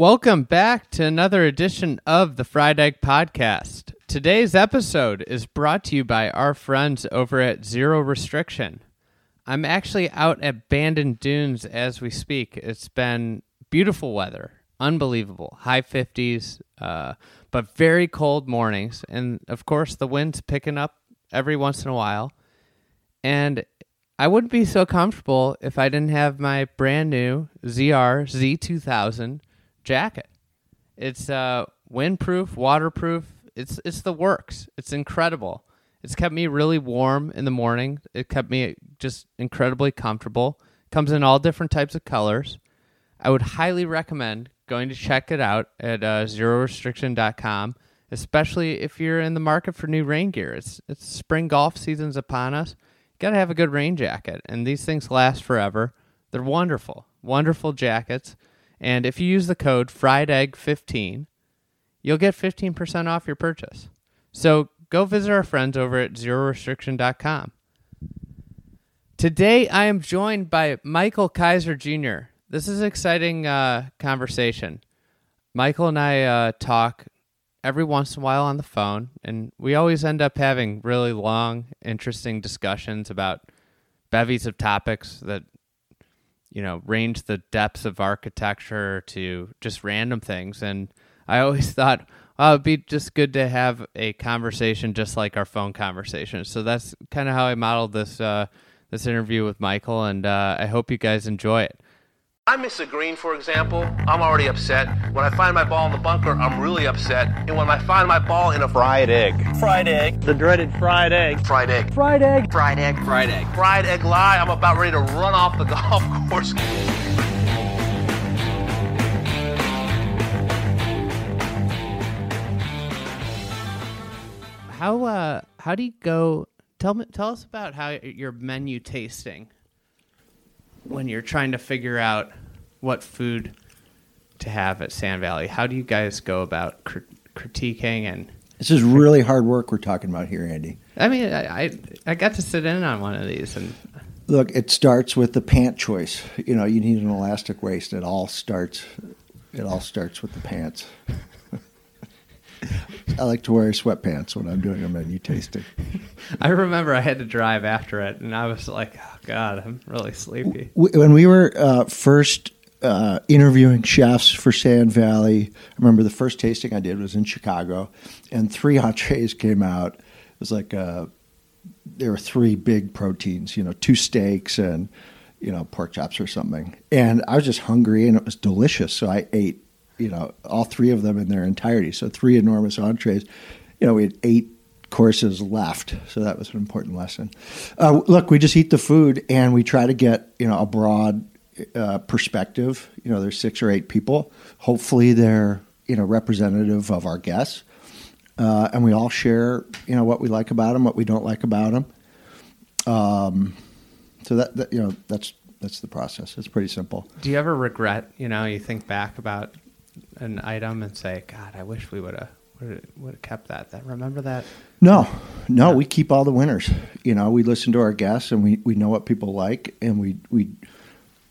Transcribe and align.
Welcome 0.00 0.44
back 0.44 0.90
to 0.92 1.04
another 1.04 1.44
edition 1.44 2.00
of 2.06 2.36
the 2.36 2.44
Fried 2.44 2.80
Egg 2.80 3.02
Podcast. 3.02 3.92
Today's 4.08 4.54
episode 4.54 5.22
is 5.26 5.44
brought 5.44 5.84
to 5.84 5.96
you 5.96 6.04
by 6.04 6.30
our 6.30 6.54
friends 6.54 7.06
over 7.12 7.38
at 7.38 7.66
Zero 7.66 8.00
Restriction. 8.00 8.80
I'm 9.46 9.66
actually 9.66 10.08
out 10.12 10.42
at 10.42 10.70
Bandon 10.70 11.18
Dunes 11.20 11.66
as 11.66 12.00
we 12.00 12.08
speak. 12.08 12.56
It's 12.56 12.88
been 12.88 13.42
beautiful 13.68 14.14
weather, 14.14 14.52
unbelievable, 14.80 15.58
high 15.60 15.82
50s, 15.82 16.62
uh, 16.80 17.12
but 17.50 17.76
very 17.76 18.08
cold 18.08 18.48
mornings. 18.48 19.04
And 19.06 19.40
of 19.48 19.66
course, 19.66 19.96
the 19.96 20.08
wind's 20.08 20.40
picking 20.40 20.78
up 20.78 20.94
every 21.30 21.56
once 21.56 21.84
in 21.84 21.90
a 21.90 21.94
while. 21.94 22.32
And 23.22 23.66
I 24.18 24.28
wouldn't 24.28 24.50
be 24.50 24.64
so 24.64 24.86
comfortable 24.86 25.58
if 25.60 25.78
I 25.78 25.90
didn't 25.90 26.08
have 26.08 26.40
my 26.40 26.64
brand 26.78 27.10
new 27.10 27.50
ZR 27.66 28.24
Z2000 28.24 29.40
jacket. 29.84 30.28
It's 30.96 31.30
uh, 31.30 31.66
windproof, 31.92 32.56
waterproof. 32.56 33.24
It's 33.56 33.80
it's 33.84 34.02
the 34.02 34.12
works. 34.12 34.68
It's 34.76 34.92
incredible. 34.92 35.64
It's 36.02 36.14
kept 36.14 36.34
me 36.34 36.46
really 36.46 36.78
warm 36.78 37.30
in 37.34 37.44
the 37.44 37.50
morning. 37.50 37.98
It 38.14 38.28
kept 38.28 38.50
me 38.50 38.74
just 38.98 39.26
incredibly 39.38 39.90
comfortable. 39.90 40.60
Comes 40.90 41.12
in 41.12 41.22
all 41.22 41.38
different 41.38 41.70
types 41.70 41.94
of 41.94 42.04
colors. 42.04 42.58
I 43.20 43.30
would 43.30 43.42
highly 43.42 43.84
recommend 43.84 44.50
going 44.66 44.88
to 44.88 44.94
check 44.94 45.30
it 45.30 45.40
out 45.40 45.68
at 45.78 46.02
uh, 46.02 46.24
zerorestriction.com, 46.24 47.74
especially 48.10 48.80
if 48.80 48.98
you're 48.98 49.20
in 49.20 49.34
the 49.34 49.40
market 49.40 49.74
for 49.74 49.88
new 49.88 50.04
rain 50.04 50.30
gear. 50.30 50.54
It's, 50.54 50.80
it's 50.88 51.04
spring 51.04 51.48
golf 51.48 51.76
season's 51.76 52.16
upon 52.16 52.54
us. 52.54 52.76
You 53.12 53.16
got 53.18 53.30
to 53.30 53.36
have 53.36 53.50
a 53.50 53.54
good 53.54 53.70
rain 53.70 53.96
jacket, 53.96 54.40
and 54.46 54.66
these 54.66 54.84
things 54.84 55.10
last 55.10 55.42
forever. 55.42 55.92
They're 56.30 56.42
wonderful, 56.42 57.06
wonderful 57.20 57.72
jackets. 57.72 58.36
And 58.80 59.04
if 59.04 59.20
you 59.20 59.26
use 59.26 59.46
the 59.46 59.54
code 59.54 59.88
FriedEgg15, 59.88 61.26
you'll 62.02 62.18
get 62.18 62.34
15% 62.34 63.06
off 63.06 63.26
your 63.26 63.36
purchase. 63.36 63.88
So 64.32 64.70
go 64.88 65.04
visit 65.04 65.30
our 65.30 65.42
friends 65.42 65.76
over 65.76 65.98
at 65.98 66.14
zerorestriction.com. 66.14 67.52
Today, 69.16 69.68
I 69.68 69.84
am 69.84 70.00
joined 70.00 70.48
by 70.48 70.78
Michael 70.82 71.28
Keiser 71.28 71.76
Jr. 71.76 72.28
This 72.48 72.66
is 72.66 72.80
an 72.80 72.86
exciting 72.86 73.46
uh, 73.46 73.90
conversation. 73.98 74.80
Michael 75.52 75.88
and 75.88 75.98
I 75.98 76.22
uh, 76.22 76.52
talk 76.58 77.04
every 77.62 77.84
once 77.84 78.16
in 78.16 78.22
a 78.22 78.24
while 78.24 78.44
on 78.44 78.56
the 78.56 78.62
phone, 78.62 79.10
and 79.22 79.52
we 79.58 79.74
always 79.74 80.04
end 80.04 80.22
up 80.22 80.38
having 80.38 80.80
really 80.82 81.12
long, 81.12 81.66
interesting 81.84 82.40
discussions 82.40 83.10
about 83.10 83.42
bevies 84.10 84.46
of 84.46 84.56
topics 84.56 85.20
that 85.20 85.42
you 86.50 86.62
know 86.62 86.82
range 86.84 87.22
the 87.22 87.38
depths 87.50 87.84
of 87.84 88.00
architecture 88.00 89.02
to 89.08 89.54
just 89.60 89.84
random 89.84 90.20
things. 90.20 90.62
And 90.62 90.88
I 91.28 91.40
always 91.40 91.72
thought, 91.74 92.06
oh, 92.38 92.54
it'd 92.54 92.62
be 92.62 92.78
just 92.78 93.14
good 93.14 93.32
to 93.34 93.48
have 93.48 93.86
a 93.94 94.12
conversation 94.14 94.94
just 94.94 95.16
like 95.16 95.36
our 95.36 95.44
phone 95.44 95.72
conversation. 95.72 96.44
So 96.44 96.62
that's 96.62 96.94
kind 97.10 97.28
of 97.28 97.34
how 97.34 97.44
I 97.44 97.54
modeled 97.54 97.92
this 97.92 98.20
uh, 98.20 98.46
this 98.90 99.06
interview 99.06 99.44
with 99.44 99.60
Michael, 99.60 100.04
and 100.04 100.26
uh, 100.26 100.56
I 100.58 100.66
hope 100.66 100.90
you 100.90 100.98
guys 100.98 101.26
enjoy 101.26 101.62
it. 101.62 101.80
I 102.50 102.56
miss 102.56 102.80
a 102.80 102.84
green, 102.84 103.14
for 103.14 103.36
example, 103.36 103.84
I'm 104.08 104.20
already 104.20 104.48
upset. 104.48 104.88
When 105.12 105.24
I 105.24 105.30
find 105.30 105.54
my 105.54 105.62
ball 105.62 105.86
in 105.86 105.92
the 105.92 105.98
bunker, 105.98 106.32
I'm 106.32 106.60
really 106.60 106.84
upset. 106.88 107.28
And 107.46 107.56
when 107.56 107.70
I 107.70 107.78
find 107.78 108.08
my 108.08 108.18
ball 108.18 108.50
in 108.50 108.62
a 108.62 108.68
fried 108.68 109.08
egg, 109.08 109.56
fried 109.58 109.86
egg, 109.86 110.20
the 110.22 110.34
dreaded 110.34 110.74
fried 110.74 111.12
egg, 111.12 111.46
fried 111.46 111.70
egg, 111.70 111.94
fried 111.94 112.24
egg, 112.24 112.50
fried 112.50 112.80
egg, 112.80 112.96
fried 113.04 113.30
egg, 113.30 113.46
fried 113.54 113.86
egg 113.86 114.02
lie, 114.02 114.36
I'm 114.36 114.50
about 114.50 114.78
ready 114.78 114.90
to 114.90 114.98
run 114.98 115.32
off 115.32 115.58
the 115.58 115.64
golf 115.64 116.02
course. 116.28 116.52
How 124.70 125.04
uh 125.04 125.42
how 125.60 125.76
do 125.76 125.84
you 125.84 125.92
go 126.00 126.48
tell 126.80 126.94
me 126.94 127.04
tell 127.12 127.28
us 127.28 127.44
about 127.44 127.74
how 127.74 127.90
your 127.90 128.32
menu 128.32 128.80
tasting 128.80 129.52
when 130.82 131.08
you're 131.08 131.22
trying 131.22 131.52
to 131.52 131.58
figure 131.58 131.96
out 131.96 132.32
what 132.80 133.02
food 133.02 133.54
to 134.40 134.50
have 134.50 134.82
at 134.82 134.92
Sand 134.92 135.20
Valley. 135.20 135.46
How 135.46 135.66
do 135.66 135.76
you 135.76 135.82
guys 135.82 136.20
go 136.20 136.42
about 136.42 136.84
cr- 136.84 136.98
critiquing 137.34 138.04
and? 138.04 138.30
This 138.58 138.70
is 138.70 138.82
really 138.82 139.22
hard 139.22 139.46
work 139.46 139.72
we're 139.72 139.78
talking 139.78 140.10
about 140.10 140.28
here, 140.28 140.44
Andy. 140.44 140.76
I 140.96 141.08
mean, 141.08 141.32
I, 141.32 141.64
I, 141.64 141.78
I 142.06 142.14
got 142.14 142.34
to 142.34 142.42
sit 142.42 142.66
in 142.66 142.82
on 142.82 143.00
one 143.00 143.14
of 143.14 143.26
these 143.26 143.56
and. 143.56 143.74
Look, 144.26 144.52
it 144.52 144.70
starts 144.70 145.16
with 145.16 145.32
the 145.32 145.40
pant 145.40 145.76
choice. 145.76 146.22
You 146.36 146.54
know, 146.54 146.64
you 146.64 146.80
need 146.80 147.02
an 147.02 147.10
elastic 147.10 147.62
waist. 147.62 147.92
It 147.92 148.04
all 148.04 148.28
starts. 148.28 148.84
It 149.52 149.62
all 149.62 149.80
starts 149.80 150.22
with 150.22 150.32
the 150.34 150.40
pants. 150.40 150.86
I 153.18 153.24
like 153.24 153.42
to 153.44 153.52
wear 153.52 153.72
sweatpants 153.72 154.36
when 154.36 154.46
I'm 154.46 154.60
doing 154.60 154.84
a 154.84 154.88
menu 154.88 155.18
tasting. 155.18 155.64
I 156.40 156.48
remember 156.48 156.94
I 156.94 157.00
had 157.00 157.18
to 157.18 157.24
drive 157.24 157.64
after 157.64 158.02
it, 158.02 158.20
and 158.20 158.36
I 158.36 158.46
was 158.46 158.68
like, 158.68 158.96
"Oh 158.96 159.18
God, 159.26 159.62
I'm 159.64 159.80
really 159.86 160.12
sleepy." 160.12 160.70
When 160.74 161.12
we 161.12 161.26
were 161.26 161.52
uh, 161.56 161.86
first 161.86 162.52
uh, 162.82 163.20
interviewing 163.28 163.82
chefs 163.82 164.30
for 164.30 164.52
Sand 164.52 164.92
Valley, 164.92 165.50
I 165.52 165.74
remember 165.78 166.02
the 166.02 166.10
first 166.10 166.38
tasting 166.40 166.72
I 166.72 166.80
did 166.80 166.98
was 166.98 167.14
in 167.14 167.24
Chicago, 167.24 167.90
and 168.32 168.50
three 168.50 168.78
entrees 168.82 169.34
came 169.34 169.62
out. 169.62 169.96
It 169.96 170.40
was 170.40 170.52
like 170.52 170.72
uh, 170.72 171.06
there 171.84 172.10
were 172.10 172.18
three 172.18 172.54
big 172.54 172.94
proteins, 172.94 173.56
you 173.56 173.62
know, 173.62 173.72
two 173.72 173.94
steaks 173.94 174.58
and 174.58 174.88
you 175.40 175.50
know 175.50 175.64
pork 175.64 175.92
chops 175.92 176.20
or 176.20 176.26
something, 176.26 176.76
and 176.92 177.24
I 177.28 177.36
was 177.36 177.44
just 177.44 177.60
hungry, 177.60 178.06
and 178.08 178.16
it 178.16 178.24
was 178.24 178.36
delicious, 178.36 178.92
so 178.92 179.08
I 179.08 179.26
ate 179.32 179.64
you 179.98 180.08
know 180.08 180.32
all 180.44 180.64
three 180.64 180.90
of 180.90 181.02
them 181.02 181.18
in 181.18 181.28
their 181.28 181.44
entirety. 181.44 181.92
So 181.92 182.08
three 182.08 182.36
enormous 182.36 182.78
entrees. 182.78 183.24
You 183.80 183.86
know, 183.86 183.94
we 183.94 184.02
had 184.02 184.18
eight 184.22 184.50
courses 184.90 185.40
left, 185.40 185.94
so 186.08 186.20
that 186.20 186.38
was 186.38 186.50
an 186.50 186.56
important 186.56 186.94
lesson. 186.94 187.30
Uh, 187.78 188.02
look, 188.06 188.30
we 188.30 188.38
just 188.38 188.56
eat 188.56 188.70
the 188.70 188.78
food 188.78 189.24
and 189.30 189.54
we 189.54 189.62
try 189.62 189.86
to 189.86 189.94
get 189.94 190.34
you 190.38 190.48
know 190.48 190.58
a 190.58 190.66
broad 190.66 191.29
uh, 191.74 191.98
perspective. 191.98 192.90
You 193.02 193.10
know, 193.10 193.20
there's 193.20 193.38
six 193.38 193.62
or 193.62 193.70
eight 193.70 193.88
people. 193.88 194.32
Hopefully, 194.58 195.12
they're 195.12 195.62
you 195.86 195.96
know 195.96 196.04
representative 196.04 196.90
of 196.90 197.06
our 197.06 197.18
guests, 197.18 197.64
uh, 198.38 198.68
and 198.72 198.84
we 198.84 198.92
all 198.92 199.08
share 199.08 199.64
you 199.86 199.94
know 199.94 200.04
what 200.04 200.20
we 200.20 200.28
like 200.28 200.50
about 200.50 200.74
them, 200.74 200.84
what 200.84 200.96
we 200.96 201.04
don't 201.04 201.24
like 201.24 201.44
about 201.44 201.72
them. 201.72 201.86
Um, 202.86 203.56
so 204.24 204.36
that, 204.36 204.56
that 204.56 204.72
you 204.72 204.82
know 204.82 204.94
that's 205.08 205.32
that's 205.60 205.80
the 205.80 205.88
process. 205.88 206.36
It's 206.38 206.48
pretty 206.48 206.68
simple. 206.68 207.06
Do 207.20 207.30
you 207.30 207.38
ever 207.38 207.54
regret? 207.54 208.10
You 208.16 208.28
know, 208.28 208.44
you 208.44 208.58
think 208.58 208.86
back 208.86 209.18
about 209.18 209.54
an 210.16 210.40
item 210.42 210.82
and 210.82 210.96
say, 210.96 211.24
"God, 211.26 211.54
I 211.54 211.62
wish 211.62 211.90
we 211.92 212.00
would 212.00 212.14
have 212.14 212.30
would 212.96 213.14
have 213.14 213.22
kept 213.22 213.48
that." 213.48 213.70
That 213.70 213.84
remember 213.84 214.20
that? 214.22 214.44
No, 214.80 215.06
no, 215.48 215.72
we 215.72 215.84
keep 215.84 216.10
all 216.10 216.24
the 216.24 216.32
winners. 216.32 216.70
You 217.04 217.14
know, 217.14 217.30
we 217.30 217.42
listen 217.42 217.72
to 217.74 217.80
our 217.80 217.92
guests 217.92 218.32
and 218.32 218.42
we, 218.42 218.60
we 218.64 218.74
know 218.74 218.88
what 218.88 219.06
people 219.06 219.34
like, 219.34 219.74
and 219.82 219.98
we 219.98 220.16
we. 220.30 220.50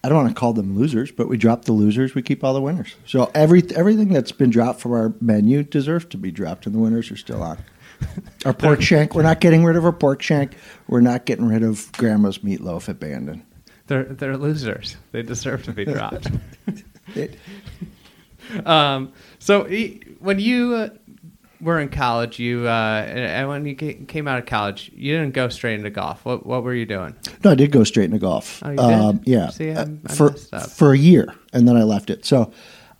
I 0.03 0.09
don't 0.09 0.17
want 0.17 0.29
to 0.29 0.39
call 0.39 0.53
them 0.53 0.77
losers, 0.77 1.11
but 1.11 1.27
we 1.27 1.37
drop 1.37 1.65
the 1.65 1.73
losers. 1.73 2.15
We 2.15 2.21
keep 2.21 2.43
all 2.43 2.53
the 2.53 2.61
winners. 2.61 2.95
So 3.05 3.29
every 3.35 3.63
everything 3.75 4.09
that's 4.09 4.31
been 4.31 4.49
dropped 4.49 4.79
from 4.79 4.93
our 4.93 5.13
menu 5.19 5.63
deserves 5.63 6.05
to 6.05 6.17
be 6.17 6.31
dropped, 6.31 6.65
and 6.65 6.73
the 6.73 6.79
winners 6.79 7.11
are 7.11 7.17
still 7.17 7.43
on. 7.43 7.57
Our 8.45 8.53
pork 8.53 8.81
shank. 8.81 9.13
We're 9.13 9.23
not 9.23 9.41
getting 9.41 9.65
rid 9.65 9.75
of 9.75 9.83
our 9.83 9.91
pork 9.91 10.21
shank. 10.21 10.53
We're 10.87 11.01
not 11.01 11.25
getting 11.25 11.45
rid 11.45 11.63
of 11.63 11.91
Grandma's 11.93 12.39
meatloaf 12.39 12.87
at 12.87 12.97
Bandon. 12.97 13.45
They're 13.87 14.05
they're 14.05 14.37
losers. 14.37 14.95
They 15.11 15.21
deserve 15.21 15.63
to 15.63 15.73
be 15.73 15.83
dropped. 15.83 16.29
it, 17.15 17.37
um, 18.65 19.11
so 19.39 19.65
when 20.19 20.39
you 20.39 20.75
uh, 20.75 20.89
were 21.61 21.79
in 21.79 21.89
college, 21.89 22.39
you 22.39 22.67
uh, 22.67 23.03
and 23.07 23.47
when 23.47 23.65
you 23.65 23.75
came 23.75 24.27
out 24.27 24.39
of 24.39 24.45
college, 24.45 24.91
you 24.93 25.17
didn't 25.17 25.33
go 25.33 25.49
straight 25.49 25.75
into 25.75 25.89
golf. 25.89 26.25
What 26.25 26.45
what 26.45 26.63
were 26.63 26.73
you 26.73 26.85
doing? 26.85 27.15
No, 27.43 27.51
I 27.51 27.55
did 27.55 27.71
go 27.71 27.83
straight 27.83 28.05
into 28.05 28.19
golf. 28.19 28.61
Oh, 28.63 28.69
you 28.69 28.75
did? 28.77 28.85
Um, 28.85 29.21
yeah, 29.25 29.49
See, 29.49 29.71
I 29.71 29.85
for 30.09 30.31
for 30.31 30.93
a 30.93 30.97
year, 30.97 31.33
and 31.53 31.67
then 31.67 31.75
I 31.77 31.83
left 31.83 32.09
it. 32.09 32.25
So 32.25 32.51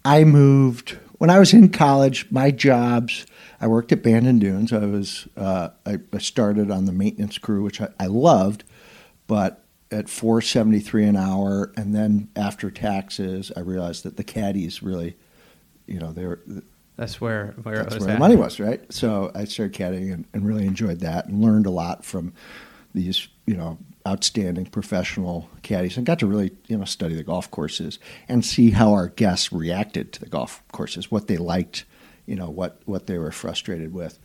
I 0.06 0.24
moved 0.24 0.98
when 1.18 1.30
I 1.30 1.40
was 1.40 1.54
in 1.54 1.70
college. 1.70 2.30
My 2.32 2.52
jobs. 2.52 3.26
I 3.62 3.68
worked 3.68 3.92
at 3.92 4.02
Bandon 4.02 4.40
Dunes. 4.40 4.72
I 4.72 4.86
was 4.86 5.28
uh, 5.36 5.70
I, 5.86 6.00
I, 6.14 6.18
started 6.20 6.72
on 6.72 6.86
the 6.86 6.94
maintenance 6.94 7.38
crew, 7.38 7.62
which 7.62 7.82
I, 7.82 7.90
I 8.00 8.06
loved, 8.06 8.64
but 9.28 9.66
at 9.92 10.08
473 10.08 11.04
an 11.04 11.18
hour 11.18 11.74
and 11.76 11.96
then 11.96 12.30
after 12.36 12.70
taxes 12.70 13.52
i 13.58 13.60
realized 13.60 14.04
that 14.04 14.18
the 14.18 14.24
caddies 14.24 14.84
really 14.84 15.18
you 15.90 16.00
know, 16.00 16.14
they 16.14 16.26
were. 16.26 16.40
That's 17.00 17.22
where 17.22 17.54
where 17.64 17.78
that's 17.78 17.98
where 17.98 18.10
at. 18.10 18.14
the 18.16 18.20
money 18.20 18.36
was, 18.36 18.60
right? 18.60 18.82
So 18.92 19.32
I 19.34 19.46
started 19.46 19.74
caddying 19.74 20.14
and, 20.14 20.26
and 20.34 20.46
really 20.46 20.68
enjoyed 20.68 21.00
that 21.00 21.28
and 21.28 21.42
learned 21.42 21.66
a 21.66 21.70
lot 21.70 22.04
from 22.04 22.34
these, 22.94 23.30
you 23.46 23.56
know, 23.56 23.78
outstanding 24.06 24.66
professional 24.66 25.50
caddies 25.62 25.96
and 25.96 26.06
got 26.06 26.20
to 26.20 26.28
really 26.28 26.52
you 26.68 26.78
know 26.78 26.84
study 26.84 27.16
the 27.16 27.24
golf 27.24 27.50
courses 27.52 28.00
and 28.28 28.44
see 28.44 28.72
how 28.72 28.92
our 28.92 29.08
guests 29.08 29.54
reacted 29.54 30.12
to 30.12 30.20
the 30.20 30.26
golf 30.26 30.62
courses, 30.74 31.10
what 31.10 31.28
they 31.28 31.38
liked, 31.38 31.86
you 32.26 32.36
know, 32.36 32.50
what 32.50 32.82
what 32.84 33.08
they 33.08 33.18
were 33.18 33.32
frustrated 33.32 33.94
with. 33.94 34.20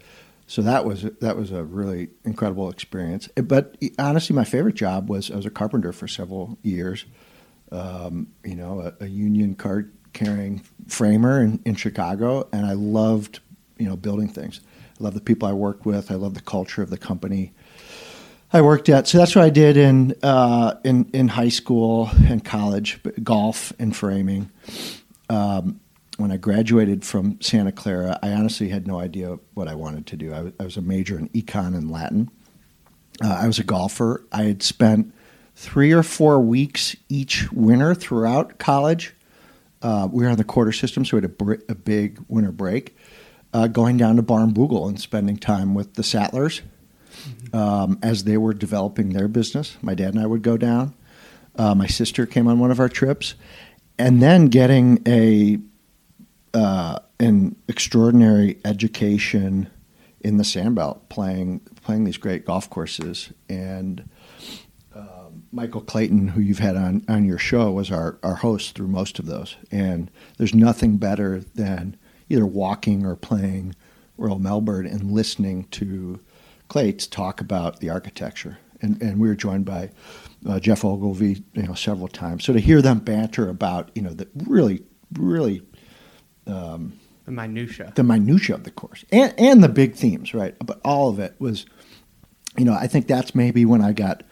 So 0.49 0.61
that 0.63 0.85
was 0.85 1.03
that 1.21 1.37
was 1.37 1.53
a 1.53 1.63
really 1.63 2.09
incredible 2.25 2.71
experience. 2.71 3.29
But 3.37 3.77
honestly, 4.01 4.35
my 4.35 4.45
favorite 4.45 4.75
job 4.75 5.09
was 5.09 5.31
I 5.31 5.37
was 5.37 5.47
a 5.47 5.51
carpenter 5.51 5.93
for 5.93 6.09
several 6.09 6.59
years. 6.63 7.05
Um, 7.71 8.33
you 8.45 8.57
know, 8.57 8.81
a, 8.81 9.05
a 9.05 9.07
union 9.07 9.55
card 9.55 9.93
carrying 10.15 10.63
framer 10.89 11.43
in, 11.43 11.61
in 11.65 11.75
Chicago, 11.75 12.49
and 12.53 12.65
I 12.65 12.73
loved 12.73 13.41
you 13.79 13.87
know 13.87 13.97
building 13.97 14.29
things. 14.29 14.61
I 14.99 15.05
love 15.05 15.15
the 15.15 15.21
people 15.21 15.47
I 15.47 15.53
worked 15.53 15.85
with. 15.85 16.11
I 16.11 16.15
love 16.15 16.35
the 16.35 16.41
culture 16.41 16.83
of 16.83 16.91
the 16.91 16.99
company. 16.99 17.53
I 18.53 18.63
worked 18.63 18.89
at. 18.89 19.09
So 19.09 19.19
that's 19.19 19.35
what 19.35 19.45
I 19.45 19.51
did 19.51 19.77
in 19.77 20.15
uh, 20.23 20.77
in 20.85 21.11
in 21.13 21.29
high 21.29 21.49
school 21.49 22.11
and 22.27 22.45
college, 22.45 23.01
golf 23.23 23.73
and 23.79 23.95
framing. 23.95 24.51
Um, 25.29 25.81
when 26.17 26.31
I 26.31 26.37
graduated 26.37 27.05
from 27.05 27.41
Santa 27.41 27.73
Clara, 27.73 28.19
I 28.23 28.31
honestly 28.31 28.69
had 28.69 28.87
no 28.87 29.01
idea 29.01 29.39
what 29.55 29.67
I 29.67 29.75
wanted 29.75 30.07
to 30.07 30.17
do. 30.17 30.33
I 30.33 30.43
was, 30.43 30.53
was 30.61 30.77
a 30.77 30.83
major 30.83 31.19
in 31.19 31.29
econ 31.31 31.77
and 31.77 31.91
Latin. 31.91 32.31
Uh, 33.23 33.39
I 33.43 33.47
was 33.47 33.59
a 33.59 33.65
golfer. 33.65 34.25
I 34.31 34.45
had 34.45 34.63
spent 34.63 35.13
three 35.57 35.93
or 35.93 36.03
four 36.03 36.41
weeks 36.41 36.95
each 37.09 37.51
winter 37.53 37.95
throughout 37.95 38.59
college. 38.59 39.15
Uh, 39.85 40.09
we 40.11 40.25
were 40.25 40.31
on 40.31 40.39
the 40.39 40.45
quarter 40.45 40.73
system, 40.73 41.05
so 41.05 41.17
we 41.17 41.19
had 41.19 41.31
a, 41.31 41.35
br- 41.35 41.63
a 41.69 41.75
big 41.75 42.19
winter 42.27 42.51
break. 42.51 42.97
Uh, 43.53 43.69
going 43.69 43.97
down 43.97 44.17
to 44.17 44.23
Barnbougle 44.23 44.89
and 44.89 44.99
spending 44.99 45.37
time 45.37 45.75
with 45.75 45.95
the 45.95 46.03
Sattlers 46.03 46.63
mm-hmm. 47.23 47.57
um, 47.57 47.99
as 48.03 48.25
they 48.25 48.37
were 48.37 48.55
developing 48.55 49.11
their 49.11 49.29
business. 49.29 49.77
My 49.83 49.95
dad 49.95 50.15
and 50.15 50.21
I 50.21 50.27
would 50.27 50.43
go 50.43 50.57
down. 50.57 50.95
Uh, 51.55 51.75
my 51.75 51.87
sister 51.87 52.27
came 52.27 52.49
on 52.49 52.59
one 52.59 52.71
of 52.71 52.81
our 52.81 52.89
trips, 52.89 53.35
and 53.99 54.21
then 54.21 54.47
getting 54.47 55.03
a 55.07 55.59
uh, 56.53 56.99
an 57.21 57.55
extraordinary 57.69 58.59
education 58.65 59.71
in 60.21 60.39
the 60.39 60.45
Sandbelt, 60.45 61.09
playing 61.11 61.61
playing 61.83 62.05
these 62.05 62.17
great 62.17 62.45
golf 62.47 62.71
courses 62.71 63.33
and 63.49 64.09
Michael 65.55 65.83
Clayton, 65.83 66.29
who 66.29 66.41
you've 66.41 66.59
had 66.59 66.77
on, 66.77 67.05
on 67.09 67.25
your 67.25 67.39
show, 67.39 67.71
was 67.71 67.91
our, 67.91 68.19
our 68.25 68.35
host 68.35 68.75
through 68.75 68.89
most 68.89 69.21
of 69.21 69.27
those. 69.27 69.57
And 69.71 70.11
there's 70.37 70.55
nothing 70.55 70.97
better 70.97 71.41
than 71.55 71.97
either 72.29 72.45
walking 72.45 73.07
or 73.07 73.15
playing 73.15 73.77
Royal 74.19 74.41
Melbourne 74.41 74.87
and 74.87 75.13
listening 75.13 75.65
to 75.73 76.19
Clates 76.69 77.07
talk 77.07 77.41
about 77.41 77.79
the 77.79 77.89
architecture. 77.89 78.59
And, 78.81 79.01
and 79.01 79.21
we 79.21 79.29
were 79.29 79.37
joined 79.37 79.65
by 79.65 79.91
uh, 80.49 80.59
Geoff 80.59 80.85
Ogilvy, 80.85 81.45
you 81.55 81.63
know, 81.63 81.75
several 81.75 82.09
times. 82.09 82.45
So 82.45 82.53
to 82.53 82.59
hear 82.59 82.83
them 82.83 82.99
banter 82.99 83.49
about, 83.49 83.91
you 83.95 84.03
know, 84.03 84.13
the 84.13 84.27
really, 84.47 84.83
really 85.13 85.63
um, 86.47 86.99
the 87.25 87.31
minutia, 87.31 87.93
the 87.95 88.03
minutia 88.03 88.57
of 88.57 88.65
the 88.65 88.71
course, 88.71 89.05
and 89.11 89.33
and 89.39 89.65
the 89.65 89.69
big 89.69 89.95
themes, 89.95 90.35
right? 90.35 90.55
But 90.59 90.81
all 90.85 91.09
of 91.09 91.19
it 91.19 91.35
was, 91.39 91.65
you 92.59 92.67
know, 92.67 92.75
I 92.75 92.87
think 92.87 93.07
that's 93.07 93.35
maybe 93.35 93.65
when 93.65 93.81
I 93.81 93.93
got, 93.93 94.25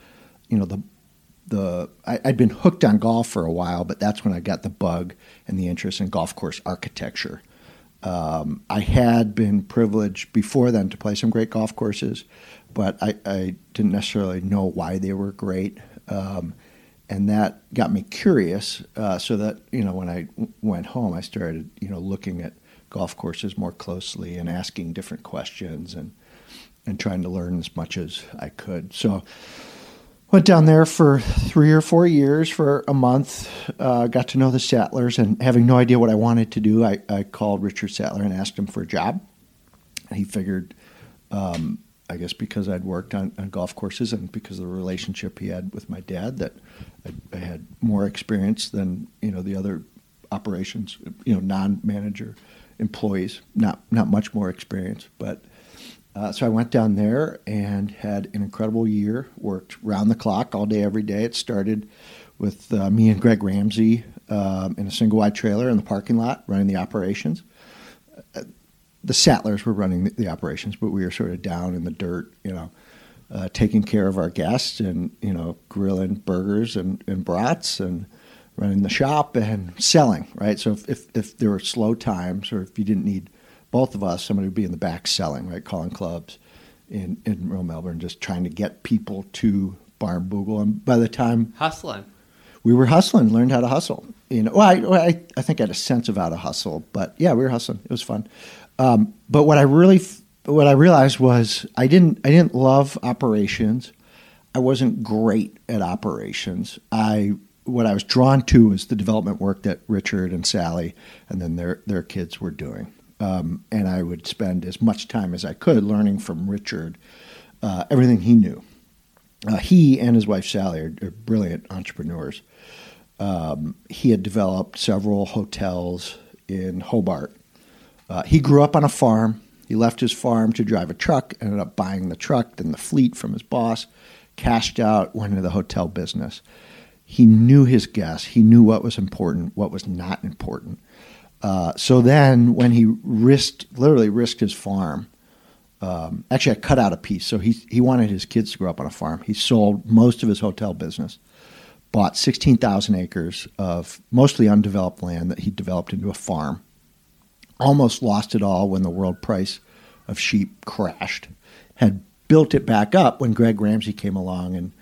you 0.50 0.58
know, 0.58 0.66
the 0.66 0.82
the 1.52 1.90
I, 2.06 2.18
had 2.24 2.38
been 2.38 2.48
hooked 2.48 2.82
on 2.82 2.96
golf 2.96 3.28
for 3.28 3.44
a 3.44 3.52
while, 3.52 3.84
but 3.84 4.00
that's 4.00 4.24
when 4.24 4.32
I 4.32 4.40
got 4.40 4.62
the 4.62 4.70
bug 4.70 5.14
and 5.46 5.58
the 5.58 5.68
interest 5.68 6.00
in 6.00 6.08
golf 6.08 6.34
course 6.34 6.62
architecture. 6.64 7.42
Um, 8.02 8.62
I 8.70 8.80
had 8.80 9.34
been 9.34 9.62
privileged 9.62 10.32
before 10.32 10.72
then 10.72 10.88
to 10.88 10.96
play 10.96 11.14
some 11.14 11.28
great 11.28 11.50
golf 11.50 11.76
courses, 11.76 12.24
but 12.72 13.00
I, 13.02 13.14
I 13.26 13.54
didn't 13.74 13.92
necessarily 13.92 14.40
know 14.40 14.64
why 14.64 14.98
they 14.98 15.12
were 15.12 15.32
great. 15.32 15.78
Um, 16.08 16.54
and 17.10 17.28
that 17.28 17.62
got 17.74 17.92
me 17.92 18.02
curious. 18.02 18.82
Uh, 18.96 19.18
so 19.18 19.36
that 19.36 19.58
you 19.70 19.84
know, 19.84 19.92
when 19.92 20.08
I 20.08 20.22
w- 20.22 20.52
went 20.62 20.86
home, 20.86 21.12
I 21.12 21.20
started 21.20 21.68
you 21.82 21.88
know 21.88 21.98
looking 21.98 22.40
at 22.40 22.54
golf 22.88 23.14
courses 23.14 23.58
more 23.58 23.72
closely 23.72 24.36
and 24.36 24.48
asking 24.48 24.94
different 24.94 25.22
questions 25.22 25.94
and 25.94 26.12
and 26.86 26.98
trying 26.98 27.22
to 27.22 27.28
learn 27.28 27.58
as 27.58 27.76
much 27.76 27.98
as 27.98 28.24
I 28.38 28.48
could. 28.48 28.94
So 28.94 29.22
Went 30.32 30.46
down 30.46 30.64
there 30.64 30.86
for 30.86 31.20
three 31.20 31.72
or 31.72 31.82
four 31.82 32.06
years 32.06 32.48
for 32.48 32.86
a 32.88 32.94
month. 32.94 33.50
Uh, 33.78 34.06
got 34.06 34.28
to 34.28 34.38
know 34.38 34.50
the 34.50 34.56
Sattlers, 34.56 35.18
and 35.18 35.40
having 35.42 35.66
no 35.66 35.76
idea 35.76 35.98
what 35.98 36.08
I 36.08 36.14
wanted 36.14 36.52
to 36.52 36.60
do, 36.60 36.82
I, 36.82 37.00
I 37.06 37.22
called 37.22 37.62
Richard 37.62 37.88
Sattler 37.88 38.22
and 38.22 38.32
asked 38.32 38.58
him 38.58 38.66
for 38.66 38.80
a 38.80 38.86
job. 38.86 39.20
He 40.10 40.24
figured, 40.24 40.72
um, 41.30 41.80
I 42.08 42.16
guess, 42.16 42.32
because 42.32 42.66
I'd 42.66 42.82
worked 42.82 43.14
on, 43.14 43.32
on, 43.36 43.50
golf 43.50 43.74
courses 43.74 44.14
and 44.14 44.32
because 44.32 44.58
of 44.58 44.64
the 44.64 44.70
relationship 44.70 45.38
he 45.38 45.48
had 45.48 45.74
with 45.74 45.90
my 45.90 46.00
dad, 46.00 46.38
that 46.38 46.54
I, 47.06 47.36
I 47.36 47.38
had 47.38 47.66
more 47.82 48.06
experience 48.06 48.70
than 48.70 49.08
you 49.20 49.32
know 49.32 49.42
the 49.42 49.54
other 49.54 49.82
operations, 50.30 50.96
you 51.26 51.34
know, 51.34 51.40
non-manager 51.40 52.36
employees. 52.78 53.42
Not 53.54 53.82
not 53.90 54.08
much 54.08 54.32
more 54.32 54.48
experience, 54.48 55.10
but 55.18 55.44
uh, 56.14 56.30
so 56.32 56.44
I 56.44 56.50
went 56.50 56.70
down 56.70 56.94
there 56.96 57.40
and 57.46 57.90
had 57.90 58.26
an 58.34 58.42
incredible 58.42 58.86
year. 58.86 59.28
Worked 59.36 59.82
round 59.82 60.10
the 60.10 60.14
clock 60.14 60.54
all 60.54 60.66
day, 60.66 60.82
every 60.82 61.02
day. 61.02 61.24
It 61.24 61.34
started 61.34 61.88
with 62.38 62.72
uh, 62.72 62.90
me 62.90 63.08
and 63.08 63.20
Greg 63.20 63.42
Ramsey 63.42 64.04
um, 64.28 64.74
in 64.76 64.86
a 64.86 64.90
single 64.90 65.18
wide 65.18 65.34
trailer 65.34 65.70
in 65.70 65.76
the 65.76 65.82
parking 65.82 66.16
lot 66.16 66.44
running 66.46 66.66
the 66.66 66.76
operations. 66.76 67.42
Uh, 68.34 68.42
the 69.04 69.14
Sattlers 69.14 69.64
were 69.64 69.72
running 69.72 70.04
the, 70.04 70.28
operations, 70.28 70.76
but 70.76 70.90
we 70.90 71.04
were 71.04 71.10
sort 71.10 71.30
of 71.30 71.42
down 71.42 71.74
in 71.74 71.84
the 71.84 71.90
dirt, 71.90 72.32
you 72.44 72.52
know, 72.52 72.70
uh, 73.30 73.48
taking 73.52 73.82
care 73.82 74.06
of 74.06 74.18
our 74.18 74.28
guests 74.28 74.80
and 74.80 75.10
you 75.22 75.32
know 75.32 75.56
grilling 75.70 76.16
burgers 76.16 76.76
and, 76.76 77.02
and 77.06 77.24
brats 77.24 77.80
and 77.80 78.06
running 78.56 78.82
the 78.82 78.90
shop 78.90 79.34
and 79.34 79.72
selling. 79.82 80.28
Right. 80.34 80.58
So 80.58 80.72
if, 80.72 80.88
if, 80.88 81.06
if 81.16 81.38
there 81.38 81.50
were 81.50 81.58
slow 81.58 81.94
times 81.94 82.52
or 82.52 82.62
if 82.62 82.78
you 82.78 82.84
didn't 82.84 83.04
need 83.04 83.30
both 83.72 83.96
of 83.96 84.04
us, 84.04 84.22
somebody 84.22 84.46
would 84.46 84.54
be 84.54 84.64
in 84.64 84.70
the 84.70 84.76
back 84.76 85.08
selling, 85.08 85.48
right, 85.48 85.64
calling 85.64 85.90
clubs 85.90 86.38
in 86.88 87.20
in 87.24 87.48
Royal 87.48 87.64
Melbourne, 87.64 87.98
just 87.98 88.20
trying 88.20 88.44
to 88.44 88.50
get 88.50 88.84
people 88.84 89.24
to 89.32 89.76
Barnbougle. 89.98 90.62
And 90.62 90.84
by 90.84 90.98
the 90.98 91.08
time 91.08 91.52
hustling, 91.56 92.04
we 92.62 92.72
were 92.72 92.86
hustling, 92.86 93.32
learned 93.32 93.50
how 93.50 93.60
to 93.60 93.68
hustle. 93.68 94.06
You 94.30 94.44
know, 94.44 94.52
well, 94.52 94.94
I, 94.94 95.06
I, 95.06 95.20
I 95.36 95.42
think 95.42 95.60
I 95.60 95.64
had 95.64 95.70
a 95.70 95.74
sense 95.74 96.08
of 96.08 96.16
how 96.16 96.28
to 96.28 96.36
hustle, 96.36 96.84
but 96.92 97.14
yeah, 97.18 97.32
we 97.32 97.42
were 97.42 97.50
hustling. 97.50 97.80
It 97.84 97.90
was 97.90 98.02
fun. 98.02 98.28
Um, 98.78 99.14
but 99.28 99.44
what 99.44 99.58
I 99.58 99.62
really, 99.62 100.00
what 100.44 100.66
I 100.66 100.72
realized 100.72 101.18
was 101.18 101.66
I 101.76 101.86
didn't, 101.86 102.20
I 102.24 102.30
didn't 102.30 102.54
love 102.54 102.96
operations. 103.02 103.92
I 104.54 104.58
wasn't 104.58 105.02
great 105.02 105.56
at 105.68 105.82
operations. 105.82 106.78
I 106.90 107.32
what 107.64 107.86
I 107.86 107.94
was 107.94 108.02
drawn 108.02 108.42
to 108.42 108.70
was 108.70 108.86
the 108.86 108.96
development 108.96 109.40
work 109.40 109.62
that 109.62 109.80
Richard 109.86 110.32
and 110.32 110.44
Sally 110.44 110.94
and 111.28 111.40
then 111.40 111.56
their 111.56 111.80
their 111.86 112.02
kids 112.02 112.40
were 112.40 112.50
doing. 112.50 112.92
Um, 113.22 113.64
and 113.70 113.88
I 113.88 114.02
would 114.02 114.26
spend 114.26 114.64
as 114.64 114.82
much 114.82 115.06
time 115.06 115.32
as 115.32 115.44
I 115.44 115.52
could 115.52 115.84
learning 115.84 116.18
from 116.18 116.50
Richard 116.50 116.98
uh, 117.62 117.84
everything 117.88 118.22
he 118.22 118.34
knew. 118.34 118.64
Uh, 119.46 119.58
he 119.58 120.00
and 120.00 120.16
his 120.16 120.26
wife 120.26 120.44
Sally 120.44 120.80
are, 120.80 120.94
are 121.02 121.12
brilliant 121.12 121.66
entrepreneurs. 121.70 122.42
Um, 123.20 123.76
he 123.88 124.10
had 124.10 124.24
developed 124.24 124.76
several 124.76 125.26
hotels 125.26 126.18
in 126.48 126.80
Hobart. 126.80 127.36
Uh, 128.10 128.24
he 128.24 128.40
grew 128.40 128.64
up 128.64 128.74
on 128.74 128.82
a 128.82 128.88
farm. 128.88 129.40
He 129.68 129.76
left 129.76 130.00
his 130.00 130.10
farm 130.10 130.52
to 130.54 130.64
drive 130.64 130.90
a 130.90 130.94
truck, 130.94 131.34
ended 131.40 131.60
up 131.60 131.76
buying 131.76 132.08
the 132.08 132.16
truck, 132.16 132.56
then 132.56 132.72
the 132.72 132.78
fleet 132.78 133.14
from 133.14 133.34
his 133.34 133.42
boss, 133.42 133.86
cashed 134.34 134.80
out, 134.80 135.14
went 135.14 135.30
into 135.30 135.42
the 135.42 135.50
hotel 135.50 135.86
business. 135.86 136.42
He 137.04 137.26
knew 137.26 137.66
his 137.66 137.86
guests. 137.86 138.28
He 138.28 138.42
knew 138.42 138.64
what 138.64 138.82
was 138.82 138.98
important, 138.98 139.56
what 139.56 139.70
was 139.70 139.86
not 139.86 140.24
important. 140.24 140.80
Uh, 141.42 141.72
so 141.76 142.00
then, 142.00 142.54
when 142.54 142.70
he 142.70 142.86
risked, 143.02 143.66
literally 143.76 144.08
risked 144.08 144.40
his 144.40 144.52
farm, 144.52 145.08
um, 145.80 146.24
actually, 146.30 146.56
I 146.56 146.60
cut 146.60 146.78
out 146.78 146.92
a 146.92 146.96
piece. 146.96 147.26
So 147.26 147.38
he 147.38 147.52
he 147.68 147.80
wanted 147.80 148.10
his 148.10 148.24
kids 148.24 148.52
to 148.52 148.58
grow 148.58 148.70
up 148.70 148.80
on 148.80 148.86
a 148.86 148.90
farm. 148.90 149.22
He 149.26 149.34
sold 149.34 149.90
most 149.90 150.22
of 150.22 150.28
his 150.28 150.38
hotel 150.38 150.72
business, 150.72 151.18
bought 151.90 152.16
sixteen 152.16 152.56
thousand 152.56 152.94
acres 152.94 153.48
of 153.58 154.00
mostly 154.12 154.48
undeveloped 154.48 155.02
land 155.02 155.30
that 155.30 155.40
he 155.40 155.50
developed 155.50 155.92
into 155.92 156.10
a 156.10 156.14
farm. 156.14 156.62
Almost 157.58 158.02
lost 158.02 158.34
it 158.34 158.42
all 158.42 158.70
when 158.70 158.82
the 158.82 158.90
world 158.90 159.20
price 159.20 159.58
of 160.06 160.18
sheep 160.18 160.64
crashed. 160.64 161.28
Had 161.76 162.04
built 162.28 162.54
it 162.54 162.64
back 162.64 162.94
up 162.94 163.20
when 163.20 163.32
Greg 163.32 163.60
Ramsey 163.60 163.92
came 163.92 164.14
along 164.16 164.54
and 164.54 164.72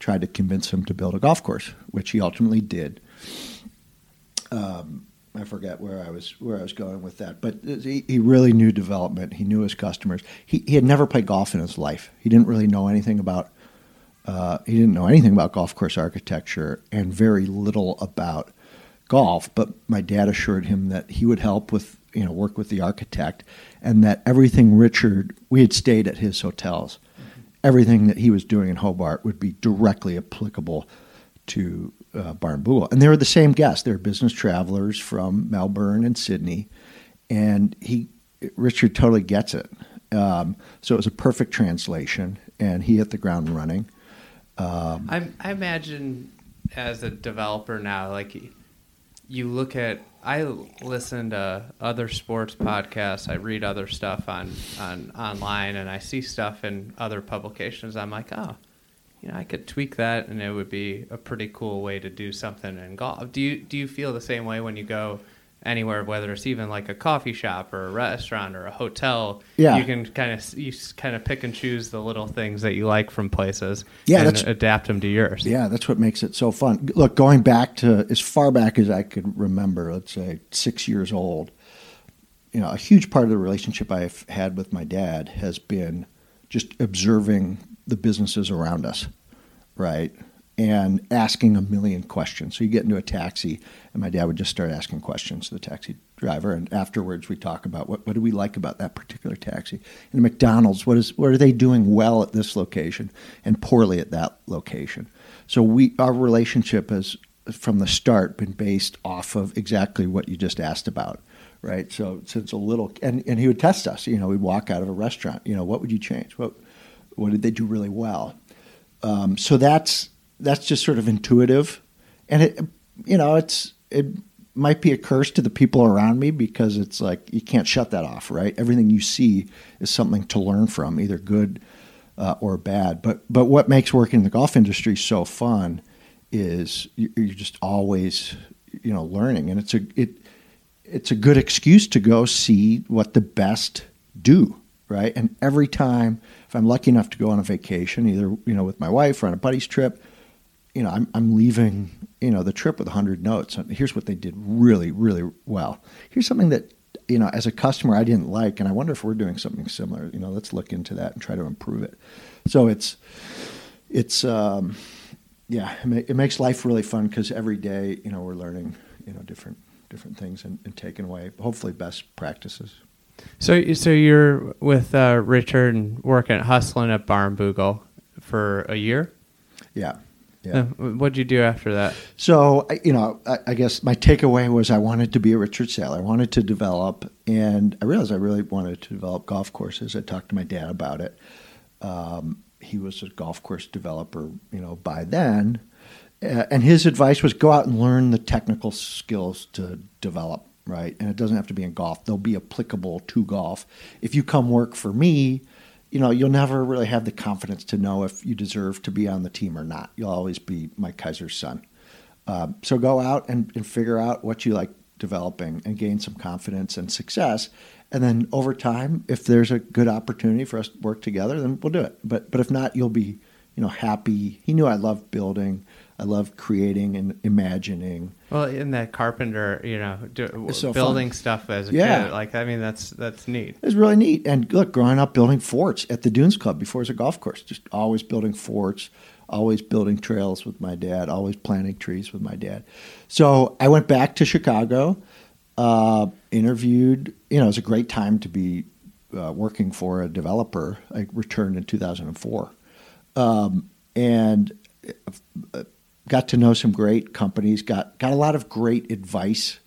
tried 0.00 0.22
to 0.22 0.26
convince 0.26 0.72
him 0.72 0.84
to 0.86 0.94
build 0.94 1.14
a 1.14 1.20
golf 1.20 1.42
course, 1.42 1.72
which 1.90 2.10
he 2.10 2.20
ultimately 2.20 2.60
did. 2.60 3.00
Um, 4.50 5.06
I 5.34 5.44
forget 5.44 5.80
where 5.80 6.04
I 6.04 6.10
was 6.10 6.32
where 6.40 6.58
I 6.58 6.62
was 6.62 6.72
going 6.72 7.02
with 7.02 7.18
that, 7.18 7.40
but 7.40 7.58
he, 7.62 8.04
he 8.08 8.18
really 8.18 8.52
knew 8.52 8.72
development. 8.72 9.34
He 9.34 9.44
knew 9.44 9.60
his 9.60 9.74
customers. 9.74 10.22
He 10.44 10.64
he 10.66 10.74
had 10.74 10.84
never 10.84 11.06
played 11.06 11.26
golf 11.26 11.54
in 11.54 11.60
his 11.60 11.78
life. 11.78 12.10
He 12.18 12.28
didn't 12.28 12.48
really 12.48 12.66
know 12.66 12.88
anything 12.88 13.20
about. 13.20 13.50
Uh, 14.26 14.58
he 14.66 14.74
didn't 14.74 14.92
know 14.92 15.06
anything 15.06 15.32
about 15.32 15.52
golf 15.52 15.74
course 15.74 15.96
architecture 15.96 16.82
and 16.90 17.12
very 17.12 17.46
little 17.46 17.98
about 18.00 18.50
golf. 19.08 19.52
But 19.54 19.70
my 19.88 20.00
dad 20.00 20.28
assured 20.28 20.66
him 20.66 20.88
that 20.88 21.10
he 21.10 21.26
would 21.26 21.40
help 21.40 21.70
with 21.70 21.98
you 22.12 22.24
know 22.24 22.32
work 22.32 22.58
with 22.58 22.68
the 22.68 22.80
architect, 22.80 23.44
and 23.80 24.02
that 24.02 24.22
everything 24.26 24.76
Richard 24.76 25.36
we 25.48 25.60
had 25.60 25.72
stayed 25.72 26.08
at 26.08 26.18
his 26.18 26.40
hotels, 26.40 26.98
mm-hmm. 27.20 27.42
everything 27.62 28.08
that 28.08 28.18
he 28.18 28.30
was 28.30 28.44
doing 28.44 28.68
in 28.68 28.76
Hobart 28.76 29.24
would 29.24 29.38
be 29.38 29.54
directly 29.60 30.16
applicable 30.16 30.88
to 31.46 31.92
uh, 32.14 32.34
and 32.42 33.02
they 33.02 33.08
were 33.08 33.16
the 33.16 33.24
same 33.24 33.52
guests. 33.52 33.84
They 33.84 33.92
were 33.92 33.98
business 33.98 34.32
travelers 34.32 34.98
from 34.98 35.50
Melbourne 35.50 36.04
and 36.04 36.16
Sydney, 36.16 36.68
and 37.28 37.76
he 37.80 38.08
Richard 38.56 38.94
totally 38.94 39.22
gets 39.22 39.54
it. 39.54 39.70
Um, 40.12 40.56
so 40.82 40.94
it 40.94 40.98
was 40.98 41.06
a 41.06 41.12
perfect 41.12 41.52
translation, 41.52 42.38
and 42.58 42.82
he 42.82 42.96
hit 42.96 43.10
the 43.10 43.18
ground 43.18 43.48
running. 43.48 43.88
Um, 44.58 45.08
I, 45.08 45.28
I 45.40 45.52
imagine 45.52 46.32
as 46.74 47.02
a 47.02 47.10
developer 47.10 47.78
now, 47.78 48.10
like 48.10 48.36
you 49.28 49.48
look 49.48 49.76
at 49.76 50.00
I 50.22 50.42
listen 50.82 51.30
to 51.30 51.64
other 51.80 52.08
sports 52.08 52.54
podcasts. 52.54 53.28
I 53.28 53.34
read 53.34 53.64
other 53.64 53.86
stuff 53.86 54.28
on, 54.28 54.52
on 54.78 55.12
online, 55.16 55.76
and 55.76 55.88
I 55.88 55.98
see 55.98 56.20
stuff 56.20 56.62
in 56.62 56.92
other 56.98 57.22
publications. 57.22 57.96
I'm 57.96 58.10
like, 58.10 58.30
oh, 58.36 58.56
you 59.20 59.28
know, 59.28 59.34
I 59.36 59.44
could 59.44 59.66
tweak 59.66 59.96
that, 59.96 60.28
and 60.28 60.40
it 60.40 60.50
would 60.52 60.70
be 60.70 61.06
a 61.10 61.18
pretty 61.18 61.48
cool 61.52 61.82
way 61.82 61.98
to 61.98 62.08
do 62.08 62.32
something 62.32 62.78
in 62.78 62.96
golf. 62.96 63.30
Do 63.32 63.40
you 63.40 63.58
do 63.58 63.76
you 63.76 63.86
feel 63.86 64.12
the 64.12 64.20
same 64.20 64.44
way 64.44 64.60
when 64.60 64.76
you 64.76 64.84
go 64.84 65.20
anywhere, 65.62 66.02
whether 66.02 66.32
it's 66.32 66.46
even 66.46 66.70
like 66.70 66.88
a 66.88 66.94
coffee 66.94 67.34
shop 67.34 67.74
or 67.74 67.86
a 67.86 67.90
restaurant 67.90 68.56
or 68.56 68.66
a 68.66 68.70
hotel? 68.70 69.42
Yeah. 69.58 69.76
you 69.76 69.84
can 69.84 70.06
kind 70.06 70.32
of 70.32 70.58
you 70.58 70.72
kind 70.96 71.14
of 71.14 71.24
pick 71.24 71.44
and 71.44 71.54
choose 71.54 71.90
the 71.90 72.00
little 72.00 72.26
things 72.26 72.62
that 72.62 72.74
you 72.74 72.86
like 72.86 73.10
from 73.10 73.28
places. 73.28 73.84
Yeah, 74.06 74.26
and 74.26 74.46
adapt 74.46 74.86
them 74.86 75.00
to 75.00 75.08
yours. 75.08 75.44
Yeah, 75.44 75.68
that's 75.68 75.86
what 75.86 75.98
makes 75.98 76.22
it 76.22 76.34
so 76.34 76.50
fun. 76.50 76.88
Look, 76.94 77.14
going 77.14 77.42
back 77.42 77.76
to 77.76 78.06
as 78.08 78.20
far 78.20 78.50
back 78.50 78.78
as 78.78 78.88
I 78.88 79.02
could 79.02 79.38
remember, 79.38 79.92
let's 79.92 80.12
say 80.12 80.40
six 80.50 80.88
years 80.88 81.12
old, 81.12 81.50
you 82.52 82.60
know, 82.60 82.70
a 82.70 82.76
huge 82.76 83.10
part 83.10 83.24
of 83.24 83.30
the 83.30 83.38
relationship 83.38 83.92
I've 83.92 84.24
had 84.30 84.56
with 84.56 84.72
my 84.72 84.84
dad 84.84 85.28
has 85.28 85.58
been 85.58 86.06
just 86.48 86.68
observing 86.80 87.58
the 87.90 87.96
businesses 87.96 88.50
around 88.50 88.86
us, 88.86 89.08
right? 89.76 90.14
And 90.56 91.06
asking 91.10 91.56
a 91.56 91.62
million 91.62 92.02
questions. 92.02 92.56
So 92.56 92.64
you 92.64 92.70
get 92.70 92.84
into 92.84 92.96
a 92.96 93.02
taxi, 93.02 93.60
and 93.92 94.02
my 94.02 94.10
dad 94.10 94.24
would 94.24 94.36
just 94.36 94.50
start 94.50 94.70
asking 94.70 95.00
questions 95.00 95.48
to 95.48 95.54
the 95.54 95.60
taxi 95.60 95.96
driver, 96.16 96.52
and 96.52 96.72
afterwards 96.72 97.28
we 97.28 97.36
talk 97.36 97.64
about 97.64 97.88
what, 97.88 98.06
what 98.06 98.12
do 98.12 98.20
we 98.20 98.30
like 98.30 98.56
about 98.56 98.78
that 98.78 98.94
particular 98.94 99.36
taxi. 99.36 99.80
And 100.12 100.20
McDonald's, 100.20 100.86
what 100.86 100.98
is 100.98 101.16
what 101.16 101.30
are 101.30 101.38
they 101.38 101.52
doing 101.52 101.94
well 101.94 102.22
at 102.22 102.32
this 102.32 102.56
location 102.56 103.10
and 103.44 103.60
poorly 103.62 103.98
at 104.00 104.10
that 104.10 104.38
location? 104.46 105.08
So 105.46 105.62
we 105.62 105.94
our 105.98 106.12
relationship 106.12 106.90
has 106.90 107.16
from 107.50 107.78
the 107.78 107.86
start 107.86 108.36
been 108.36 108.52
based 108.52 108.98
off 109.04 109.34
of 109.34 109.56
exactly 109.56 110.06
what 110.06 110.28
you 110.28 110.36
just 110.36 110.60
asked 110.60 110.86
about, 110.86 111.20
right? 111.62 111.90
So 111.90 112.22
since 112.26 112.52
a 112.52 112.56
little 112.56 112.92
and, 113.02 113.24
and 113.26 113.40
he 113.40 113.48
would 113.48 113.58
test 113.58 113.88
us, 113.88 114.06
you 114.06 114.18
know, 114.18 114.28
we'd 114.28 114.40
walk 114.40 114.70
out 114.70 114.82
of 114.82 114.88
a 114.88 114.92
restaurant, 114.92 115.42
you 115.46 115.56
know, 115.56 115.64
what 115.64 115.80
would 115.80 115.90
you 115.90 115.98
change? 115.98 116.38
What 116.38 116.52
what 117.20 117.32
did 117.32 117.42
they 117.42 117.50
do 117.50 117.64
really 117.66 117.88
well? 117.88 118.34
Um, 119.02 119.36
so 119.36 119.56
that's 119.56 120.08
that's 120.40 120.66
just 120.66 120.84
sort 120.84 120.98
of 120.98 121.06
intuitive, 121.08 121.80
and 122.28 122.42
it 122.42 122.60
you 123.04 123.16
know 123.18 123.36
it's 123.36 123.74
it 123.90 124.06
might 124.54 124.80
be 124.80 124.92
a 124.92 124.98
curse 124.98 125.30
to 125.30 125.42
the 125.42 125.50
people 125.50 125.84
around 125.84 126.18
me 126.18 126.30
because 126.30 126.76
it's 126.76 127.00
like 127.00 127.32
you 127.32 127.40
can't 127.40 127.66
shut 127.66 127.90
that 127.90 128.04
off, 128.04 128.30
right? 128.30 128.54
Everything 128.58 128.90
you 128.90 129.00
see 129.00 129.46
is 129.80 129.90
something 129.90 130.24
to 130.24 130.38
learn 130.40 130.66
from, 130.66 130.98
either 131.00 131.18
good 131.18 131.60
uh, 132.18 132.34
or 132.40 132.56
bad. 132.56 133.00
But 133.02 133.22
but 133.30 133.46
what 133.46 133.68
makes 133.68 133.92
working 133.94 134.20
in 134.20 134.24
the 134.24 134.30
golf 134.30 134.56
industry 134.56 134.96
so 134.96 135.24
fun 135.24 135.80
is 136.32 136.88
you- 136.96 137.12
you're 137.16 137.34
just 137.34 137.56
always 137.62 138.34
you 138.82 138.92
know 138.92 139.04
learning, 139.04 139.50
and 139.50 139.60
it's 139.60 139.74
a 139.74 139.80
it 139.96 140.10
it's 140.84 141.10
a 141.10 141.14
good 141.16 141.36
excuse 141.36 141.86
to 141.88 142.00
go 142.00 142.24
see 142.24 142.78
what 142.88 143.14
the 143.14 143.20
best 143.20 143.84
do, 144.20 144.56
right? 144.88 145.12
And 145.16 145.36
every 145.40 145.68
time, 145.68 146.20
if 146.50 146.56
I'm 146.56 146.66
lucky 146.66 146.90
enough 146.90 147.08
to 147.10 147.16
go 147.16 147.30
on 147.30 147.38
a 147.38 147.44
vacation, 147.44 148.08
either 148.08 148.36
you 148.44 148.54
know 148.54 148.64
with 148.64 148.80
my 148.80 148.88
wife 148.88 149.22
or 149.22 149.28
on 149.28 149.32
a 149.32 149.36
buddy's 149.36 149.68
trip, 149.68 150.02
you 150.74 150.82
know, 150.82 150.90
I'm 150.90 151.06
I'm 151.14 151.36
leaving 151.36 151.92
you 152.20 152.32
know 152.32 152.42
the 152.42 152.52
trip 152.52 152.80
with 152.80 152.88
100 152.88 153.22
notes. 153.22 153.56
Here's 153.70 153.94
what 153.94 154.06
they 154.06 154.16
did 154.16 154.34
really 154.36 154.90
really 154.90 155.30
well. 155.46 155.80
Here's 156.10 156.26
something 156.26 156.48
that 156.48 156.74
you 157.06 157.20
know 157.20 157.28
as 157.28 157.46
a 157.46 157.52
customer 157.52 157.94
I 157.94 158.02
didn't 158.02 158.30
like, 158.30 158.58
and 158.58 158.68
I 158.68 158.72
wonder 158.72 158.92
if 158.92 159.04
we're 159.04 159.14
doing 159.14 159.38
something 159.38 159.68
similar. 159.68 160.10
You 160.12 160.18
know, 160.18 160.30
let's 160.30 160.52
look 160.52 160.72
into 160.72 160.92
that 160.94 161.12
and 161.12 161.22
try 161.22 161.36
to 161.36 161.42
improve 161.42 161.84
it. 161.84 161.96
So 162.48 162.66
it's 162.66 162.96
it's 163.88 164.24
um, 164.24 164.74
yeah, 165.48 165.76
it, 165.84 166.10
it 166.10 166.14
makes 166.14 166.40
life 166.40 166.64
really 166.64 166.82
fun 166.82 167.06
because 167.06 167.30
every 167.30 167.58
day 167.58 168.00
you 168.02 168.10
know 168.10 168.22
we're 168.22 168.34
learning 168.34 168.74
you 169.06 169.12
know 169.12 169.20
different 169.20 169.58
different 169.88 170.18
things 170.18 170.44
and, 170.44 170.58
and 170.64 170.76
taking 170.76 171.04
away 171.04 171.30
hopefully 171.38 171.72
best 171.72 172.16
practices. 172.16 172.74
So, 173.38 173.72
so 173.74 173.90
you're 173.90 174.54
with 174.60 174.94
uh, 174.94 175.22
Richard 175.24 175.74
and 175.74 176.02
working 176.04 176.36
at 176.36 176.42
hustling 176.42 176.90
at 176.90 177.06
Barnbougle 177.06 177.80
for 178.20 178.62
a 178.68 178.76
year. 178.76 179.12
Yeah, 179.74 179.96
yeah. 180.42 180.58
Uh, 180.60 180.64
what'd 180.92 181.16
you 181.16 181.24
do 181.24 181.40
after 181.42 181.72
that? 181.74 181.94
So, 182.16 182.66
I- 182.70 182.80
you 182.84 182.92
know, 182.92 183.20
I, 183.26 183.38
I 183.48 183.54
guess 183.54 183.82
my 183.82 183.94
takeaway 183.94 184.52
was 184.52 184.70
I 184.70 184.78
wanted 184.78 185.12
to 185.14 185.20
be 185.20 185.32
a 185.32 185.38
Richard 185.38 185.70
Sattler. 185.70 185.98
I 185.98 186.02
wanted 186.02 186.32
to 186.32 186.42
develop, 186.42 187.10
and 187.26 187.76
I 187.80 187.84
realized 187.86 188.12
I 188.12 188.16
really 188.16 188.42
wanted 188.42 188.82
to 188.82 188.88
develop 188.94 189.26
golf 189.26 189.52
courses. 189.52 189.94
I 189.96 190.00
talked 190.00 190.30
to 190.30 190.34
my 190.34 190.44
dad 190.44 190.68
about 190.68 191.00
it. 191.00 191.18
Um, 191.82 192.42
he 192.60 192.76
was 192.78 193.02
a 193.02 193.08
golf 193.08 193.42
course 193.42 193.66
developer, 193.66 194.30
you 194.52 194.60
know, 194.60 194.76
by 194.76 195.04
then. 195.04 195.60
Uh, 196.22 196.44
and 196.50 196.62
his 196.62 196.84
advice 196.84 197.22
was 197.22 197.32
go 197.32 197.50
out 197.52 197.64
and 197.64 197.80
learn 197.80 198.10
the 198.10 198.18
technical 198.18 198.70
skills 198.70 199.46
to 199.54 199.78
develop, 200.02 200.46
right? 200.70 200.96
And 201.00 201.08
it 201.08 201.16
doesn't 201.16 201.36
have 201.36 201.46
to 201.48 201.54
be 201.54 201.62
in 201.62 201.74
golf, 201.74 202.04
they'll 202.04 202.18
be 202.18 202.36
applicable 202.36 203.00
to 203.00 203.24
golf. 203.24 203.66
If 204.00 204.14
you 204.14 204.22
come 204.22 204.50
work 204.50 204.74
for 204.74 204.92
me, 204.92 205.42
you 205.90 205.98
know, 205.98 206.10
you'll 206.10 206.30
never 206.30 206.64
really 206.64 206.86
have 206.86 207.04
the 207.04 207.12
confidence 207.12 207.64
to 207.64 207.76
know 207.76 208.04
if 208.04 208.24
you 208.24 208.34
deserve 208.34 208.80
to 208.82 208.90
be 208.90 209.08
on 209.08 209.22
the 209.22 209.30
team 209.30 209.58
or 209.58 209.64
not. 209.64 209.90
You'll 209.96 210.10
always 210.10 210.38
be 210.38 210.70
Mike 210.76 210.96
Keiser's 210.96 211.36
son. 211.36 211.66
Um, 212.26 212.56
so 212.62 212.78
go 212.78 213.00
out 213.00 213.28
and, 213.28 213.50
and 213.56 213.66
figure 213.66 213.98
out 213.98 214.24
what 214.24 214.46
you 214.46 214.54
like 214.54 214.70
developing 214.98 215.62
and 215.64 215.76
gain 215.76 215.98
some 215.98 216.14
confidence 216.14 216.76
and 216.76 216.92
success. 216.92 217.48
And 217.90 218.04
then 218.04 218.28
over 218.32 218.54
time, 218.54 219.04
if 219.08 219.24
there's 219.24 219.50
a 219.50 219.58
good 219.58 219.88
opportunity 219.88 220.44
for 220.44 220.58
us 220.58 220.68
to 220.68 220.78
work 220.78 221.02
together, 221.02 221.40
then 221.40 221.58
we'll 221.60 221.72
do 221.72 221.80
it. 221.80 221.98
But 222.04 222.30
but 222.30 222.40
if 222.40 222.50
not, 222.50 222.76
you'll 222.76 222.88
be 222.88 223.18
you 223.56 223.62
know 223.62 223.68
happy. 223.68 224.40
He 224.44 224.54
knew 224.54 224.66
I 224.66 224.76
loved 224.76 225.10
building. 225.10 225.66
I 225.98 226.04
love 226.04 226.36
creating 226.36 226.96
and 226.96 227.18
imagining. 227.24 228.14
Well, 228.30 228.44
in 228.44 228.70
that 228.72 228.92
carpenter, 228.92 229.60
you 229.64 229.78
know, 229.78 229.98
do, 230.12 230.48
so 230.52 230.72
building 230.72 231.08
fun. 231.08 231.14
stuff 231.16 231.50
as 231.50 231.68
a 231.68 231.72
Yeah. 231.74 232.04
kid, 232.04 232.12
like 232.12 232.34
I 232.34 232.44
mean, 232.44 232.60
that's 232.60 232.90
that's 232.90 233.26
neat. 233.28 233.56
It's 233.62 233.74
really 233.74 233.96
neat. 233.96 234.26
And 234.26 234.52
look, 234.52 234.72
growing 234.72 234.98
up 234.98 235.14
building 235.14 235.40
forts 235.40 235.86
at 235.90 236.02
the 236.02 236.10
Dunes 236.10 236.36
Club 236.36 236.58
before 236.58 236.80
it 236.80 236.82
was 236.82 236.90
a 236.90 236.94
golf 236.94 237.18
course, 237.20 237.42
just 237.42 237.62
always 237.72 238.02
building 238.02 238.32
forts, 238.32 238.90
always 239.28 239.62
building 239.62 239.98
trails 239.98 240.44
with 240.46 240.60
my 240.60 240.74
dad, 240.76 241.08
always 241.08 241.36
planting 241.36 241.76
trees 241.76 242.12
with 242.12 242.22
my 242.22 242.36
dad. 242.36 242.64
So 243.08 243.56
I 243.60 243.68
went 243.68 243.88
back 243.88 244.14
to 244.16 244.24
Chicago, 244.24 244.96
uh, 245.58 246.06
interviewed. 246.30 247.14
You 247.30 247.38
know, 247.38 247.44
it 247.44 247.48
was 247.48 247.58
a 247.58 247.62
great 247.62 247.88
time 247.88 248.18
to 248.20 248.28
be 248.28 248.64
uh, 249.16 249.32
working 249.32 249.72
for 249.72 250.02
a 250.02 250.08
developer. 250.08 250.78
I 250.94 251.06
returned 251.12 251.56
in 251.56 251.64
2004. 251.64 252.50
Um, 253.16 253.70
and 253.96 254.52
uh, 255.52 255.64
got 256.08 256.28
to 256.28 256.36
know 256.36 256.54
some 256.54 256.72
great 256.72 257.12
companies, 257.12 257.62
got, 257.62 257.98
got 257.98 258.12
a 258.12 258.16
lot 258.16 258.34
of 258.34 258.48
great 258.48 258.90
advice 258.90 259.60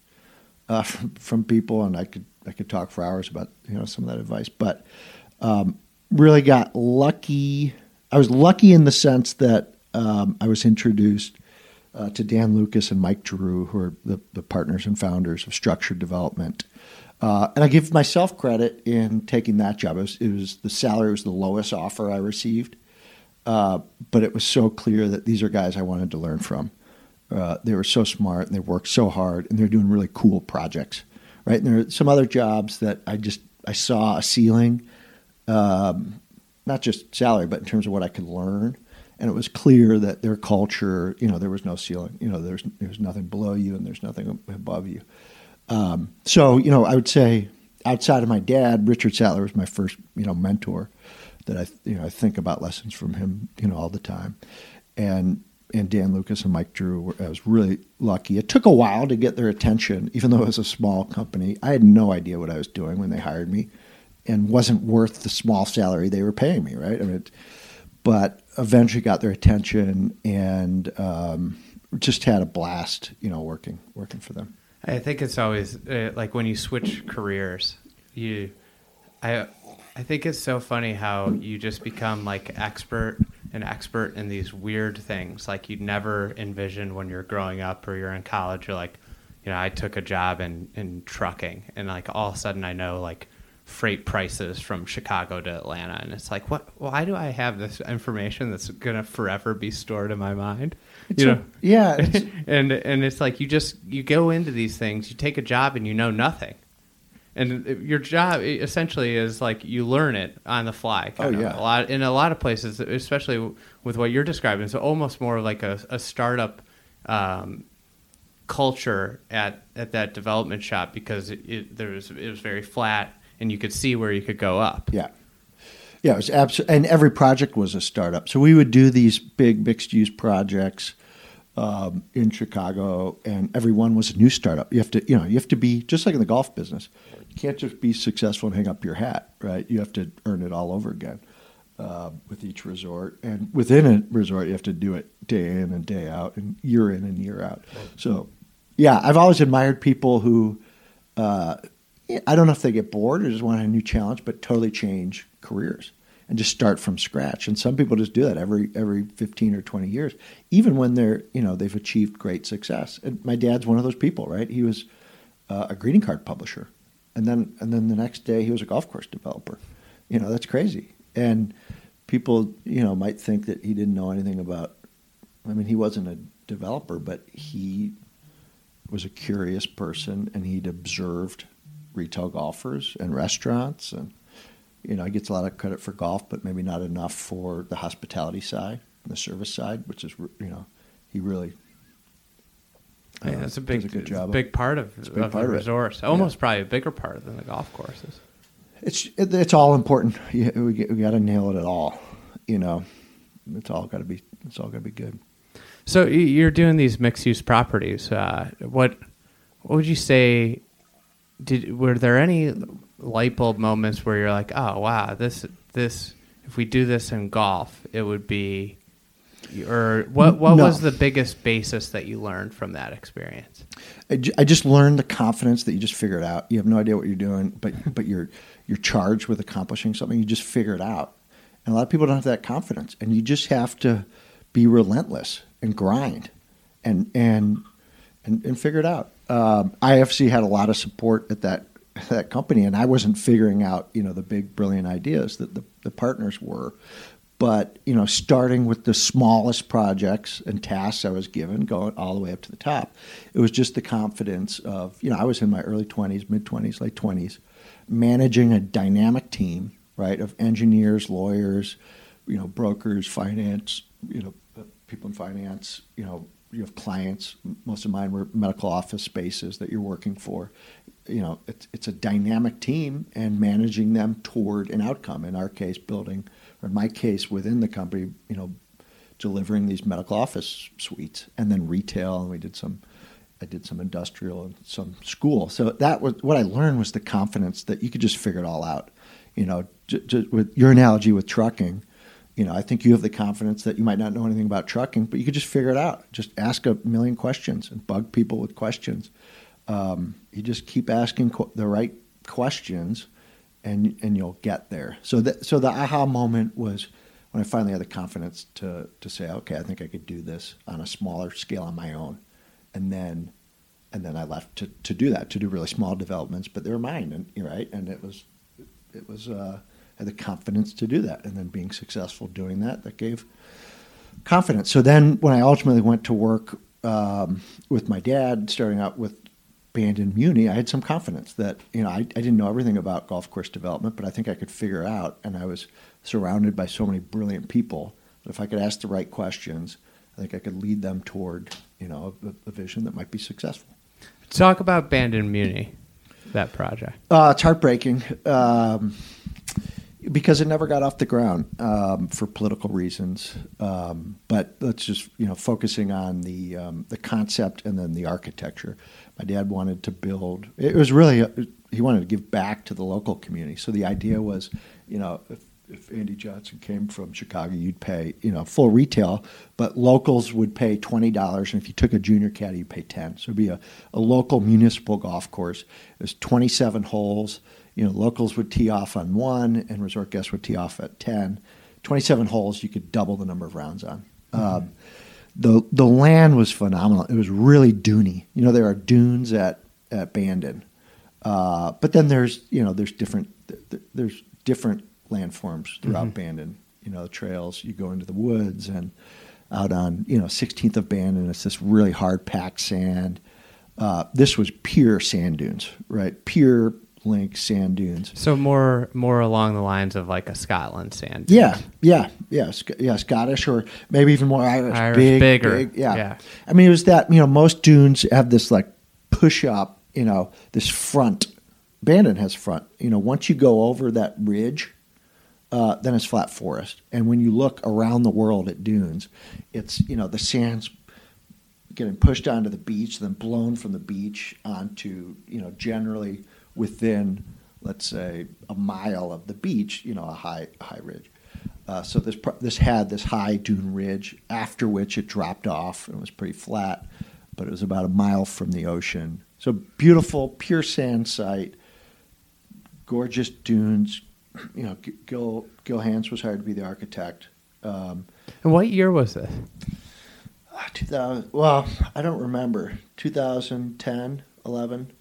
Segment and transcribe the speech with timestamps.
[0.69, 3.85] uh, from, from people, and I could I could talk for hours about you know
[3.85, 4.85] some of that advice, but
[5.39, 5.79] um,
[6.11, 7.73] really got lucky.
[8.11, 11.37] I was lucky in the sense that um, I was introduced
[11.95, 15.53] uh, to Dan Lucas and Mike Drew, who are the, the partners and founders of
[15.53, 16.63] Structured Development.
[17.21, 19.97] Uh, and I give myself credit in taking that job.
[19.97, 22.75] It was, it was the salary was the lowest offer I received,
[23.45, 23.79] uh,
[24.11, 26.71] but it was so clear that these are guys I wanted to learn from.
[27.31, 30.39] Uh, they were so smart and they worked so hard and they're doing really cool
[30.39, 31.03] projects,
[31.45, 31.57] right?
[31.57, 34.87] And there are some other jobs that I just I saw a ceiling,
[35.47, 36.21] um,
[36.65, 38.77] not just salary, but in terms of what I could learn.
[39.19, 42.17] And it was clear that their culture, you know, there was no ceiling.
[42.19, 45.01] You know, there's there's nothing below you and there's nothing above you.
[45.69, 47.49] Um, so you know, I would say
[47.85, 50.89] outside of my dad, Richard Sattler was my first you know mentor
[51.43, 54.35] that I you know I think about lessons from him you know all the time,
[54.97, 57.01] and and Dan Lucas and Mike Drew.
[57.01, 58.37] Were, I was really lucky.
[58.37, 61.57] It took a while to get their attention, even though it was a small company.
[61.63, 63.69] I had no idea what I was doing when they hired me,
[64.25, 66.75] and wasn't worth the small salary they were paying me.
[66.75, 67.01] Right?
[67.01, 67.31] I mean, it,
[68.03, 71.57] but eventually got their attention and um,
[71.97, 73.11] just had a blast.
[73.19, 74.55] You know, working working for them.
[74.85, 77.77] I think it's always uh, like when you switch careers,
[78.13, 78.51] you,
[79.21, 79.47] I,
[79.95, 83.19] I think it's so funny how you just become like expert
[83.53, 87.95] an expert in these weird things like you'd never envision when you're growing up or
[87.95, 88.67] you're in college.
[88.67, 88.97] You're like,
[89.45, 92.63] you know, I took a job in in trucking, and like all of a sudden
[92.63, 93.27] I know like
[93.65, 96.67] freight prices from Chicago to Atlanta, and it's like, what?
[96.77, 100.75] Why do I have this information that's gonna forever be stored in my mind?
[101.09, 101.97] It's a- yeah,
[102.47, 105.75] and and it's like you just you go into these things, you take a job,
[105.75, 106.55] and you know nothing.
[107.35, 111.11] And your job essentially is like you learn it on the fly.
[111.17, 111.43] Kind Oh, of.
[111.43, 111.57] yeah.
[111.57, 114.63] a lot in a lot of places, especially with what you're describing.
[114.65, 116.61] It's almost more like a, a startup
[117.07, 117.63] um,
[118.47, 123.13] culture at, at that development shop because it, it there was it was very flat
[123.39, 124.89] and you could see where you could go up.
[124.93, 125.07] Yeah.
[126.03, 128.27] Yeah, it was absolutely, and every project was a startup.
[128.27, 130.95] So we would do these big mixed use projects
[131.55, 134.73] um, in Chicago, and every one was a new startup.
[134.73, 136.89] You have to, you know, you have to be just like in the golf business.
[137.33, 139.69] You can't just be successful and hang up your hat, right?
[139.69, 141.19] You have to earn it all over again
[141.79, 145.73] uh, with each resort, and within a resort, you have to do it day in
[145.73, 147.65] and day out, and year in and year out.
[147.97, 148.29] So,
[148.77, 150.61] yeah, I've always admired people who.
[151.17, 151.57] Uh,
[152.27, 154.69] I don't know if they get bored or just want a new challenge, but totally
[154.69, 155.93] change careers
[156.27, 157.47] and just start from scratch.
[157.47, 160.13] And some people just do that every every fifteen or twenty years,
[160.51, 162.99] even when they're you know they've achieved great success.
[163.03, 164.49] And my dad's one of those people, right?
[164.49, 164.85] He was
[165.49, 166.67] uh, a greeting card publisher,
[167.15, 169.59] and then and then the next day he was a golf course developer.
[170.09, 170.93] You know that's crazy.
[171.15, 171.53] And
[172.07, 174.77] people you know might think that he didn't know anything about.
[175.47, 176.17] I mean, he wasn't a
[176.47, 177.93] developer, but he
[178.89, 181.45] was a curious person, and he'd observed
[181.93, 184.13] retail golfers and restaurants and
[184.83, 187.65] you know he gets a lot of credit for golf but maybe not enough for
[187.69, 190.65] the hospitality side and the service side which is you know
[191.07, 191.53] he really
[193.25, 194.31] uh, Yeah, that's a big, a job of.
[194.31, 195.57] big part of, It's a big of part the of it.
[195.57, 196.03] resorts.
[196.03, 198.19] Almost probably a bigger part than the golf courses.
[198.81, 200.61] it's it, it's all important you, we,
[200.93, 201.97] we got to nail it at all
[202.47, 202.83] you know
[203.55, 205.17] it's all got to be it's all got to be good
[205.85, 208.11] So you're doing these mixed use properties.
[208.11, 208.97] Uh, what
[209.61, 210.61] what would you say?
[211.43, 212.53] Did were there any
[212.99, 216.13] light bulb moments where you're like, oh wow, this this
[216.45, 218.77] if we do this in golf, it would be,
[219.67, 220.65] or what what No.
[220.65, 223.63] was the biggest basis that you learned from that experience?
[224.09, 226.45] I, ju- I just learned the confidence that you just figure it out.
[226.51, 228.29] You have no idea what you're doing, but but you're
[228.67, 230.17] you're charged with accomplishing something.
[230.17, 231.13] You just figure it out,
[231.65, 232.95] and a lot of people don't have that confidence.
[233.01, 234.05] And you just have to
[234.53, 236.29] be relentless and grind,
[236.83, 237.63] and and
[238.25, 239.11] and, and figure it out.
[239.29, 241.67] Um, IFC had a lot of support at that
[242.09, 245.63] that company, and I wasn't figuring out you know the big brilliant ideas that the,
[245.83, 246.73] the partners were.
[247.43, 252.13] But you know, starting with the smallest projects and tasks I was given, going all
[252.13, 252.95] the way up to the top,
[253.33, 256.45] it was just the confidence of you know I was in my early twenties, mid
[256.45, 257.39] twenties, late twenties,
[257.89, 261.75] managing a dynamic team, right, of engineers, lawyers,
[262.27, 267.35] you know, brokers, finance, you know, people in finance, you know, you have clients.
[267.65, 270.53] Most of mine were medical office spaces that you're working for.
[271.07, 275.25] You know, it's it's a dynamic team and managing them toward an outcome.
[275.25, 276.25] In our case, building,
[276.63, 278.55] or in my case, within the company, you know,
[279.19, 282.81] delivering these medical office suites, and then retail, and we did some.
[283.41, 285.49] I did some industrial and some school.
[285.49, 288.45] So that was what I learned was the confidence that you could just figure it
[288.45, 288.89] all out.
[289.35, 291.83] You know, j- j- with your analogy with trucking,
[292.35, 294.67] you know, I think you have the confidence that you might not know anything about
[294.67, 296.09] trucking, but you could just figure it out.
[296.13, 299.11] Just ask a million questions and bug people with questions.
[299.67, 301.93] Um, you just keep asking the right
[302.27, 303.07] questions,
[303.63, 304.97] and and you'll get there.
[305.01, 306.87] So that so the aha moment was
[307.31, 310.21] when I finally had the confidence to to say, okay, I think I could do
[310.21, 312.19] this on a smaller scale on my own,
[312.73, 313.31] and then
[313.91, 316.71] and then I left to, to do that to do really small developments, but they
[316.71, 318.25] were mine, and right, and it was
[318.93, 319.59] it was uh,
[319.95, 323.25] had the confidence to do that, and then being successful doing that that gave
[324.25, 324.69] confidence.
[324.69, 329.15] So then when I ultimately went to work um, with my dad, starting out with
[329.73, 333.07] Bandon Muni, I had some confidence that you know I, I didn't know everything about
[333.07, 335.67] golf course development, but I think I could figure out, and I was
[336.03, 339.77] surrounded by so many brilliant people that if I could ask the right questions,
[340.15, 343.17] I think I could lead them toward you know a, a vision that might be
[343.17, 343.75] successful.
[344.29, 345.73] Talk about Bandon Muni,
[346.33, 346.97] that project.
[347.09, 348.95] Uh, it's heartbreaking um,
[350.11, 353.35] because it never got off the ground um, for political reasons.
[353.59, 358.05] Um, but let's just you know focusing on the um, the concept and then the
[358.05, 358.77] architecture.
[359.17, 360.47] My dad wanted to build.
[360.57, 361.25] It was really
[361.71, 363.55] he wanted to give back to the local community.
[363.55, 364.49] So the idea was,
[364.87, 369.23] you know, if, if Andy Johnson came from Chicago, you'd pay you know full retail,
[369.57, 372.81] but locals would pay twenty dollars, and if you took a junior caddy, you pay
[372.81, 373.17] ten.
[373.17, 373.59] So it'd be a,
[373.93, 375.61] a local municipal golf course.
[375.61, 377.39] It was twenty seven holes.
[377.75, 380.99] You know, locals would tee off on one, and resort guests would tee off at
[380.99, 381.39] ten.
[381.81, 384.05] Twenty seven holes, you could double the number of rounds on.
[384.31, 384.73] Um,
[385.35, 387.05] the the land was phenomenal.
[387.05, 388.25] It was really duny.
[388.33, 389.59] You know, there are dunes at
[389.91, 390.63] at Bandon,
[391.23, 393.29] uh, but then there's you know there's different
[393.93, 396.21] there's different landforms throughout mm-hmm.
[396.21, 396.57] Bandon.
[396.83, 398.91] You know, the trails you go into the woods and
[399.51, 401.29] out on you know 16th of Bandon.
[401.29, 403.19] It's this really hard packed sand.
[403.77, 406.23] Uh, this was pure sand dunes, right?
[406.25, 408.11] Pure link sand dunes.
[408.15, 411.27] So more more along the lines of like a Scotland sand.
[411.27, 411.37] Dune.
[411.37, 414.75] Yeah, yeah, yeah, yeah, Scottish or maybe even more Irish.
[414.75, 415.49] Irish big, bigger.
[415.51, 415.95] Big, yeah.
[415.95, 416.17] yeah.
[416.47, 418.67] I mean, it was that you know most dunes have this like
[419.09, 421.27] push up, you know, this front.
[421.81, 422.65] Bandon has front.
[422.79, 424.73] You know, once you go over that ridge,
[425.51, 426.81] uh, then it's flat forest.
[426.91, 429.07] And when you look around the world at dunes,
[429.51, 430.69] it's you know the sand's
[431.75, 436.23] getting pushed onto the beach, then blown from the beach onto you know generally
[436.55, 437.23] within,
[437.61, 441.09] let's say, a mile of the beach, you know, a high high ridge.
[441.67, 445.99] Uh, so this this had this high dune ridge, after which it dropped off and
[445.99, 446.85] was pretty flat,
[447.35, 449.23] but it was about a mile from the ocean.
[449.37, 451.55] So beautiful, pure sand site,
[452.85, 454.01] gorgeous dunes.
[454.55, 457.27] You know, Gil Gil Hanse was hired to be the architect.
[457.61, 458.07] Um,
[458.43, 459.31] and what year was this?
[460.53, 461.29] Uh, 2000.
[461.31, 462.77] Well, I don't remember.
[462.97, 464.91] 2010, 11.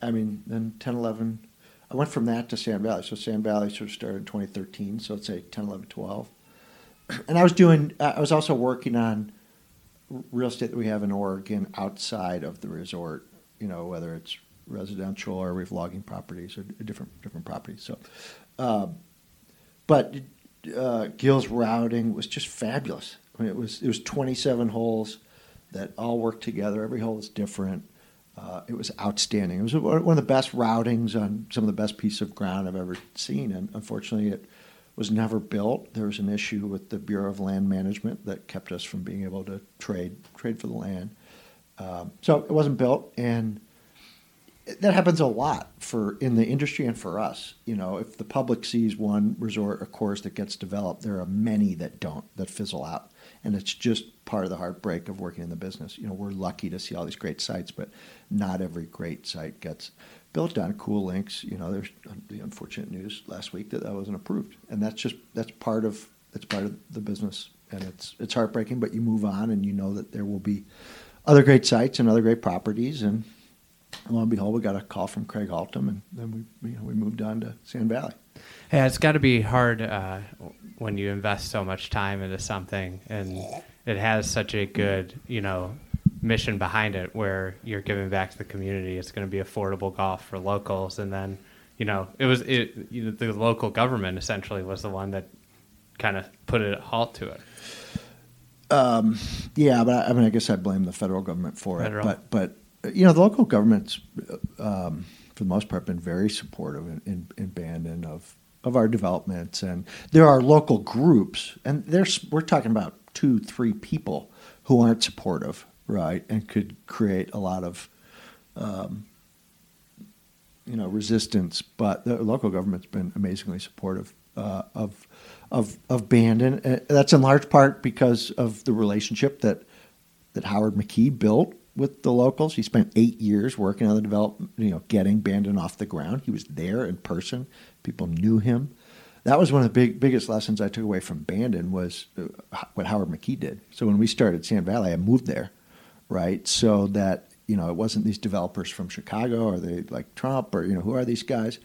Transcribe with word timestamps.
I 0.00 0.10
mean, 0.10 0.42
then 0.46 0.74
10, 0.78 0.94
11. 0.94 1.46
I 1.90 1.96
went 1.96 2.10
from 2.10 2.26
that 2.26 2.48
to 2.50 2.56
Sand 2.56 2.82
Valley. 2.82 3.02
So 3.02 3.16
Sand 3.16 3.44
Valley 3.44 3.70
sort 3.70 3.88
of 3.88 3.92
started 3.92 4.18
in 4.18 4.24
2013. 4.24 5.00
So 5.00 5.14
let's 5.14 5.26
say 5.26 5.40
10, 5.50 5.66
11, 5.66 5.86
12. 5.86 6.30
And 7.26 7.38
I 7.38 7.42
was 7.42 7.52
doing, 7.52 7.92
I 7.98 8.20
was 8.20 8.30
also 8.30 8.54
working 8.54 8.94
on 8.94 9.32
real 10.30 10.48
estate 10.48 10.70
that 10.70 10.76
we 10.76 10.86
have 10.86 11.02
in 11.02 11.12
Oregon 11.12 11.72
outside 11.76 12.44
of 12.44 12.60
the 12.60 12.68
resort, 12.68 13.26
you 13.58 13.66
know, 13.68 13.86
whether 13.86 14.14
it's 14.14 14.36
residential 14.66 15.34
or 15.34 15.54
we 15.54 15.62
have 15.62 15.72
logging 15.72 16.02
properties 16.02 16.58
or 16.58 16.62
different 16.62 17.20
different 17.22 17.46
properties. 17.46 17.82
So, 17.82 17.98
uh, 18.58 18.88
but 19.86 20.14
uh, 20.76 21.08
Gil's 21.16 21.48
routing 21.48 22.14
was 22.14 22.26
just 22.26 22.48
fabulous. 22.48 23.16
I 23.38 23.42
mean, 23.42 23.50
it 23.50 23.56
was 23.56 23.82
it 23.82 23.88
was 23.88 24.00
27 24.00 24.68
holes 24.68 25.18
that 25.72 25.92
all 25.98 26.18
worked 26.18 26.42
together. 26.42 26.82
Every 26.82 27.00
hole 27.00 27.16
was 27.16 27.28
different. 27.28 27.88
Uh, 28.38 28.62
it 28.68 28.76
was 28.76 28.92
outstanding. 29.00 29.58
It 29.58 29.62
was 29.62 29.74
one 29.74 30.06
of 30.06 30.16
the 30.16 30.22
best 30.22 30.52
routings 30.52 31.20
on 31.20 31.46
some 31.50 31.64
of 31.64 31.66
the 31.66 31.72
best 31.72 31.98
piece 31.98 32.20
of 32.20 32.34
ground 32.34 32.68
I've 32.68 32.76
ever 32.76 32.96
seen, 33.14 33.50
and 33.50 33.68
unfortunately, 33.74 34.28
it 34.30 34.44
was 34.94 35.10
never 35.10 35.40
built. 35.40 35.94
There 35.94 36.06
was 36.06 36.18
an 36.20 36.28
issue 36.28 36.66
with 36.66 36.90
the 36.90 36.98
Bureau 36.98 37.30
of 37.30 37.40
Land 37.40 37.68
Management 37.68 38.26
that 38.26 38.46
kept 38.46 38.70
us 38.70 38.84
from 38.84 39.02
being 39.02 39.24
able 39.24 39.44
to 39.44 39.60
trade 39.78 40.16
trade 40.36 40.60
for 40.60 40.68
the 40.68 40.74
land. 40.74 41.16
Um, 41.78 42.12
so 42.22 42.38
it 42.38 42.50
wasn't 42.50 42.76
built, 42.76 43.12
and 43.16 43.60
that 44.80 44.94
happens 44.94 45.20
a 45.20 45.26
lot 45.26 45.72
for 45.80 46.16
in 46.20 46.36
the 46.36 46.44
industry 46.44 46.86
and 46.86 46.96
for 46.96 47.18
us. 47.18 47.54
You 47.64 47.74
know, 47.74 47.96
if 47.96 48.18
the 48.18 48.24
public 48.24 48.64
sees 48.64 48.96
one 48.96 49.34
resort 49.38 49.82
or 49.82 49.86
course 49.86 50.20
that 50.20 50.34
gets 50.34 50.54
developed, 50.54 51.02
there 51.02 51.18
are 51.18 51.26
many 51.26 51.74
that 51.74 51.98
don't 51.98 52.24
that 52.36 52.50
fizzle 52.50 52.84
out 52.84 53.10
and 53.44 53.54
it's 53.54 53.74
just 53.74 54.24
part 54.24 54.44
of 54.44 54.50
the 54.50 54.56
heartbreak 54.56 55.08
of 55.08 55.20
working 55.20 55.42
in 55.42 55.50
the 55.50 55.56
business. 55.56 55.98
You 55.98 56.06
know, 56.06 56.12
we're 56.12 56.30
lucky 56.30 56.68
to 56.70 56.78
see 56.78 56.94
all 56.94 57.04
these 57.04 57.16
great 57.16 57.40
sites, 57.40 57.70
but 57.70 57.88
not 58.30 58.60
every 58.60 58.86
great 58.86 59.26
site 59.26 59.60
gets 59.60 59.90
built 60.32 60.58
on 60.58 60.74
Coul 60.74 61.04
Links. 61.04 61.44
You 61.44 61.58
know, 61.58 61.72
there's 61.72 61.88
the 62.28 62.40
unfortunate 62.40 62.90
news 62.90 63.22
last 63.26 63.52
week 63.52 63.70
that 63.70 63.82
that 63.82 63.94
wasn't 63.94 64.16
approved, 64.16 64.56
and 64.68 64.82
that's 64.82 65.00
just 65.00 65.16
that's 65.34 65.50
part 65.52 65.84
of 65.84 66.08
that's 66.32 66.44
part 66.44 66.64
of 66.64 66.76
the 66.90 67.00
business, 67.00 67.50
and 67.70 67.82
it's 67.84 68.14
it's 68.18 68.34
heartbreaking. 68.34 68.80
But 68.80 68.94
you 68.94 69.00
move 69.00 69.24
on, 69.24 69.50
and 69.50 69.64
you 69.64 69.72
know 69.72 69.94
that 69.94 70.12
there 70.12 70.24
will 70.24 70.40
be 70.40 70.64
other 71.26 71.42
great 71.42 71.66
sites 71.66 71.98
and 71.98 72.08
other 72.08 72.22
great 72.22 72.42
properties, 72.42 73.02
and 73.02 73.24
lo 74.10 74.20
and 74.20 74.30
behold, 74.30 74.54
we 74.54 74.60
got 74.60 74.76
a 74.76 74.80
call 74.80 75.06
from 75.06 75.24
Craig 75.24 75.48
Haltom, 75.48 75.88
and 75.88 76.02
then 76.12 76.46
we 76.62 76.70
you 76.70 76.76
know, 76.76 76.84
we 76.84 76.94
moved 76.94 77.22
on 77.22 77.40
to 77.40 77.54
Sand 77.62 77.88
Valley. 77.88 78.14
Yeah, 78.72 78.86
it's 78.86 78.98
got 78.98 79.12
to 79.12 79.20
be 79.20 79.40
hard 79.40 79.82
uh, 79.82 80.20
when 80.78 80.96
you 80.96 81.10
invest 81.10 81.50
so 81.50 81.64
much 81.64 81.90
time 81.90 82.22
into 82.22 82.38
something 82.38 83.00
and 83.08 83.36
it 83.84 83.96
has 83.96 84.30
such 84.30 84.54
a 84.54 84.64
good, 84.66 85.18
you 85.26 85.40
know, 85.40 85.74
mission 86.22 86.58
behind 86.58 86.94
it 86.94 87.14
where 87.14 87.56
you're 87.62 87.80
giving 87.80 88.08
back 88.08 88.30
to 88.30 88.38
the 88.38 88.44
community. 88.44 88.96
It's 88.96 89.12
going 89.12 89.26
to 89.26 89.30
be 89.30 89.38
affordable 89.42 89.94
golf 89.94 90.24
for 90.24 90.38
locals, 90.38 90.98
and 90.98 91.12
then, 91.12 91.38
you 91.76 91.84
know, 91.84 92.08
it 92.18 92.26
was 92.26 92.42
it, 92.42 92.88
you 92.90 93.04
know, 93.04 93.10
the 93.10 93.32
local 93.32 93.70
government 93.70 94.18
essentially 94.18 94.62
was 94.62 94.82
the 94.82 94.90
one 94.90 95.12
that 95.12 95.28
kind 95.98 96.16
of 96.16 96.28
put 96.46 96.62
a 96.62 96.80
halt 96.80 97.14
to 97.16 97.28
it. 97.28 97.40
Um, 98.70 99.18
yeah, 99.56 99.82
but 99.84 100.06
I, 100.06 100.10
I, 100.10 100.12
mean, 100.12 100.24
I 100.24 100.30
guess 100.30 100.50
I 100.50 100.56
blame 100.56 100.84
the 100.84 100.92
federal 100.92 101.22
government 101.22 101.58
for 101.58 101.80
federal. 101.80 102.08
it. 102.08 102.18
But 102.30 102.56
but 102.82 102.92
you 102.94 103.04
know, 103.04 103.12
the 103.12 103.20
local 103.20 103.44
governments, 103.44 104.00
um, 104.58 105.04
for 105.34 105.44
the 105.44 105.48
most 105.48 105.68
part, 105.68 105.86
been 105.86 105.98
very 105.98 106.30
supportive 106.30 106.86
in, 106.86 107.02
in, 107.06 107.28
in 107.36 107.46
Bandon 107.46 108.04
of 108.04 108.36
of 108.64 108.76
our 108.76 108.88
developments, 108.88 109.62
and 109.62 109.86
there 110.12 110.26
are 110.26 110.40
local 110.40 110.78
groups, 110.78 111.58
and 111.64 111.84
there's 111.86 112.24
we're 112.30 112.40
talking 112.40 112.70
about 112.70 112.94
two, 113.14 113.38
three 113.38 113.72
people 113.72 114.30
who 114.64 114.80
aren't 114.80 115.02
supportive, 115.02 115.66
right, 115.86 116.24
and 116.28 116.48
could 116.48 116.76
create 116.86 117.30
a 117.32 117.38
lot 117.38 117.64
of, 117.64 117.88
um, 118.56 119.06
you 120.66 120.76
know, 120.76 120.86
resistance. 120.88 121.62
But 121.62 122.04
the 122.04 122.22
local 122.22 122.50
government's 122.50 122.86
been 122.86 123.12
amazingly 123.14 123.58
supportive 123.58 124.14
uh, 124.36 124.62
of 124.74 125.06
of 125.50 125.78
of 125.88 126.08
Bandon. 126.08 126.60
Uh, 126.64 126.80
that's 126.88 127.12
in 127.12 127.22
large 127.22 127.48
part 127.48 127.82
because 127.82 128.30
of 128.32 128.64
the 128.64 128.72
relationship 128.72 129.40
that 129.40 129.62
that 130.34 130.44
Howard 130.44 130.74
McKee 130.74 131.16
built 131.16 131.54
with 131.78 132.02
the 132.02 132.12
locals. 132.12 132.54
He 132.54 132.62
spent 132.62 132.92
eight 132.96 133.20
years 133.20 133.56
working 133.56 133.86
on 133.86 133.94
the 133.94 134.02
development, 134.02 134.50
you 134.56 134.70
know, 134.70 134.82
getting 134.88 135.20
Bandon 135.20 135.58
off 135.58 135.78
the 135.78 135.86
ground. 135.86 136.22
He 136.24 136.30
was 136.30 136.44
there 136.44 136.84
in 136.84 136.96
person. 136.98 137.46
People 137.88 138.06
knew 138.06 138.38
him. 138.38 138.74
That 139.24 139.38
was 139.38 139.50
one 139.50 139.62
of 139.62 139.64
the 139.64 139.72
big 139.72 139.98
biggest 139.98 140.28
lessons 140.28 140.60
I 140.60 140.68
took 140.68 140.84
away 140.84 141.00
from 141.00 141.20
Bandon 141.20 141.72
was 141.72 142.04
uh, 142.18 142.24
what 142.74 142.86
Howard 142.86 143.08
McKee 143.08 143.40
did. 143.40 143.62
So 143.70 143.86
when 143.86 143.96
we 143.96 144.06
started 144.06 144.44
Sand 144.44 144.66
Valley, 144.66 144.92
I 144.92 144.96
moved 144.98 145.26
there, 145.26 145.52
right? 146.10 146.46
So 146.46 146.86
that 146.88 147.30
you 147.46 147.56
know 147.56 147.70
it 147.70 147.76
wasn't 147.76 148.04
these 148.04 148.18
developers 148.18 148.70
from 148.70 148.90
Chicago 148.90 149.44
or 149.44 149.58
they 149.58 149.84
like 149.88 150.14
Trump 150.14 150.54
or 150.54 150.64
you 150.64 150.74
know 150.74 150.82
who 150.82 150.94
are 150.94 151.06
these 151.06 151.22
guys? 151.22 151.60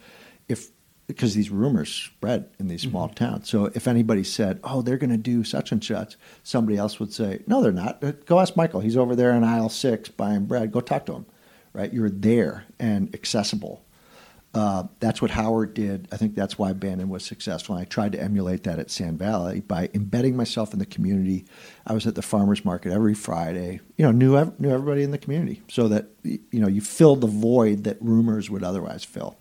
If 0.48 0.70
because 1.08 1.36
these 1.36 1.50
rumors 1.50 1.94
spread 1.94 2.50
in 2.58 2.70
these 2.70 2.84
small 2.84 3.08
mm-hmm. 3.08 3.16
towns. 3.16 3.50
So 3.50 3.66
if 3.66 3.86
anybody 3.86 4.24
said, 4.24 4.62
"Oh, 4.64 4.82
they're 4.82 4.96
going 4.98 5.10
to 5.10 5.18
do 5.18 5.44
such 5.44 5.74
and 5.74 5.84
such," 5.84 6.16
somebody 6.42 6.78
else 6.78 7.02
would 7.02 7.12
say, 7.12 7.42
"No, 7.48 7.62
they're 7.62 7.74
not. 7.74 8.02
Uh, 8.02 8.14
go 8.26 8.40
ask 8.40 8.56
Michael. 8.56 8.80
He's 8.80 8.96
over 8.96 9.14
there 9.14 9.32
in 9.32 9.44
aisle 9.44 9.68
six 9.68 10.08
buying 10.08 10.46
bread. 10.46 10.72
Go 10.72 10.80
talk 10.80 11.06
to 11.08 11.16
him." 11.16 11.26
Right? 11.74 11.92
You're 11.92 12.10
there 12.10 12.64
and 12.80 13.14
accessible. 13.14 13.84
Uh, 14.54 14.84
that's 15.00 15.20
what 15.20 15.32
Howard 15.32 15.74
did. 15.74 16.08
I 16.12 16.18
think 16.18 16.36
that's 16.36 16.60
why 16.60 16.74
Bandon 16.74 17.10
was 17.10 17.26
successful. 17.26 17.76
And 17.76 17.82
I 17.82 17.86
tried 17.86 18.12
to 18.12 18.22
emulate 18.22 18.64
that 18.64 18.78
at 18.78 18.92
Sand 18.92 19.18
Valley 19.18 19.62
by 19.62 19.90
embedding 19.96 20.36
myself 20.36 20.74
in 20.74 20.80
the 20.80 20.86
community. 20.86 21.46
I 21.88 21.94
was 21.94 22.06
at 22.06 22.14
the 22.14 22.22
farmers 22.22 22.64
market 22.64 22.92
every 22.92 23.16
Friday. 23.16 23.80
You 23.98 24.06
know, 24.06 24.12
knew 24.12 24.54
knew 24.60 24.70
everybody 24.70 25.02
in 25.02 25.10
the 25.10 25.18
community, 25.18 25.64
so 25.70 25.88
that 25.88 26.10
you 26.24 26.40
know 26.54 26.68
you 26.68 26.82
filled 26.82 27.22
the 27.22 27.28
void 27.28 27.84
that 27.86 27.98
rumors 28.00 28.50
would 28.52 28.64
otherwise 28.64 29.04
fill. 29.04 29.38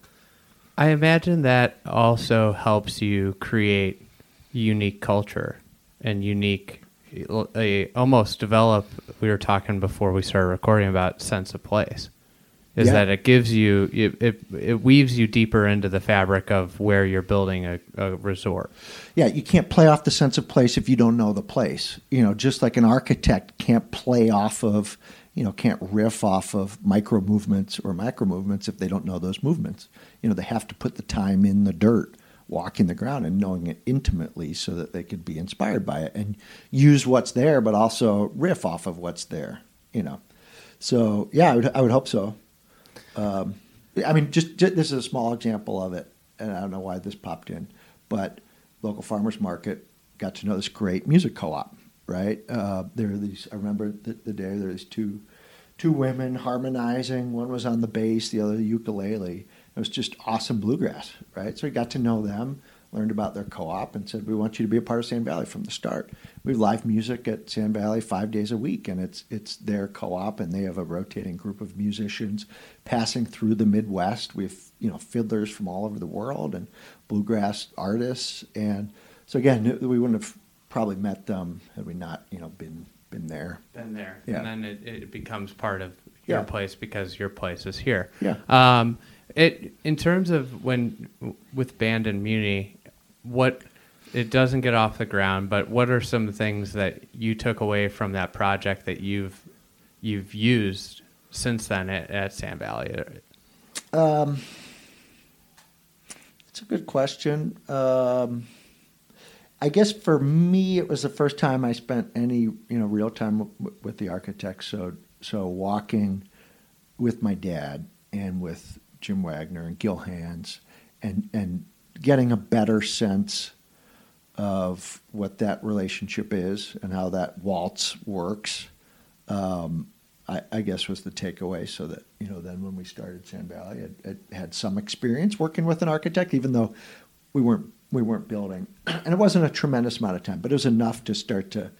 I 0.78 0.88
imagine 0.88 1.42
that 1.42 1.78
also 1.84 2.52
helps 2.52 3.02
you 3.02 3.34
create 3.34 4.08
unique 4.52 5.02
culture 5.02 5.60
and 6.00 6.24
unique, 6.24 6.82
a, 7.54 7.90
almost 7.94 8.40
develop. 8.40 8.86
We 9.20 9.28
were 9.28 9.38
talking 9.38 9.78
before 9.78 10.12
we 10.12 10.22
started 10.22 10.48
recording 10.48 10.88
about 10.88 11.20
sense 11.20 11.52
of 11.52 11.62
place. 11.62 12.08
Is 12.74 12.86
yeah. 12.86 12.92
that 12.94 13.08
it 13.08 13.22
gives 13.22 13.52
you 13.52 13.90
it, 13.92 14.22
it, 14.22 14.44
it 14.58 14.82
weaves 14.82 15.18
you 15.18 15.26
deeper 15.26 15.66
into 15.66 15.90
the 15.90 16.00
fabric 16.00 16.50
of 16.50 16.80
where 16.80 17.04
you're 17.04 17.20
building 17.20 17.66
a, 17.66 17.80
a 17.98 18.16
resort. 18.16 18.72
Yeah, 19.14 19.26
you 19.26 19.42
can't 19.42 19.68
play 19.68 19.88
off 19.88 20.04
the 20.04 20.10
sense 20.10 20.38
of 20.38 20.48
place 20.48 20.78
if 20.78 20.88
you 20.88 20.96
don't 20.96 21.18
know 21.18 21.34
the 21.34 21.42
place. 21.42 22.00
You 22.10 22.22
know, 22.22 22.32
just 22.32 22.62
like 22.62 22.78
an 22.78 22.84
architect 22.84 23.58
can't 23.58 23.90
play 23.90 24.30
off 24.30 24.64
of 24.64 24.96
you 25.34 25.44
know, 25.44 25.52
can't 25.52 25.78
riff 25.80 26.24
off 26.24 26.54
of 26.54 26.84
micro 26.84 27.20
movements 27.20 27.78
or 27.80 27.94
macro 27.94 28.26
movements 28.26 28.68
if 28.68 28.78
they 28.78 28.88
don't 28.88 29.04
know 29.04 29.18
those 29.18 29.42
movements. 29.42 29.88
You 30.20 30.28
know, 30.28 30.34
they 30.34 30.42
have 30.42 30.66
to 30.68 30.74
put 30.74 30.96
the 30.96 31.02
time 31.02 31.44
in 31.44 31.64
the 31.64 31.72
dirt 31.72 32.16
walking 32.48 32.86
the 32.86 32.94
ground 32.94 33.24
and 33.24 33.38
knowing 33.38 33.66
it 33.66 33.80
intimately 33.86 34.52
so 34.52 34.74
that 34.74 34.92
they 34.92 35.02
could 35.02 35.24
be 35.24 35.38
inspired 35.38 35.86
by 35.86 36.00
it 36.00 36.14
and 36.14 36.36
use 36.70 37.06
what's 37.06 37.32
there, 37.32 37.60
but 37.62 37.74
also 37.74 38.24
riff 38.34 38.66
off 38.66 38.86
of 38.86 38.98
what's 38.98 39.24
there, 39.24 39.60
you 39.92 40.02
know. 40.02 40.20
So 40.78 41.30
yeah, 41.32 41.52
I 41.52 41.56
would, 41.56 41.70
I 41.74 41.80
would 41.80 41.90
hope 41.90 42.08
so. 42.08 42.34
Um, 43.16 43.54
I 44.06 44.12
mean, 44.12 44.30
just, 44.30 44.56
just 44.56 44.76
this 44.76 44.92
is 44.92 44.98
a 44.98 45.02
small 45.02 45.32
example 45.32 45.82
of 45.82 45.92
it, 45.92 46.12
and 46.38 46.52
I 46.52 46.60
don't 46.60 46.70
know 46.70 46.80
why 46.80 46.98
this 46.98 47.14
popped 47.14 47.50
in, 47.50 47.68
but 48.08 48.40
local 48.80 49.02
farmers 49.02 49.40
market 49.40 49.86
got 50.18 50.34
to 50.36 50.46
know 50.46 50.56
this 50.56 50.68
great 50.68 51.06
music 51.06 51.34
co-op. 51.34 51.76
Right 52.06 52.42
uh, 52.48 52.84
there 52.94 53.10
are 53.10 53.16
these. 53.16 53.46
I 53.52 53.54
remember 53.54 53.92
the, 53.92 54.14
the 54.14 54.32
day 54.32 54.56
there 54.56 54.68
was 54.68 54.84
two 54.84 55.22
two 55.78 55.92
women 55.92 56.34
harmonizing. 56.34 57.32
One 57.32 57.48
was 57.48 57.64
on 57.64 57.80
the 57.80 57.86
bass, 57.86 58.28
the 58.28 58.40
other 58.40 58.56
the 58.56 58.64
ukulele. 58.64 59.46
It 59.74 59.78
was 59.78 59.88
just 59.88 60.16
awesome 60.26 60.58
bluegrass, 60.58 61.12
right? 61.34 61.56
So 61.56 61.66
we 61.66 61.70
got 61.70 61.90
to 61.90 61.98
know 61.98 62.20
them, 62.20 62.60
learned 62.92 63.10
about 63.10 63.34
their 63.34 63.44
co-op, 63.44 63.94
and 63.96 64.08
said, 64.08 64.26
"We 64.26 64.34
want 64.34 64.58
you 64.58 64.66
to 64.66 64.70
be 64.70 64.76
a 64.76 64.82
part 64.82 65.00
of 65.00 65.06
Sand 65.06 65.24
Valley 65.24 65.46
from 65.46 65.64
the 65.64 65.70
start." 65.70 66.10
We 66.44 66.52
have 66.52 66.60
live 66.60 66.84
music 66.84 67.26
at 67.26 67.48
Sand 67.48 67.72
Valley 67.74 68.00
five 68.00 68.30
days 68.30 68.52
a 68.52 68.56
week, 68.56 68.86
and 68.88 69.00
it's 69.00 69.24
it's 69.30 69.56
their 69.56 69.88
co-op, 69.88 70.40
and 70.40 70.52
they 70.52 70.62
have 70.62 70.78
a 70.78 70.84
rotating 70.84 71.36
group 71.36 71.60
of 71.60 71.76
musicians 71.76 72.46
passing 72.84 73.24
through 73.26 73.54
the 73.54 73.66
Midwest. 73.66 74.34
We 74.34 74.44
have 74.44 74.56
you 74.78 74.90
know 74.90 74.98
fiddlers 74.98 75.50
from 75.50 75.68
all 75.68 75.84
over 75.84 75.98
the 75.98 76.06
world 76.06 76.54
and 76.54 76.66
bluegrass 77.08 77.68
artists, 77.78 78.44
and 78.54 78.90
so 79.26 79.38
again, 79.38 79.78
we 79.80 79.98
wouldn't 79.98 80.22
have 80.22 80.36
probably 80.68 80.96
met 80.96 81.26
them 81.26 81.60
had 81.76 81.86
we 81.86 81.94
not 81.94 82.26
you 82.30 82.38
know 82.38 82.48
been 82.48 82.86
been 83.10 83.26
there. 83.26 83.60
Been 83.74 83.94
there, 83.94 84.22
Yeah. 84.26 84.38
and 84.38 84.46
then 84.46 84.64
it, 84.64 84.80
it 84.86 85.10
becomes 85.10 85.52
part 85.52 85.82
of 85.82 85.92
your 86.26 86.38
Yeah. 86.38 86.44
place 86.44 86.74
because 86.74 87.18
your 87.18 87.28
place 87.28 87.66
is 87.66 87.78
here. 87.78 88.10
Yeah. 88.20 88.36
Um, 88.48 88.98
it 89.34 89.72
in 89.84 89.96
terms 89.96 90.30
of 90.30 90.64
when 90.64 91.08
with 91.54 91.78
Bandon 91.78 92.22
Muni, 92.22 92.76
what 93.22 93.62
it 94.12 94.30
doesn't 94.30 94.60
get 94.60 94.74
off 94.74 94.98
the 94.98 95.06
ground, 95.06 95.48
but 95.48 95.68
what 95.68 95.90
are 95.90 96.00
some 96.00 96.32
things 96.32 96.72
that 96.74 97.02
you 97.14 97.34
took 97.34 97.60
away 97.60 97.88
from 97.88 98.12
that 98.12 98.32
project 98.32 98.86
that 98.86 99.00
you've 99.00 99.40
you've 100.00 100.34
used 100.34 101.02
since 101.30 101.68
then 101.68 101.88
at, 101.88 102.10
at 102.10 102.32
Sand 102.32 102.58
Valley? 102.58 102.94
Um, 103.92 104.38
it's 106.48 106.60
a 106.60 106.64
good 106.64 106.86
question. 106.86 107.56
Um, 107.68 108.46
I 109.60 109.68
guess 109.68 109.92
for 109.92 110.18
me, 110.18 110.78
it 110.78 110.88
was 110.88 111.02
the 111.02 111.08
first 111.08 111.38
time 111.38 111.64
I 111.64 111.72
spent 111.72 112.10
any 112.14 112.40
you 112.40 112.58
know 112.70 112.86
real 112.86 113.10
time 113.10 113.38
w- 113.38 113.76
with 113.82 113.98
the 113.98 114.08
architects. 114.08 114.66
So 114.66 114.94
so 115.20 115.46
walking 115.46 116.24
with 116.98 117.22
my 117.22 117.34
dad 117.34 117.88
and 118.12 118.40
with 118.40 118.78
Jim 119.00 119.22
Wagner 119.22 119.64
and 119.66 119.78
Gil 119.78 119.98
Hanse, 119.98 120.60
and 121.00 121.30
and 121.32 121.64
getting 122.00 122.32
a 122.32 122.36
better 122.36 122.80
sense 122.82 123.52
of 124.36 125.02
what 125.12 125.38
that 125.38 125.62
relationship 125.62 126.32
is 126.32 126.76
and 126.82 126.92
how 126.92 127.10
that 127.10 127.38
waltz 127.42 127.96
works. 128.06 128.68
Um, 129.28 129.88
I, 130.28 130.42
I 130.50 130.60
guess 130.62 130.88
was 130.88 131.02
the 131.02 131.10
takeaway. 131.10 131.68
So 131.68 131.86
that 131.86 132.04
you 132.18 132.28
know, 132.28 132.40
then 132.40 132.62
when 132.62 132.76
we 132.76 132.84
started 132.84 133.26
Sand 133.26 133.48
Valley, 133.48 133.88
I, 134.04 134.10
I 134.10 134.34
had 134.34 134.54
some 134.54 134.78
experience 134.78 135.38
working 135.38 135.64
with 135.64 135.82
an 135.82 135.88
architect, 135.88 136.34
even 136.34 136.52
though 136.52 136.74
we 137.32 137.42
weren't 137.42 137.66
we 137.90 138.02
weren't 138.02 138.28
building, 138.28 138.66
and 138.86 139.08
it 139.08 139.18
wasn't 139.18 139.44
a 139.44 139.50
tremendous 139.50 139.98
amount 139.98 140.16
of 140.16 140.22
time, 140.22 140.40
but 140.40 140.50
it 140.50 140.54
was 140.54 140.66
enough 140.66 141.04
to 141.04 141.14
start 141.14 141.50
to 141.52 141.70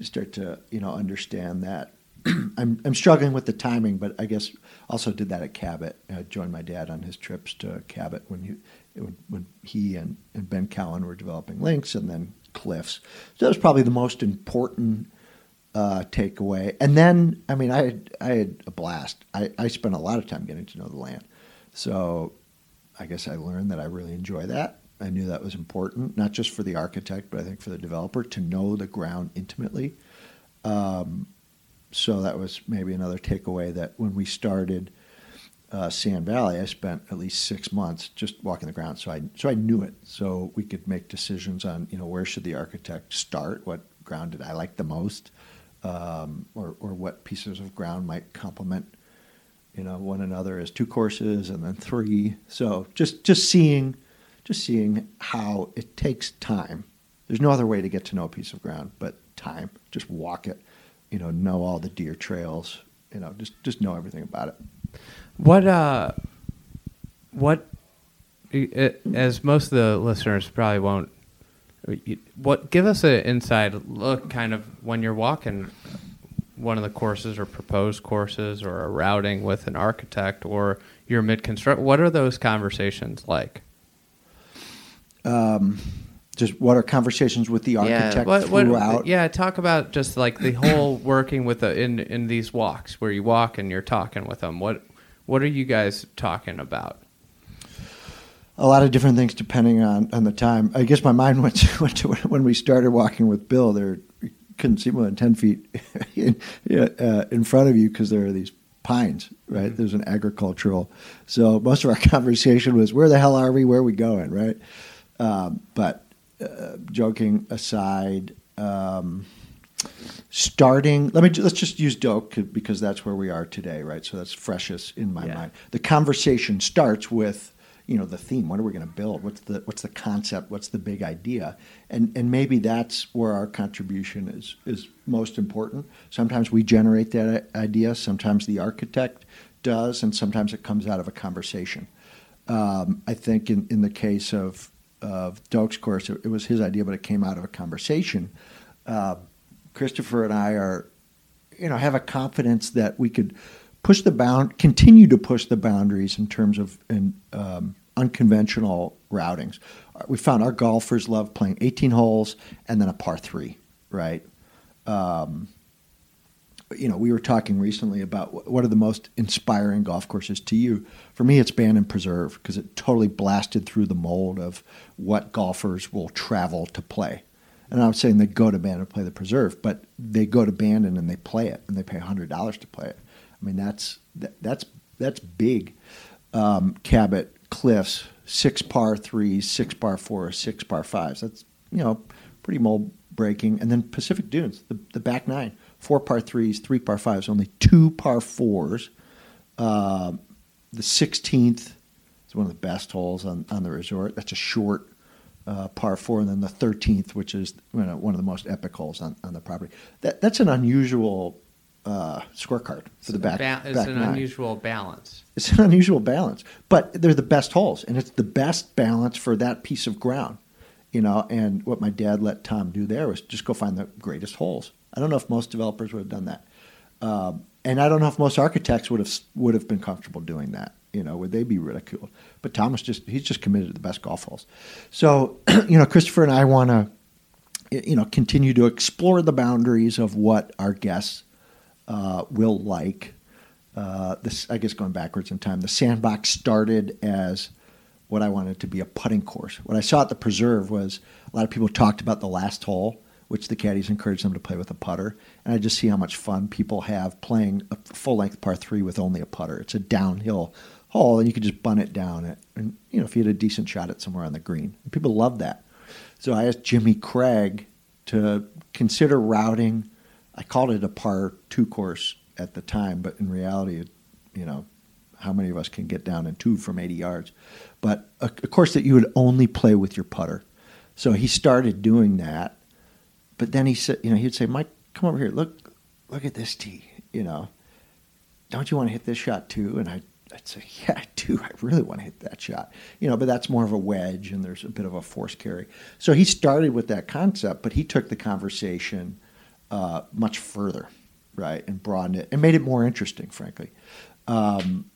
start 0.00 0.32
to 0.34 0.58
you 0.70 0.80
know 0.80 0.92
understand 0.92 1.62
that. 1.64 1.92
I'm 2.58 2.80
I'm 2.84 2.94
struggling 2.94 3.32
with 3.32 3.46
the 3.46 3.52
timing, 3.52 3.98
but 3.98 4.14
I 4.18 4.26
guess 4.26 4.50
also 4.88 5.12
did 5.12 5.28
that 5.28 5.42
at 5.42 5.54
Cabot. 5.54 5.96
I 6.10 6.22
joined 6.22 6.52
my 6.52 6.62
dad 6.62 6.90
on 6.90 7.02
his 7.02 7.16
trips 7.16 7.54
to 7.54 7.82
Cabot 7.88 8.24
when 8.28 8.42
he 8.42 8.54
when, 9.28 9.46
he 9.62 9.96
and, 9.96 10.16
and 10.34 10.48
Ben 10.48 10.66
Cowan 10.66 11.06
were 11.06 11.14
developing 11.14 11.60
links, 11.60 11.94
and 11.94 12.10
then 12.10 12.34
Cliffs. 12.52 13.00
So 13.36 13.44
that 13.44 13.48
was 13.48 13.58
probably 13.58 13.82
the 13.82 13.90
most 13.90 14.22
important 14.22 15.10
uh, 15.74 16.04
takeaway. 16.10 16.76
And 16.80 16.96
then, 16.96 17.42
I 17.48 17.54
mean, 17.54 17.70
I 17.70 17.84
had, 17.84 18.16
I 18.20 18.26
had 18.30 18.62
a 18.66 18.70
blast. 18.70 19.24
I, 19.34 19.52
I 19.58 19.68
spent 19.68 19.94
a 19.94 19.98
lot 19.98 20.18
of 20.18 20.26
time 20.26 20.44
getting 20.44 20.66
to 20.66 20.78
know 20.78 20.88
the 20.88 20.96
land. 20.96 21.24
So 21.72 22.32
I 22.98 23.06
guess 23.06 23.28
I 23.28 23.36
learned 23.36 23.70
that 23.70 23.80
I 23.80 23.84
really 23.84 24.12
enjoy 24.12 24.46
that. 24.46 24.80
I 25.00 25.10
knew 25.10 25.26
that 25.26 25.44
was 25.44 25.54
important, 25.54 26.16
not 26.16 26.32
just 26.32 26.50
for 26.50 26.64
the 26.64 26.74
architect, 26.74 27.30
but 27.30 27.38
I 27.38 27.44
think 27.44 27.60
for 27.60 27.70
the 27.70 27.78
developer 27.78 28.24
to 28.24 28.40
know 28.40 28.74
the 28.74 28.88
ground 28.88 29.30
intimately. 29.36 29.94
Um, 30.64 31.28
so 31.90 32.20
that 32.22 32.38
was 32.38 32.60
maybe 32.68 32.92
another 32.92 33.18
takeaway 33.18 33.72
that 33.74 33.94
when 33.96 34.14
we 34.14 34.24
started 34.24 34.90
uh, 35.70 35.90
Sand 35.90 36.24
Valley, 36.26 36.58
I 36.58 36.64
spent 36.64 37.02
at 37.10 37.18
least 37.18 37.44
six 37.44 37.72
months 37.72 38.08
just 38.08 38.42
walking 38.42 38.66
the 38.66 38.72
ground, 38.72 38.98
so 38.98 39.10
I 39.10 39.22
so 39.36 39.48
I 39.48 39.54
knew 39.54 39.82
it. 39.82 39.94
So 40.02 40.50
we 40.54 40.62
could 40.64 40.86
make 40.88 41.08
decisions 41.08 41.64
on 41.64 41.88
you 41.90 41.98
know 41.98 42.06
where 42.06 42.24
should 42.24 42.44
the 42.44 42.54
architect 42.54 43.12
start, 43.12 43.66
what 43.66 43.82
ground 44.02 44.32
did 44.32 44.42
I 44.42 44.52
like 44.52 44.76
the 44.76 44.84
most, 44.84 45.30
um, 45.82 46.46
or 46.54 46.76
or 46.80 46.94
what 46.94 47.24
pieces 47.24 47.60
of 47.60 47.74
ground 47.74 48.06
might 48.06 48.32
complement 48.32 48.94
you 49.74 49.84
know 49.84 49.98
one 49.98 50.22
another 50.22 50.58
as 50.58 50.70
two 50.70 50.86
courses 50.86 51.50
and 51.50 51.62
then 51.62 51.74
three. 51.74 52.36
So 52.46 52.86
just 52.94 53.24
just 53.24 53.48
seeing 53.50 53.94
just 54.44 54.64
seeing 54.64 55.08
how 55.20 55.70
it 55.76 55.96
takes 55.96 56.30
time. 56.32 56.84
There's 57.26 57.42
no 57.42 57.50
other 57.50 57.66
way 57.66 57.82
to 57.82 57.88
get 57.90 58.06
to 58.06 58.16
know 58.16 58.24
a 58.24 58.28
piece 58.28 58.54
of 58.54 58.62
ground 58.62 58.92
but 58.98 59.16
time. 59.36 59.70
Just 59.90 60.08
walk 60.08 60.46
it, 60.46 60.60
you 61.10 61.18
know, 61.18 61.30
know 61.30 61.62
all 61.62 61.78
the 61.78 61.88
deer 61.88 62.14
trails, 62.14 62.82
you 63.12 63.20
know, 63.20 63.34
just 63.38 63.62
just 63.62 63.80
know 63.80 63.94
everything 63.94 64.22
about 64.22 64.48
it. 64.48 65.00
What 65.36 65.66
uh, 65.66 66.12
what 67.32 67.66
it, 68.50 69.02
as 69.14 69.44
most 69.44 69.72
of 69.72 69.78
the 69.78 69.98
listeners 69.98 70.48
probably 70.48 70.80
won't. 70.80 71.10
What 72.36 72.70
give 72.70 72.84
us 72.84 73.02
an 73.04 73.20
inside 73.20 73.74
look, 73.88 74.28
kind 74.28 74.52
of 74.52 74.66
when 74.84 75.02
you're 75.02 75.14
walking 75.14 75.70
one 76.58 76.76
of 76.76 76.82
the 76.82 76.90
courses 76.90 77.38
or 77.38 77.46
proposed 77.46 78.02
courses 78.02 78.62
or 78.62 78.82
a 78.82 78.88
routing 78.88 79.42
with 79.42 79.66
an 79.66 79.76
architect 79.76 80.44
or 80.44 80.78
you're 81.06 81.22
mid 81.22 81.42
construct. 81.42 81.80
What 81.80 82.00
are 82.00 82.10
those 82.10 82.36
conversations 82.36 83.26
like? 83.26 83.62
Just 86.38 86.60
what 86.60 86.76
are 86.76 86.82
conversations 86.82 87.50
with 87.50 87.64
the 87.64 87.76
architect 87.76 88.26
what, 88.26 88.48
what- 88.48 88.66
throughout? 88.66 89.06
yeah, 89.06 89.28
talk 89.28 89.58
about 89.58 89.92
just 89.92 90.16
like 90.16 90.38
the 90.38 90.52
whole 90.52 90.96
working 91.14 91.44
with 91.44 91.60
the 91.60 91.78
in 91.78 91.98
in 91.98 92.28
these 92.28 92.52
walks 92.52 93.00
where 93.00 93.10
you 93.10 93.22
walk 93.22 93.58
and 93.58 93.70
you're 93.70 93.82
talking 93.82 94.26
with 94.26 94.40
them. 94.40 94.60
What 94.60 94.82
what 95.26 95.42
are 95.42 95.46
you 95.46 95.66
guys 95.66 96.06
talking 96.16 96.58
about? 96.58 97.02
a 98.58 98.66
lot 98.66 98.82
of 98.82 98.90
different 98.90 99.16
things 99.16 99.34
depending 99.34 99.82
on, 99.82 100.08
on 100.12 100.24
the 100.24 100.32
time. 100.32 100.72
I 100.74 100.82
guess 100.82 101.04
my 101.04 101.12
mind 101.12 101.42
went 101.44 101.56
to, 101.56 101.82
went 101.82 101.96
to 101.98 102.08
when 102.08 102.44
we 102.44 102.54
started 102.54 102.90
walking 102.90 103.28
with 103.28 103.48
Bill. 103.48 103.72
There 103.72 103.98
couldn't 104.58 104.78
see 104.78 104.90
more 104.90 105.04
than 105.04 105.16
ten 105.16 105.34
feet 105.34 105.66
in, 106.16 106.40
uh, 106.70 107.24
in 107.30 107.44
front 107.44 107.68
of 107.68 107.76
you 107.76 107.88
because 107.88 108.10
there 108.10 108.26
are 108.26 108.32
these 108.32 108.50
pines. 108.82 109.30
Right, 109.48 109.74
there's 109.74 109.94
an 109.94 110.06
agricultural. 110.06 110.90
So 111.26 111.60
most 111.60 111.84
of 111.84 111.90
our 111.90 111.96
conversation 112.10 112.76
was, 112.76 112.92
"Where 112.92 113.08
the 113.08 113.18
hell 113.18 113.36
are 113.36 113.52
we? 113.52 113.64
Where 113.64 113.78
are 113.80 113.84
we 113.84 113.92
going?" 113.92 114.30
Right, 114.30 114.56
um, 115.20 115.60
but 115.74 116.04
uh, 116.40 116.76
joking 116.90 117.46
aside. 117.50 118.34
Um, 118.56 119.26
starting 120.30 121.08
let 121.10 121.22
me 121.22 121.30
let's 121.30 121.54
just 121.58 121.78
use 121.78 121.94
doak 121.94 122.34
because 122.52 122.80
that's 122.80 123.04
where 123.04 123.14
we 123.14 123.30
are 123.30 123.46
today 123.46 123.82
right? 123.82 124.04
So 124.04 124.16
that's 124.16 124.32
freshest 124.32 124.96
in 124.98 125.12
my 125.12 125.26
Yeah. 125.26 125.34
mind. 125.34 125.52
The 125.70 125.78
conversation 125.78 126.58
starts 126.60 127.10
with 127.10 127.54
you 127.86 127.96
know 127.96 128.04
the 128.04 128.18
theme. 128.18 128.48
What 128.48 128.60
are 128.60 128.64
we 128.64 128.72
going 128.72 128.86
to 128.86 128.92
build? 128.92 129.22
What's 129.22 129.40
the 129.40 129.62
what's 129.64 129.82
the 129.82 129.88
concept? 129.88 130.50
What's 130.50 130.68
the 130.68 130.78
big 130.78 131.02
idea? 131.02 131.56
And 131.88 132.12
and 132.16 132.30
maybe 132.30 132.58
that's 132.58 133.06
where 133.14 133.32
our 133.32 133.46
contribution 133.46 134.28
is 134.28 134.56
is 134.66 134.88
most 135.06 135.38
important. 135.38 135.86
Sometimes 136.10 136.50
we 136.52 136.62
generate 136.62 137.12
that 137.12 137.48
idea 137.54 137.94
sometimes 137.94 138.46
the 138.46 138.58
architect 138.58 139.24
does 139.62 140.02
and 140.02 140.14
sometimes 140.14 140.52
it 140.52 140.62
comes 140.62 140.86
out 140.86 141.00
of 141.00 141.08
a 141.08 141.12
conversation. 141.12 141.88
Um, 142.48 143.02
i 143.06 143.12
think 143.12 143.50
in, 143.50 143.66
in 143.68 143.82
the 143.82 143.90
case 143.90 144.32
of 144.32 144.70
of 145.00 145.42
doak's 145.50 145.76
course 145.76 146.10
it, 146.10 146.26
was 146.26 146.46
his 146.46 146.60
idea 146.60 146.84
but 146.84 146.94
it 146.94 147.02
came 147.02 147.22
out 147.22 147.38
of 147.38 147.44
a 147.44 147.48
conversation 147.48 148.30
uh, 148.88 149.16
Christopher 149.78 150.24
and 150.24 150.34
I 150.34 150.52
are, 150.52 150.90
you 151.56 151.68
know, 151.68 151.76
have 151.76 151.94
a 151.94 152.00
confidence 152.00 152.70
that 152.70 152.98
we 152.98 153.08
could 153.08 153.36
push 153.84 154.02
the 154.02 154.10
bound, 154.10 154.58
continue 154.58 155.06
to 155.06 155.16
push 155.16 155.46
the 155.46 155.56
boundaries 155.56 156.18
in 156.18 156.26
terms 156.26 156.58
of 156.58 156.78
in, 156.90 157.14
um, 157.32 157.76
unconventional 157.96 158.98
routings. 159.10 159.60
We 160.08 160.18
found 160.18 160.42
our 160.42 160.50
golfers 160.52 161.08
love 161.08 161.32
playing 161.32 161.58
18 161.60 161.92
holes 161.92 162.34
and 162.66 162.80
then 162.80 162.88
a 162.88 162.92
par 162.92 163.18
three, 163.18 163.58
right? 163.90 164.26
Um, 164.86 165.48
you 166.76 166.88
know, 166.88 166.96
we 166.96 167.12
were 167.12 167.18
talking 167.18 167.58
recently 167.58 168.00
about 168.00 168.48
what 168.50 168.64
are 168.64 168.68
the 168.68 168.76
most 168.76 169.08
inspiring 169.16 169.82
golf 169.82 170.06
courses 170.06 170.40
to 170.40 170.56
you. 170.56 170.84
For 171.14 171.24
me, 171.24 171.38
it's 171.38 171.50
Bandon 171.50 171.84
Preserve 171.84 172.34
because 172.34 172.58
it 172.58 172.76
totally 172.76 173.08
blasted 173.08 173.64
through 173.64 173.86
the 173.86 173.94
mold 173.94 174.38
of 174.38 174.62
what 174.96 175.32
golfers 175.32 175.92
will 175.92 176.10
travel 176.10 176.66
to 176.66 176.82
play. 176.82 177.22
And 177.70 177.82
I'm 177.82 177.94
saying 177.94 178.18
they 178.18 178.26
go 178.26 178.50
to 178.50 178.58
Bandon 178.58 178.86
to 178.86 178.86
play 178.86 179.02
the 179.02 179.10
Preserve, 179.10 179.62
but 179.62 179.84
they 179.98 180.26
go 180.26 180.44
to 180.44 180.52
Bandon 180.52 180.96
and 180.96 181.08
they 181.08 181.16
play 181.16 181.48
it, 181.48 181.62
and 181.68 181.76
they 181.76 181.82
pay 181.82 181.98
hundred 181.98 182.28
dollars 182.28 182.58
to 182.58 182.66
play 182.66 182.88
it. 182.88 182.98
I 183.40 183.44
mean, 183.44 183.56
that's 183.56 183.98
that, 184.16 184.42
that's 184.42 184.64
that's 184.98 185.20
big. 185.20 185.74
Um, 186.34 186.74
Cabot, 186.82 187.34
cliffs, 187.50 188.04
six 188.24 188.62
par 188.62 188.96
threes, 188.96 189.50
six 189.50 189.74
par 189.74 189.96
fours, 189.96 190.38
six 190.38 190.64
par 190.64 190.84
fives. 190.84 191.20
That's 191.20 191.44
you 191.70 191.78
know 191.78 192.02
pretty 192.42 192.58
mold 192.58 192.92
breaking. 193.10 193.60
And 193.60 193.70
then 193.70 193.82
Pacific 193.82 194.30
Dunes, 194.30 194.62
the, 194.68 194.78
the 194.94 195.00
back 195.00 195.28
nine, 195.28 195.56
four 195.78 196.00
par 196.00 196.20
threes, 196.20 196.58
three 196.60 196.78
par 196.78 196.98
fives, 196.98 197.28
only 197.28 197.46
two 197.60 197.90
par 197.92 198.20
fours. 198.20 198.90
Uh, 199.56 200.12
the 200.72 200.82
16th 200.82 201.72
is 202.28 202.34
one 202.34 202.44
of 202.46 202.48
the 202.48 202.58
best 202.58 202.92
holes 202.92 203.24
on, 203.24 203.46
on 203.50 203.62
the 203.62 203.70
resort. 203.70 204.14
That's 204.16 204.32
a 204.32 204.36
short 204.36 204.88
uh, 205.46 205.68
par 205.68 205.96
four, 205.96 206.20
and 206.20 206.28
then 206.28 206.40
the 206.40 206.48
13th, 206.48 207.14
which 207.14 207.34
is 207.34 207.54
you 207.72 207.82
know, 207.82 207.96
one 207.96 208.14
of 208.14 208.18
the 208.18 208.24
most 208.24 208.46
epic 208.46 208.76
holes 208.76 209.00
on, 209.00 209.16
on 209.24 209.32
the 209.32 209.40
property. 209.40 209.74
That 210.02 210.20
that's 210.20 210.40
an 210.40 210.48
unusual 210.48 211.40
uh, 211.86 212.20
scorecard 212.34 212.84
for 213.00 213.12
the 213.12 213.18
back. 213.18 213.38
Ba- 213.38 213.62
it's 213.64 213.78
back 213.78 213.88
an 213.88 213.94
nine. 213.94 214.10
unusual 214.10 214.56
balance. 214.56 215.24
It's 215.36 215.52
an 215.52 215.64
unusual 215.64 216.00
balance, 216.00 216.44
but 216.68 216.92
they're 217.00 217.14
the 217.14 217.22
best 217.22 217.52
holes, 217.52 217.82
and 217.84 217.96
it's 217.96 218.10
the 218.10 218.24
best 218.24 218.76
balance 218.76 219.16
for 219.16 219.36
that 219.36 219.62
piece 219.62 219.86
of 219.86 219.98
ground. 219.98 220.38
You 220.92 221.00
know, 221.02 221.26
and 221.30 221.62
what 221.64 221.80
my 221.80 221.90
dad 221.90 222.22
let 222.22 222.44
Tom 222.44 222.70
do 222.70 222.86
there 222.86 223.08
was 223.08 223.20
just 223.20 223.44
go 223.44 223.54
find 223.54 223.76
the 223.76 223.84
greatest 223.98 224.36
holes. 224.36 224.72
I 224.94 225.00
don't 225.00 225.10
know 225.10 225.16
if 225.16 225.28
most 225.28 225.50
developers 225.50 225.92
would 225.92 226.00
have 226.00 226.08
done 226.08 226.26
that, 226.26 226.46
um, 227.00 227.44
and 227.64 227.80
I 227.80 227.88
don't 227.88 228.00
know 228.00 228.08
if 228.08 228.18
most 228.18 228.38
architects 228.38 228.90
would 228.90 229.00
have 229.00 229.12
would 229.34 229.54
have 229.54 229.68
been 229.68 229.80
comfortable 229.80 230.20
doing 230.20 230.52
that. 230.52 230.74
You 230.92 231.02
know, 231.02 231.16
would 231.16 231.32
they 231.32 231.44
be 231.44 231.58
ridiculed? 231.58 232.10
But 232.40 232.54
Thomas 232.54 232.82
just 232.82 233.06
he's 233.06 233.22
just 233.22 233.42
committed 233.42 233.68
to 233.68 233.74
the 233.74 233.80
best 233.80 234.02
golf 234.02 234.24
holes. 234.24 234.46
So, 234.90 235.38
you 235.68 235.78
know, 235.78 235.86
Christopher 235.86 236.22
and 236.22 236.32
I 236.32 236.44
want 236.44 236.70
to, 236.70 236.90
you 237.70 237.96
know, 237.96 238.06
continue 238.06 238.54
to 238.54 238.66
explore 238.66 239.20
the 239.20 239.32
boundaries 239.32 239.98
of 239.98 240.14
what 240.14 240.54
our 240.58 240.72
guests 240.72 241.24
uh, 241.86 242.24
will 242.30 242.58
like. 242.58 243.14
Uh, 243.76 244.16
this, 244.22 244.50
I 244.50 244.58
guess, 244.58 244.72
going 244.72 244.92
backwards 244.92 245.30
in 245.30 245.38
time, 245.38 245.60
the 245.60 245.68
sandbox 245.68 246.30
started 246.30 246.98
as 247.02 247.50
what 248.08 248.22
I 248.22 248.28
wanted 248.28 248.58
to 248.60 248.66
be 248.66 248.80
a 248.80 248.84
putting 248.84 249.22
course. 249.22 249.56
What 249.64 249.76
I 249.76 249.80
saw 249.80 250.02
at 250.02 250.08
the 250.08 250.14
preserve 250.14 250.70
was 250.70 251.00
a 251.32 251.36
lot 251.36 251.44
of 251.44 251.50
people 251.50 251.68
talked 251.68 252.00
about 252.00 252.20
the 252.20 252.28
last 252.28 252.64
hole, 252.64 253.02
which 253.28 253.48
the 253.48 253.56
caddies 253.56 253.90
encourage 253.90 254.22
them 254.22 254.32
to 254.32 254.40
play 254.40 254.56
with 254.56 254.70
a 254.70 254.74
putter, 254.74 255.16
and 255.44 255.54
I 255.54 255.58
just 255.58 255.78
see 255.78 255.88
how 255.88 255.96
much 255.96 256.16
fun 256.16 256.48
people 256.48 256.82
have 256.82 257.20
playing 257.20 257.62
a 257.70 257.76
full 257.84 258.16
length 258.16 258.40
par 258.40 258.56
three 258.56 258.82
with 258.82 258.98
only 258.98 259.20
a 259.20 259.26
putter. 259.26 259.58
It's 259.58 259.74
a 259.74 259.78
downhill 259.78 260.54
hole, 260.88 261.18
and 261.18 261.28
you 261.28 261.34
can 261.34 261.42
just 261.42 261.62
bun 261.62 261.78
it 261.78 261.92
down. 261.92 262.24
It, 262.24 262.38
and 262.56 262.76
you 262.90 263.00
know, 263.00 263.06
if 263.06 263.16
you 263.16 263.22
had 263.22 263.30
a 263.30 263.38
decent 263.38 263.68
shot 263.68 263.90
at 263.90 264.00
somewhere 264.00 264.24
on 264.24 264.32
the 264.32 264.38
green, 264.38 264.76
and 264.82 264.92
people 264.92 265.14
love 265.14 265.38
that. 265.38 265.64
So 266.18 266.32
I 266.32 266.44
asked 266.44 266.64
Jimmy 266.64 266.94
Craig 266.94 267.66
to 268.06 268.48
consider 268.72 269.20
routing. 269.20 269.90
I 270.34 270.42
called 270.42 270.70
it 270.70 270.84
a 270.84 270.88
par 270.88 271.34
two 271.50 271.66
course 271.66 272.14
at 272.36 272.54
the 272.54 272.62
time, 272.62 273.02
but 273.02 273.18
in 273.20 273.28
reality, 273.28 273.84
you 274.34 274.46
know, 274.46 274.66
how 275.20 275.32
many 275.32 275.50
of 275.50 275.56
us 275.56 275.68
can 275.68 275.86
get 275.86 276.04
down 276.04 276.26
in 276.26 276.36
two 276.36 276.56
from 276.56 276.78
80 276.78 276.94
yards? 276.94 277.32
But 277.80 278.10
a, 278.20 278.26
a 278.26 278.46
course 278.46 278.74
that 278.74 278.84
you 278.84 278.94
would 278.94 279.12
only 279.16 279.46
play 279.46 279.74
with 279.74 279.96
your 279.96 280.04
putter. 280.04 280.44
So 280.94 281.12
he 281.12 281.26
started 281.26 281.82
doing 281.82 282.16
that, 282.18 282.56
but 283.38 283.52
then 283.52 283.66
he 283.66 283.74
said, 283.74 283.98
you 284.02 284.10
know, 284.10 284.16
he'd 284.16 284.34
say, 284.34 284.46
Mike, 284.46 284.68
come 284.94 285.08
over 285.08 285.18
here, 285.18 285.30
look, 285.30 285.72
look 286.08 286.24
at 286.24 286.34
this 286.34 286.54
tee, 286.54 286.84
you 287.12 287.22
know, 287.22 287.48
don't 288.50 288.70
you 288.70 288.76
want 288.76 288.88
to 288.88 288.92
hit 288.92 289.04
this 289.04 289.18
shot 289.18 289.48
too? 289.48 289.78
And 289.78 289.88
I, 289.88 290.02
I'd 290.32 290.46
say, 290.46 290.64
yeah, 290.82 290.98
I 290.98 291.04
do. 291.16 291.40
I 291.42 291.50
really 291.62 291.82
want 291.82 292.00
to 292.00 292.04
hit 292.04 292.20
that 292.20 292.40
shot, 292.40 292.72
you 293.00 293.08
know, 293.08 293.16
but 293.16 293.26
that's 293.26 293.48
more 293.48 293.64
of 293.64 293.72
a 293.72 293.78
wedge 293.78 294.32
and 294.32 294.44
there's 294.44 294.64
a 294.64 294.68
bit 294.68 294.84
of 294.84 294.94
a 294.94 295.02
force 295.02 295.34
carry. 295.34 295.66
So 295.98 296.12
he 296.12 296.24
started 296.24 296.74
with 296.74 296.88
that 296.88 297.08
concept, 297.08 297.62
but 297.62 297.74
he 297.74 297.84
took 297.84 298.08
the 298.08 298.16
conversation 298.16 299.18
uh, 299.70 300.02
much 300.12 300.38
further, 300.38 300.88
right, 301.34 301.66
and 301.68 301.82
broadened 301.82 302.16
it 302.16 302.28
and 302.32 302.42
made 302.42 302.54
it 302.54 302.62
more 302.62 302.84
interesting, 302.84 303.30
frankly. 303.30 303.70
Um, 304.26 304.90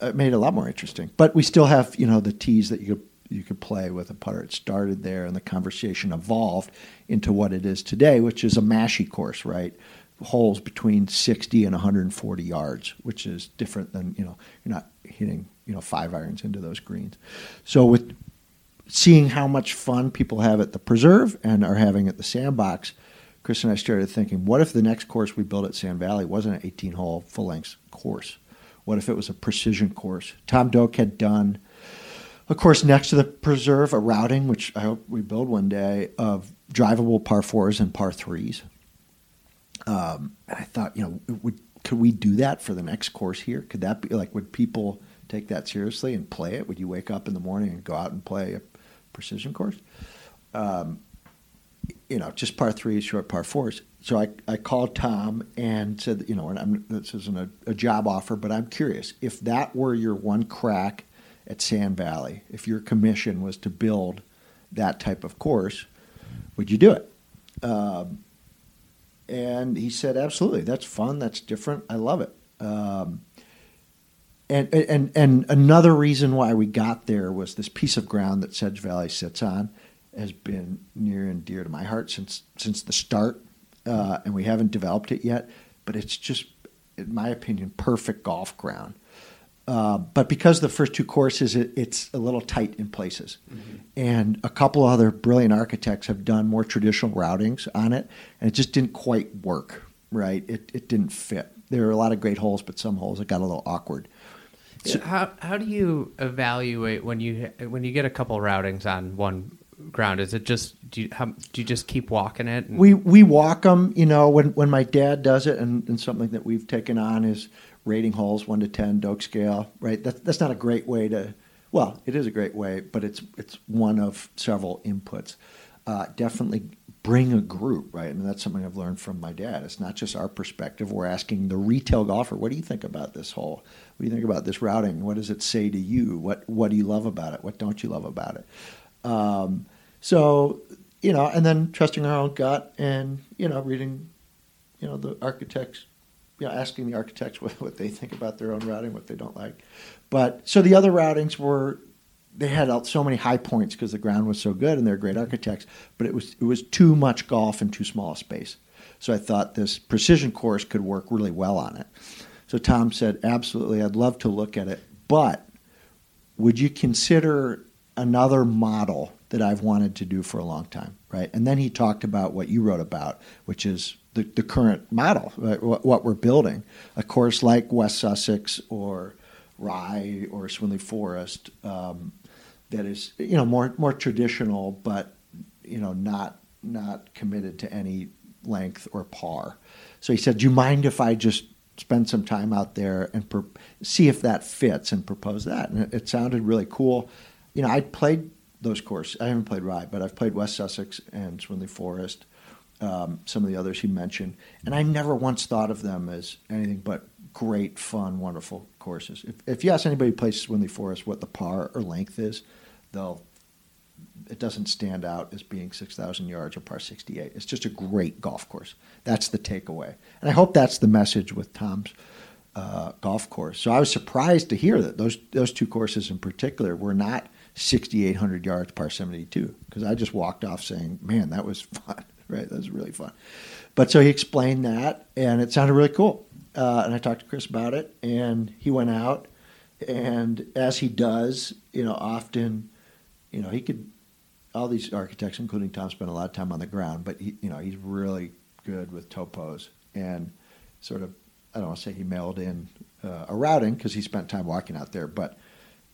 it 0.00 0.14
made 0.14 0.28
it 0.28 0.34
a 0.34 0.38
lot 0.38 0.54
more 0.54 0.66
interesting. 0.66 1.10
But 1.16 1.34
we 1.34 1.42
still 1.42 1.66
have, 1.66 1.94
you 1.96 2.06
know, 2.06 2.20
the 2.20 2.32
tees 2.32 2.70
that 2.70 2.80
you 2.80 2.96
could 2.96 3.02
you 3.30 3.42
could 3.42 3.60
play 3.60 3.90
with 3.90 4.10
a 4.10 4.14
putter. 4.14 4.42
It 4.42 4.52
started 4.52 5.02
there, 5.02 5.24
and 5.24 5.34
the 5.34 5.40
conversation 5.40 6.12
evolved 6.12 6.70
into 7.08 7.32
what 7.32 7.52
it 7.52 7.64
is 7.64 7.82
today, 7.82 8.20
which 8.20 8.44
is 8.44 8.56
a 8.56 8.60
mashie 8.60 9.08
course, 9.08 9.44
right? 9.44 9.74
Holes 10.22 10.60
between 10.60 11.08
60 11.08 11.64
and 11.64 11.72
140 11.72 12.42
yards, 12.42 12.94
which 13.02 13.24
is 13.26 13.46
different 13.56 13.92
than 13.92 14.14
you 14.18 14.24
know 14.24 14.36
you're 14.64 14.74
not 14.74 14.90
hitting 15.02 15.48
you 15.64 15.72
know 15.72 15.80
five 15.80 16.12
irons 16.12 16.44
into 16.44 16.58
those 16.58 16.80
greens. 16.80 17.16
So 17.64 17.86
with 17.86 18.14
seeing 18.86 19.30
how 19.30 19.46
much 19.46 19.72
fun 19.72 20.10
people 20.10 20.40
have 20.40 20.60
at 20.60 20.72
the 20.72 20.78
preserve 20.78 21.38
and 21.42 21.64
are 21.64 21.76
having 21.76 22.08
at 22.08 22.16
the 22.16 22.22
sandbox, 22.22 22.92
Chris 23.42 23.64
and 23.64 23.72
I 23.72 23.76
started 23.76 24.08
thinking, 24.08 24.44
what 24.44 24.60
if 24.60 24.72
the 24.72 24.82
next 24.82 25.04
course 25.04 25.36
we 25.36 25.44
built 25.44 25.64
at 25.64 25.74
Sand 25.74 25.98
Valley 25.98 26.24
wasn't 26.24 26.56
an 26.56 26.66
18 26.66 26.92
hole 26.92 27.24
full 27.26 27.46
length 27.46 27.76
course? 27.90 28.36
What 28.84 28.98
if 28.98 29.08
it 29.08 29.14
was 29.14 29.28
a 29.28 29.34
precision 29.34 29.94
course? 29.94 30.34
Tom 30.46 30.70
Doak 30.70 30.96
had 30.96 31.16
done 31.16 31.58
a 32.50 32.54
course 32.56 32.82
next 32.82 33.10
to 33.10 33.16
the 33.16 33.24
preserve, 33.24 33.92
a 33.92 33.98
routing, 33.98 34.48
which 34.48 34.72
I 34.76 34.80
hope 34.80 35.04
we 35.08 35.22
build 35.22 35.48
one 35.48 35.68
day, 35.68 36.10
of 36.18 36.52
drivable 36.72 37.24
par 37.24 37.42
fours 37.42 37.78
and 37.78 37.94
par 37.94 38.12
threes. 38.12 38.62
Um, 39.86 40.36
and 40.48 40.58
I 40.58 40.64
thought, 40.64 40.96
you 40.96 41.02
know, 41.04 41.36
would 41.42 41.60
could 41.84 41.98
we 41.98 42.10
do 42.10 42.36
that 42.36 42.60
for 42.60 42.74
the 42.74 42.82
next 42.82 43.10
course 43.10 43.40
here? 43.40 43.62
Could 43.62 43.80
that 43.80 44.02
be 44.02 44.14
like, 44.14 44.34
would 44.34 44.52
people 44.52 45.00
take 45.28 45.48
that 45.48 45.66
seriously 45.66 46.12
and 46.12 46.28
play 46.28 46.54
it? 46.54 46.68
Would 46.68 46.78
you 46.78 46.88
wake 46.88 47.10
up 47.10 47.26
in 47.26 47.32
the 47.32 47.40
morning 47.40 47.70
and 47.70 47.84
go 47.84 47.94
out 47.94 48.12
and 48.12 48.22
play 48.22 48.52
a 48.52 48.60
precision 49.14 49.54
course? 49.54 49.76
Um, 50.52 51.00
you 52.10 52.18
know, 52.18 52.32
just 52.32 52.56
par 52.56 52.72
threes, 52.72 53.04
short 53.04 53.28
par 53.28 53.44
fours. 53.44 53.80
So 54.02 54.18
I, 54.18 54.28
I 54.46 54.56
called 54.56 54.94
Tom 54.94 55.44
and 55.56 56.00
said, 56.00 56.26
you 56.28 56.34
know, 56.34 56.50
and 56.50 56.58
I'm, 56.58 56.84
this 56.88 57.14
isn't 57.14 57.38
a, 57.38 57.48
a 57.66 57.74
job 57.74 58.06
offer, 58.06 58.36
but 58.36 58.52
I'm 58.52 58.66
curious 58.66 59.14
if 59.20 59.40
that 59.40 59.74
were 59.74 59.94
your 59.94 60.14
one 60.14 60.44
crack 60.44 61.06
at 61.50 61.60
Sand 61.60 61.96
Valley, 61.96 62.44
if 62.48 62.68
your 62.68 62.78
commission 62.78 63.42
was 63.42 63.56
to 63.58 63.68
build 63.68 64.22
that 64.70 65.00
type 65.00 65.24
of 65.24 65.38
course, 65.40 65.86
would 66.56 66.70
you 66.70 66.78
do 66.78 66.92
it? 66.92 67.12
Um, 67.62 68.24
and 69.28 69.76
he 69.76 69.90
said, 69.90 70.16
absolutely. 70.16 70.60
That's 70.60 70.84
fun. 70.84 71.18
That's 71.18 71.40
different. 71.40 71.84
I 71.90 71.96
love 71.96 72.20
it. 72.20 72.32
Um, 72.60 73.22
and, 74.48 74.72
and, 74.72 75.12
and 75.16 75.46
another 75.48 75.94
reason 75.94 76.36
why 76.36 76.54
we 76.54 76.66
got 76.66 77.06
there 77.06 77.32
was 77.32 77.56
this 77.56 77.68
piece 77.68 77.96
of 77.96 78.08
ground 78.08 78.42
that 78.44 78.54
Sedge 78.54 78.80
Valley 78.80 79.08
sits 79.08 79.42
on 79.42 79.70
has 80.16 80.32
been 80.32 80.84
near 80.94 81.26
and 81.26 81.44
dear 81.44 81.62
to 81.64 81.70
my 81.70 81.84
heart 81.84 82.10
since 82.10 82.42
since 82.56 82.82
the 82.82 82.92
start, 82.92 83.44
uh, 83.86 84.18
and 84.24 84.34
we 84.34 84.42
haven't 84.42 84.72
developed 84.72 85.12
it 85.12 85.24
yet. 85.24 85.48
But 85.84 85.94
it's 85.94 86.16
just, 86.16 86.46
in 86.96 87.14
my 87.14 87.28
opinion, 87.28 87.70
perfect 87.76 88.24
golf 88.24 88.56
ground. 88.56 88.94
Uh, 89.70 89.98
but 89.98 90.28
because 90.28 90.58
the 90.58 90.68
first 90.68 90.94
two 90.94 91.04
courses, 91.04 91.54
it, 91.54 91.70
it's 91.76 92.10
a 92.12 92.18
little 92.18 92.40
tight 92.40 92.74
in 92.74 92.88
places, 92.88 93.38
mm-hmm. 93.48 93.76
and 93.96 94.40
a 94.42 94.48
couple 94.48 94.82
other 94.82 95.12
brilliant 95.12 95.52
architects 95.52 96.08
have 96.08 96.24
done 96.24 96.48
more 96.48 96.64
traditional 96.64 97.12
routings 97.12 97.68
on 97.72 97.92
it, 97.92 98.10
and 98.40 98.48
it 98.48 98.52
just 98.52 98.72
didn't 98.72 98.94
quite 98.94 99.32
work. 99.44 99.84
Right, 100.10 100.42
it 100.48 100.72
it 100.74 100.88
didn't 100.88 101.10
fit. 101.10 101.52
There 101.68 101.86
are 101.86 101.92
a 101.92 101.96
lot 101.96 102.10
of 102.10 102.18
great 102.18 102.38
holes, 102.38 102.62
but 102.62 102.80
some 102.80 102.96
holes 102.96 103.20
it 103.20 103.28
got 103.28 103.42
a 103.42 103.46
little 103.46 103.62
awkward. 103.64 104.08
So, 104.84 104.98
how 104.98 105.30
how 105.38 105.56
do 105.56 105.66
you 105.66 106.14
evaluate 106.18 107.04
when 107.04 107.20
you 107.20 107.52
when 107.60 107.84
you 107.84 107.92
get 107.92 108.04
a 108.04 108.10
couple 108.10 108.36
routings 108.38 108.86
on 108.86 109.16
one 109.16 109.56
ground? 109.92 110.18
Is 110.18 110.34
it 110.34 110.42
just 110.42 110.90
do 110.90 111.02
you, 111.02 111.08
how, 111.12 111.26
do 111.26 111.60
you 111.60 111.64
just 111.64 111.86
keep 111.86 112.10
walking 112.10 112.48
it? 112.48 112.66
And... 112.66 112.76
We 112.76 112.94
we 112.94 113.22
walk 113.22 113.62
them. 113.62 113.92
You 113.94 114.06
know, 114.06 114.28
when 114.30 114.46
when 114.54 114.68
my 114.68 114.82
dad 114.82 115.22
does 115.22 115.46
it, 115.46 115.60
and, 115.60 115.88
and 115.88 116.00
something 116.00 116.30
that 116.30 116.44
we've 116.44 116.66
taken 116.66 116.98
on 116.98 117.24
is 117.24 117.48
rating 117.90 118.12
holes 118.12 118.48
one 118.48 118.60
to 118.60 118.68
ten 118.68 119.00
Doak 119.00 119.20
scale. 119.22 119.70
Right. 119.80 120.02
That, 120.04 120.24
that's 120.24 120.40
not 120.40 120.50
a 120.50 120.54
great 120.66 120.86
way 120.86 121.08
to. 121.08 121.34
Well, 121.72 122.02
it 122.06 122.14
is 122.16 122.26
a 122.26 122.30
great 122.38 122.54
way, 122.54 122.80
but 122.80 123.04
it's 123.04 123.22
it's 123.36 123.58
one 123.66 123.98
of 124.00 124.28
several 124.36 124.80
inputs. 124.84 125.36
Uh, 125.86 126.06
definitely 126.16 126.62
bring 127.02 127.32
a 127.32 127.40
group, 127.40 127.94
right? 127.94 128.10
And 128.10 128.26
that's 128.26 128.42
something 128.42 128.64
I've 128.64 128.76
learned 128.76 129.00
from 129.00 129.20
my 129.20 129.32
dad. 129.32 129.62
It's 129.62 129.80
not 129.80 129.94
just 129.96 130.14
our 130.14 130.28
perspective. 130.28 130.92
We're 130.92 131.06
asking 131.06 131.48
the 131.48 131.56
retail 131.56 132.04
golfer, 132.04 132.36
what 132.36 132.50
do 132.50 132.56
you 132.56 132.62
think 132.62 132.84
about 132.84 133.14
this 133.14 133.32
hole? 133.32 133.64
What 133.96 134.04
do 134.04 134.04
you 134.04 134.10
think 134.10 134.24
about 134.24 134.44
this 134.44 134.60
routing? 134.60 135.02
What 135.02 135.16
does 135.16 135.30
it 135.30 135.42
say 135.42 135.70
to 135.70 135.78
you? 135.78 136.18
What 136.18 136.44
what 136.48 136.70
do 136.70 136.76
you 136.76 136.84
love 136.84 137.06
about 137.06 137.34
it? 137.34 137.42
What 137.42 137.58
don't 137.58 137.82
you 137.82 137.88
love 137.88 138.04
about 138.04 138.36
it? 138.36 138.46
Um, 139.02 139.66
so, 140.00 140.60
you 141.00 141.12
know, 141.12 141.26
and 141.26 141.44
then 141.44 141.72
trusting 141.72 142.04
our 142.04 142.18
own 142.20 142.34
gut 142.34 142.74
and, 142.78 143.20
you 143.38 143.48
know, 143.48 143.62
reading, 143.62 144.10
you 144.80 144.88
know, 144.88 144.98
the 144.98 145.16
architects, 145.22 145.86
you 146.40 146.48
know, 146.48 146.52
asking 146.52 146.86
the 146.86 146.94
architects 146.96 147.40
what, 147.42 147.52
what 147.60 147.76
they 147.76 147.88
think 147.88 148.12
about 148.12 148.38
their 148.38 148.52
own 148.52 148.60
routing, 148.60 148.92
what 148.92 149.06
they 149.06 149.14
don't 149.14 149.36
like. 149.36 149.62
But 150.08 150.48
so 150.48 150.62
the 150.62 150.74
other 150.74 150.90
routings 150.90 151.38
were, 151.38 151.78
they 152.36 152.48
had 152.48 152.86
so 152.86 153.04
many 153.04 153.16
high 153.16 153.36
points 153.36 153.74
because 153.74 153.92
the 153.92 153.98
ground 153.98 154.26
was 154.26 154.40
so 154.40 154.52
good 154.54 154.78
and 154.78 154.86
they're 154.86 154.96
great 154.96 155.16
architects, 155.16 155.66
but 155.98 156.06
it 156.06 156.14
was, 156.14 156.34
it 156.40 156.44
was 156.44 156.62
too 156.62 156.96
much 156.96 157.28
golf 157.28 157.60
in 157.62 157.70
too 157.70 157.84
small 157.84 158.12
a 158.12 158.16
space. 158.16 158.56
So 158.98 159.12
I 159.12 159.18
thought 159.18 159.54
this 159.54 159.78
precision 159.78 160.32
course 160.32 160.64
could 160.64 160.80
work 160.80 161.06
really 161.10 161.30
well 161.30 161.58
on 161.58 161.76
it. 161.76 161.86
So 162.46 162.58
Tom 162.58 162.92
said, 162.92 163.18
absolutely, 163.22 163.82
I'd 163.82 163.96
love 163.96 164.18
to 164.20 164.28
look 164.28 164.56
at 164.56 164.68
it, 164.68 164.80
but 165.06 165.48
would 166.36 166.58
you 166.58 166.70
consider 166.70 167.64
another 167.96 168.44
model 168.44 169.12
that 169.28 169.42
I've 169.42 169.62
wanted 169.62 169.94
to 169.96 170.04
do 170.04 170.22
for 170.22 170.38
a 170.38 170.44
long 170.44 170.64
time, 170.66 170.96
right? 171.10 171.30
And 171.32 171.46
then 171.46 171.58
he 171.58 171.70
talked 171.70 172.02
about 172.02 172.32
what 172.32 172.48
you 172.48 172.62
wrote 172.62 172.80
about, 172.80 173.20
which 173.44 173.66
is 173.66 173.96
the, 174.14 174.24
the 174.24 174.42
current 174.42 174.90
model, 174.90 175.32
right? 175.36 175.62
what, 175.62 175.84
what, 175.84 176.04
we're 176.04 176.14
building. 176.14 176.64
A 176.96 177.02
course 177.02 177.42
like 177.42 177.72
West 177.72 177.98
Sussex 177.98 178.60
or 178.68 179.14
Rye 179.58 180.26
or 180.30 180.48
Swinley 180.48 180.80
Forest 180.80 181.50
um, 181.62 182.12
that 182.70 182.86
is 182.86 183.12
you 183.18 183.36
know 183.36 183.44
more 183.44 183.74
more 183.78 183.92
traditional, 183.92 184.72
but 184.72 185.14
you 185.62 185.78
know 185.78 185.92
not 185.92 186.40
not 186.62 187.12
committed 187.14 187.58
to 187.60 187.72
any 187.72 188.08
length 188.44 188.88
or 188.92 189.04
par. 189.04 189.58
So 190.00 190.12
he 190.12 190.16
said, 190.16 190.38
"Do 190.38 190.44
you 190.44 190.50
mind 190.50 190.86
if 190.86 191.00
I 191.00 191.14
just 191.14 191.44
spend 191.76 192.08
some 192.08 192.24
time 192.24 192.52
out 192.52 192.74
there 192.74 193.10
and 193.12 193.28
pro- 193.28 193.46
see 193.82 194.08
if 194.08 194.22
that 194.22 194.44
fits 194.44 194.92
and 194.92 195.06
propose 195.06 195.44
that?" 195.44 195.70
And 195.70 195.82
it, 195.82 195.94
it 195.94 196.08
sounded 196.08 196.42
really 196.42 196.66
cool. 196.68 197.10
You 197.54 197.62
know, 197.62 197.68
I 197.68 197.80
played 197.80 198.30
those 198.60 198.80
courses. 198.80 199.20
I 199.20 199.28
haven't 199.28 199.44
played 199.44 199.62
Rye, 199.62 199.86
but 199.90 200.02
I've 200.02 200.14
played 200.14 200.34
West 200.34 200.56
Sussex 200.56 201.00
and 201.12 201.40
Swinley 201.40 201.68
Forest. 201.68 202.24
Um, 202.80 203.20
some 203.26 203.44
of 203.44 203.50
the 203.50 203.56
others 203.56 203.80
he 203.80 203.88
mentioned, 203.88 204.38
and 204.64 204.74
I 204.74 204.82
never 204.82 205.14
once 205.14 205.44
thought 205.44 205.70
of 205.70 205.82
them 205.82 206.08
as 206.08 206.38
anything 206.48 206.78
but 206.78 207.06
great, 207.34 207.78
fun, 207.78 208.20
wonderful 208.20 208.70
courses. 208.78 209.22
If, 209.28 209.34
if 209.46 209.64
you 209.64 209.70
ask 209.70 209.84
anybody 209.84 210.12
who 210.12 210.16
plays 210.16 210.46
Swinley 210.46 210.70
Forest 210.70 211.06
what 211.06 211.20
the 211.20 211.26
par 211.26 211.70
or 211.74 211.82
length 211.82 212.18
is, 212.18 212.42
they'll 212.92 213.22
it 214.28 214.38
doesn't 214.38 214.66
stand 214.66 215.04
out 215.04 215.32
as 215.34 215.42
being 215.42 215.72
6,000 215.72 216.28
yards 216.28 216.56
or 216.56 216.60
par 216.60 216.78
68. 216.78 217.32
It's 217.34 217.44
just 217.44 217.64
a 217.64 217.68
great 217.68 218.20
golf 218.20 218.48
course. 218.48 218.74
That's 219.04 219.28
the 219.28 219.38
takeaway. 219.38 219.94
And 220.20 220.30
I 220.30 220.32
hope 220.32 220.54
that's 220.54 220.78
the 220.78 220.86
message 220.86 221.32
with 221.32 221.52
Tom's 221.52 221.92
uh, 222.54 222.92
golf 223.00 223.28
course. 223.28 223.58
So 223.58 223.72
I 223.72 223.80
was 223.80 223.90
surprised 223.90 224.48
to 224.50 224.56
hear 224.56 224.80
that 224.82 224.98
those, 224.98 225.18
those 225.32 225.52
two 225.52 225.66
courses 225.66 226.10
in 226.10 226.18
particular 226.18 226.76
were 226.76 226.94
not 226.94 227.28
6,800 227.54 228.46
yards 228.46 228.72
par 228.72 228.90
72 228.90 229.54
because 229.68 229.82
I 229.82 229.94
just 229.94 230.14
walked 230.14 230.44
off 230.44 230.62
saying, 230.62 231.00
man, 231.02 231.30
that 231.30 231.44
was 231.44 231.60
fun, 231.86 232.04
right? 232.30 232.48
That 232.48 232.56
was 232.56 232.70
really 232.70 232.92
fun. 232.92 233.12
But 233.74 233.90
so 233.90 234.00
he 234.00 234.08
explained 234.08 234.64
that 234.64 235.08
and 235.16 235.40
it 235.40 235.52
sounded 235.52 235.74
really 235.74 235.88
cool. 235.88 236.26
Uh, 236.54 236.82
and 236.84 236.94
I 236.94 236.98
talked 236.98 237.20
to 237.20 237.26
Chris 237.26 237.46
about 237.46 237.74
it 237.74 237.94
and 238.02 238.52
he 238.58 238.70
went 238.70 238.90
out 238.90 239.28
and 239.86 240.46
as 240.54 240.78
he 240.78 240.88
does, 240.88 241.54
you 241.72 241.84
know, 241.84 241.94
often, 241.94 242.70
you 243.30 243.40
know, 243.40 243.48
he 243.48 243.60
could 243.60 243.90
all 244.54 244.68
these 244.68 244.92
architects, 244.92 245.38
including 245.38 245.70
Tom, 245.70 245.90
spend 245.90 246.10
a 246.10 246.14
lot 246.14 246.24
of 246.24 246.32
time 246.32 246.52
on 246.52 246.58
the 246.58 246.66
ground, 246.66 247.04
but 247.04 247.20
he, 247.20 247.36
you 247.40 247.48
know, 247.48 247.58
he's 247.58 247.76
really 247.76 248.32
good 248.64 248.90
with 248.92 249.08
topos 249.08 249.68
and 249.94 250.32
sort 250.80 251.02
of. 251.02 251.14
I 251.54 251.58
don't 251.58 251.68
want 251.68 251.78
to 251.78 251.82
say 251.82 251.92
he 251.92 252.04
mailed 252.04 252.38
in 252.38 252.68
uh, 253.02 253.26
a 253.28 253.34
routing 253.34 253.74
because 253.74 253.92
he 253.92 254.02
spent 254.02 254.28
time 254.28 254.46
walking 254.46 254.76
out 254.76 254.92
there, 254.92 255.08
but 255.08 255.36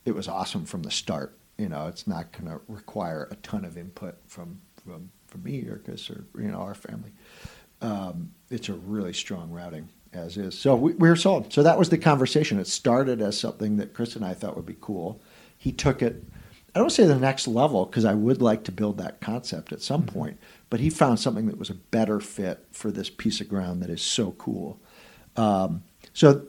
it 0.05 0.14
was 0.14 0.28
awesome 0.28 0.66
from 0.66 0.82
the 0.82 0.91
start. 0.91 1.39
You 1.57 1.70
know, 1.70 1.87
it's 1.87 2.07
not 2.07 2.32
going 2.32 2.47
to 2.47 2.61
require 2.68 3.26
a 3.30 3.37
ton 3.37 3.64
of 3.64 3.78
input 3.78 4.16
from 4.26 4.61
from 4.84 5.11
from 5.27 5.43
me 5.43 5.66
or 5.66 5.79
Chris 5.79 6.11
or 6.11 6.24
you 6.39 6.51
know 6.51 6.59
our 6.59 6.74
family. 6.74 7.12
Um, 7.81 8.33
it's 8.51 8.68
a 8.68 8.74
really 8.74 9.12
strong 9.12 9.51
routing 9.51 9.89
as 10.12 10.37
is. 10.37 10.59
So 10.59 10.74
we, 10.74 10.95
we 10.95 11.09
were 11.09 11.16
sold. 11.16 11.53
So 11.53 11.62
that 11.62 11.79
was 11.79 11.91
the 11.91 11.99
conversation. 11.99 12.59
It 12.59 12.66
started 12.66 13.20
as 13.20 13.39
something 13.39 13.77
that 13.77 13.93
Chris 13.93 14.16
and 14.16 14.24
I 14.24 14.33
thought 14.33 14.57
would 14.57 14.66
be 14.66 14.77
cool. 14.81 15.20
He 15.59 15.72
took 15.72 16.01
it 16.01 16.24
I 16.77 16.79
don't 16.79 16.91
say 16.91 17.07
the 17.07 17.18
next 17.18 17.49
level 17.49 17.87
because 17.87 18.05
I 18.05 18.12
would 18.12 18.43
like 18.43 18.64
to 18.64 18.72
build 18.72 18.99
that 18.99 19.22
concept 19.22 19.72
at 19.72 19.81
some 19.81 20.03
mm-hmm. 20.03 20.18
point, 20.18 20.41
but 20.68 20.79
he 20.79 20.91
found 20.91 21.18
something 21.18 21.47
that 21.47 21.57
was 21.57 21.70
a 21.70 21.74
better 21.74 22.20
fit 22.20 22.66
for 22.70 22.91
this 22.91 23.09
piece 23.09 23.41
of 23.41 23.49
ground 23.49 23.81
that 23.81 23.89
is 23.89 24.03
so 24.03 24.33
cool. 24.33 24.79
Um, 25.37 25.85
so 26.12 26.47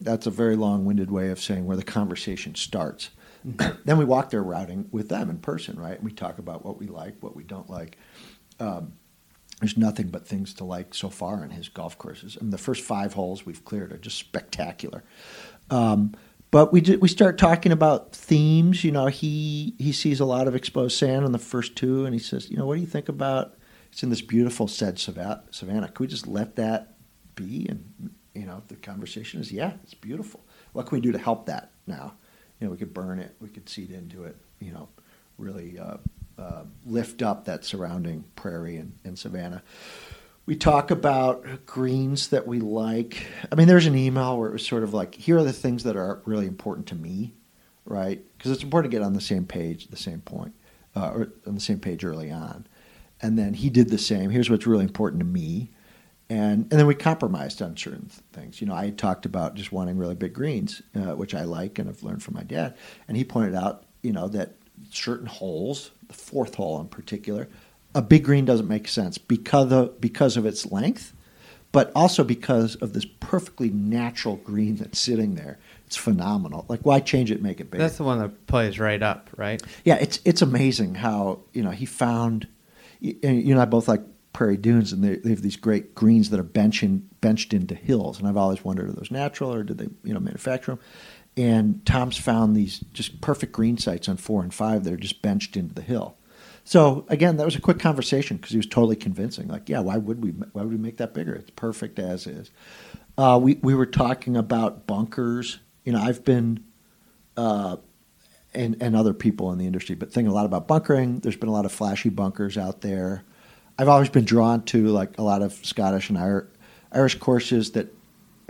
that's 0.00 0.28
a 0.28 0.30
very 0.30 0.54
long-winded 0.54 1.10
way 1.10 1.30
of 1.30 1.40
saying 1.40 1.66
where 1.66 1.76
the 1.76 1.82
conversation 1.82 2.54
starts. 2.54 3.10
Then 3.84 3.98
we 3.98 4.04
walk 4.04 4.30
their 4.30 4.42
routing 4.42 4.88
with 4.90 5.08
them 5.08 5.30
in 5.30 5.38
person, 5.38 5.78
right? 5.78 5.96
And 5.96 6.04
we 6.04 6.12
talk 6.12 6.38
about 6.38 6.64
what 6.64 6.78
we 6.78 6.86
like, 6.86 7.16
what 7.20 7.34
we 7.34 7.42
don't 7.42 7.68
like. 7.70 7.96
Um, 8.58 8.92
there's 9.60 9.76
nothing 9.76 10.08
but 10.08 10.26
things 10.26 10.54
to 10.54 10.64
like 10.64 10.94
so 10.94 11.10
far 11.10 11.44
in 11.44 11.50
his 11.50 11.68
golf 11.68 11.98
courses. 11.98 12.36
I 12.40 12.44
mean, 12.44 12.50
the 12.50 12.58
first 12.58 12.82
five 12.82 13.14
holes 13.14 13.44
we've 13.44 13.64
cleared 13.64 13.92
are 13.92 13.98
just 13.98 14.18
spectacular. 14.18 15.04
Um, 15.70 16.14
but 16.50 16.72
we 16.72 16.80
we 16.80 17.08
start 17.08 17.38
talking 17.38 17.70
about 17.70 18.12
themes. 18.12 18.82
You 18.82 18.90
know, 18.90 19.06
he 19.06 19.74
he 19.78 19.92
sees 19.92 20.18
a 20.18 20.24
lot 20.24 20.48
of 20.48 20.56
exposed 20.56 20.98
sand 20.98 21.24
on 21.24 21.32
the 21.32 21.38
first 21.38 21.76
two, 21.76 22.04
and 22.04 22.14
he 22.14 22.18
says, 22.18 22.50
you 22.50 22.56
know, 22.56 22.66
what 22.66 22.74
do 22.74 22.80
you 22.80 22.86
think 22.86 23.08
about? 23.08 23.54
It's 23.92 24.02
in 24.02 24.10
this 24.10 24.22
beautiful 24.22 24.66
said 24.66 24.98
savannah. 24.98 25.42
Can 25.52 25.94
we 25.98 26.06
just 26.06 26.26
let 26.26 26.56
that 26.56 26.94
be? 27.34 27.66
And 27.68 28.10
you 28.34 28.46
know, 28.46 28.62
the 28.68 28.76
conversation 28.76 29.40
is, 29.40 29.52
yeah, 29.52 29.74
it's 29.82 29.94
beautiful. 29.94 30.44
What 30.72 30.86
can 30.86 30.96
we 30.96 31.00
do 31.00 31.12
to 31.12 31.18
help 31.18 31.46
that 31.46 31.72
now? 31.86 32.14
You 32.60 32.66
know, 32.66 32.70
we 32.70 32.76
could 32.76 32.94
burn 32.94 33.18
it, 33.18 33.34
we 33.40 33.48
could 33.48 33.68
seed 33.68 33.90
into 33.90 34.24
it. 34.24 34.36
You 34.60 34.72
know, 34.72 34.88
really 35.38 35.78
uh, 35.78 35.96
uh, 36.38 36.64
lift 36.86 37.22
up 37.22 37.46
that 37.46 37.64
surrounding 37.64 38.24
prairie 38.36 38.76
and, 38.76 38.92
and 39.04 39.18
savannah 39.18 39.62
we 40.50 40.56
talk 40.56 40.90
about 40.90 41.64
greens 41.64 42.30
that 42.30 42.44
we 42.44 42.58
like. 42.58 43.24
I 43.52 43.54
mean, 43.54 43.68
there's 43.68 43.86
an 43.86 43.96
email 43.96 44.36
where 44.36 44.48
it 44.48 44.52
was 44.52 44.66
sort 44.66 44.82
of 44.82 44.92
like, 44.92 45.14
here 45.14 45.38
are 45.38 45.44
the 45.44 45.52
things 45.52 45.84
that 45.84 45.94
are 45.94 46.22
really 46.24 46.46
important 46.46 46.88
to 46.88 46.96
me, 46.96 47.34
right? 47.84 48.20
Because 48.36 48.50
it's 48.50 48.64
important 48.64 48.90
to 48.90 48.98
get 48.98 49.04
on 49.04 49.12
the 49.12 49.20
same 49.20 49.44
page 49.44 49.84
at 49.84 49.92
the 49.92 49.96
same 49.96 50.20
point, 50.20 50.54
uh, 50.96 51.10
or 51.10 51.32
on 51.46 51.54
the 51.54 51.60
same 51.60 51.78
page 51.78 52.04
early 52.04 52.32
on. 52.32 52.66
And 53.22 53.38
then 53.38 53.54
he 53.54 53.70
did 53.70 53.90
the 53.90 53.98
same. 53.98 54.30
Here's 54.30 54.50
what's 54.50 54.66
really 54.66 54.82
important 54.82 55.20
to 55.20 55.26
me. 55.26 55.70
And, 56.30 56.68
and 56.70 56.70
then 56.70 56.86
we 56.86 56.94
compromised 56.94 57.60
on 57.60 57.76
certain 57.76 58.08
things. 58.32 58.60
You 58.60 58.68
know, 58.68 58.74
I 58.74 58.90
talked 58.90 59.26
about 59.26 59.56
just 59.56 59.72
wanting 59.72 59.98
really 59.98 60.14
big 60.14 60.32
greens, 60.32 60.80
uh, 60.94 61.16
which 61.16 61.34
I 61.34 61.42
like 61.42 61.80
and 61.80 61.88
have 61.88 62.04
learned 62.04 62.22
from 62.22 62.34
my 62.34 62.44
dad. 62.44 62.76
And 63.08 63.16
he 63.16 63.24
pointed 63.24 63.56
out, 63.56 63.82
you 64.02 64.12
know, 64.12 64.28
that 64.28 64.54
certain 64.90 65.26
holes, 65.26 65.90
the 66.06 66.14
fourth 66.14 66.54
hole 66.54 66.80
in 66.80 66.86
particular, 66.86 67.48
a 67.96 68.00
big 68.00 68.24
green 68.24 68.44
doesn't 68.44 68.68
make 68.68 68.86
sense 68.86 69.18
because 69.18 69.72
of, 69.72 70.00
because 70.00 70.36
of 70.36 70.46
its 70.46 70.70
length, 70.70 71.12
but 71.72 71.90
also 71.96 72.22
because 72.22 72.76
of 72.76 72.92
this 72.92 73.06
perfectly 73.18 73.70
natural 73.70 74.36
green 74.36 74.76
that's 74.76 75.00
sitting 75.00 75.34
there. 75.34 75.58
It's 75.86 75.96
phenomenal. 75.96 76.64
Like, 76.68 76.82
why 76.82 77.00
change 77.00 77.32
it, 77.32 77.42
make 77.42 77.60
it 77.60 77.72
bigger? 77.72 77.82
That's 77.82 77.96
the 77.96 78.04
one 78.04 78.20
that 78.20 78.46
plays 78.46 78.78
right 78.78 79.02
up, 79.02 79.30
right? 79.36 79.60
Yeah, 79.84 79.96
it's 79.96 80.20
it's 80.24 80.42
amazing 80.42 80.94
how 80.94 81.40
you 81.52 81.64
know 81.64 81.70
he 81.70 81.86
found. 81.86 82.46
You, 83.00 83.16
you 83.22 83.54
know, 83.56 83.60
I 83.60 83.64
both 83.64 83.88
like 83.88 84.02
Prairie 84.40 84.56
Dunes, 84.56 84.90
and 84.90 85.04
they, 85.04 85.16
they 85.16 85.28
have 85.28 85.42
these 85.42 85.58
great 85.58 85.94
greens 85.94 86.30
that 86.30 86.40
are 86.40 86.42
benching, 86.42 87.02
benched 87.20 87.52
into 87.52 87.74
hills. 87.74 88.18
And 88.18 88.26
I've 88.26 88.38
always 88.38 88.64
wondered, 88.64 88.88
are 88.88 88.92
those 88.92 89.10
natural 89.10 89.52
or 89.52 89.62
did 89.62 89.76
they 89.76 89.88
you 90.02 90.14
know 90.14 90.18
manufacture 90.18 90.72
them? 90.72 90.80
And 91.36 91.84
Tom's 91.84 92.16
found 92.16 92.56
these 92.56 92.78
just 92.94 93.20
perfect 93.20 93.52
green 93.52 93.76
sites 93.76 94.08
on 94.08 94.16
four 94.16 94.42
and 94.42 94.54
five 94.54 94.84
that 94.84 94.94
are 94.94 94.96
just 94.96 95.20
benched 95.20 95.58
into 95.58 95.74
the 95.74 95.82
hill. 95.82 96.16
So 96.64 97.04
again, 97.10 97.36
that 97.36 97.44
was 97.44 97.54
a 97.54 97.60
quick 97.60 97.78
conversation 97.78 98.38
because 98.38 98.52
he 98.52 98.56
was 98.56 98.66
totally 98.66 98.96
convincing. 98.96 99.46
Like, 99.46 99.68
yeah, 99.68 99.80
why 99.80 99.98
would 99.98 100.24
we? 100.24 100.30
Why 100.30 100.62
would 100.62 100.72
we 100.72 100.78
make 100.78 100.96
that 100.96 101.12
bigger? 101.12 101.34
It's 101.34 101.50
perfect 101.50 101.98
as 101.98 102.26
is. 102.26 102.50
Uh, 103.18 103.38
we 103.42 103.58
we 103.60 103.74
were 103.74 103.84
talking 103.84 104.38
about 104.38 104.86
bunkers. 104.86 105.58
You 105.84 105.92
know, 105.92 106.00
I've 106.00 106.24
been, 106.24 106.64
uh, 107.36 107.76
and 108.54 108.78
and 108.80 108.96
other 108.96 109.12
people 109.12 109.52
in 109.52 109.58
the 109.58 109.66
industry, 109.66 109.96
but 109.96 110.10
thinking 110.10 110.30
a 110.30 110.34
lot 110.34 110.46
about 110.46 110.66
bunkering. 110.66 111.20
There's 111.20 111.36
been 111.36 111.50
a 111.50 111.52
lot 111.52 111.66
of 111.66 111.72
flashy 111.72 112.08
bunkers 112.08 112.56
out 112.56 112.80
there. 112.80 113.22
I've 113.80 113.88
always 113.88 114.10
been 114.10 114.26
drawn 114.26 114.62
to 114.64 114.88
like 114.88 115.16
a 115.16 115.22
lot 115.22 115.40
of 115.40 115.54
Scottish 115.64 116.10
and 116.10 116.44
Irish 116.92 117.14
courses 117.14 117.70
that 117.72 117.88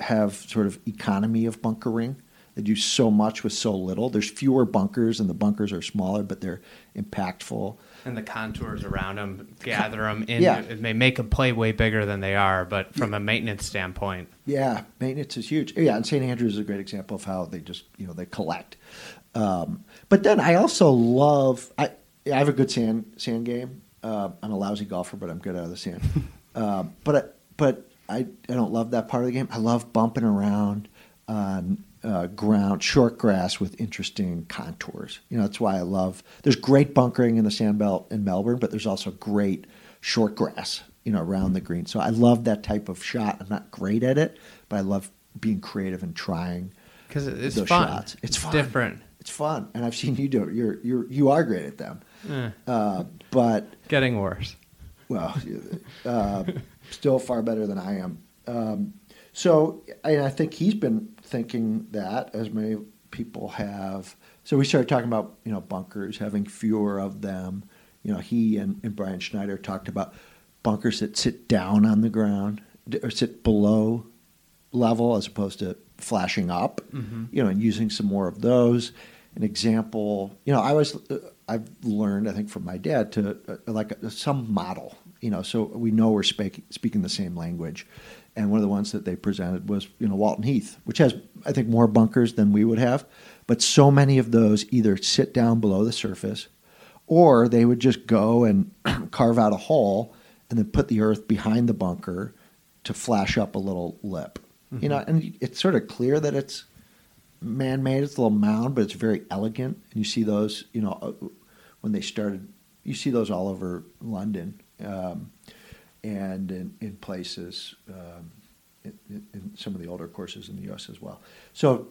have 0.00 0.34
sort 0.34 0.66
of 0.66 0.80
economy 0.88 1.46
of 1.46 1.62
bunkering. 1.62 2.20
They 2.56 2.62
do 2.62 2.74
so 2.74 3.12
much 3.12 3.44
with 3.44 3.52
so 3.52 3.72
little. 3.76 4.10
There's 4.10 4.28
fewer 4.28 4.64
bunkers, 4.64 5.20
and 5.20 5.30
the 5.30 5.34
bunkers 5.34 5.72
are 5.72 5.82
smaller, 5.82 6.24
but 6.24 6.40
they're 6.40 6.60
impactful 6.96 7.76
and 8.04 8.16
the 8.16 8.22
contours 8.22 8.82
around 8.82 9.16
them 9.16 9.54
gather 9.62 9.98
them 9.98 10.24
in. 10.26 10.42
Yeah. 10.42 10.62
It 10.62 10.80
may 10.80 10.94
make 10.94 11.14
them 11.14 11.28
play 11.28 11.52
way 11.52 11.70
bigger 11.70 12.04
than 12.04 12.18
they 12.18 12.34
are, 12.34 12.64
but 12.64 12.92
from 12.94 13.14
a 13.14 13.20
maintenance 13.20 13.64
standpoint, 13.64 14.28
yeah, 14.46 14.82
maintenance 14.98 15.36
is 15.36 15.48
huge. 15.48 15.76
Yeah, 15.76 15.94
and 15.94 16.04
St. 16.04 16.24
Andrews 16.24 16.54
is 16.54 16.58
a 16.58 16.64
great 16.64 16.80
example 16.80 17.14
of 17.14 17.22
how 17.22 17.44
they 17.44 17.60
just 17.60 17.84
you 17.98 18.06
know 18.08 18.14
they 18.14 18.26
collect. 18.26 18.78
Um, 19.36 19.84
but 20.08 20.24
then 20.24 20.40
I 20.40 20.54
also 20.54 20.90
love 20.90 21.72
I 21.78 21.92
I 22.26 22.36
have 22.36 22.48
a 22.48 22.52
good 22.52 22.70
sand 22.72 23.14
sand 23.16 23.46
game. 23.46 23.82
Uh, 24.02 24.30
I'm 24.42 24.52
a 24.52 24.56
lousy 24.56 24.84
golfer, 24.84 25.16
but 25.16 25.30
I'm 25.30 25.38
good 25.38 25.56
out 25.56 25.64
of 25.64 25.70
the 25.70 25.76
sand. 25.76 26.02
uh, 26.54 26.84
but 27.04 27.38
but 27.56 27.90
I 28.08 28.18
I 28.18 28.52
don't 28.54 28.72
love 28.72 28.92
that 28.92 29.08
part 29.08 29.22
of 29.22 29.26
the 29.26 29.32
game. 29.32 29.48
I 29.50 29.58
love 29.58 29.92
bumping 29.92 30.24
around 30.24 30.88
on 31.28 31.84
uh, 32.02 32.26
ground, 32.28 32.82
short 32.82 33.18
grass 33.18 33.60
with 33.60 33.80
interesting 33.80 34.46
contours. 34.46 35.20
You 35.28 35.36
know, 35.36 35.44
that's 35.44 35.60
why 35.60 35.76
I 35.76 35.82
love. 35.82 36.22
There's 36.42 36.56
great 36.56 36.94
bunkering 36.94 37.36
in 37.36 37.44
the 37.44 37.50
sandbelt 37.50 38.10
in 38.10 38.24
Melbourne, 38.24 38.58
but 38.58 38.70
there's 38.70 38.86
also 38.86 39.10
great 39.12 39.66
short 40.00 40.34
grass, 40.34 40.82
you 41.04 41.12
know, 41.12 41.22
around 41.22 41.52
the 41.52 41.60
green. 41.60 41.86
So 41.86 42.00
I 42.00 42.08
love 42.08 42.44
that 42.44 42.62
type 42.62 42.88
of 42.88 43.04
shot. 43.04 43.36
I'm 43.40 43.48
not 43.48 43.70
great 43.70 44.02
at 44.02 44.18
it, 44.18 44.38
but 44.68 44.76
I 44.76 44.80
love 44.80 45.10
being 45.38 45.60
creative 45.60 46.02
and 46.02 46.16
trying 46.16 46.72
because 47.06 47.26
it's 47.26 47.56
those 47.56 47.68
fun. 47.68 47.88
shots. 47.88 48.14
It's, 48.14 48.24
it's 48.24 48.36
fun. 48.36 48.52
different. 48.52 49.02
It's 49.20 49.30
fun, 49.30 49.68
and 49.74 49.84
I've 49.84 49.94
seen 49.94 50.16
you 50.16 50.28
do 50.28 50.44
it. 50.44 50.54
You're 50.54 50.80
you're 50.80 51.06
you 51.10 51.30
are 51.30 51.44
great 51.44 51.66
at 51.66 51.78
them, 51.78 52.00
eh. 52.28 52.50
uh, 52.66 53.04
but 53.30 53.68
getting 53.88 54.18
worse. 54.18 54.56
Well, 55.08 55.36
uh, 56.06 56.44
still 56.90 57.18
far 57.18 57.42
better 57.42 57.66
than 57.66 57.78
I 57.78 57.98
am. 57.98 58.22
Um, 58.46 58.94
so, 59.32 59.84
and 60.04 60.22
I 60.22 60.30
think 60.30 60.54
he's 60.54 60.74
been 60.74 61.08
thinking 61.22 61.86
that, 61.90 62.34
as 62.34 62.50
many 62.50 62.78
people 63.10 63.48
have. 63.48 64.16
So 64.44 64.56
we 64.56 64.64
started 64.64 64.88
talking 64.88 65.08
about 65.08 65.36
you 65.44 65.52
know 65.52 65.60
bunkers, 65.60 66.18
having 66.18 66.46
fewer 66.46 66.98
of 66.98 67.20
them. 67.20 67.64
You 68.02 68.14
know, 68.14 68.20
he 68.20 68.56
and, 68.56 68.80
and 68.82 68.96
Brian 68.96 69.20
Schneider 69.20 69.58
talked 69.58 69.88
about 69.88 70.14
bunkers 70.62 71.00
that 71.00 71.16
sit 71.16 71.46
down 71.46 71.84
on 71.84 72.00
the 72.00 72.08
ground 72.08 72.62
or 73.02 73.10
sit 73.10 73.42
below 73.42 74.06
level 74.72 75.16
as 75.16 75.26
opposed 75.26 75.58
to 75.58 75.76
flashing 76.00 76.50
up, 76.50 76.80
you 77.32 77.42
know, 77.42 77.48
and 77.48 77.60
using 77.60 77.90
some 77.90 78.06
more 78.06 78.28
of 78.28 78.40
those. 78.40 78.92
An 79.36 79.44
example, 79.44 80.36
you 80.44 80.52
know, 80.52 80.60
I 80.60 80.72
was 80.72 80.96
uh, 81.10 81.18
I've 81.48 81.68
learned 81.84 82.28
I 82.28 82.32
think 82.32 82.48
from 82.48 82.64
my 82.64 82.78
dad 82.78 83.12
to 83.12 83.38
uh, 83.48 83.56
like 83.72 83.92
uh, 83.92 84.08
some 84.08 84.52
model, 84.52 84.96
you 85.20 85.30
know, 85.30 85.42
so 85.42 85.64
we 85.64 85.90
know 85.90 86.10
we're 86.10 86.24
speaking 86.24 86.64
speaking 86.70 87.02
the 87.02 87.08
same 87.08 87.36
language. 87.36 87.86
And 88.36 88.50
one 88.50 88.58
of 88.58 88.62
the 88.62 88.68
ones 88.68 88.92
that 88.92 89.04
they 89.04 89.16
presented 89.16 89.68
was 89.68 89.88
you 89.98 90.08
know 90.08 90.16
Walton 90.16 90.44
Heath, 90.44 90.78
which 90.84 90.98
has 90.98 91.14
I 91.46 91.52
think 91.52 91.68
more 91.68 91.86
bunkers 91.86 92.34
than 92.34 92.52
we 92.52 92.64
would 92.64 92.78
have, 92.78 93.04
but 93.46 93.62
so 93.62 93.90
many 93.90 94.18
of 94.18 94.32
those 94.32 94.64
either 94.72 94.96
sit 94.96 95.32
down 95.32 95.60
below 95.60 95.84
the 95.84 95.92
surface, 95.92 96.48
or 97.06 97.48
they 97.48 97.64
would 97.64 97.80
just 97.80 98.06
go 98.06 98.44
and 98.44 98.72
carve 99.10 99.38
out 99.38 99.52
a 99.52 99.56
hole 99.56 100.14
and 100.48 100.58
then 100.58 100.66
put 100.66 100.88
the 100.88 101.00
earth 101.00 101.28
behind 101.28 101.68
the 101.68 101.74
bunker 101.74 102.34
to 102.84 102.94
flash 102.94 103.38
up 103.38 103.54
a 103.54 103.58
little 103.58 103.98
lip. 104.02 104.38
You 104.78 104.88
know, 104.88 104.98
and 105.06 105.36
it's 105.40 105.60
sort 105.60 105.74
of 105.74 105.88
clear 105.88 106.20
that 106.20 106.34
it's 106.34 106.64
man-made. 107.40 108.02
It's 108.04 108.16
a 108.16 108.20
little 108.20 108.38
mound, 108.38 108.74
but 108.76 108.82
it's 108.84 108.92
very 108.92 109.22
elegant. 109.30 109.76
And 109.92 109.96
you 109.96 110.04
see 110.04 110.22
those, 110.22 110.64
you 110.72 110.80
know, 110.80 110.92
uh, 111.02 111.12
when 111.80 111.92
they 111.92 112.00
started, 112.00 112.46
you 112.84 112.94
see 112.94 113.10
those 113.10 113.30
all 113.32 113.48
over 113.48 113.82
London 114.00 114.60
um, 114.84 115.32
and 116.04 116.50
in, 116.52 116.74
in 116.80 116.96
places, 116.98 117.74
um, 117.88 118.30
in, 118.84 118.98
in- 119.08 119.26
in 119.34 119.50
some 119.56 119.74
of 119.74 119.80
the 119.80 119.88
older 119.88 120.06
courses 120.06 120.48
in 120.48 120.56
the 120.56 120.62
U.S. 120.64 120.88
as 120.88 121.00
well. 121.02 121.20
So 121.52 121.88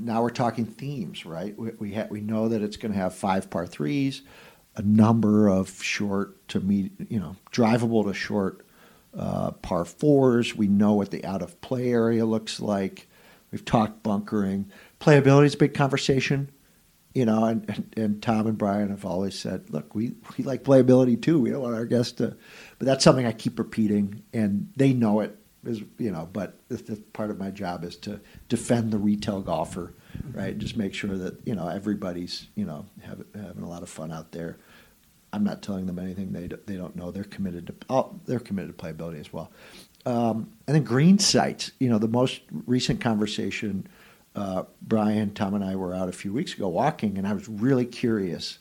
now 0.00 0.20
we're 0.22 0.30
talking 0.30 0.64
themes, 0.66 1.24
right? 1.24 1.56
We 1.58 1.70
we, 1.78 1.94
ha- 1.94 2.06
we 2.10 2.20
know 2.20 2.48
that 2.48 2.62
it's 2.62 2.76
going 2.76 2.92
to 2.92 2.98
have 2.98 3.14
five 3.14 3.48
par 3.48 3.66
threes, 3.66 4.22
a 4.76 4.82
number 4.82 5.48
of 5.48 5.82
short 5.82 6.48
to 6.48 6.60
meet, 6.60 6.92
you 7.08 7.20
know, 7.20 7.36
drivable 7.52 8.04
to 8.06 8.12
short 8.14 8.64
uh, 9.16 9.52
par 9.52 9.84
fours. 9.84 10.56
We 10.56 10.68
know 10.68 10.94
what 10.94 11.10
the 11.10 11.24
out 11.24 11.42
of 11.42 11.60
play 11.60 11.92
area 11.92 12.24
looks 12.24 12.60
like. 12.60 13.08
We've 13.50 13.64
talked 13.64 14.02
bunkering. 14.02 14.70
Playability 15.00 15.46
is 15.46 15.54
a 15.54 15.58
big 15.58 15.74
conversation, 15.74 16.50
you 17.14 17.24
know, 17.24 17.44
and, 17.44 17.64
and, 17.68 17.94
and 17.96 18.22
Tom 18.22 18.46
and 18.46 18.58
Brian 18.58 18.90
have 18.90 19.04
always 19.06 19.38
said, 19.38 19.70
look, 19.70 19.94
we, 19.94 20.12
we 20.36 20.44
like 20.44 20.64
playability 20.64 21.20
too. 21.20 21.40
We 21.40 21.50
don't 21.50 21.62
want 21.62 21.74
our 21.74 21.86
guests 21.86 22.12
to, 22.18 22.36
but 22.78 22.86
that's 22.86 23.02
something 23.02 23.24
I 23.24 23.32
keep 23.32 23.58
repeating, 23.58 24.22
and 24.32 24.70
they 24.76 24.92
know 24.92 25.20
it, 25.20 25.36
is 25.64 25.82
you 25.98 26.10
know, 26.10 26.28
but 26.32 26.60
part 27.12 27.30
of 27.30 27.38
my 27.38 27.50
job 27.50 27.84
is 27.84 27.96
to 27.96 28.20
defend 28.48 28.92
the 28.92 28.98
retail 28.98 29.40
golfer, 29.40 29.94
right? 30.32 30.56
Just 30.56 30.76
make 30.76 30.94
sure 30.94 31.16
that, 31.16 31.46
you 31.46 31.54
know, 31.54 31.68
everybody's, 31.68 32.48
you 32.54 32.64
know, 32.64 32.86
have, 33.02 33.24
having 33.34 33.62
a 33.62 33.68
lot 33.68 33.82
of 33.82 33.88
fun 33.88 34.12
out 34.12 34.32
there. 34.32 34.58
I'm 35.32 35.44
not 35.44 35.62
telling 35.62 35.86
them 35.86 35.98
anything 35.98 36.32
they, 36.32 36.48
do- 36.48 36.58
they 36.66 36.76
don't 36.76 36.96
know. 36.96 37.10
They're 37.10 37.24
committed 37.24 37.66
to, 37.68 37.74
oh, 37.90 38.14
they're 38.26 38.40
committed 38.40 38.76
to 38.76 38.84
playability 38.84 39.20
as 39.20 39.32
well. 39.32 39.50
Um, 40.06 40.50
and 40.66 40.74
then 40.74 40.84
green 40.84 41.18
sites, 41.18 41.72
you 41.78 41.88
know, 41.88 41.98
the 41.98 42.08
most 42.08 42.40
recent 42.66 43.00
conversation, 43.00 43.86
uh, 44.34 44.62
Brian, 44.80 45.34
Tom, 45.34 45.54
and 45.54 45.64
I 45.64 45.76
were 45.76 45.94
out 45.94 46.08
a 46.08 46.12
few 46.12 46.32
weeks 46.32 46.54
ago 46.54 46.68
walking, 46.68 47.18
and 47.18 47.26
I 47.26 47.34
was 47.34 47.48
really 47.48 47.84
curious 47.84 48.58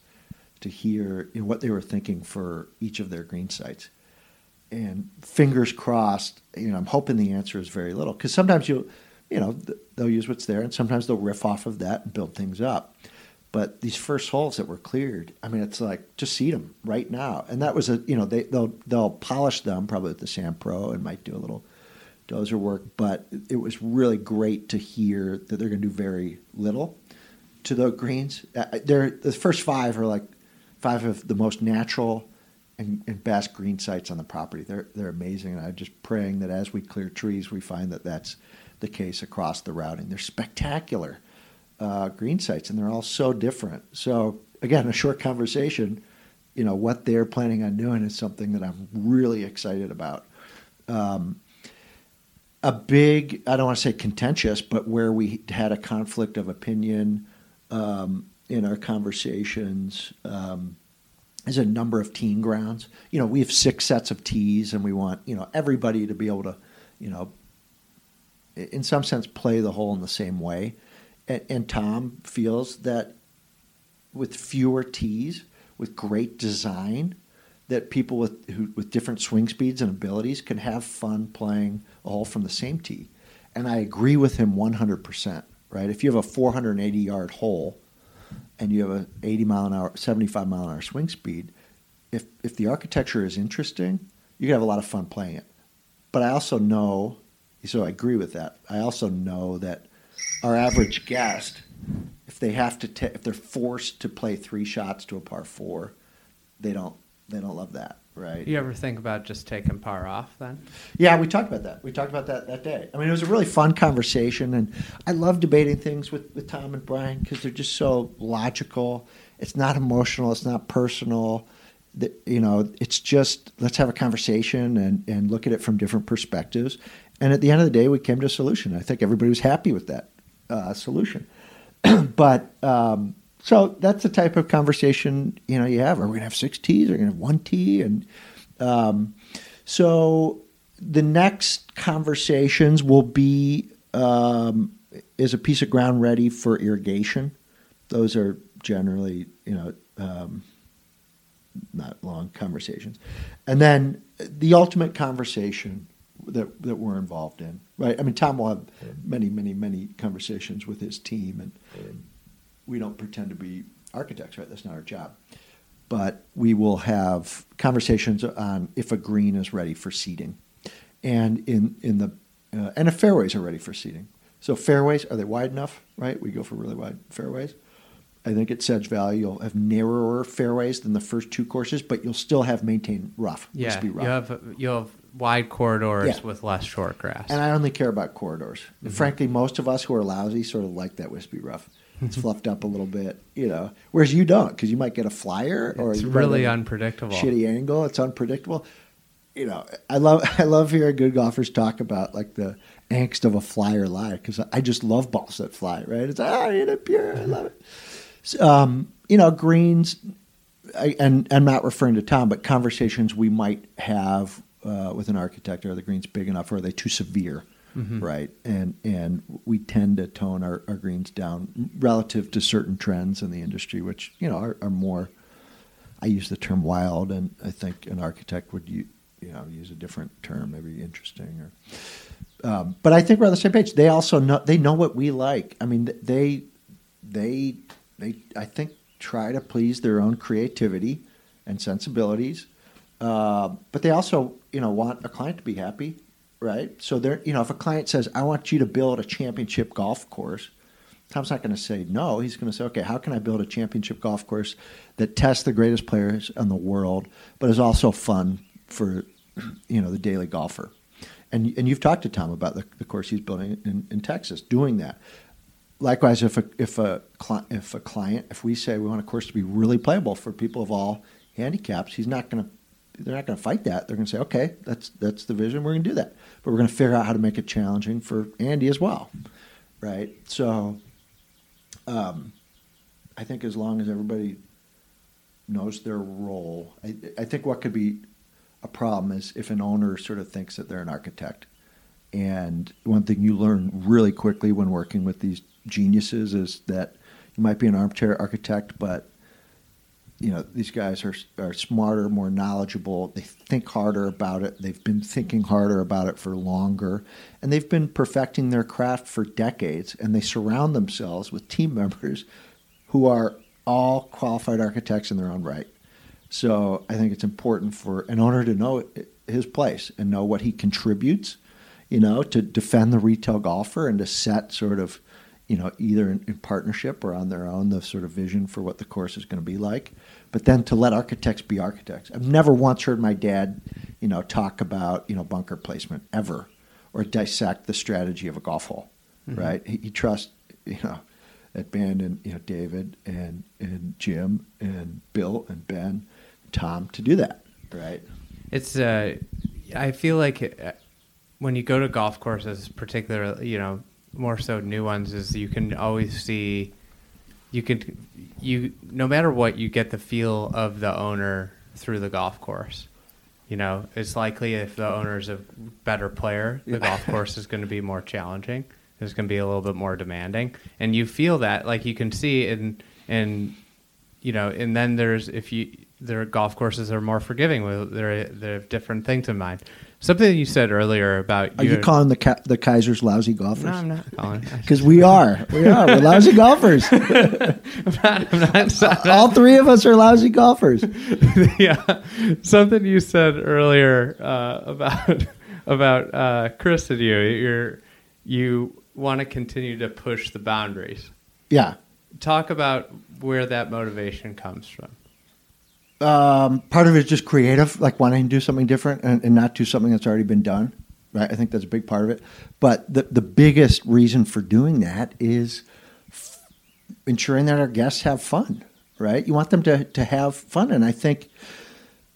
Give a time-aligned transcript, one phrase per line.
[0.61, 3.89] to hear you know, what they were thinking for each of their green sites.
[4.71, 8.85] And fingers crossed, you know, I'm hoping the answer is very little because sometimes you'll,
[9.29, 12.13] you know, th- they'll use what's there, and sometimes they'll riff off of that and
[12.13, 12.95] build things up.
[13.51, 17.09] But these first holes that were cleared, I mean, it's like just seed them right
[17.09, 20.27] now, and that was a, you know, they they'll they'll polish them probably with the
[20.27, 21.63] Sand Pro and might do a little
[22.27, 26.39] dozer work, but it was really great to hear that they're going to do very
[26.53, 26.97] little
[27.63, 28.45] to the greens.
[28.55, 30.23] Uh, They're the first five are like
[30.79, 32.27] five of the most natural
[32.77, 34.63] and, and best green sites on the property.
[34.63, 38.03] They're they're amazing, and I'm just praying that as we clear trees, we find that
[38.03, 38.35] that's
[38.81, 40.09] the case across the routing.
[40.09, 41.19] They're spectacular
[41.79, 43.83] uh, green sites, and they're all so different.
[43.91, 46.03] So again, a short conversation.
[46.53, 50.25] You know what they're planning on doing is something that I'm really excited about.
[50.87, 51.41] Um,
[52.63, 56.49] a big, I don't want to say contentious, but where we had a conflict of
[56.49, 57.27] opinion
[57.69, 60.77] um, in our conversations um,
[61.45, 62.87] is a number of teeing grounds.
[63.11, 66.13] You know, we have six sets of tees, and we want you know everybody to
[66.13, 66.57] be able to,
[66.99, 67.31] you know,
[68.55, 70.75] in some sense, play the hole in the same way.
[71.27, 73.15] And, and Tom feels that
[74.13, 75.45] with fewer tees,
[75.77, 77.15] with great design,
[77.67, 82.09] that people with who, with different swing speeds and abilities can have fun playing a
[82.09, 83.09] hole from the same tee.
[83.53, 85.89] And I agree with him 100%, right?
[85.89, 87.79] If you have a 480 yard hole
[88.59, 91.51] and you have a 80 mile an hour, 75 mile an hour swing speed,
[92.11, 93.99] if if the architecture is interesting,
[94.37, 95.45] you can have a lot of fun playing it.
[96.11, 97.17] But I also know,
[97.65, 98.59] so I agree with that.
[98.69, 99.86] I also know that
[100.43, 101.61] our average guest,
[102.27, 105.43] if they have to, ta- if they're forced to play three shots to a par
[105.43, 105.93] four,
[106.59, 106.95] they don't
[107.29, 108.47] they don't love that, right?
[108.47, 110.59] You ever think about just taking par off then?
[110.97, 111.83] Yeah, we talked about that.
[111.83, 112.89] We talked about that that day.
[112.93, 114.73] I mean, it was a really fun conversation, and
[115.05, 119.07] I love debating things with, with Tom and Brian because they're just so logical.
[119.39, 120.31] It's not emotional.
[120.31, 121.47] It's not personal.
[121.95, 125.77] The- You know, it's just let's have a conversation and, and look at it from
[125.77, 126.77] different perspectives.
[127.19, 128.75] And at the end of the day, we came to a solution.
[128.75, 130.09] I think everybody was happy with that
[130.49, 131.27] uh, solution.
[132.15, 135.99] but um, so that's the type of conversation you know you have.
[135.99, 136.89] Are we going to have six tees?
[136.89, 137.81] Are we going to have one tee?
[137.81, 138.05] And
[138.59, 139.15] um,
[139.65, 140.41] so
[140.79, 144.73] the next conversations will be um,
[145.17, 147.35] is a piece of ground ready for irrigation?
[147.89, 150.43] Those are generally you know um,
[151.73, 152.99] not long conversations,
[153.47, 155.87] and then the ultimate conversation
[156.33, 157.61] that that we're involved in.
[157.77, 157.99] Right?
[157.99, 158.65] I mean, Tom will have
[159.03, 161.51] many, many, many conversations with his team, and
[162.65, 163.63] we don't pretend to be
[163.93, 164.49] architects, right?
[164.49, 165.15] That's not our job.
[165.89, 170.37] But we will have conversations on if a green is ready for seeding,
[171.01, 172.11] and in in the
[172.53, 174.09] uh, and if fairways are ready for seeding.
[174.39, 175.81] So fairways are they wide enough?
[175.97, 177.55] Right, we go for really wide fairways.
[178.25, 182.03] I think at Sedge Valley you'll have narrower fairways than the first two courses, but
[182.03, 183.49] you'll still have maintained rough.
[183.53, 186.21] Yeah, Must be you have you have wide corridors Yeah.
[186.23, 187.27] with less short grass.
[187.29, 188.61] And I only care about corridors.
[188.83, 188.89] Mm-hmm.
[188.89, 191.69] Frankly, most of us who are lousy sort of like that wispy rough.
[191.99, 193.71] It's fluffed up a little bit, you know.
[193.89, 197.15] Whereas you don't, because you might get a flyer or it's really unpredictable.
[197.17, 197.85] shitty angle.
[197.85, 198.67] It's unpredictable.
[199.33, 202.55] You know, I love I love hearing good golfers talk about like the
[202.91, 205.85] angst of a flyer lie because I just love balls that fly.
[205.87, 206.01] Right?
[206.07, 207.17] It's ah, hit it pure.
[207.17, 207.59] I love it.
[208.21, 209.95] So, um, you know, greens,
[210.77, 215.15] I, and I'm not referring to Tom, but conversations we might have uh, with an
[215.15, 217.43] architect are the greens big enough or are they too severe?
[217.75, 217.99] Mm-hmm.
[217.99, 223.21] Right, and and we tend to tone our, our greens down relative to certain trends
[223.21, 225.09] in the industry, which you know are, are more
[226.01, 228.85] I use the term wild, and I think an architect would you
[229.21, 231.51] know use a different term, maybe interesting or.
[232.43, 233.73] Um, but I think we're on the same page.
[233.73, 235.57] They also know they know what we like.
[235.59, 236.43] I mean, they
[237.01, 237.55] they
[237.97, 241.01] they I think try to please their own creativity
[241.47, 242.45] and sensibilities,
[243.01, 245.97] uh, but they also you know want a client to be happy
[246.39, 246.81] right?
[246.81, 249.73] So there, you know, if a client says, "I want you to build a championship
[249.73, 250.49] golf course,"
[251.09, 252.19] Tom's not going to say no.
[252.19, 254.55] He's going to say, "Okay, how can I build a championship golf course
[254.97, 257.07] that tests the greatest players in the world,
[257.39, 259.05] but is also fun for,
[259.67, 260.71] you know, the daily golfer?"
[261.31, 264.41] And and you've talked to Tom about the, the course he's building in, in Texas,
[264.41, 264.99] doing that.
[265.79, 267.01] Likewise, if a if a
[267.49, 270.31] if a client, if we say we want a course to be really playable for
[270.31, 271.03] people of all
[271.35, 272.49] handicaps, he's not going to
[272.99, 273.87] they're not going to fight that.
[273.87, 275.63] They're going to say, okay, that's that's the vision.
[275.63, 277.47] We're going to do that, but we're going to figure out how to make it
[277.47, 279.11] challenging for Andy as well,
[279.81, 280.15] right?
[280.27, 280.79] So,
[281.85, 282.33] um,
[283.17, 284.37] I think as long as everybody
[285.47, 287.99] knows their role, I, I think what could be
[288.63, 291.45] a problem is if an owner sort of thinks that they're an architect.
[292.13, 296.95] And one thing you learn really quickly when working with these geniuses is that
[297.35, 299.09] you might be an armchair architect, but
[300.19, 303.09] you know these guys are are smarter, more knowledgeable.
[303.09, 304.59] They think harder about it.
[304.61, 307.03] They've been thinking harder about it for longer,
[307.41, 309.95] and they've been perfecting their craft for decades.
[309.95, 312.25] And they surround themselves with team members
[312.87, 315.67] who are all qualified architects in their own right.
[316.29, 318.83] So I think it's important for an owner to know
[319.27, 321.37] his place and know what he contributes.
[321.89, 324.99] You know, to defend the retail golfer and to set sort of
[325.47, 328.61] you know, either in, in, partnership or on their own, the sort of vision for
[328.61, 329.93] what the course is going to be like.
[330.31, 332.11] But then to let architects be architects.
[332.13, 333.61] I've never once heard my dad,
[333.99, 336.49] you know, talk about you know bunker placement ever,
[336.93, 338.91] or dissect the strategy of a golf hole.
[339.29, 339.39] Mm-hmm.
[339.39, 339.67] Right?
[339.67, 340.31] He, he trusts
[340.65, 340.99] you know
[341.55, 346.05] at Bandon you know David and and Jim and Bill and Ben,
[346.51, 347.43] Tom to do that.
[347.73, 348.03] Right?
[348.51, 349.17] It's uh,
[349.75, 350.73] I feel like uh,
[351.39, 355.47] when you go to golf courses, particularly you know more so new ones is you
[355.47, 356.73] can always see
[357.51, 357.97] you could
[358.39, 362.87] you no matter what you get the feel of the owner through the golf course.
[363.47, 367.47] You know it's likely if the owner is a better player the golf course is
[367.47, 368.65] going to be more challenging
[368.99, 370.55] it's going to be a little bit more demanding.
[370.79, 373.55] And you feel that like you can see and and
[374.21, 378.25] you know and then there's if you their golf courses are more forgiving with they're
[378.25, 379.63] they have different things in mind
[379.99, 383.63] Something you said earlier about are you calling the the Keisers lousy golfers?
[383.63, 385.45] No, I'm not calling because we are.
[385.51, 385.87] We are.
[385.87, 386.85] We're lousy golfers.
[386.91, 387.59] I'm
[388.03, 390.83] not, I'm not, All three of us are lousy golfers.
[391.59, 392.03] yeah,
[392.43, 395.25] something you said earlier uh, about
[395.65, 397.17] about uh, Chris and you.
[397.17, 397.81] You're
[398.23, 401.09] you want to continue to push the boundaries.
[401.49, 401.75] Yeah.
[402.19, 404.89] Talk about where that motivation comes from
[406.01, 409.33] um, part of it is just creative, like wanting to do something different and, and,
[409.33, 410.73] not do something that's already been done.
[411.13, 412.21] Right, I think that's a big part of it.
[412.59, 415.63] But the the biggest reason for doing that is
[416.11, 416.43] f-
[417.07, 418.63] ensuring that our guests have fun.
[418.99, 421.29] Right, you want them to to have fun, and I think.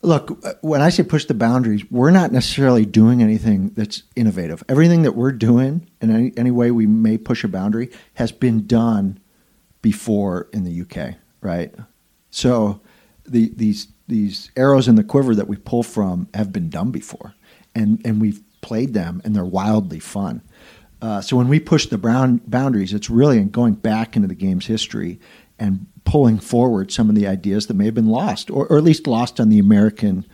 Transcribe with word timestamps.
Look, 0.03 0.43
when 0.61 0.81
I 0.81 0.89
say 0.89 1.03
push 1.03 1.25
the 1.25 1.35
boundaries, 1.35 1.83
we're 1.91 2.09
not 2.09 2.31
necessarily 2.31 2.87
doing 2.87 3.21
anything 3.21 3.69
that's 3.75 4.01
innovative. 4.15 4.63
Everything 4.67 5.03
that 5.03 5.11
we're 5.11 5.31
doing, 5.31 5.91
in 6.01 6.09
any, 6.09 6.33
any 6.35 6.49
way 6.49 6.71
we 6.71 6.87
may 6.87 7.19
push 7.19 7.43
a 7.43 7.47
boundary, 7.47 7.91
has 8.15 8.31
been 8.31 8.65
done 8.65 9.19
before 9.83 10.49
in 10.53 10.63
the 10.63 10.81
UK, 10.81 11.17
right? 11.41 11.71
So 12.31 12.81
the, 13.31 13.51
these 13.55 13.87
these 14.07 14.51
arrows 14.57 14.87
in 14.87 14.95
the 14.95 15.03
quiver 15.03 15.33
that 15.35 15.47
we 15.47 15.55
pull 15.55 15.83
from 15.83 16.27
have 16.33 16.51
been 16.51 16.69
done 16.69 16.91
before, 16.91 17.33
and 17.73 18.01
and 18.05 18.21
we've 18.21 18.41
played 18.61 18.93
them, 18.93 19.21
and 19.23 19.35
they're 19.35 19.43
wildly 19.45 19.99
fun. 19.99 20.41
Uh, 21.01 21.19
so 21.19 21.35
when 21.35 21.47
we 21.47 21.59
push 21.59 21.87
the 21.87 21.97
brown 21.97 22.41
boundaries, 22.45 22.93
it's 22.93 23.09
really 23.09 23.43
going 23.45 23.73
back 23.73 24.15
into 24.15 24.27
the 24.27 24.35
game's 24.35 24.67
history 24.67 25.19
and 25.57 25.87
pulling 26.03 26.39
forward 26.39 26.91
some 26.91 27.09
of 27.09 27.15
the 27.15 27.27
ideas 27.27 27.67
that 27.67 27.73
may 27.73 27.85
have 27.85 27.95
been 27.95 28.09
lost, 28.09 28.51
or, 28.51 28.67
or 28.67 28.77
at 28.77 28.83
least 28.83 29.07
lost 29.07 29.39
on 29.39 29.49
the 29.49 29.59
American 29.59 30.25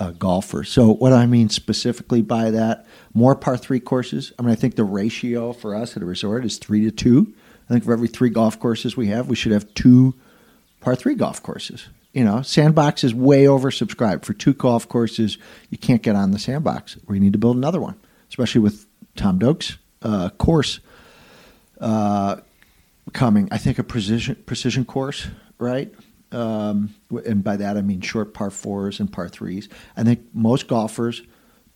uh, 0.00 0.10
golfer. 0.12 0.64
So 0.64 0.94
what 0.94 1.12
I 1.12 1.26
mean 1.26 1.48
specifically 1.48 2.22
by 2.22 2.50
that, 2.50 2.86
more 3.14 3.36
par 3.36 3.56
three 3.56 3.80
courses. 3.80 4.32
I 4.38 4.42
mean, 4.42 4.50
I 4.50 4.54
think 4.54 4.76
the 4.76 4.84
ratio 4.84 5.52
for 5.52 5.74
us 5.74 5.96
at 5.96 6.02
a 6.02 6.06
resort 6.06 6.44
is 6.44 6.58
three 6.58 6.84
to 6.84 6.90
two. 6.90 7.32
I 7.68 7.72
think 7.72 7.84
for 7.84 7.92
every 7.92 8.08
three 8.08 8.30
golf 8.30 8.58
courses 8.58 8.96
we 8.96 9.08
have, 9.08 9.28
we 9.28 9.36
should 9.36 9.52
have 9.52 9.72
two 9.74 10.14
par 10.80 10.96
three 10.96 11.14
golf 11.14 11.42
courses 11.42 11.88
you 12.18 12.24
know, 12.24 12.42
sandbox 12.42 13.04
is 13.04 13.14
way 13.14 13.44
oversubscribed. 13.44 14.24
For 14.24 14.32
two 14.32 14.52
golf 14.52 14.88
courses, 14.88 15.38
you 15.70 15.78
can't 15.78 16.02
get 16.02 16.16
on 16.16 16.32
the 16.32 16.38
sandbox. 16.40 16.96
We 17.06 17.20
need 17.20 17.32
to 17.34 17.38
build 17.38 17.56
another 17.56 17.80
one, 17.80 17.94
especially 18.28 18.60
with 18.60 18.86
Tom 19.14 19.38
Doak's 19.38 19.78
uh, 20.02 20.30
course 20.30 20.80
uh, 21.80 22.38
coming. 23.12 23.48
I 23.52 23.58
think 23.58 23.78
a 23.78 23.84
precision 23.84 24.34
precision 24.46 24.84
course, 24.84 25.28
right? 25.58 25.94
Um, 26.32 26.92
and 27.24 27.44
by 27.44 27.56
that 27.56 27.76
I 27.76 27.82
mean 27.82 28.00
short 28.00 28.34
par 28.34 28.50
fours 28.50 28.98
and 28.98 29.12
par 29.12 29.28
threes. 29.28 29.68
I 29.96 30.02
think 30.02 30.22
most 30.34 30.66
golfers 30.66 31.22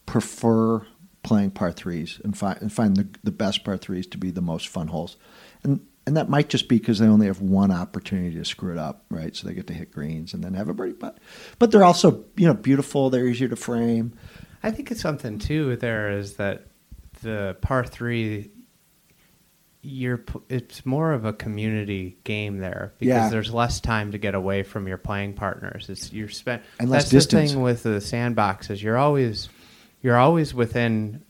prefer 0.06 0.84
playing 1.22 1.52
par 1.52 1.70
threes 1.70 2.20
and 2.24 2.36
find 2.36 2.60
and 2.60 2.72
find 2.72 2.96
the, 2.96 3.06
the 3.22 3.30
best 3.30 3.62
par 3.62 3.76
threes 3.76 4.08
to 4.08 4.18
be 4.18 4.32
the 4.32 4.42
most 4.42 4.66
fun 4.66 4.88
holes. 4.88 5.16
And 5.62 5.86
and 6.06 6.16
that 6.16 6.28
might 6.28 6.48
just 6.48 6.68
be 6.68 6.78
because 6.78 6.98
they 6.98 7.06
only 7.06 7.26
have 7.26 7.40
one 7.40 7.70
opportunity 7.70 8.34
to 8.36 8.44
screw 8.44 8.72
it 8.72 8.78
up, 8.78 9.04
right? 9.10 9.34
So 9.36 9.46
they 9.46 9.54
get 9.54 9.66
to 9.68 9.72
hit 9.74 9.92
greens 9.92 10.34
and 10.34 10.42
then 10.42 10.54
have 10.54 10.68
a 10.68 10.74
birdie 10.74 10.94
putt. 10.94 11.18
But 11.58 11.70
they're 11.70 11.84
also, 11.84 12.24
you 12.36 12.46
know, 12.46 12.54
beautiful. 12.54 13.08
They're 13.10 13.26
easier 13.26 13.48
to 13.48 13.56
frame. 13.56 14.14
I 14.62 14.70
think 14.72 14.90
it's 14.90 15.00
something 15.00 15.38
too. 15.38 15.76
There 15.76 16.10
is 16.10 16.34
that 16.34 16.66
the 17.22 17.56
par 17.60 17.84
three, 17.84 18.50
you're 19.84 20.24
it's 20.48 20.86
more 20.86 21.12
of 21.12 21.24
a 21.24 21.32
community 21.32 22.16
game 22.24 22.58
there 22.58 22.92
because 23.00 23.08
Yeah. 23.24 23.28
there's 23.28 23.52
less 23.52 23.80
time 23.80 24.12
to 24.12 24.18
get 24.18 24.34
away 24.36 24.62
from 24.62 24.86
your 24.86 24.98
playing 24.98 25.32
partners. 25.34 25.88
It's 25.88 26.12
you're 26.12 26.28
spent 26.28 26.62
And 26.78 26.88
less 26.88 27.02
that's 27.04 27.10
distance. 27.10 27.50
the 27.50 27.54
thing 27.56 27.62
with 27.62 27.82
the 27.82 27.98
sandboxes. 27.98 28.80
You're 28.82 28.98
always 28.98 29.48
you're 30.00 30.16
always 30.18 30.54
within 30.54 31.22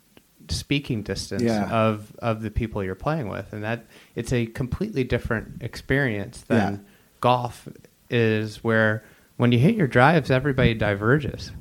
speaking 0.49 1.03
distance 1.03 1.43
Yeah. 1.43 1.71
of 1.71 2.15
of 2.19 2.43
the 2.43 2.51
people 2.51 2.85
you're 2.85 2.95
playing 2.95 3.29
with, 3.29 3.53
and 3.55 3.65
that 3.65 3.87
it's 4.15 4.33
a 4.33 4.47
completely 4.47 5.05
different 5.05 5.63
experience 5.63 6.43
than 6.43 6.73
Yeah. 6.75 6.79
golf 7.21 7.69
is, 8.11 8.63
where 8.65 9.05
when 9.37 9.53
you 9.53 9.59
hit 9.59 9.75
your 9.75 9.87
drives, 9.87 10.31
everybody 10.31 10.75
diverges. 10.75 11.53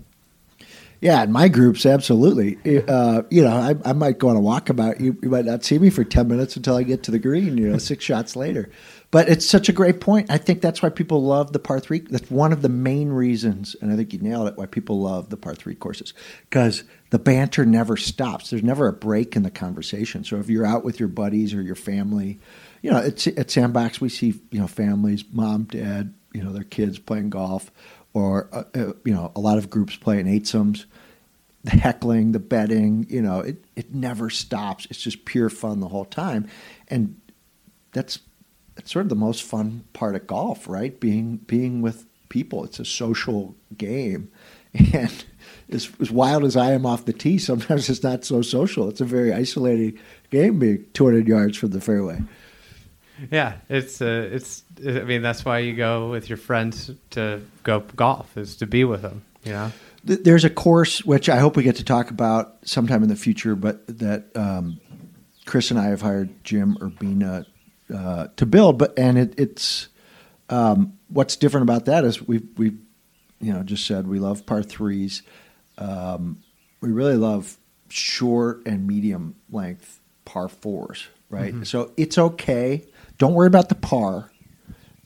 Yeah, 1.00 1.24
in 1.24 1.32
my 1.32 1.48
groups, 1.48 1.84
absolutely. 1.88 2.58
Uh, 2.88 3.24
you 3.32 3.44
know, 3.44 3.50
I, 3.50 3.76
I 3.90 3.94
might 3.94 4.20
go 4.20 4.30
on 4.30 4.36
a 4.36 4.40
walkabout. 4.40 5.00
You, 5.00 5.18
you 5.24 5.30
might 5.30 5.46
not 5.46 5.64
see 5.64 5.80
me 5.80 5.90
for 5.90 6.04
10 6.04 6.28
minutes 6.28 6.56
until 6.56 6.76
I 6.76 6.84
get 6.84 7.02
to 7.04 7.12
the 7.12 7.18
green, 7.18 7.58
you 7.58 7.70
know, 7.70 7.80
six 7.80 8.04
shots 8.06 8.36
later. 8.36 8.70
But 9.12 9.28
it's 9.28 9.46
such 9.46 9.68
a 9.68 9.74
great 9.74 10.00
point. 10.00 10.32
I 10.32 10.38
think 10.38 10.62
that's 10.62 10.82
why 10.82 10.90
people 10.90 11.22
love 11.22 11.52
the 11.52 11.60
par 11.60 11.82
three. 11.82 12.00
That's 12.00 12.32
one 12.32 12.54
of 12.54 12.62
the 12.62 12.70
main 12.70 13.10
reasons, 13.10 13.76
and 13.82 13.92
I 13.92 13.98
think 13.98 14.14
you 14.14 14.20
nailed 14.20 14.48
it, 14.48 14.58
why 14.58 14.68
people 14.68 15.02
love 15.02 15.30
the 15.30 15.38
par 15.38 15.54
three 15.54 15.76
courses. 15.76 16.14
Because 16.50 16.86
the 17.10 17.20
banter 17.20 17.66
never 17.66 17.98
stops. 17.98 18.50
There's 18.50 18.64
never 18.64 18.88
a 18.88 18.94
break 18.94 19.36
in 19.36 19.44
the 19.44 19.52
conversation. 19.52 20.24
So 20.24 20.38
if 20.38 20.50
you're 20.50 20.66
out 20.66 20.86
with 20.86 20.98
your 20.98 21.10
buddies 21.10 21.54
or 21.54 21.62
your 21.62 21.76
family, 21.76 22.40
you 22.82 22.90
know, 22.90 23.00
it's, 23.00 23.28
at 23.28 23.52
Sandbox, 23.52 24.00
we 24.00 24.08
see, 24.08 24.40
you 24.50 24.60
know, 24.60 24.68
families, 24.68 25.26
mom, 25.32 25.64
dad, 25.64 26.14
you 26.34 26.42
know, 26.42 26.54
their 26.54 26.64
kids 26.64 26.98
playing 26.98 27.32
golf, 27.32 27.70
or, 28.14 28.48
uh, 28.54 28.64
uh, 28.74 28.94
you 29.04 29.14
know, 29.14 29.34
a 29.36 29.42
lot 29.42 29.58
of 29.58 29.70
groups 29.70 29.96
playing 29.98 30.28
eight 30.28 30.44
eightsomes 30.44 30.86
the 31.64 31.72
heckling, 31.72 32.32
the 32.32 32.40
betting, 32.40 33.06
you 33.10 33.22
know, 33.22 33.40
it, 33.40 33.64
it 33.76 33.94
never 33.94 34.30
stops. 34.30 34.88
It's 34.90 35.02
just 35.02 35.26
pure 35.26 35.50
fun 35.50 35.80
the 35.80 35.88
whole 35.88 36.06
time. 36.06 36.48
And 36.88 37.20
that's 37.92 38.20
sort 38.86 39.06
of 39.06 39.10
the 39.10 39.16
most 39.16 39.44
fun 39.44 39.84
part 39.94 40.16
of 40.16 40.28
golf, 40.28 40.68
right? 40.68 41.00
Being 41.00 41.38
being 41.38 41.82
with 41.82 42.06
people. 42.30 42.64
It's 42.64 42.80
a 42.80 42.86
social 42.86 43.56
game. 43.78 44.32
And 44.94 45.26
as, 45.70 45.92
as 46.00 46.12
wild 46.12 46.46
as 46.46 46.56
I 46.56 46.72
am 46.72 46.86
off 46.86 47.04
the 47.04 47.12
tee, 47.12 47.38
sometimes 47.38 47.90
it's 47.90 48.04
not 48.04 48.24
so 48.24 48.42
social. 48.42 48.88
It's 48.88 49.02
a 49.02 49.06
very 49.06 49.34
isolated 49.34 50.00
game 50.30 50.60
being 50.60 50.86
200 50.94 51.28
yards 51.28 51.58
from 51.58 51.72
the 51.72 51.82
fairway. 51.82 52.22
Yeah, 53.30 53.58
it's 53.70 54.02
uh, 54.02 54.30
it's. 54.32 54.64
I 54.80 55.02
mean, 55.02 55.22
that's 55.22 55.46
why 55.46 55.60
you 55.60 55.76
go 55.76 56.10
with 56.10 56.30
your 56.30 56.38
friends 56.38 56.90
to 57.12 57.42
go 57.64 57.82
golf 57.96 58.36
is 58.38 58.56
to 58.58 58.66
be 58.66 58.84
with 58.84 59.02
them. 59.02 59.24
You 59.44 59.52
know. 59.52 59.72
There's 60.04 60.46
a 60.46 60.50
course 60.50 61.06
which 61.06 61.30
I 61.30 61.38
hope 61.38 61.56
we 61.56 61.64
get 61.64 61.76
to 61.76 61.84
talk 61.84 62.10
about 62.10 62.58
sometime 62.64 63.04
in 63.04 63.10
the 63.10 63.16
future, 63.16 63.56
but 63.56 63.86
that 64.00 64.36
um, 64.36 64.80
Chris 65.46 65.70
and 65.70 65.80
I 65.80 65.88
have 65.88 66.02
hired 66.02 66.44
Jim 66.44 66.76
Urbina 66.80 67.46
uh, 67.94 68.28
to 68.38 68.46
build. 68.46 68.78
But 68.78 68.98
and 68.98 69.18
it, 69.18 69.34
it's 69.38 69.90
um, 70.50 70.98
what's 71.10 71.36
different 71.36 71.64
about 71.64 71.86
that 71.86 72.04
is 72.06 72.22
we 72.22 72.42
we 72.58 72.74
you 73.40 73.54
know 73.54 73.64
just 73.64 73.86
said 73.86 74.08
we 74.08 74.20
love 74.20 74.46
par 74.46 74.64
threes. 74.64 75.24
Um, 75.78 76.44
we 76.82 76.92
really 76.92 77.18
love 77.18 77.58
short 77.90 78.66
and 78.66 78.88
medium 78.88 79.36
length 79.50 80.00
par 80.26 80.48
fours, 80.50 81.08
right? 81.30 81.54
So 81.66 81.92
it's 81.98 82.18
okay. 82.18 82.86
Don't 83.18 83.34
worry 83.34 83.48
about 83.48 83.70
the 83.70 83.76
par. 83.76 84.32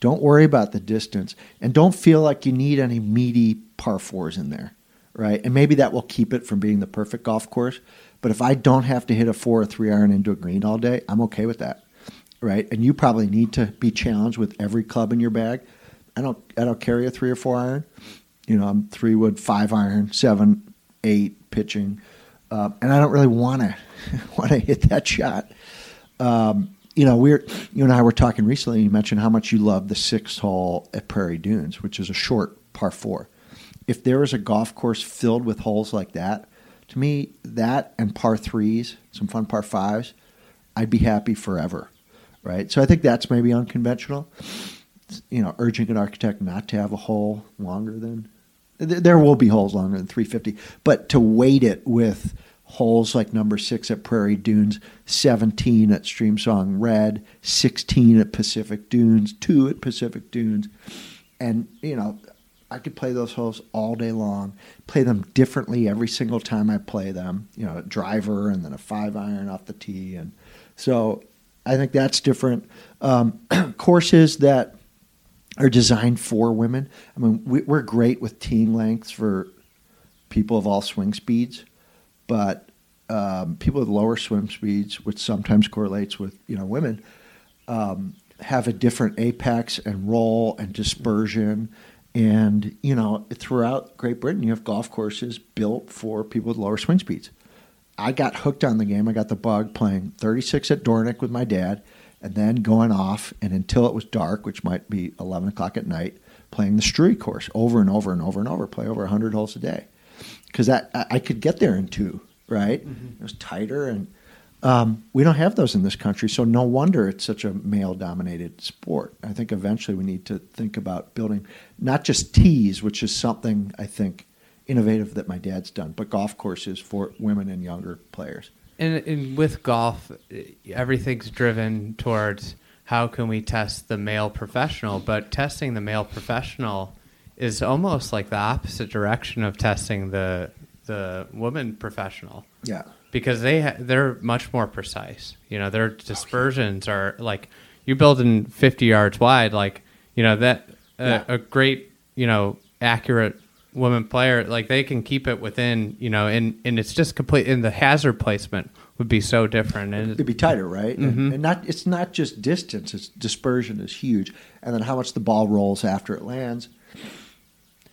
Don't 0.01 0.21
worry 0.21 0.43
about 0.43 0.71
the 0.71 0.79
distance, 0.79 1.35
and 1.61 1.73
don't 1.73 1.95
feel 1.95 2.21
like 2.21 2.45
you 2.45 2.51
need 2.51 2.79
any 2.79 2.99
meaty 2.99 3.55
par 3.77 3.97
fours 3.97 4.37
in 4.37 4.49
there, 4.49 4.75
right? 5.13 5.41
And 5.43 5.53
maybe 5.53 5.75
that 5.75 5.93
will 5.93 6.03
keep 6.03 6.33
it 6.33 6.45
from 6.45 6.59
being 6.59 6.79
the 6.79 6.87
perfect 6.87 7.23
golf 7.23 7.49
course. 7.49 7.79
But 8.21 8.31
if 8.31 8.41
I 8.41 8.53
don't 8.55 8.83
have 8.83 9.05
to 9.07 9.15
hit 9.15 9.27
a 9.27 9.33
four 9.33 9.61
or 9.61 9.65
three 9.65 9.91
iron 9.91 10.11
into 10.11 10.31
a 10.31 10.35
green 10.35 10.65
all 10.65 10.77
day, 10.77 11.01
I'm 11.07 11.21
okay 11.21 11.45
with 11.45 11.59
that, 11.59 11.84
right? 12.45 12.67
And 12.71 12.85
you 12.85 12.93
probably 12.93 13.27
need 13.27 13.53
to 13.53 13.65
be 13.65 13.91
challenged 13.91 14.37
with 14.37 14.55
every 14.61 14.83
club 14.83 15.11
in 15.11 15.19
your 15.19 15.31
bag. 15.31 15.61
I 16.15 16.21
don't. 16.21 16.37
I 16.57 16.63
don't 16.63 16.79
carry 16.79 17.05
a 17.05 17.11
three 17.11 17.29
or 17.29 17.35
four 17.35 17.57
iron. 17.57 17.83
You 18.47 18.57
know, 18.57 18.67
I'm 18.67 18.87
three 18.87 19.15
wood, 19.15 19.39
five 19.39 19.73
iron, 19.73 20.13
seven, 20.13 20.73
eight 21.03 21.49
pitching, 21.51 21.99
uh, 22.51 22.69
and 22.81 22.93
I 22.93 22.99
don't 22.99 23.11
really 23.11 23.27
want 23.27 23.63
to 23.63 23.75
want 24.37 24.51
to 24.51 24.59
hit 24.59 24.83
that 24.83 25.05
shot. 25.07 25.51
Um, 26.19 26.75
you 26.95 27.03
know, 27.03 27.17
we're 27.17 27.45
you 27.73 27.83
and 27.83 27.91
I 27.91 28.01
were 28.01 28.13
talking 28.13 28.45
recently. 28.45 28.79
And 28.79 28.85
you 28.85 28.91
mentioned 28.91 29.19
how 29.19 29.29
much 29.29 29.51
you 29.51 29.57
love 29.57 29.89
the 29.89 29.95
sixth 29.95 30.39
hole 30.39 30.89
at 30.93 31.09
Prairie 31.09 31.37
Dunes, 31.37 31.83
which 31.83 31.99
is 31.99 32.09
a 32.09 32.13
short 32.13 32.57
par 32.71 32.91
four. 32.91 33.27
If 33.87 34.03
there 34.03 34.19
was 34.19 34.33
a 34.33 34.37
golf 34.37 34.73
course 34.73 35.01
filled 35.01 35.43
with 35.45 35.59
holes 35.59 35.91
like 35.91 36.13
that, 36.13 36.47
to 36.89 36.99
me, 36.99 37.31
that 37.43 37.93
and 37.97 38.15
par 38.15 38.37
threes, 38.37 38.97
some 39.11 39.27
fun 39.27 39.45
par 39.45 39.63
fives, 39.63 40.13
I'd 40.75 40.89
be 40.89 40.99
happy 40.99 41.33
forever, 41.33 41.89
right? 42.45 42.71
So 42.71 42.81
I 42.81 42.85
think 42.85 43.01
that's 43.01 43.29
maybe 43.29 43.51
unconventional. 43.51 44.29
You 45.29 45.43
know, 45.43 45.55
urging 45.59 45.89
an 45.91 45.97
architect 45.97 46.41
not 46.41 46.67
to 46.69 46.77
have 46.77 46.93
a 46.93 46.97
hole 46.97 47.45
longer 47.59 47.99
than 47.99 48.29
th- 48.79 49.03
there 49.03 49.19
will 49.19 49.35
be 49.35 49.47
holes 49.47 49.73
longer 49.73 49.97
than 49.97 50.07
350, 50.07 50.57
but 50.83 51.09
to 51.09 51.19
weight 51.19 51.63
it 51.63 51.85
with 51.85 52.33
holes 52.63 53.13
like 53.13 53.33
number 53.33 53.57
six 53.57 53.91
at 53.91 54.03
Prairie 54.03 54.35
Dunes, 54.35 54.79
17 55.05 55.91
at 55.91 56.03
Streamsong 56.03 56.77
Red, 56.79 57.23
16 57.41 58.19
at 58.19 58.33
Pacific 58.33 58.89
Dunes, 58.89 59.33
two 59.33 59.67
at 59.67 59.81
Pacific 59.81 60.31
Dunes. 60.31 60.67
And, 61.39 61.67
you 61.81 61.95
know, 61.95 62.19
I 62.71 62.79
could 62.79 62.95
play 62.95 63.13
those 63.13 63.33
holes 63.33 63.61
all 63.71 63.95
day 63.95 64.11
long, 64.11 64.53
play 64.87 65.03
them 65.03 65.25
differently 65.33 65.87
every 65.87 66.07
single 66.07 66.39
time 66.39 66.69
I 66.69 66.79
play 66.79 67.11
them, 67.11 67.47
you 67.55 67.65
know, 67.65 67.77
a 67.77 67.81
driver 67.83 68.49
and 68.49 68.65
then 68.65 68.73
a 68.73 68.77
five 68.77 69.15
iron 69.15 69.47
off 69.47 69.65
the 69.65 69.73
tee. 69.73 70.15
And 70.15 70.31
so 70.75 71.23
I 71.65 71.77
think 71.77 71.91
that's 71.91 72.19
different. 72.19 72.69
Um, 73.01 73.39
courses 73.77 74.37
that 74.37 74.75
are 75.57 75.69
designed 75.69 76.19
for 76.19 76.51
women. 76.53 76.89
I 77.15 77.19
mean, 77.19 77.43
we, 77.45 77.61
we're 77.61 77.81
great 77.81 78.21
with 78.21 78.39
teeing 78.39 78.73
lengths 78.73 79.11
for 79.11 79.47
people 80.29 80.57
of 80.57 80.67
all 80.67 80.81
swing 80.81 81.13
speeds, 81.13 81.65
but 82.27 82.69
um, 83.09 83.55
people 83.57 83.79
with 83.79 83.89
lower 83.89 84.17
swim 84.17 84.49
speeds, 84.49 85.05
which 85.05 85.19
sometimes 85.19 85.67
correlates 85.67 86.19
with 86.19 86.37
you 86.47 86.57
know 86.57 86.65
women, 86.65 87.03
um, 87.67 88.15
have 88.41 88.67
a 88.67 88.73
different 88.73 89.19
apex 89.19 89.79
and 89.79 90.09
roll 90.09 90.55
and 90.57 90.73
dispersion. 90.73 91.69
And 92.13 92.77
you 92.81 92.95
know, 92.95 93.25
throughout 93.33 93.97
Great 93.97 94.19
Britain, 94.19 94.43
you 94.43 94.49
have 94.49 94.63
golf 94.63 94.89
courses 94.89 95.37
built 95.37 95.89
for 95.89 96.23
people 96.23 96.49
with 96.49 96.57
lower 96.57 96.77
swing 96.77 96.99
speeds. 96.99 97.29
I 97.97 98.11
got 98.11 98.37
hooked 98.37 98.63
on 98.63 98.77
the 98.77 98.85
game. 98.85 99.07
I 99.07 99.13
got 99.13 99.29
the 99.29 99.35
bug 99.35 99.73
playing 99.73 100.13
36 100.17 100.71
at 100.71 100.83
Dornoch 100.83 101.21
with 101.21 101.31
my 101.31 101.45
dad, 101.45 101.81
and 102.21 102.35
then 102.35 102.55
going 102.57 102.91
off 102.91 103.33
and 103.41 103.53
until 103.53 103.85
it 103.87 103.93
was 103.93 104.03
dark, 104.03 104.45
which 104.45 104.63
might 104.63 104.89
be 104.89 105.13
11 105.19 105.49
o'clock 105.49 105.77
at 105.77 105.87
night, 105.87 106.17
playing 106.51 106.75
the 106.75 106.81
Struie 106.81 107.19
course 107.19 107.49
over 107.53 107.79
and 107.79 107.89
over 107.89 108.11
and 108.11 108.21
over 108.21 108.39
and 108.39 108.49
over, 108.49 108.67
play 108.67 108.87
over 108.87 109.01
100 109.01 109.33
holes 109.33 109.55
a 109.55 109.59
day. 109.59 109.85
Because 110.47 110.67
that 110.67 110.89
I, 110.93 111.19
could 111.19 111.41
get 111.41 111.59
there 111.59 111.75
in 111.75 111.87
two, 111.87 112.21
right? 112.47 112.81
It 113.19 113.21
was 113.21 113.33
tighter, 113.33 113.89
and 113.89 114.07
um, 114.63 115.03
we 115.11 115.23
don't 115.23 115.35
have 115.35 115.55
those 115.55 115.75
in 115.75 115.83
this 115.83 115.97
country. 115.97 116.29
So 116.29 116.45
no 116.45 116.63
wonder 116.63 117.09
it's 117.09 117.25
such 117.25 117.43
a 117.43 117.53
male-dominated 117.53 118.61
sport. 118.61 119.13
I 119.21 119.33
think 119.33 119.51
eventually 119.51 119.95
we 119.95 120.05
need 120.05 120.25
to 120.25 120.39
think 120.39 120.77
about 120.77 121.13
building 121.13 121.45
not 121.77 122.05
just 122.05 122.33
tees, 122.33 122.81
which 122.81 123.03
is 123.03 123.13
something 123.13 123.73
I 123.77 123.85
think 123.85 124.25
innovative 124.67 125.13
that 125.15 125.27
my 125.27 125.37
dad's 125.37 125.71
done, 125.71 125.93
but 125.95 126.09
golf 126.09 126.37
courses 126.37 126.79
for 126.79 127.13
women 127.19 127.49
and 127.49 127.63
younger 127.63 127.97
players. 128.11 128.49
And, 128.79 128.95
and 129.07 129.37
with 129.37 129.63
golf, 129.63 130.11
everything's 130.71 131.29
driven 131.29 131.95
towards 131.97 132.55
how 132.85 133.07
can 133.07 133.27
we 133.27 133.41
test 133.41 133.87
the 133.87 133.97
male 133.97 134.29
professional, 134.29 134.99
but 134.99 135.31
testing 135.31 135.73
the 135.73 135.81
male 135.81 136.03
professional 136.05 136.95
is 137.37 137.61
almost 137.61 138.13
like 138.13 138.29
the 138.29 138.35
opposite 138.37 138.89
direction 138.89 139.43
of 139.43 139.57
testing 139.57 140.11
the 140.11 140.51
the 140.85 141.25
woman 141.33 141.75
professional 141.75 142.45
Yeah. 142.63 142.83
because 143.11 143.41
they 143.41 143.59
ha- 143.59 143.73
they're 143.79 144.19
much 144.21 144.53
more 144.53 144.67
precise. 144.67 145.35
You 145.49 145.57
know, 145.57 145.71
their 145.71 145.89
dispersions 145.89 146.87
are 146.87 147.15
like 147.17 147.49
you 147.85 147.95
building 147.95 148.45
50 148.45 148.85
yards 148.85 149.19
wide 149.19 149.51
like, 149.51 149.81
you 150.13 150.21
know, 150.21 150.35
that 150.35 150.69
uh, 150.99 151.03
Yeah. 151.03 151.23
a 151.27 151.37
great, 151.39 151.91
you 152.13 152.27
know, 152.27 152.57
accurate 152.81 153.39
woman 153.75 154.07
player 154.07 154.43
like 154.45 154.67
they 154.67 154.83
can 154.83 155.03
keep 155.03 155.27
it 155.27 155.39
within, 155.39 155.95
you 155.99 156.09
know, 156.09 156.27
and 156.27 156.59
and 156.65 156.79
it's 156.79 156.93
just 156.93 157.15
complete 157.15 157.47
and 157.47 157.63
the 157.63 157.69
hazard 157.71 158.13
placement 158.19 158.71
would 158.97 159.07
be 159.09 159.19
so 159.21 159.45
different 159.47 159.93
and 159.93 160.11
It'd 160.11 160.25
be 160.25 160.33
tighter, 160.33 160.67
right? 160.67 160.97
And, 160.97 161.33
and 161.33 161.41
not 161.43 161.67
it's 161.67 161.85
not 161.85 162.13
just 162.13 162.41
distance; 162.41 162.93
it's 162.93 163.09
dispersion 163.09 163.79
is 163.81 163.93
huge, 163.95 164.33
and 164.63 164.73
then 164.73 164.81
how 164.81 164.95
much 164.95 165.13
the 165.13 165.19
ball 165.19 165.47
rolls 165.47 165.83
after 165.83 166.15
it 166.15 166.23
lands. 166.23 166.69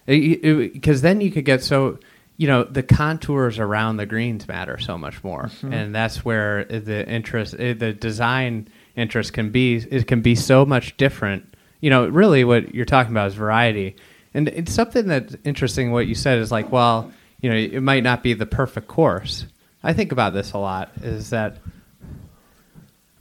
because 0.07 1.03
then 1.03 1.21
you 1.21 1.31
could 1.31 1.45
get 1.45 1.63
so 1.63 1.99
you 2.37 2.47
know 2.49 2.65
the 2.65 2.83
contours 2.83 3.59
around 3.59 3.97
the 3.99 4.07
greens 4.07 4.49
matter 4.49 4.79
so 4.79 4.97
much 4.99 5.23
more 5.23 5.45
Mm-hmm. 5.45 5.73
and 5.73 5.95
that's 5.95 6.25
where 6.25 6.65
the 6.65 7.09
interest 7.09 7.55
eh, 7.59 7.73
the 7.75 7.93
design 7.93 8.69
interest 8.97 9.33
can 9.33 9.51
be 9.51 9.77
it 9.77 10.07
can 10.07 10.23
be 10.23 10.35
so 10.35 10.65
much 10.65 10.97
different 10.97 11.55
you 11.81 11.91
know 11.91 12.09
really 12.09 12.43
what 12.45 12.75
you're 12.75 12.85
talking 12.85 13.13
about 13.13 13.29
is 13.29 13.35
variety 13.35 13.97
and 14.35 14.49
it's 14.49 14.73
something 14.73 15.07
that's 15.07 15.37
interesting 15.45 15.93
what 15.93 16.07
you 16.07 16.15
said 16.15 16.39
is 16.39 16.51
like 16.51 16.71
well 16.73 17.13
you 17.41 17.51
know 17.51 17.57
it 17.57 17.83
might 17.83 18.03
not 18.03 18.23
be 18.23 18.35
the 18.35 18.47
perfect 18.47 18.89
course 18.89 19.47
I 19.83 19.93
think 19.93 20.13
about 20.13 20.33
this 20.33 20.53
a 20.53 20.59
lot. 20.59 20.91
Is 21.03 21.31
that 21.31 21.59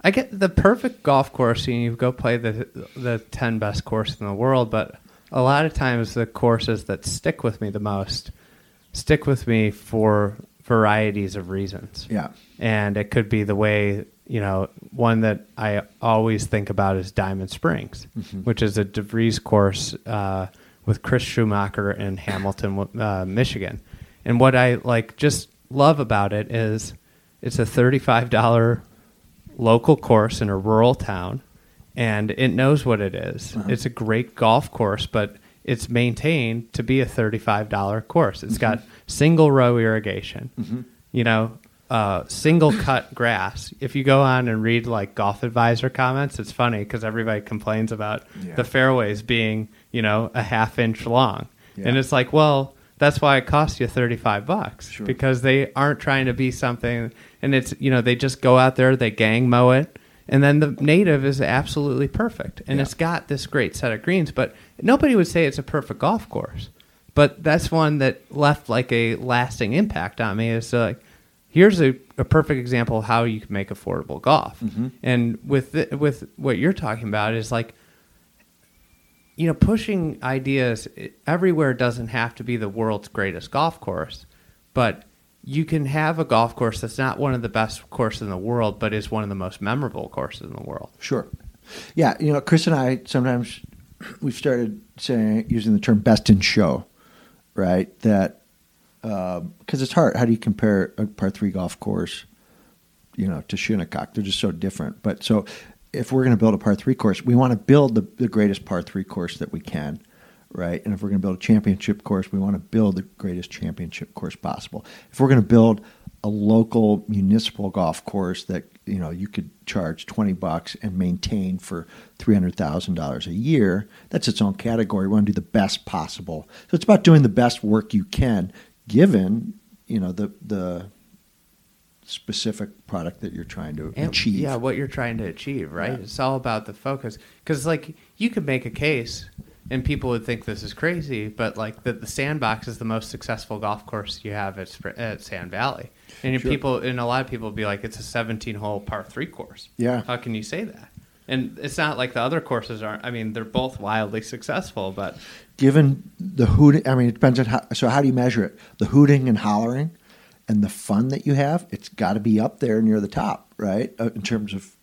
I 0.01 0.11
get 0.11 0.37
the 0.37 0.49
perfect 0.49 1.03
golf 1.03 1.33
course, 1.33 1.67
and 1.67 1.81
you 1.81 1.95
go 1.95 2.11
play 2.11 2.37
the 2.37 2.67
the 2.95 3.19
ten 3.31 3.59
best 3.59 3.85
course 3.85 4.19
in 4.19 4.25
the 4.25 4.33
world, 4.33 4.69
but 4.69 4.99
a 5.31 5.41
lot 5.41 5.65
of 5.65 5.73
times 5.73 6.13
the 6.13 6.25
courses 6.25 6.85
that 6.85 7.05
stick 7.05 7.43
with 7.43 7.61
me 7.61 7.69
the 7.69 7.79
most 7.79 8.31
stick 8.93 9.25
with 9.25 9.47
me 9.47 9.71
for 9.71 10.35
varieties 10.63 11.35
of 11.35 11.49
reasons. 11.49 12.07
Yeah. 12.09 12.29
And 12.59 12.97
it 12.97 13.09
could 13.09 13.29
be 13.29 13.43
the 13.43 13.55
way, 13.55 14.05
you 14.27 14.39
know, 14.41 14.69
one 14.91 15.21
that 15.21 15.47
I 15.57 15.83
always 16.01 16.45
think 16.45 16.69
about 16.69 16.97
is 16.97 17.11
Diamond 17.11 17.49
Springs, 17.49 18.05
which 18.43 18.61
is 18.61 18.77
a 18.77 18.85
DeVries 18.85 19.41
course 19.41 19.95
uh, 20.05 20.47
with 20.85 21.01
Chris 21.01 21.23
Schumacher 21.23 21.91
in 21.91 22.17
Hamilton, 22.17 22.87
uh, 22.99 23.25
Michigan. 23.27 23.81
And 24.25 24.39
what 24.39 24.55
I 24.55 24.75
like 24.75 25.15
just 25.17 25.49
love 25.69 25.99
about 25.99 26.33
it 26.33 26.51
is 26.51 26.93
it's 27.41 27.59
a 27.59 27.63
$35 27.65 28.81
local 29.57 29.95
course 29.97 30.41
in 30.41 30.49
a 30.49 30.57
rural 30.57 30.95
town 30.95 31.41
and 31.95 32.31
it 32.31 32.49
knows 32.49 32.85
what 32.85 33.01
it 33.01 33.13
is. 33.13 33.55
It's 33.67 33.85
a 33.85 33.89
great 33.89 34.35
golf 34.35 34.71
course, 34.71 35.05
but 35.05 35.35
it's 35.63 35.89
maintained 35.89 36.71
to 36.73 36.83
be 36.83 37.01
a 37.01 37.05
$35 37.05 38.07
course. 38.07 38.43
It's 38.43 38.57
got 38.57 38.81
single 39.07 39.51
row 39.51 39.77
irrigation, 39.77 40.85
you 41.11 41.23
know, 41.23 41.57
uh, 41.89 42.23
single 42.29 42.71
cut 42.71 43.13
grass. 43.13 43.73
If 43.81 43.95
you 43.97 44.05
go 44.05 44.21
on 44.21 44.47
and 44.47 44.63
read 44.63 44.87
like 44.87 45.13
golf 45.15 45.43
advisor 45.43 45.89
comments, 45.89 46.39
it's 46.39 46.51
funny 46.53 46.79
because 46.79 47.03
everybody 47.03 47.41
complains 47.41 47.91
about 47.91 48.23
Yeah. 48.41 48.55
the 48.55 48.63
fairways 48.63 49.21
being, 49.21 49.67
you 49.91 50.01
know, 50.01 50.31
a 50.33 50.41
half 50.43 50.79
inch 50.79 51.05
long. 51.05 51.47
Yeah. 51.75 51.89
And 51.89 51.97
it's 51.97 52.11
like, 52.11 52.31
well, 52.33 52.75
that's 52.97 53.19
why 53.21 53.37
it 53.37 53.45
costs 53.47 53.79
you 53.79 53.87
35 53.87 54.45
bucks 54.45 54.89
Sure. 54.89 55.05
because 55.05 55.41
they 55.41 55.71
aren't 55.73 55.99
trying 55.99 56.25
to 56.27 56.33
be 56.33 56.51
something 56.51 57.11
and 57.41 57.55
it's, 57.55 57.73
you 57.79 57.89
know, 57.89 58.01
they 58.01 58.15
just 58.15 58.41
go 58.41 58.57
out 58.57 58.75
there, 58.75 58.95
they 58.95 59.09
gang 59.09 59.49
mow 59.49 59.71
it, 59.71 59.97
and 60.27 60.43
then 60.43 60.59
the 60.59 60.71
native 60.79 61.25
is 61.25 61.41
absolutely 61.41 62.07
perfect. 62.07 62.61
And 62.67 62.77
Yeah. 62.77 62.83
it's 62.83 62.93
got 62.93 63.27
this 63.27 63.47
great 63.47 63.75
set 63.75 63.91
of 63.91 64.01
greens, 64.03 64.31
but 64.31 64.55
nobody 64.81 65.15
would 65.15 65.27
say 65.27 65.45
it's 65.45 65.57
a 65.57 65.63
perfect 65.63 65.99
golf 65.99 66.29
course. 66.29 66.69
But 67.15 67.43
that's 67.43 67.71
one 67.71 67.97
that 67.97 68.21
left 68.33 68.69
like 68.69 68.91
a 68.91 69.15
lasting 69.15 69.73
impact 69.73 70.21
on 70.21 70.37
me 70.37 70.49
is 70.49 70.71
like 70.71 71.01
here's 71.49 71.81
a, 71.81 71.95
a 72.17 72.23
perfect 72.23 72.59
example 72.59 72.99
of 72.99 73.03
how 73.05 73.23
you 73.25 73.41
can 73.41 73.51
make 73.51 73.69
affordable 73.69 74.21
golf. 74.21 74.57
Mm-hmm. 74.61 74.87
And 75.03 75.37
with 75.45 75.73
the, 75.73 75.97
with 75.97 76.29
what 76.37 76.57
you're 76.57 76.71
talking 76.71 77.07
about 77.09 77.33
is 77.33 77.51
like 77.51 77.73
you 79.41 79.47
know, 79.47 79.55
pushing 79.55 80.19
ideas 80.21 80.87
everywhere 81.25 81.73
doesn't 81.73 82.09
have 82.09 82.35
to 82.35 82.43
be 82.43 82.57
the 82.57 82.69
world's 82.69 83.07
greatest 83.07 83.49
golf 83.49 83.81
course, 83.81 84.27
but 84.75 85.05
you 85.43 85.65
can 85.65 85.87
have 85.87 86.19
a 86.19 86.23
golf 86.23 86.55
course 86.55 86.79
that's 86.79 86.99
not 86.99 87.17
one 87.17 87.33
of 87.33 87.41
the 87.41 87.49
best 87.49 87.89
courses 87.89 88.21
in 88.21 88.29
the 88.29 88.37
world, 88.37 88.77
but 88.77 88.93
is 88.93 89.09
one 89.09 89.23
of 89.23 89.29
the 89.29 89.35
most 89.35 89.59
memorable 89.59 90.09
courses 90.09 90.41
in 90.41 90.53
the 90.55 90.61
world. 90.61 90.91
Sure. 90.99 91.27
Yeah, 91.95 92.15
you 92.19 92.31
know, 92.31 92.39
Chris 92.39 92.67
and 92.67 92.75
I 92.75 93.01
sometimes 93.05 93.61
we've 94.21 94.35
started 94.35 94.79
saying 94.97 95.47
using 95.49 95.73
the 95.73 95.79
term 95.79 95.97
"best 96.01 96.29
in 96.29 96.39
show," 96.39 96.85
right? 97.55 97.99
That 98.01 98.43
um, 99.01 99.55
because 99.57 99.81
it's 99.81 99.93
hard. 99.93 100.17
How 100.17 100.25
do 100.25 100.31
you 100.31 100.37
compare 100.37 100.93
a 100.99 101.07
par 101.07 101.31
three 101.31 101.49
golf 101.49 101.79
course, 101.79 102.25
you 103.15 103.27
know, 103.27 103.41
to 103.47 103.57
Shinnecock? 103.57 104.13
They're 104.13 104.23
just 104.23 104.39
so 104.39 104.51
different. 104.51 105.01
But 105.01 105.23
so 105.23 105.45
if 105.93 106.11
we're 106.11 106.23
going 106.23 106.35
to 106.35 106.39
build 106.39 106.53
a 106.53 106.57
par 106.57 106.75
three 106.75 106.95
course, 106.95 107.23
we 107.23 107.35
want 107.35 107.51
to 107.51 107.57
build 107.57 107.95
the, 107.95 108.07
the 108.17 108.27
greatest 108.27 108.65
par 108.65 108.81
three 108.81 109.03
course 109.03 109.37
that 109.37 109.51
we 109.51 109.59
can, 109.59 110.01
right? 110.51 110.83
And 110.85 110.93
if 110.93 111.01
we're 111.01 111.09
going 111.09 111.21
to 111.21 111.25
build 111.27 111.37
a 111.37 111.39
championship 111.39 112.03
course, 112.03 112.31
we 112.31 112.39
want 112.39 112.55
to 112.55 112.59
build 112.59 112.95
the 112.95 113.01
greatest 113.01 113.51
championship 113.51 114.13
course 114.13 114.35
possible. 114.35 114.85
If 115.11 115.19
we're 115.19 115.27
going 115.27 115.41
to 115.41 115.47
build 115.47 115.81
a 116.23 116.29
local 116.29 117.03
municipal 117.07 117.69
golf 117.69 118.05
course 118.05 118.43
that 118.45 118.65
you 118.85 118.99
know 118.99 119.09
you 119.09 119.27
could 119.27 119.49
charge 119.65 120.05
20 120.05 120.33
bucks 120.33 120.75
and 120.81 120.97
maintain 120.97 121.57
for 121.57 121.87
$300,000 122.19 123.27
a 123.27 123.33
year 123.33 123.87
that's 124.09 124.27
its 124.27 124.41
own 124.41 124.53
category 124.53 125.07
we 125.07 125.13
want 125.13 125.25
to 125.25 125.31
do 125.31 125.35
the 125.35 125.41
best 125.41 125.85
possible 125.85 126.47
so 126.69 126.75
it's 126.75 126.83
about 126.83 127.03
doing 127.03 127.23
the 127.23 127.29
best 127.29 127.63
work 127.63 127.93
you 127.93 128.03
can 128.03 128.53
given 128.87 129.53
you 129.87 129.99
know 129.99 130.11
the 130.11 130.31
the 130.45 130.91
specific 132.11 132.69
product 132.87 133.21
that 133.21 133.33
you're 133.33 133.43
trying 133.43 133.75
to 133.77 133.93
And- 133.95 134.09
achieve 134.09 134.35
Yeah, 134.35 134.55
what 134.55 134.75
you're 134.75 134.87
trying 134.87 135.17
to 135.19 135.23
achieve, 135.25 135.71
right? 135.71 135.91
Yeah. 135.93 135.97
It's 136.03 136.19
all 136.19 136.35
about 136.35 136.65
the 136.65 136.73
focus. 136.73 137.17
Because, 137.43 137.65
like, 137.65 137.95
you 138.17 138.29
could 138.29 138.45
make 138.45 138.65
a 138.65 138.69
case, 138.69 139.29
and 139.69 139.83
people 139.83 140.09
would 140.11 140.25
think 140.25 140.45
this 140.45 140.63
is 140.63 140.73
crazy, 140.73 141.27
but, 141.29 141.57
like, 141.57 141.83
that 141.83 142.01
the 142.01 142.07
Sandbox 142.07 142.67
is 142.67 142.77
the 142.77 142.85
most 142.85 143.09
successful 143.09 143.57
golf 143.59 143.85
course 143.85 144.19
you 144.23 144.31
have 144.33 144.59
at, 144.59 144.75
at 144.97 145.21
Sand 145.21 145.51
Valley. 145.51 145.89
And 146.23 146.39
Sure. 146.41 146.51
people, 146.51 146.77
and 146.77 146.99
a 146.99 147.05
lot 147.05 147.23
of 147.23 147.29
people 147.31 147.47
would 147.47 147.55
be 147.55 147.65
like, 147.65 147.83
it's 147.83 147.99
a 147.99 148.03
17 148.03 148.55
hole 148.55 148.79
par 148.81 149.03
three 149.07 149.25
course. 149.27 149.69
Yeah. 149.77 150.03
How 150.05 150.17
can 150.17 150.35
you 150.35 150.43
say 150.43 150.63
that? 150.65 150.89
And 151.27 151.57
it's 151.61 151.77
not 151.77 151.97
like 151.97 152.11
the 152.13 152.19
other 152.19 152.41
courses 152.41 152.83
aren't. 152.83 153.05
I 153.05 153.11
mean, 153.11 153.31
they're 153.31 153.45
both 153.45 153.79
wildly 153.79 154.21
successful, 154.21 154.91
but 154.91 155.17
given 155.55 156.01
the 156.19 156.47
hooting 156.47 156.81
i 156.87 156.95
mean 156.95 157.07
it 157.07 157.11
depends 157.13 157.37
on 157.39 157.45
how 157.45 157.61
so 157.71 157.87
how 157.87 158.01
do 158.01 158.07
you 158.07 158.13
measure 158.13 158.43
it 158.43 158.57
the 158.79 158.85
hooting 158.85 159.29
and 159.29 159.37
hollering 159.37 159.91
and 160.51 160.61
the 160.61 160.69
fun 160.69 161.07
that 161.07 161.25
you 161.25 161.33
have 161.33 161.65
it's 161.69 161.87
got 161.87 162.13
to 162.13 162.19
be 162.19 162.39
up 162.39 162.59
there 162.59 162.81
near 162.81 162.99
the 162.99 163.07
top 163.07 163.51
right? 163.57 163.93
Uh, 163.99 164.09
in 164.15 164.21
terms 164.21 164.53
of 164.53 164.75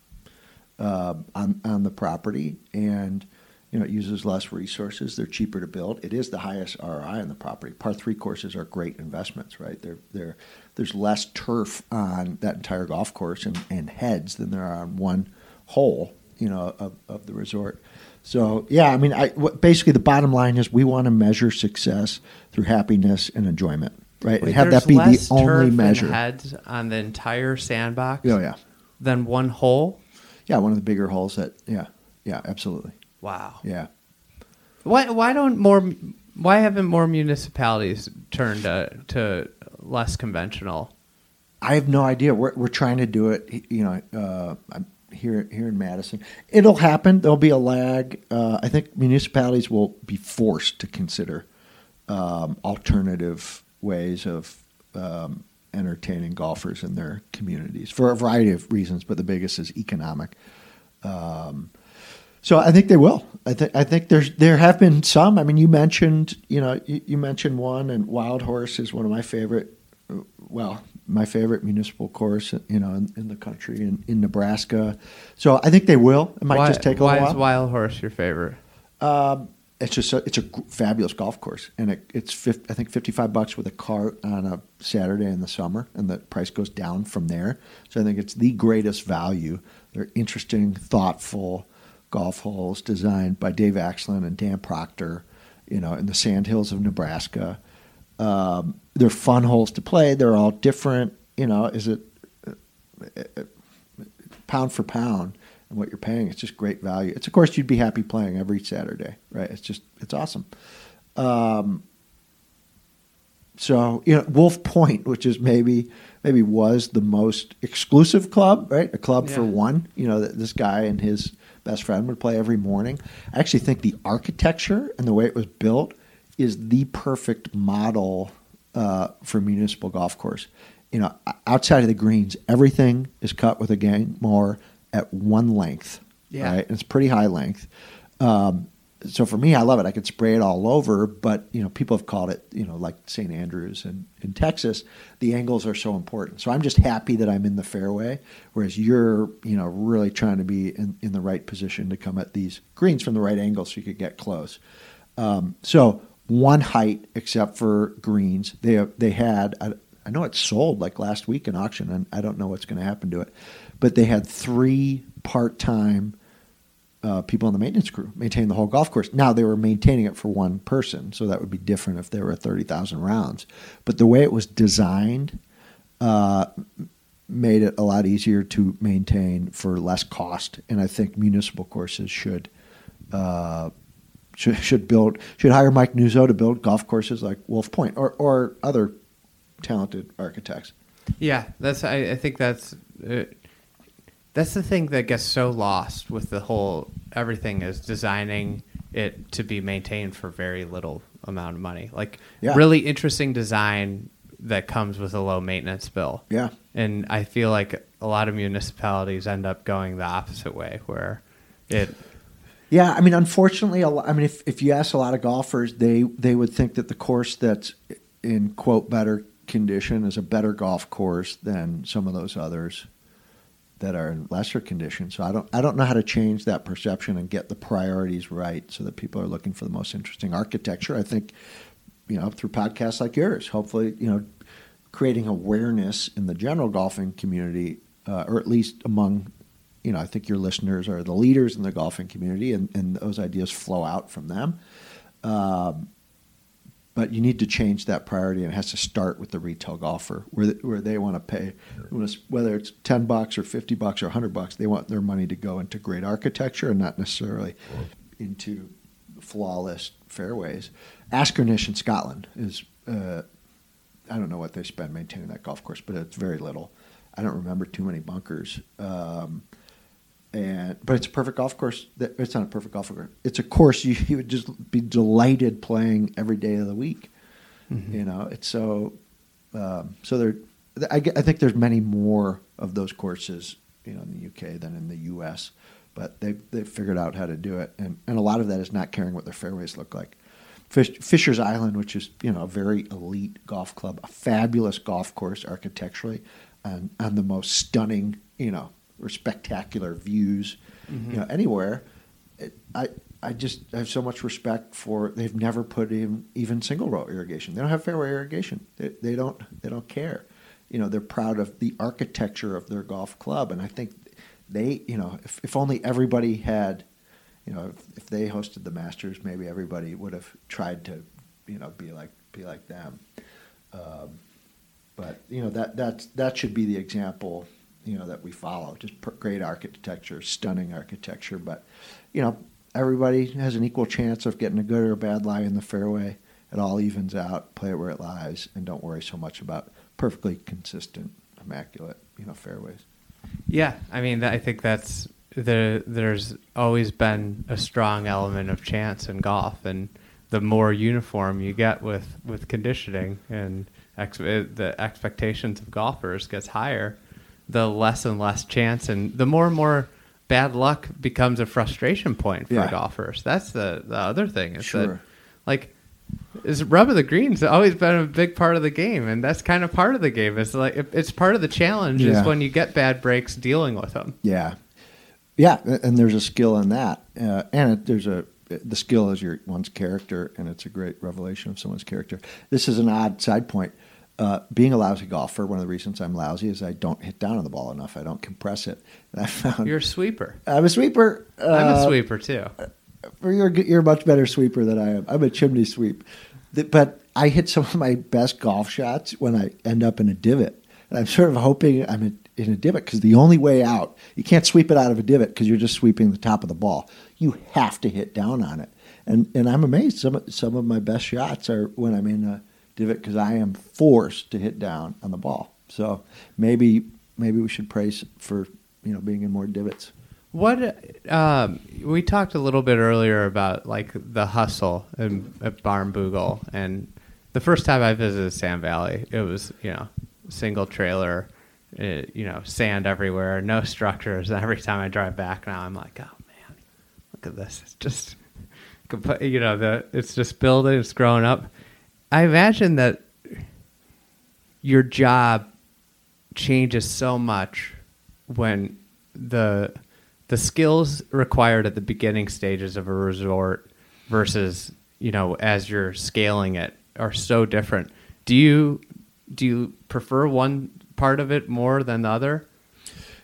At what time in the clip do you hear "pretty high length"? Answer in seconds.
136.83-137.67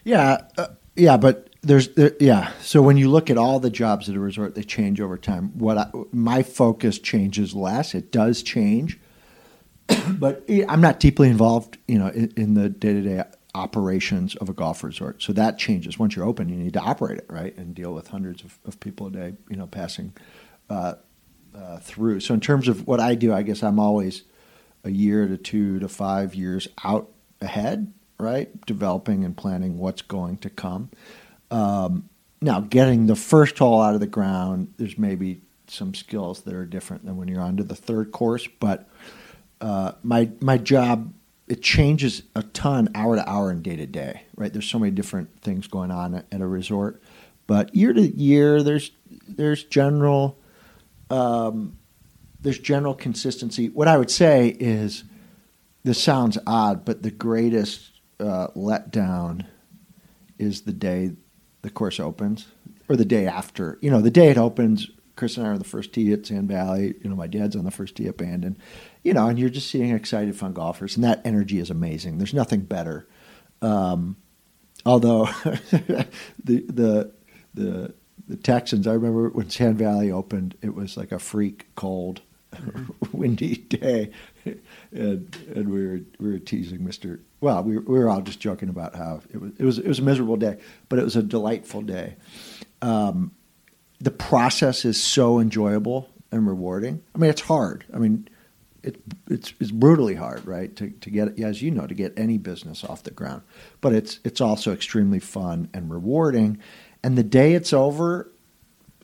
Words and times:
Yeah, 0.04 0.42
uh, 0.58 0.68
yeah, 0.96 1.18
but 1.18 1.50
there's 1.66 1.90
there, 1.96 2.14
yeah. 2.20 2.52
So 2.62 2.82
when 2.82 2.98
you 2.98 3.10
look 3.10 3.30
at 3.30 3.38
all 3.38 3.60
the 3.60 3.70
jobs 3.70 4.08
at 4.08 4.16
a 4.16 4.20
resort, 4.20 4.56
they 4.56 4.64
change 4.64 5.02
over 5.02 5.18
time. 5.18 5.58
What 5.58 5.78
I, 5.78 5.90
my 6.12 6.44
focus 6.44 7.00
changes 7.00 7.54
less. 7.54 7.96
It 7.96 8.12
does 8.12 8.44
change, 8.44 9.00
but 10.10 10.44
I'm 10.70 10.82
not 10.82 11.00
deeply 11.00 11.28
involved, 11.30 11.78
you 11.88 11.98
know, 11.98 12.08
in, 12.08 12.32
in 12.38 12.54
the 12.54 12.70
day 12.70 12.94
to 12.94 13.02
day 13.02 13.24
operations 13.56 14.36
of 14.36 14.50
a 14.50 14.54
golf 14.54 14.84
resort. 14.84 15.24
So 15.24 15.34
that 15.34 15.58
changes. 15.58 15.98
Once 15.98 16.16
you're 16.16 16.26
open, 16.26 16.50
you 16.50 16.56
need 16.56 16.74
to 16.74 16.82
operate 16.82 17.18
it 17.18 17.26
right 17.30 17.58
and 17.58 17.74
deal 17.74 17.94
with 17.94 18.08
hundreds 18.08 18.44
of, 18.44 18.60
of 18.66 18.80
people 18.80 19.08
a 19.08 19.12
day, 19.12 19.34
you 19.50 19.56
know, 19.56 19.66
passing 19.66 20.14
uh, 20.70 20.96
uh, 21.56 21.78
through. 21.80 22.20
So 22.20 22.34
in 22.34 22.42
terms 22.42 22.68
of 22.68 22.86
what 22.86 23.00
I 23.00 23.16
do, 23.16 23.34
I 23.34 23.42
guess 23.42 23.64
I'm 23.64 23.80
always 23.80 24.24
a 24.84 24.92
year 24.92 25.28
to 25.28 25.38
two 25.38 25.80
to 25.80 25.88
five 25.88 26.36
years 26.36 26.68
out 26.84 27.10
ahead, 27.42 27.94
right? 28.20 28.64
Developing 28.66 29.24
and 29.24 29.36
planning 29.36 29.80
what's 29.80 30.02
going 30.02 30.38
to 30.40 30.50
come. 30.50 30.92
Um, 31.52 32.10
now, 32.42 32.60
getting 32.60 33.08
the 33.08 33.16
first 33.16 33.58
hole 33.58 33.82
out 33.82 33.94
of 33.94 34.00
the 34.00 34.08
ground, 34.08 34.74
there's 34.78 34.98
maybe 34.98 35.42
some 35.68 35.94
skills 35.94 36.42
that 36.42 36.54
are 36.54 36.66
different 36.66 37.06
than 37.06 37.18
when 37.18 37.28
you're 37.28 37.42
onto 37.42 37.64
the 37.64 37.76
third 37.76 38.12
course, 38.12 38.48
but 38.60 38.88
uh, 39.62 39.94
my 40.04 40.30
my 40.42 40.58
job 40.58 41.14
it 41.48 41.62
changes 41.62 42.24
a 42.36 42.42
ton 42.42 42.90
hour 42.96 43.16
to 43.16 43.30
hour 43.30 43.52
and 43.52 43.62
day 43.62 43.76
to 43.76 43.86
day, 43.86 44.24
right? 44.36 44.52
There's 44.52 44.68
so 44.68 44.80
many 44.80 44.92
different 44.92 45.42
things 45.42 45.68
going 45.68 45.92
on 45.92 46.16
at, 46.16 46.26
at 46.32 46.42
a 46.42 46.48
resort, 46.48 47.02
but 47.48 47.76
year 47.76 47.94
to 47.94 48.02
year, 48.02 48.64
there's 48.64 48.92
there's 49.28 49.64
general 49.64 50.38
um, 51.10 51.78
there's 52.42 52.60
general 52.60 52.94
consistency. 52.94 53.70
What 53.70 53.88
I 53.88 53.98
would 53.98 54.12
say 54.12 54.56
is, 54.60 55.04
this 55.84 56.02
sounds 56.02 56.38
odd, 56.46 56.86
but 56.86 57.04
the 57.04 57.12
greatest 57.12 57.92
uh, 58.20 58.48
letdown 58.56 59.46
is 60.38 60.62
the 60.62 60.74
day 60.74 61.12
the 61.66 61.72
course 61.72 62.00
opens, 62.00 62.46
or 62.88 62.96
the 62.96 63.04
day 63.04 63.26
after. 63.26 63.80
You 63.82 63.90
know, 63.90 64.00
the 64.00 64.12
day 64.12 64.30
it 64.30 64.38
opens. 64.38 64.90
Chris 65.16 65.36
and 65.36 65.48
I 65.48 65.50
are 65.50 65.54
on 65.54 65.60
the 65.60 65.66
first 65.66 65.94
tee 65.94 66.14
at 66.14 66.26
Sand 66.26 66.48
Valley. 66.48 66.94
You 67.02 67.10
know, 67.10 67.16
my 67.16 67.26
dad's 67.26 67.56
on 67.56 67.66
the 67.66 67.72
first 67.72 67.96
tee 67.96 68.08
at 68.08 68.18
Bandon. 68.18 68.56
You 69.04 69.14
know, 69.14 69.28
and 69.28 69.40
you're 69.40 69.50
just 69.50 69.70
seeing 69.70 69.90
excited, 69.90 70.36
fun 70.36 70.54
golfers, 70.54 70.96
and 70.96 71.04
that 71.04 71.22
energy 71.26 71.58
is 71.58 71.72
amazing. 71.72 72.20
There's 72.20 72.36
nothing 72.36 72.62
better. 72.62 73.08
Um, 73.64 74.18
although 74.86 75.26
the 75.44 76.06
the 76.44 77.12
the 77.56 77.94
the 78.28 78.38
Texans, 78.38 78.86
I 78.86 78.94
remember 78.94 79.30
when 79.30 79.50
Sand 79.50 79.80
Valley 79.80 80.12
opened, 80.12 80.56
it 80.62 80.76
was 80.76 80.98
like 80.98 81.12
a 81.12 81.20
freak 81.20 81.74
cold, 81.74 82.22
mm-hmm. 82.54 82.92
windy 83.18 83.56
day, 83.56 84.12
and 84.92 85.36
and 85.56 85.70
we 85.70 85.88
were 85.88 86.02
we 86.20 86.32
were 86.32 86.40
teasing 86.40 86.86
Mister. 86.86 87.22
Well, 87.46 87.62
we 87.62 87.78
we 87.78 88.00
were 88.00 88.10
all 88.10 88.22
just 88.22 88.40
joking 88.40 88.70
about 88.70 88.96
how 88.96 89.22
it 89.32 89.40
was 89.40 89.52
it 89.60 89.64
was 89.64 89.78
it 89.78 89.88
was 89.88 90.00
a 90.00 90.02
miserable 90.02 90.36
day, 90.36 90.58
but 90.90 90.98
it 90.98 91.04
was 91.04 91.16
a 91.16 91.22
delightful 91.22 91.84
day. 91.84 92.16
Um, 92.82 93.34
the 94.00 94.10
process 94.10 94.84
is 94.84 95.02
so 95.02 95.40
enjoyable 95.40 96.10
and 96.32 96.48
rewarding. 96.48 97.04
I 97.14 97.20
mean, 97.20 97.30
it's 97.30 97.42
hard. 97.42 97.86
I 97.94 98.00
mean, 98.00 98.28
it, 98.82 99.00
it's 99.30 99.54
it's 99.60 99.70
brutally 99.70 100.16
hard, 100.16 100.44
right? 100.48 100.76
To 100.76 100.90
to 100.90 101.10
get 101.12 101.40
as 101.40 101.62
you 101.62 101.70
know 101.70 101.86
to 101.86 101.94
get 101.94 102.18
any 102.18 102.40
business 102.40 102.84
off 102.84 103.04
the 103.04 103.12
ground, 103.12 103.44
but 103.80 103.94
it's 103.94 104.20
it's 104.24 104.42
also 104.42 104.74
extremely 104.74 105.20
fun 105.20 105.70
and 105.72 105.92
rewarding 105.92 106.60
and 107.06 107.16
the 107.16 107.24
day 107.24 107.54
it's 107.54 107.72
over, 107.72 108.32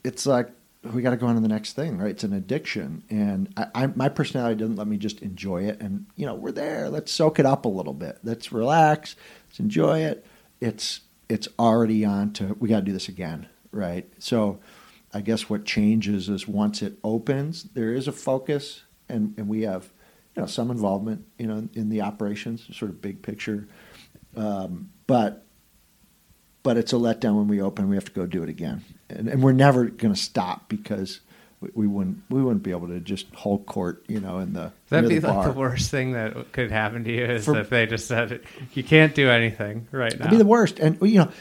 it's 0.04 0.26
like 0.26 0.50
we 0.84 1.02
got 1.02 1.12
to 1.12 1.18
go 1.18 1.28
on 1.28 1.36
to 1.36 1.42
the 1.42 1.48
next 1.48 1.74
thing, 1.74 1.98
right? 1.98 2.10
It's 2.10 2.24
an 2.24 2.34
addiction, 2.34 3.04
and 3.10 3.54
I, 3.56 3.68
I, 3.76 3.88
my 3.88 4.10
personality 4.10 4.56
doesn't 4.56 4.78
let 4.78 4.88
me 4.88 4.98
just 4.98 5.22
enjoy 5.22 5.64
it. 5.64 5.80
And 5.80 6.08
you 6.16 6.26
know, 6.26 6.34
we're 6.34 6.52
there. 6.52 6.90
Let's 6.90 7.12
soak 7.12 7.40
it 7.40 7.46
up 7.46 7.66
a 7.66 7.70
little 7.70 7.94
bit. 7.94 8.18
Let's 8.24 8.52
relax. 8.52 9.16
Let's 9.48 9.60
enjoy 9.60 10.00
it. 10.00 10.26
It's 10.60 11.02
it's 11.30 11.48
already 11.60 12.04
on 12.04 12.34
to 12.34 12.56
we 12.60 12.68
got 12.68 12.80
to 12.80 12.86
do 12.86 12.94
this 12.94 13.08
again, 13.10 13.48
right? 13.72 14.12
So, 14.18 14.60
I 15.14 15.22
guess 15.22 15.50
what 15.50 15.66
changes 15.66 16.30
is 16.30 16.48
once 16.48 16.82
it 16.82 16.98
opens, 17.04 17.64
there 17.64 17.94
is 17.94 18.08
a 18.08 18.12
focus, 18.12 18.82
and 19.08 19.36
and 19.38 19.48
we 19.48 19.62
have 19.62 19.92
you 20.36 20.42
know 20.42 20.48
some 20.48 20.72
involvement, 20.72 21.26
you 21.38 21.46
know, 21.46 21.70
in 21.74 21.90
the 21.90 22.02
operations, 22.02 22.68
sort 22.76 22.90
of 22.90 23.02
big 23.02 23.22
picture, 23.22 23.68
um, 24.36 24.90
but 25.06 25.46
but 26.64 26.76
it's 26.76 26.92
a 26.92 26.96
letdown 26.96 27.36
when 27.36 27.48
we 27.48 27.62
open. 27.62 27.88
We 27.88 27.96
have 27.96 28.06
to 28.06 28.12
go 28.12 28.26
do 28.26 28.42
it 28.42 28.50
again, 28.50 28.84
and, 29.18 29.28
and 29.28 29.44
we're 29.44 29.52
never 29.52 29.86
going 29.86 30.14
to 30.14 30.20
stop 30.20 30.70
because 30.70 31.22
we, 31.60 31.70
we, 31.74 31.88
wouldn't 31.88 32.18
we 32.30 32.42
wouldn't 32.42 32.64
be 32.64 32.72
able 32.72 32.88
to 32.88 33.00
just 33.00 33.34
hold 33.36 33.66
court, 33.66 34.04
you 34.08 34.20
know, 34.20 34.40
in 34.40 34.54
the 34.54 34.72
that'd 34.90 35.10
be 35.10 35.20
the 35.20 35.32
like 35.32 35.54
the 35.54 35.60
worst 35.60 35.92
thing 35.92 36.14
that 36.14 36.52
could 36.52 36.72
happen 36.72 37.04
to 37.04 37.12
you 37.12 37.26
is 37.26 37.46
For, 37.46 37.64
they 37.64 37.86
just 37.86 38.08
said 38.08 38.42
you 38.74 38.84
can't 38.84 39.14
do 39.14 39.30
anything 39.30 39.88
right 39.92 40.12
now. 40.12 40.26
It'd 40.26 40.32
be 40.32 40.38
the 40.38 40.46
worst, 40.46 40.80
and 40.80 40.98
you 41.02 41.20
know, 41.20 41.32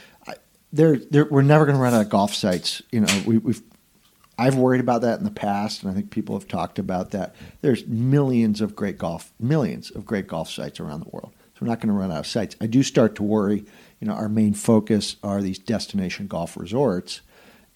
there 0.73 0.99
we're 1.31 1.43
never 1.43 1.65
going 1.65 1.77
to 1.77 1.83
run 1.83 1.95
out 1.95 2.03
of 2.03 2.09
golf 2.09 2.35
sites. 2.35 2.83
You 2.91 3.01
know, 3.01 3.23
we, 3.27 3.39
we've 3.39 3.63
I've 4.39 4.57
worried 4.57 4.81
about 4.81 5.03
that 5.03 5.19
in 5.19 5.25
the 5.25 5.31
past, 5.31 5.83
and 5.83 5.91
I 5.91 5.95
think 5.95 6.11
people 6.11 6.39
have 6.39 6.49
talked 6.49 6.79
about 6.79 7.11
that. 7.11 7.35
There's 7.61 7.87
millions 7.87 8.61
of 8.61 8.75
great 8.75 8.99
golf, 8.99 9.33
millions 9.39 9.91
of 9.91 10.07
great 10.07 10.27
golf 10.27 10.51
sites 10.51 10.81
around 10.81 11.01
the 11.01 11.11
world. 11.11 11.33
So 11.55 11.59
we're 11.63 11.69
not 11.69 11.81
going 11.81 11.89
to 11.89 11.99
run 11.99 12.11
out 12.11 12.21
of 12.21 12.27
sites. 12.27 12.57
I 12.61 12.67
do 12.67 12.83
start 12.83 13.17
to 13.17 13.23
worry 13.23 13.67
you 14.01 14.09
know, 14.09 14.15
our 14.15 14.29
main 14.29 14.55
focus 14.55 15.17
are 15.23 15.43
these 15.43 15.59
destination 15.59 16.27
golf 16.27 16.57
resorts, 16.57 17.21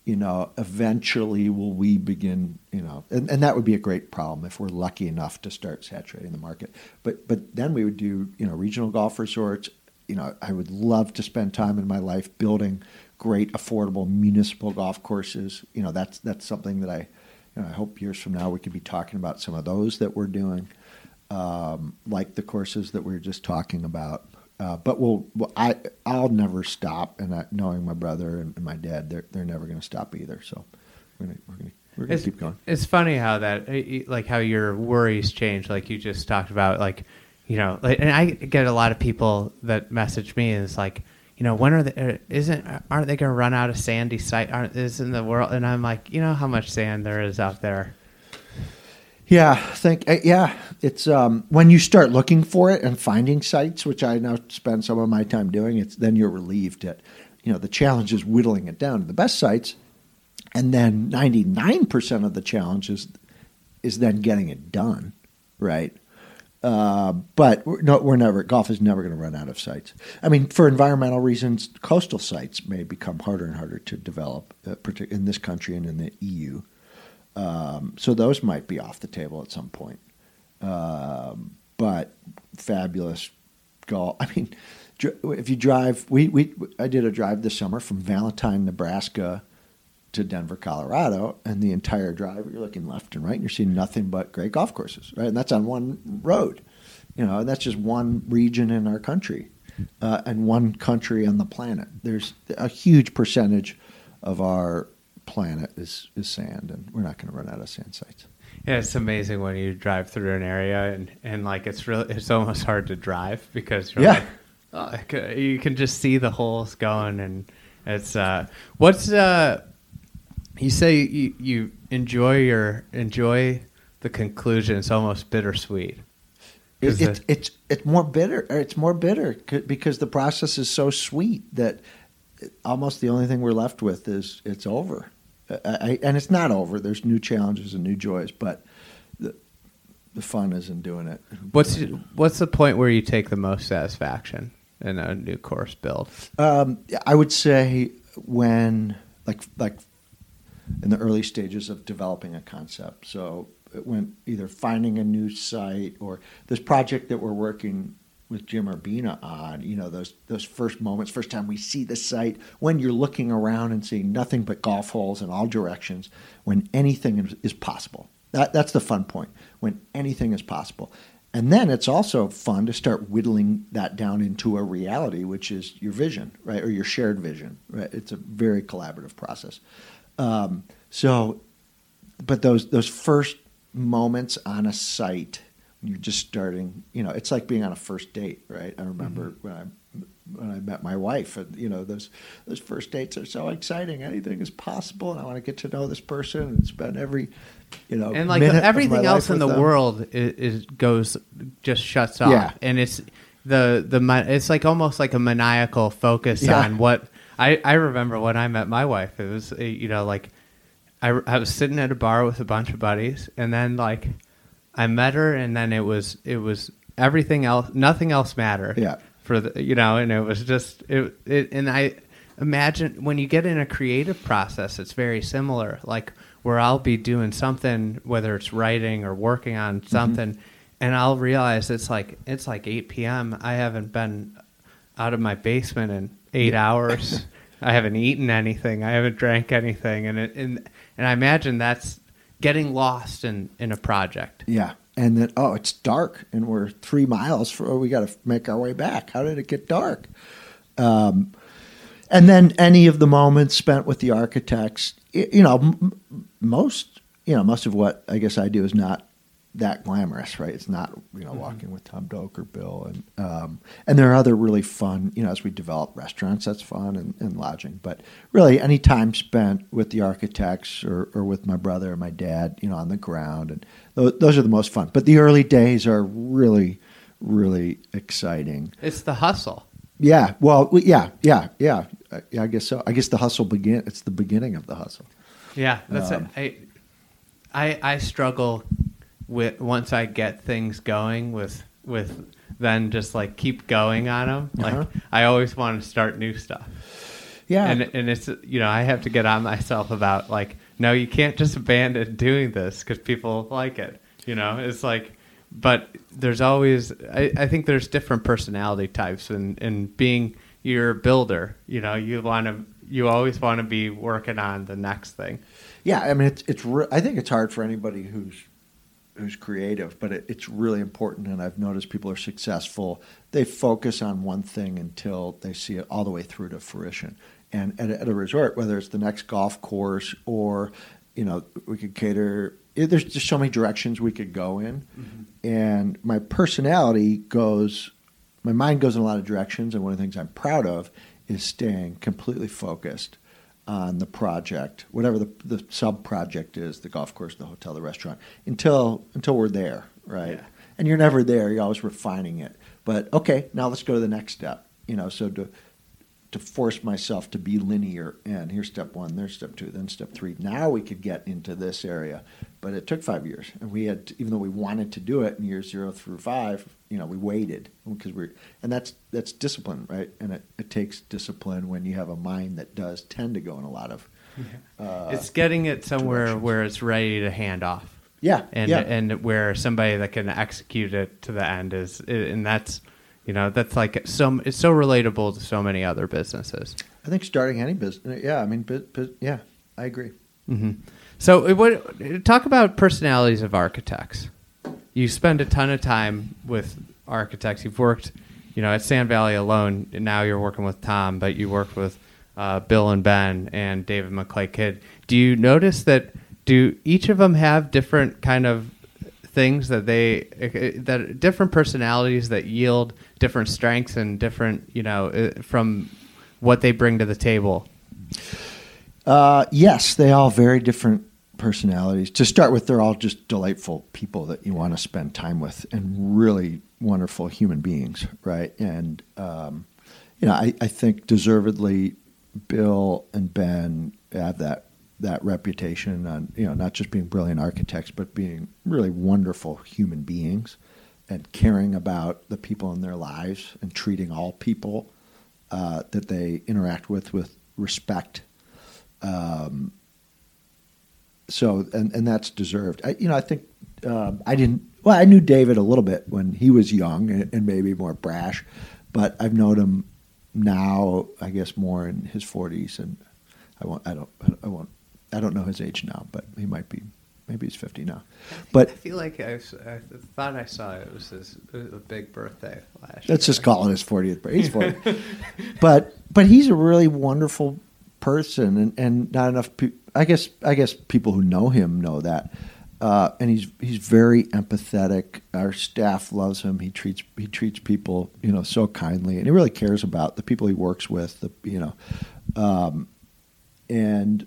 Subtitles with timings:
[0.05, 4.11] you know, eventually will we begin, you know, and, and that would be a great
[4.11, 6.75] problem if we're lucky enough to start saturating the market.
[7.03, 9.71] But but then we would do, you know, regional golf resorts.
[10.07, 12.83] You know, I would love to spend time in my life building
[13.17, 15.65] great, affordable municipal golf courses.
[15.73, 17.09] You know, that's that's something that I,
[17.57, 19.99] you know, I hope years from now we could be talking about some of those
[20.01, 20.69] that we're doing,
[21.31, 24.27] um, like the courses that we were just talking about.
[24.61, 25.77] Uh, but we'll, well, I
[26.07, 29.67] I'll never stop, and I, knowing my brother and, and, my dad, they're they're never
[29.67, 30.41] going to stop either.
[30.43, 30.65] So
[31.19, 32.57] we're gonna we're gonna we're gonna keep going.
[32.67, 33.69] It's funny how that
[34.07, 37.05] like how your worries change, like you just talked about, like
[37.47, 40.79] you know, like, and I get a lot of people that message me and it's
[40.79, 41.03] like,
[41.37, 42.15] you know, when are they?
[42.15, 44.53] Uh, isn't aren't they going to run out of sandy site?
[44.53, 45.53] Aren't is in the world?
[45.53, 47.97] And I'm like, you know how much sand there is out there.
[49.27, 53.87] Yeah, think uh, yeah, it's um, when you start looking for it and finding sites,
[53.87, 55.79] which I now spend some of my time doing.
[55.79, 57.01] It's then you're relieved that
[57.43, 59.77] you know the challenge is whittling it down to the best sites,
[60.53, 63.09] and then 99 percent of the challenge is
[63.83, 65.15] is then getting it done,
[65.59, 65.97] right?
[66.63, 69.95] Uh, but we're, no, we're never golf is never going to run out of sites.
[70.23, 74.77] I mean, for environmental reasons, coastal sites may become harder and harder to develop, uh,
[75.11, 76.63] in this country and in the EU.
[77.37, 80.01] Um, so those might be off the table at some point.
[80.61, 82.15] Um, but
[82.57, 83.31] fabulous
[83.87, 84.17] golf.
[84.21, 84.55] I mean,
[85.01, 89.43] if you drive, we, we I did a drive this summer from Valentine, Nebraska
[90.13, 93.75] to Denver, Colorado, and the entire drive you're looking left and right, and you're seeing
[93.75, 95.27] nothing but great golf courses, right?
[95.27, 96.63] And that's on one road.
[97.17, 99.51] You know, and that's just one region in our country,
[100.01, 101.89] uh, and one country on the planet.
[102.03, 103.79] There's a huge percentage
[104.23, 104.89] of our
[105.27, 108.27] planet is is sand, and we're not going to run out of sand sites.
[108.67, 112.31] Yeah, it's amazing when you drive through an area and, and like it's really it's
[112.31, 114.25] almost hard to drive because Yeah.
[114.73, 117.51] like, oh, you can just see the holes going and
[117.87, 118.47] it's uh
[118.79, 119.61] what's uh
[120.59, 123.61] you say you, you enjoy your enjoy
[124.01, 125.99] the conclusion it's almost bittersweet.
[126.81, 128.47] It, it's the- it's it's more bitter.
[128.49, 131.81] or It's more bitter c- because the process is so sweet that
[132.65, 135.11] almost the only thing we're left with is it's over.
[135.51, 136.81] I, and it's not over.
[136.81, 138.65] There's new challenges and new joys, but
[139.19, 139.35] the
[140.15, 141.21] the fun is in doing it.
[141.53, 141.79] What's
[142.15, 146.09] what's the point where you take the most satisfaction in a new course build?
[146.39, 148.97] Um, I would say when
[149.27, 149.77] like like
[150.83, 153.07] in the early stages of developing a concept.
[153.07, 153.49] So
[153.85, 157.97] when either finding a new site or this project that we're working
[158.29, 161.97] with Jim Urbina on, you know, those those first moments, first time we see the
[161.97, 166.11] site, when you're looking around and seeing nothing but golf holes in all directions,
[166.45, 168.09] when anything is, possible.
[168.33, 169.31] That, that's the fun point,
[169.61, 170.93] when anything is possible.
[171.33, 175.81] And then it's also fun to start whittling that down into a reality, which is
[175.83, 177.59] your vision, right, or your shared vision.
[177.69, 179.61] Right, it's a very collaborative process.
[180.19, 181.41] Um, so,
[182.25, 183.37] but those those first
[183.73, 185.43] moments on a site
[185.85, 188.75] you're just starting, you know, it's like being on a first date, right?
[188.79, 189.49] I remember Mm-hmm.
[189.49, 189.65] when I
[190.33, 192.09] when I met my wife, and you know, those
[192.47, 194.03] those first dates are so exciting.
[194.03, 197.29] Anything is possible, and I want to get to know this person and spend every,
[197.89, 199.61] you know, and like minute of my everything else in the them.
[199.61, 201.17] world is, is goes
[201.63, 202.53] just shuts off Yeah.
[202.63, 203.03] and it's
[203.45, 206.61] the the it's like almost like a maniacal focus Yeah.
[206.65, 207.07] on what
[207.39, 210.31] I I remember when I met my wife it was you know like
[211.03, 214.09] I I was sitting at a bar with a bunch of buddies and then like
[214.75, 218.97] I met her and then it was it was everything else nothing else mattered Yeah.
[219.23, 221.95] for the you know and it was just it, it and I
[222.41, 226.97] imagine when you get in a creative process it's very similar like where I'll be
[226.97, 229.89] doing something whether it's writing or working on Mm-hmm.
[229.89, 230.39] something
[230.81, 233.39] and I'll realize it's like it's like 8 p.m.
[233.41, 234.37] I haven't been
[234.99, 237.25] out of my basement in 8 hours
[237.63, 240.69] I haven't eaten anything I haven't drank anything and it, and
[240.99, 241.99] and I imagine that's
[242.45, 244.75] getting lost in in a project Yeah.
[244.97, 247.51] And then, oh, it's dark, and we're three miles.
[247.51, 249.11] For, oh, we got to make our way back.
[249.11, 250.07] How did it get dark?
[250.79, 251.33] Um,
[252.09, 255.75] and then any of the moments spent with the architects, you know,
[256.41, 259.09] most, you know, most of what I guess I do is not
[259.57, 260.53] that glamorous, right?
[260.53, 264.15] It's not, you know, walking with Tom Doak or Bill, and um, and there are
[264.15, 267.79] other really fun, you know, as we develop restaurants, that's fun, and, and lodging.
[267.83, 268.01] But
[268.33, 272.59] really, any time spent with the architects or, or with my brother and my dad,
[272.63, 273.65] you know, on the ground, and
[273.95, 274.91] those, those are the most fun.
[274.93, 276.81] But the early days are really,
[277.21, 278.73] really exciting.
[278.83, 279.67] it's the hustle
[280.01, 280.35] Yeah.
[280.41, 281.87] Well, yeah, yeah, yeah.
[282.31, 282.83] Yeah, I guess so.
[282.87, 283.83] I guess the hustle begin.
[283.87, 285.07] It's the beginning of the hustle.
[285.57, 286.69] Yeah, that's Um, it.
[287.53, 288.63] I, I I struggle
[289.29, 294.51] with once I get things going with with then just like keep going on them.
[294.57, 295.01] Like Uh-huh.
[295.13, 296.67] I always want to start new stuff,
[297.49, 297.67] Yeah.
[297.71, 301.07] and and it's you know I have to get on myself about like no, you
[301.07, 304.01] can't just abandon doing this because people like it.
[304.27, 305.13] You know, it's like.
[305.57, 310.35] But there's always, I, I think there's different personality types, and, and being
[310.65, 314.65] you're a builder, you know, you want to, you always want to be working on
[314.65, 315.39] the next thing.
[315.85, 316.65] Yeah, I mean, it's it's.
[316.65, 318.35] Re- I think it's hard for anybody who's
[319.17, 321.29] who's creative, but it, it's really important.
[321.29, 323.03] And I've noticed people are successful.
[323.31, 327.17] They focus on one thing until they see it all the way through to fruition.
[327.53, 330.73] And at a, at a resort, whether it's the next golf course or,
[331.15, 332.59] you know, we could cater.
[332.75, 335.23] it- There's just so many directions we could go in, mm-hmm.
[335.47, 337.93] and my personality goes.
[338.43, 340.67] My mind goes in a lot of directions, and one of the things I'm proud
[340.67, 340.91] of
[341.29, 343.17] is staying completely focused
[343.67, 347.83] on the project, whatever the, the sub project is, the golf course, the hotel, the
[347.83, 350.39] restaurant, until until we're there, right?
[350.39, 350.45] Yeah.
[350.77, 351.51] And you're never there.
[351.51, 352.57] You're always refining it.
[352.85, 354.67] But okay, now let's go to the next step.
[354.87, 355.49] You know, so to
[356.35, 360.13] to force myself to be linear, and here's step one, there's step two, then step
[360.13, 360.35] three.
[360.41, 362.25] Now we could get into this area,
[362.61, 365.39] but it took five years, and we had, even though we wanted to do it
[365.39, 368.35] in years zero through five, you know, we waited because we're,
[368.65, 370.11] and that's that's discipline, right?
[370.19, 373.57] And it, it takes discipline when you have a mind that does tend to go
[373.61, 374.09] in a lot of,
[374.81, 376.43] uh, it's getting it somewhere directions.
[376.43, 377.89] where it's ready to hand off
[378.21, 382.45] yeah, and yeah, and where somebody that can execute it to the end is and
[382.45, 382.81] that's
[383.27, 386.77] you know that's like so it's so relatable to so many other businesses
[387.07, 389.39] I think starting any business, yeah, I mean, bu- bu- yeah,
[389.77, 390.13] I agree.
[390.47, 390.73] hmm
[391.19, 394.31] so it, what talk about personalities of architects
[394.95, 397.65] you spend a ton of time with architects.
[397.65, 398.13] You've worked,
[398.55, 399.89] you know, at Sand Valley alone.
[399.93, 401.99] and Now you're working with Tom, but you worked with
[402.37, 404.81] uh, Bill and Ben and David McLay Kidd.
[405.09, 406.13] Do you notice that?
[406.45, 408.71] Do each of them have different kind of
[409.35, 410.29] things that they
[410.77, 415.91] that different personalities that yield different strengths and different, you know, uh, from
[416.41, 417.67] what they bring to the table?
[419.05, 421.05] Uh, yes, they all very different
[421.37, 422.11] personalities.
[422.13, 425.67] To start with, they're all just delightful people that you want to spend time with,
[425.73, 428.59] and really wonderful human beings, right?
[428.59, 429.67] And um,
[430.21, 431.97] you know, I, I think deservedly,
[432.49, 434.67] Bill and Ben have that
[435.01, 440.03] that reputation on you know not just being brilliant architects, but being really wonderful human
[440.03, 440.57] beings
[441.09, 444.91] and caring about the people in their lives and treating all people
[445.51, 448.23] uh, that they interact with with respect
[449.05, 449.73] um,
[451.29, 452.81] so and and that's deserved.
[452.85, 453.43] I, you know, I think
[453.87, 454.63] um, I didn't.
[454.83, 457.95] Well, I knew David a little bit when he was young and, and, maybe more
[457.95, 458.45] brash,
[458.93, 459.85] but I've known him
[460.35, 461.09] now.
[461.21, 462.97] I guess more in his forties, and
[463.63, 463.87] I won't.
[463.87, 464.11] I don't.
[464.43, 464.71] I won't.
[465.15, 466.83] I don't know his age now, but he might be.
[467.27, 468.03] Maybe he's fifty now.
[468.53, 469.79] But I feel like I, I
[470.15, 473.09] thought I saw it was his a big birthday last.
[473.09, 474.39] Let's just call it his fortieth birthday.
[474.39, 475.01] He's forty,
[475.61, 477.59] but but he's a really wonderful
[478.01, 479.57] person, and, and not enough.
[479.57, 482.31] Pe- I guess I guess people who know him know that.
[482.81, 485.21] Uh, and he's he's very empathetic.
[485.33, 486.59] Our staff loves him.
[486.59, 490.23] He treats he treats people you know so kindly, and he really cares about the
[490.23, 491.21] people he works with.
[491.21, 491.75] The you know,
[492.37, 492.89] um,
[493.71, 494.27] and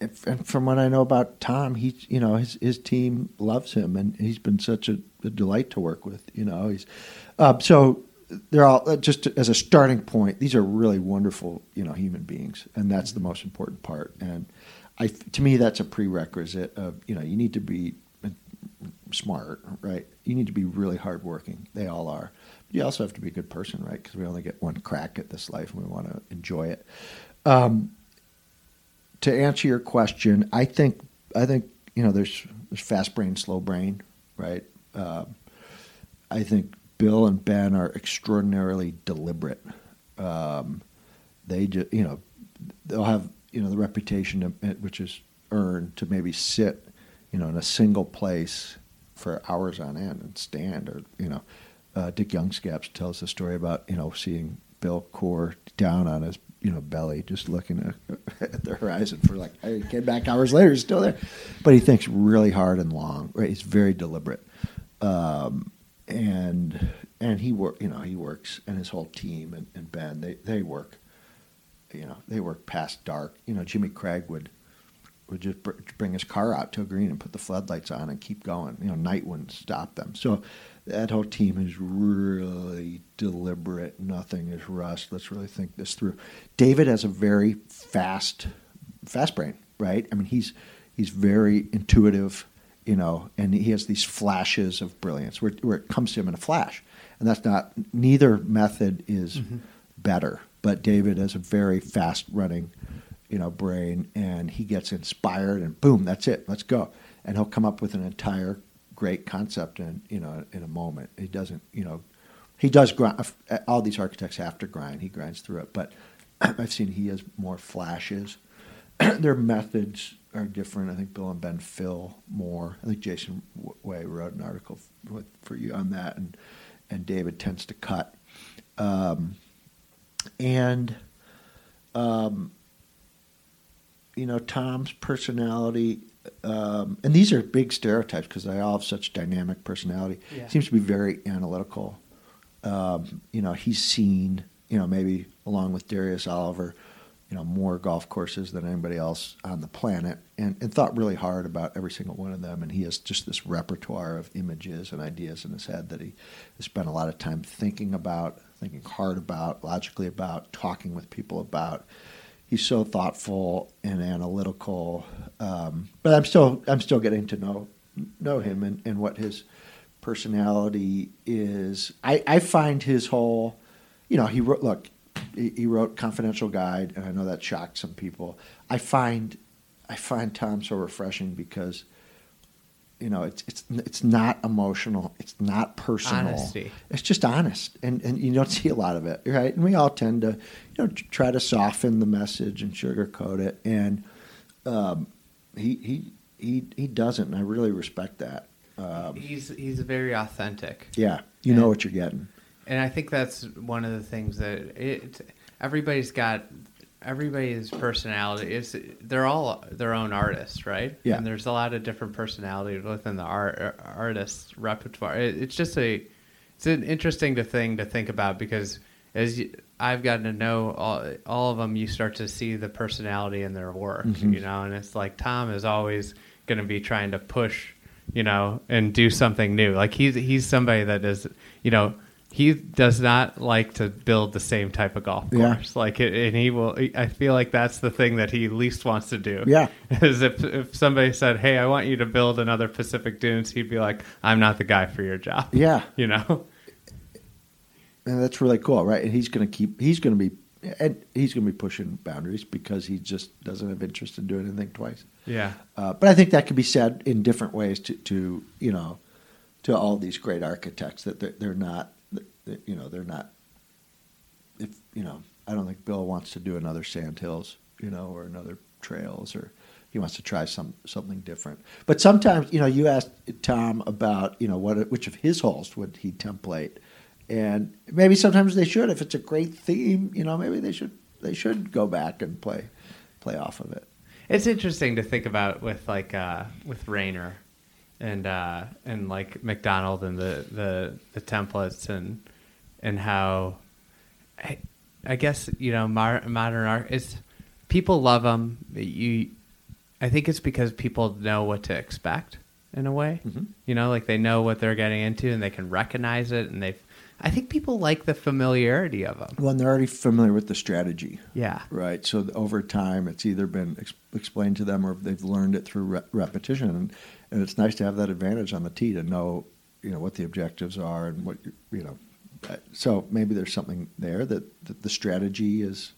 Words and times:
and 0.00 0.46
from 0.46 0.66
what 0.66 0.78
I 0.78 0.88
know 0.88 1.00
about 1.00 1.40
Tom, 1.40 1.74
he's 1.74 2.08
you 2.10 2.20
know 2.20 2.36
his 2.36 2.58
his 2.60 2.78
team 2.78 3.30
loves 3.38 3.72
him, 3.72 3.96
and 3.96 4.16
he's 4.16 4.38
been 4.38 4.58
such 4.58 4.88
a, 4.88 4.98
a 5.24 5.30
delight 5.30 5.70
to 5.70 5.80
work 5.80 6.04
with. 6.04 6.30
You 6.34 6.44
know, 6.44 6.68
he's 6.68 6.86
uh, 7.38 7.58
so 7.58 8.04
they're 8.50 8.64
all 8.64 8.88
uh, 8.88 8.96
just 8.96 9.26
as 9.26 9.48
a 9.48 9.54
starting 9.54 10.00
point. 10.00 10.38
These 10.38 10.54
are 10.54 10.62
really 10.62 10.98
wonderful, 10.98 11.62
you 11.74 11.84
know, 11.84 11.92
human 11.92 12.22
beings, 12.22 12.68
and 12.74 12.90
that's 12.90 13.12
the 13.12 13.20
most 13.20 13.44
important 13.44 13.82
part. 13.82 14.14
And 14.20 14.46
I, 14.98 15.06
to 15.08 15.42
me, 15.42 15.56
that's 15.56 15.80
a 15.80 15.84
prerequisite 15.84 16.76
of 16.76 17.00
you 17.06 17.14
know 17.14 17.22
you 17.22 17.36
need 17.36 17.54
to 17.54 17.60
be 17.60 17.94
smart, 19.12 19.60
right? 19.80 20.06
You 20.24 20.34
need 20.34 20.46
to 20.46 20.52
be 20.52 20.64
really 20.64 20.96
hardworking. 20.96 21.68
They 21.74 21.86
all 21.86 22.08
are. 22.08 22.32
But 22.66 22.74
you 22.74 22.84
also 22.84 23.04
have 23.04 23.12
to 23.14 23.20
be 23.20 23.28
a 23.28 23.32
good 23.32 23.50
person, 23.50 23.82
right? 23.84 24.02
Because 24.02 24.16
we 24.16 24.26
only 24.26 24.42
get 24.42 24.60
one 24.60 24.76
crack 24.78 25.18
at 25.18 25.30
this 25.30 25.50
life, 25.50 25.72
and 25.72 25.82
we 25.82 25.88
want 25.88 26.08
to 26.08 26.20
enjoy 26.30 26.68
it. 26.68 26.86
Um, 27.44 27.92
to 29.26 29.36
answer 29.36 29.66
your 29.66 29.80
question, 29.80 30.48
I 30.52 30.64
think 30.64 31.00
I 31.34 31.46
think 31.46 31.64
you 31.96 32.04
know 32.04 32.12
there's 32.12 32.46
there's 32.70 32.80
fast 32.80 33.14
brain, 33.16 33.34
slow 33.34 33.58
brain, 33.58 34.00
right? 34.36 34.62
Uh, 34.94 35.24
I 36.30 36.44
think 36.44 36.74
Bill 36.96 37.26
and 37.26 37.44
Ben 37.44 37.74
are 37.74 37.90
extraordinarily 37.90 38.94
deliberate. 39.04 39.64
Um, 40.16 40.80
they 41.44 41.66
just, 41.66 41.92
you 41.92 42.04
know, 42.04 42.20
they'll 42.86 43.02
have, 43.02 43.28
you 43.50 43.60
know, 43.60 43.68
the 43.68 43.76
reputation 43.76 44.44
of, 44.44 44.80
which 44.80 45.00
is 45.00 45.20
earned 45.50 45.96
to 45.96 46.06
maybe 46.06 46.30
sit, 46.30 46.88
you 47.32 47.38
know, 47.40 47.48
in 47.48 47.56
a 47.56 47.62
single 47.62 48.04
place 48.04 48.76
for 49.16 49.42
hours 49.48 49.80
on 49.80 49.96
end 49.96 50.20
and 50.22 50.38
stand 50.38 50.88
or, 50.88 51.02
you 51.18 51.28
know, 51.28 51.42
uh, 51.96 52.10
Dick 52.10 52.28
Youngscaps 52.28 52.92
tells 52.92 53.20
the 53.20 53.26
story 53.26 53.56
about, 53.56 53.84
you 53.88 53.96
know, 53.96 54.12
seeing 54.12 54.58
Bill 54.80 55.06
Coore 55.12 55.54
down 55.76 56.06
on 56.06 56.22
his, 56.22 56.38
you 56.66 56.72
know, 56.72 56.80
belly, 56.80 57.22
just 57.22 57.48
looking 57.48 57.94
at, 58.10 58.64
the 58.64 58.74
horizon 58.74 59.20
for 59.20 59.36
like, 59.36 59.52
I 59.62 59.84
came 59.88 60.02
back 60.02 60.26
hours 60.26 60.52
later, 60.52 60.70
he's 60.70 60.80
still 60.80 61.00
there. 61.00 61.16
But 61.62 61.74
he 61.74 61.80
thinks 61.80 62.08
really 62.08 62.50
hard 62.50 62.80
and 62.80 62.92
long, 62.92 63.30
right? 63.34 63.48
He's 63.48 63.62
very 63.62 63.94
deliberate. 63.94 64.44
Um, 65.00 65.70
and 66.08 66.88
and 67.20 67.40
he 67.40 67.52
work 67.52 67.80
you 67.80 67.88
know 67.88 68.00
he 68.00 68.16
works 68.16 68.60
and 68.66 68.78
his 68.78 68.88
whole 68.88 69.06
team 69.06 69.54
and, 69.54 69.66
and 69.74 69.90
Ben 69.90 70.20
they 70.20 70.34
they 70.44 70.62
work 70.62 70.98
you 71.92 72.06
know 72.06 72.18
they 72.28 72.38
work 72.38 72.64
past 72.64 73.04
dark 73.04 73.36
you 73.44 73.54
know 73.54 73.64
Jimmy 73.64 73.88
Craig 73.88 74.24
would 74.28 74.48
would 75.28 75.40
just 75.40 75.60
br- 75.64 75.72
bring 75.98 76.12
his 76.12 76.22
car 76.22 76.54
out 76.54 76.72
to 76.72 76.82
a 76.82 76.84
green 76.84 77.10
and 77.10 77.18
put 77.18 77.32
the 77.32 77.38
floodlights 77.38 77.90
on 77.90 78.08
and 78.08 78.20
keep 78.20 78.44
going 78.44 78.78
you 78.80 78.86
know 78.86 78.94
night 78.94 79.26
wouldn't 79.26 79.50
stop 79.50 79.96
them 79.96 80.14
so 80.14 80.42
that 80.86 81.10
whole 81.10 81.24
team 81.24 81.58
is 81.58 81.78
really 81.78 83.02
deliberate 83.16 83.98
nothing 83.98 84.48
is 84.48 84.68
rushed 84.68 85.12
let's 85.12 85.30
really 85.30 85.46
think 85.46 85.76
this 85.76 85.94
through 85.94 86.16
David 86.56 86.86
has 86.86 87.04
a 87.04 87.08
very 87.08 87.56
fast 87.68 88.48
fast 89.04 89.34
brain 89.34 89.54
right 89.78 90.06
I 90.10 90.14
mean 90.14 90.26
he's 90.26 90.52
he's 90.94 91.10
very 91.10 91.68
intuitive 91.72 92.46
you 92.86 92.94
know, 92.94 93.28
and 93.36 93.52
he 93.52 93.72
has 93.72 93.86
these 93.86 94.04
flashes 94.04 94.80
of 94.80 94.98
brilliance 95.00 95.42
where, 95.42 95.50
where 95.60 95.76
it 95.76 95.88
comes 95.88 96.14
to 96.14 96.20
him 96.20 96.28
in 96.28 96.34
a 96.34 96.38
flash. 96.38 96.82
And 97.18 97.28
that's 97.28 97.44
not, 97.44 97.72
neither 97.92 98.38
method 98.38 99.02
is 99.08 99.38
mm-hmm. 99.38 99.58
better, 99.98 100.40
but 100.62 100.82
David 100.82 101.18
has 101.18 101.34
a 101.34 101.40
very 101.40 101.80
fast 101.80 102.26
running, 102.32 102.70
you 103.28 103.38
know, 103.38 103.50
brain 103.50 104.08
and 104.14 104.50
he 104.50 104.64
gets 104.64 104.92
inspired 104.92 105.62
and 105.62 105.78
boom, 105.80 106.04
that's 106.04 106.28
it, 106.28 106.48
let's 106.48 106.62
go. 106.62 106.90
And 107.24 107.36
he'll 107.36 107.44
come 107.44 107.64
up 107.64 107.82
with 107.82 107.94
an 107.94 108.06
entire 108.06 108.60
great 108.96 109.26
concept 109.26 109.78
in, 109.78 110.02
you 110.08 110.18
know, 110.18 110.44
in 110.52 110.62
a 110.62 110.68
moment. 110.68 111.10
He 111.18 111.28
doesn't, 111.28 111.62
you 111.72 111.84
know, 111.84 112.02
he 112.58 112.70
does 112.70 112.90
grind, 112.92 113.20
all 113.68 113.82
these 113.82 113.98
architects 113.98 114.38
have 114.38 114.58
to 114.58 114.66
grind, 114.66 115.02
he 115.02 115.08
grinds 115.08 115.40
through 115.42 115.60
it, 115.60 115.72
but 115.72 115.92
I've 116.40 116.72
seen 116.72 116.88
he 116.88 117.08
has 117.08 117.22
more 117.36 117.58
flashes. 117.58 118.38
Their 118.98 119.34
methods 119.34 120.14
are 120.34 120.44
different. 120.44 120.90
I 120.90 120.94
think 120.94 121.14
Bill 121.14 121.30
and 121.30 121.40
Ben 121.40 121.58
fill 121.58 122.16
more. 122.30 122.78
I 122.82 122.86
think 122.86 123.00
Jason 123.00 123.42
Way 123.82 124.04
wrote 124.04 124.34
an 124.34 124.42
article 124.42 124.78
with, 125.08 125.26
for 125.42 125.56
you 125.56 125.72
on 125.72 125.90
that, 125.90 126.16
and 126.16 126.36
and 126.88 127.04
David 127.04 127.38
tends 127.38 127.66
to 127.66 127.74
cut. 127.74 128.14
Um, 128.78 129.34
and 130.38 130.94
um, 131.94 132.52
you 134.14 134.26
know 134.26 134.38
Tom's 134.38 134.92
personality, 134.92 136.00
um, 136.44 136.98
and 137.02 137.12
these 137.14 137.32
are 137.32 137.42
big 137.42 137.72
stereotypes 137.72 138.26
because 138.26 138.44
they 138.44 138.60
all 138.60 138.78
have 138.78 138.84
such 138.84 139.12
dynamic 139.12 139.64
personality. 139.64 140.20
Yeah. 140.34 140.48
Seems 140.48 140.66
to 140.66 140.72
be 140.72 140.78
very 140.78 141.20
analytical. 141.26 141.98
Um, 142.64 143.20
you 143.32 143.42
know, 143.42 143.52
he's 143.52 143.82
seen, 143.82 144.44
you 144.68 144.78
know, 144.78 144.86
maybe 144.86 145.26
along 145.44 145.72
with 145.72 145.88
Darius 145.88 146.26
Oliver, 146.26 146.74
you 147.30 147.36
know 147.36 147.44
more 147.44 147.78
golf 147.78 148.08
courses 148.08 148.52
than 148.52 148.66
anybody 148.66 148.96
else 148.96 149.36
on 149.44 149.60
the 149.60 149.66
planet 149.66 150.18
and, 150.38 150.56
and 150.60 150.72
thought 150.72 150.96
really 150.96 151.14
hard 151.14 151.44
about 151.44 151.76
every 151.76 151.90
single 151.90 152.14
one 152.14 152.32
of 152.32 152.40
them 152.40 152.62
and 152.62 152.70
he 152.70 152.82
has 152.82 152.98
just 152.98 153.26
this 153.26 153.46
repertoire 153.46 154.16
of 154.16 154.30
images 154.34 154.92
and 154.92 155.00
ideas 155.00 155.44
in 155.44 155.52
his 155.52 155.66
head 155.66 155.88
that 155.88 156.00
he 156.00 156.14
has 156.56 156.66
spent 156.66 156.86
a 156.86 156.92
lot 156.92 157.08
of 157.08 157.18
time 157.18 157.42
thinking 157.42 157.94
about 157.94 158.38
thinking 158.60 158.82
hard 158.82 159.18
about 159.18 159.64
logically 159.64 160.06
about 160.06 160.52
talking 160.52 160.94
with 160.94 161.10
people 161.10 161.40
about 161.40 161.84
he's 162.46 162.64
so 162.64 162.84
thoughtful 162.84 163.72
and 163.82 164.02
analytical 164.02 165.04
um, 165.40 165.88
but 166.02 166.14
i'm 166.14 166.24
still 166.24 166.62
i'm 166.66 166.80
still 166.80 167.00
getting 167.00 167.26
to 167.26 167.36
know 167.36 167.68
know 168.20 168.40
him 168.40 168.62
and, 168.62 168.82
and 168.84 168.98
what 168.98 169.16
his 169.16 169.44
personality 170.00 171.10
is 171.24 171.92
I, 172.04 172.22
I 172.26 172.38
find 172.38 172.82
his 172.82 173.06
whole 173.06 173.58
you 174.08 174.16
know 174.16 174.26
he 174.26 174.40
wrote 174.40 174.62
look 174.62 174.88
he, 175.36 175.52
he 175.56 175.66
wrote 175.66 175.96
Confidential 175.96 176.48
Guide, 176.48 176.94
and 176.96 177.04
I 177.04 177.12
know 177.12 177.24
that 177.26 177.42
shocked 177.42 177.78
some 177.78 177.94
people. 177.94 178.38
I 178.68 178.78
find 178.78 179.36
I 179.88 179.94
find 179.94 180.34
Tom 180.34 180.62
so 180.62 180.74
refreshing 180.76 181.34
because 181.34 181.84
you 183.00 183.10
know 183.10 183.24
it's 183.24 183.44
it's 183.46 183.64
it's 183.70 184.02
not 184.04 184.38
emotional. 184.44 185.14
It's 185.18 185.34
not 185.40 185.76
personal. 185.76 186.28
Honesty. 186.28 186.72
it's 186.90 187.02
just 187.02 187.24
honest. 187.24 187.76
And 187.82 188.02
and 188.02 188.18
you 188.18 188.32
don't 188.32 188.50
see 188.50 188.68
a 188.68 188.74
lot 188.74 188.96
of 188.96 189.06
it 189.06 189.22
right? 189.26 189.54
And 189.54 189.64
we 189.64 189.74
all 189.74 189.90
tend 189.90 190.22
to 190.22 190.38
you 190.78 190.84
know 190.84 190.86
try 191.10 191.30
to 191.30 191.40
soften 191.40 192.00
the 192.00 192.06
message 192.06 192.62
and 192.62 192.72
sugarcoat 192.72 193.40
it. 193.40 193.60
And 193.64 194.04
um, 194.64 195.06
he 195.56 195.76
he 195.76 196.12
he 196.38 196.64
he 196.76 196.86
doesn't. 196.86 197.26
And 197.26 197.34
I 197.34 197.40
really 197.40 197.70
respect 197.70 198.18
that. 198.18 198.48
He's 199.16 199.48
he's 199.48 199.80
very 199.80 200.14
authentic. 200.14 200.88
Yeah, 200.96 201.20
you 201.42 201.54
know 201.54 201.68
what 201.68 201.84
you're 201.84 201.92
getting. 201.92 202.28
and 202.66 202.80
I 202.80 202.88
think 202.88 203.10
that's 203.10 203.44
one 203.56 203.84
of 203.84 203.92
the 203.92 204.02
things 204.02 204.38
that 204.38 204.58
it 204.76 205.20
everybody's 205.60 206.10
got 206.10 206.44
everybody's 207.06 207.70
personality 207.70 208.52
is 208.52 208.76
they're 209.00 209.24
all 209.26 209.64
their 209.70 209.94
own 209.94 210.12
artists, 210.12 210.66
right? 210.66 210.98
Yeah. 211.04 211.16
And 211.16 211.26
there's 211.26 211.46
a 211.46 211.52
lot 211.52 211.72
of 211.72 211.82
different 211.82 212.12
personalities 212.12 212.82
within 212.84 213.16
the 213.16 213.22
art 213.22 213.80
artist 213.84 214.54
repertoire. 214.58 215.16
It, 215.16 215.40
it's 215.40 215.54
just 215.56 215.78
a 215.78 216.02
it's 216.56 216.66
an 216.66 216.82
interesting 216.82 217.36
to 217.36 217.44
thing 217.44 217.76
to 217.78 217.84
think 217.84 218.08
about 218.08 218.38
because 218.38 218.80
as 219.14 219.38
you, 219.38 219.54
I've 219.78 220.02
gotten 220.02 220.24
to 220.24 220.32
know 220.32 220.72
all, 220.72 221.04
all 221.26 221.52
of 221.52 221.58
them, 221.58 221.76
you 221.76 221.86
start 221.86 222.16
to 222.16 222.28
see 222.28 222.56
the 222.56 222.68
personality 222.68 223.42
in 223.42 223.52
their 223.54 223.70
work, 223.72 224.06
Mhm. 224.06 224.34
you 224.34 224.40
know. 224.40 224.62
And 224.64 224.74
it's 224.74 224.94
like 224.94 225.16
Tom 225.16 225.50
is 225.50 225.64
always 225.64 226.14
going 226.46 226.58
to 226.58 226.64
be 226.64 226.80
trying 226.80 227.10
to 227.12 227.18
push, 227.18 227.72
you 228.14 228.22
know, 228.22 228.60
and 228.68 228.92
do 228.92 229.10
something 229.10 229.54
new. 229.54 229.74
Like 229.74 229.94
he's 229.94 230.14
he's 230.14 230.46
somebody 230.46 230.84
that 230.84 231.04
is, 231.04 231.26
you 231.62 231.70
know, 231.70 231.94
he 232.36 232.52
does 232.52 233.00
not 233.00 233.40
like 233.40 233.72
to 233.74 233.88
build 233.88 234.34
the 234.34 234.40
same 234.40 234.70
type 234.70 234.94
of 234.94 235.04
golf 235.04 235.24
Yeah. 235.32 235.54
course. 235.54 235.74
Like, 235.74 236.00
it, 236.00 236.12
and 236.12 236.36
he 236.36 236.50
will. 236.50 236.76
I 236.94 237.06
feel 237.06 237.32
like 237.32 237.50
that's 237.50 237.78
the 237.78 237.90
thing 237.90 238.16
that 238.16 238.30
he 238.30 238.48
least 238.48 238.84
wants 238.84 239.08
to 239.08 239.16
do. 239.18 239.42
Yeah. 239.46 239.68
is 240.02 240.20
if 240.20 240.44
if 240.44 240.76
somebody 240.76 241.14
said, 241.14 241.38
"Hey, 241.38 241.56
I 241.56 241.64
want 241.66 241.86
you 241.86 241.96
to 241.96 242.04
build 242.06 242.38
another 242.38 242.68
Pacific 242.68 243.20
Dunes," 243.20 243.50
he'd 243.52 243.70
be 243.70 243.78
like, 243.78 244.02
"I'm 244.22 244.38
not 244.38 244.58
the 244.58 244.64
guy 244.64 244.84
for 244.84 245.02
your 245.02 245.16
job." 245.16 245.48
Yeah, 245.54 245.82
You 245.96 246.08
know. 246.08 246.44
and 248.04 248.22
that's 248.22 248.40
really 248.40 248.58
cool, 248.58 248.84
right? 248.84 249.02
And 249.02 249.12
he's 249.12 249.28
going 249.28 249.48
to 249.48 249.56
keep. 249.56 249.80
He's 249.80 249.98
going 250.00 250.18
to 250.18 250.28
be, 250.30 250.36
and 250.78 251.02
he's 251.14 251.34
going 251.34 251.46
to 251.46 251.52
be 251.52 251.56
pushing 251.56 251.98
boundaries 252.04 252.44
because 252.44 252.86
he 252.86 252.98
just 252.98 253.38
doesn't 253.42 253.68
have 253.68 253.82
interest 253.82 254.18
in 254.18 254.26
doing 254.26 254.46
anything 254.46 254.70
twice. 254.70 255.04
Yeah. 255.26 255.52
Uh, 255.76 255.92
but 255.92 256.08
I 256.08 256.14
think 256.14 256.30
that 256.30 256.46
could 256.46 256.56
be 256.56 256.62
said 256.62 257.02
in 257.06 257.22
different 257.22 257.52
ways 257.54 257.80
to, 257.80 257.94
to 257.94 258.44
you 258.60 258.72
know, 258.72 258.98
to 259.64 259.76
all 259.76 259.96
these 259.96 260.18
great 260.18 260.42
architects 260.42 261.02
that 261.04 261.18
they're, 261.18 261.34
they're 261.38 261.54
not, 261.54 261.92
that, 262.46 262.62
you 262.66 262.74
know, 262.74 262.88
they're 262.88 263.04
not. 263.04 263.32
If 264.58 264.70
you 264.94 265.04
know, 265.04 265.22
I 265.46 265.54
don't 265.54 265.66
think 265.66 265.84
Bill 265.84 266.06
wants 266.06 266.30
to 266.30 266.40
do 266.40 266.56
another 266.56 266.82
Sand 266.82 267.18
Hills, 267.18 267.58
you 267.80 267.90
know, 267.90 268.06
or 268.06 268.24
another 268.24 268.58
Trails, 268.80 269.36
or 269.36 269.52
he 269.90 269.98
wants 269.98 270.16
to 270.16 270.22
try 270.22 270.44
some 270.46 270.74
something 270.86 271.20
different. 271.20 271.60
But 271.84 272.00
sometimes, 272.00 272.52
you 272.52 272.60
know, 272.60 272.66
you 272.66 272.86
asked 272.86 273.10
Tom 273.42 273.82
about, 273.86 274.40
you 274.40 274.48
know, 274.48 274.56
what 274.56 274.90
which 274.90 275.06
of 275.06 275.16
his 275.16 275.40
holes 275.40 275.76
would 275.76 275.98
he 275.98 276.12
template, 276.12 276.78
and 277.28 277.76
maybe 277.92 278.14
sometimes 278.14 278.54
they 278.54 278.64
should. 278.64 278.88
If 278.88 279.02
it's 279.02 279.14
a 279.14 279.18
great 279.18 279.54
theme, 279.54 280.10
you 280.14 280.24
know, 280.24 280.38
maybe 280.38 280.60
they 280.60 280.72
should 280.72 280.96
they 281.20 281.34
should 281.34 281.72
go 281.72 281.86
back 281.86 282.22
and 282.22 282.40
play 282.40 282.68
play 283.20 283.36
off 283.36 283.60
of 283.60 283.72
it. 283.72 283.86
It's 284.28 284.46
interesting 284.46 284.96
to 284.96 285.02
think 285.02 285.26
about 285.26 285.62
with 285.62 285.86
like 285.86 286.14
uh, 286.14 286.44
with 286.64 286.88
Raynor 286.88 287.36
and 288.00 288.26
uh, 288.26 288.64
and 288.84 289.08
like 289.08 289.42
Macdonald 289.42 290.04
and 290.04 290.18
the, 290.18 290.44
the, 290.50 290.98
the 291.12 291.20
templates 291.20 291.88
and 291.88 292.28
and 292.82 292.98
how 292.98 293.56
I, 294.42 294.58
I 295.04 295.16
guess 295.16 295.48
you 295.58 295.72
know 295.72 295.88
mar- 295.88 296.22
modern 296.26 296.66
art 296.66 296.90
is 296.90 297.16
people 297.68 298.00
love 298.02 298.22
them. 298.22 298.58
You, 298.74 299.30
I 300.00 300.08
think 300.08 300.28
it's 300.28 300.40
because 300.40 300.72
people 300.72 301.16
know 301.18 301.44
what 301.44 301.64
to 301.64 301.74
expect 301.74 302.38
in 302.74 302.86
a 302.86 302.92
way. 302.92 303.20
Mhm. 303.26 303.46
You 303.66 303.74
know, 303.74 303.88
like 303.88 304.06
they 304.06 304.18
know 304.18 304.42
what 304.42 304.58
they're 304.60 304.74
getting 304.74 305.00
into 305.00 305.30
and 305.30 305.42
they 305.42 305.50
can 305.50 305.70
recognize 305.70 306.32
it 306.32 306.50
and 306.50 306.62
they've. 306.62 306.80
I 307.18 307.30
think 307.30 307.48
people 307.48 307.78
like 307.78 308.04
the 308.04 308.12
familiarity 308.12 309.06
of 309.06 309.18
them. 309.18 309.30
Well, 309.38 309.48
and 309.48 309.58
they're 309.58 309.68
already 309.70 309.86
familiar 309.86 310.34
with 310.34 310.48
the 310.48 310.54
strategy, 310.54 311.18
Yeah. 311.32 311.62
right? 311.70 312.04
So 312.04 312.28
over 312.34 312.60
time, 312.60 313.08
it's 313.08 313.24
either 313.24 313.46
been 313.46 313.74
ex- 313.80 313.94
explained 314.14 314.58
to 314.58 314.64
them 314.66 314.84
or 314.84 314.94
they've 315.00 315.24
learned 315.24 315.54
it 315.54 315.64
through 315.64 315.84
re- 315.84 316.00
repetition, 316.12 316.68
and, 316.68 316.92
and 317.30 317.42
it's 317.42 317.56
nice 317.56 317.74
to 317.76 317.84
have 317.84 317.96
that 317.96 318.10
advantage 318.10 318.52
on 318.52 318.64
the 318.64 318.68
tee 318.70 318.92
to 318.92 319.02
know, 319.02 319.46
you 319.82 319.88
know, 319.90 319.98
what 319.98 320.12
the 320.16 320.24
objectives 320.24 320.76
are 320.76 321.06
and 321.06 321.24
what 321.24 321.38
you 321.42 321.52
you 321.72 321.82
know. 321.84 321.96
Uh, 322.48 322.56
So 322.72 323.06
maybe 323.10 323.34
there's 323.34 323.52
something 323.52 323.88
there 323.98 324.24
that, 324.26 324.64
that 324.64 324.82
the 324.82 324.88
strategy 324.90 325.62
is. 325.62 325.92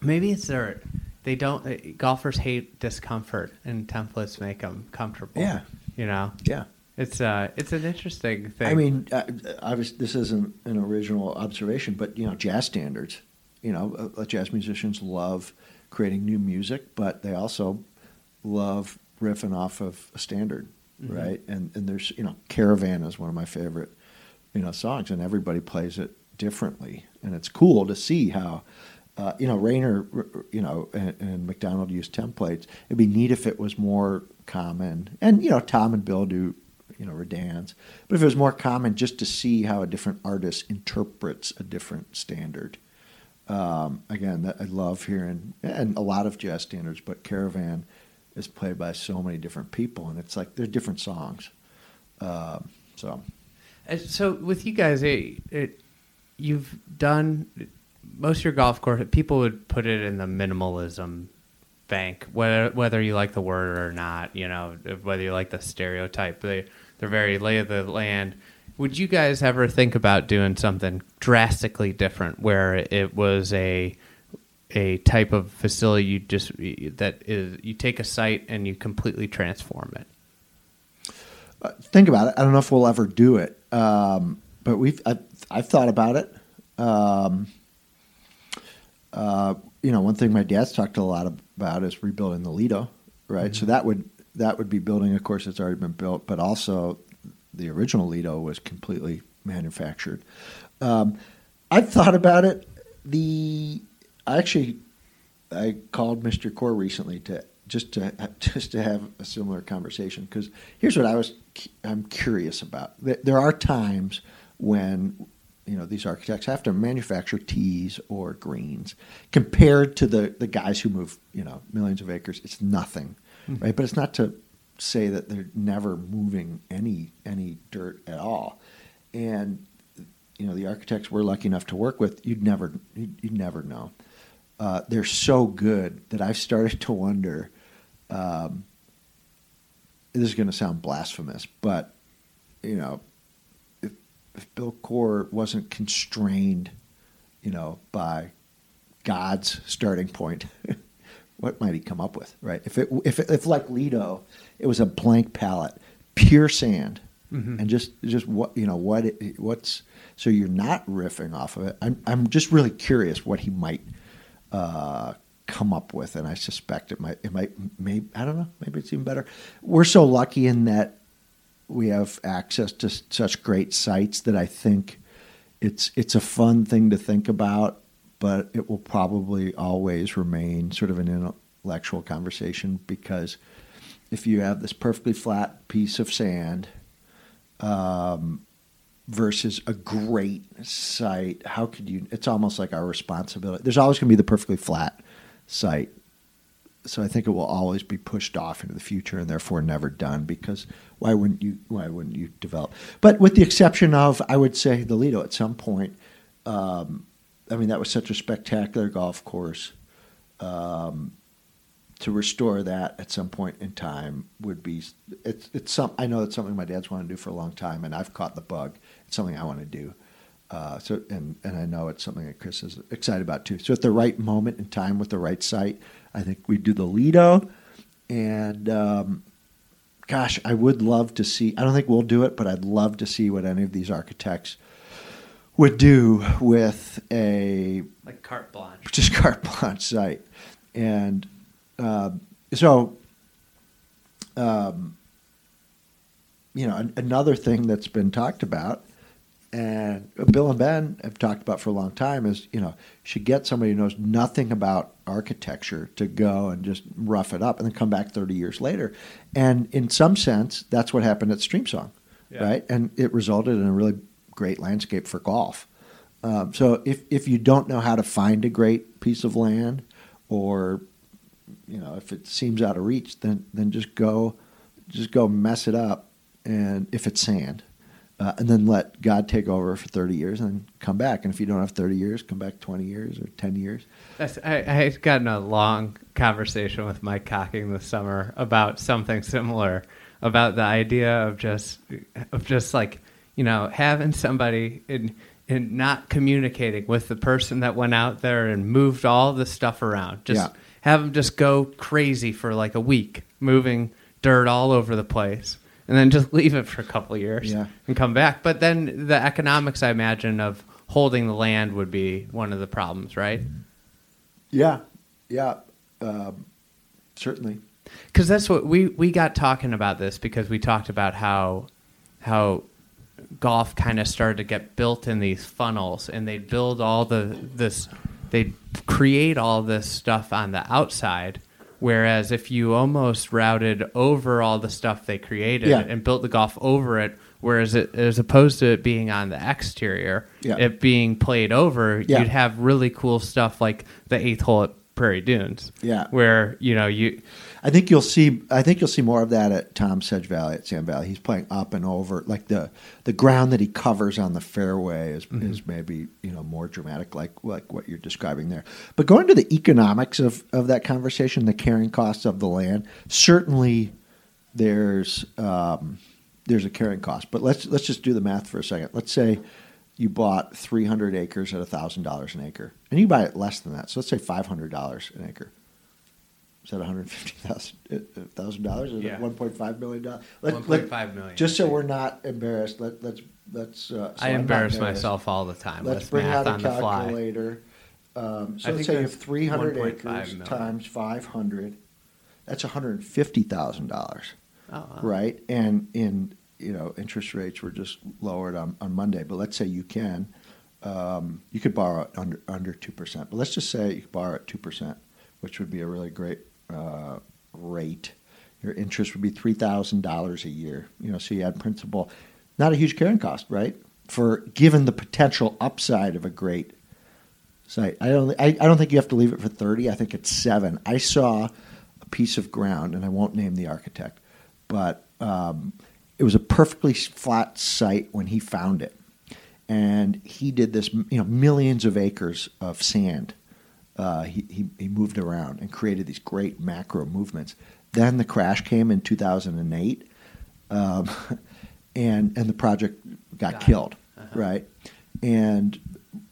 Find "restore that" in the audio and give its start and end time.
212.12-212.94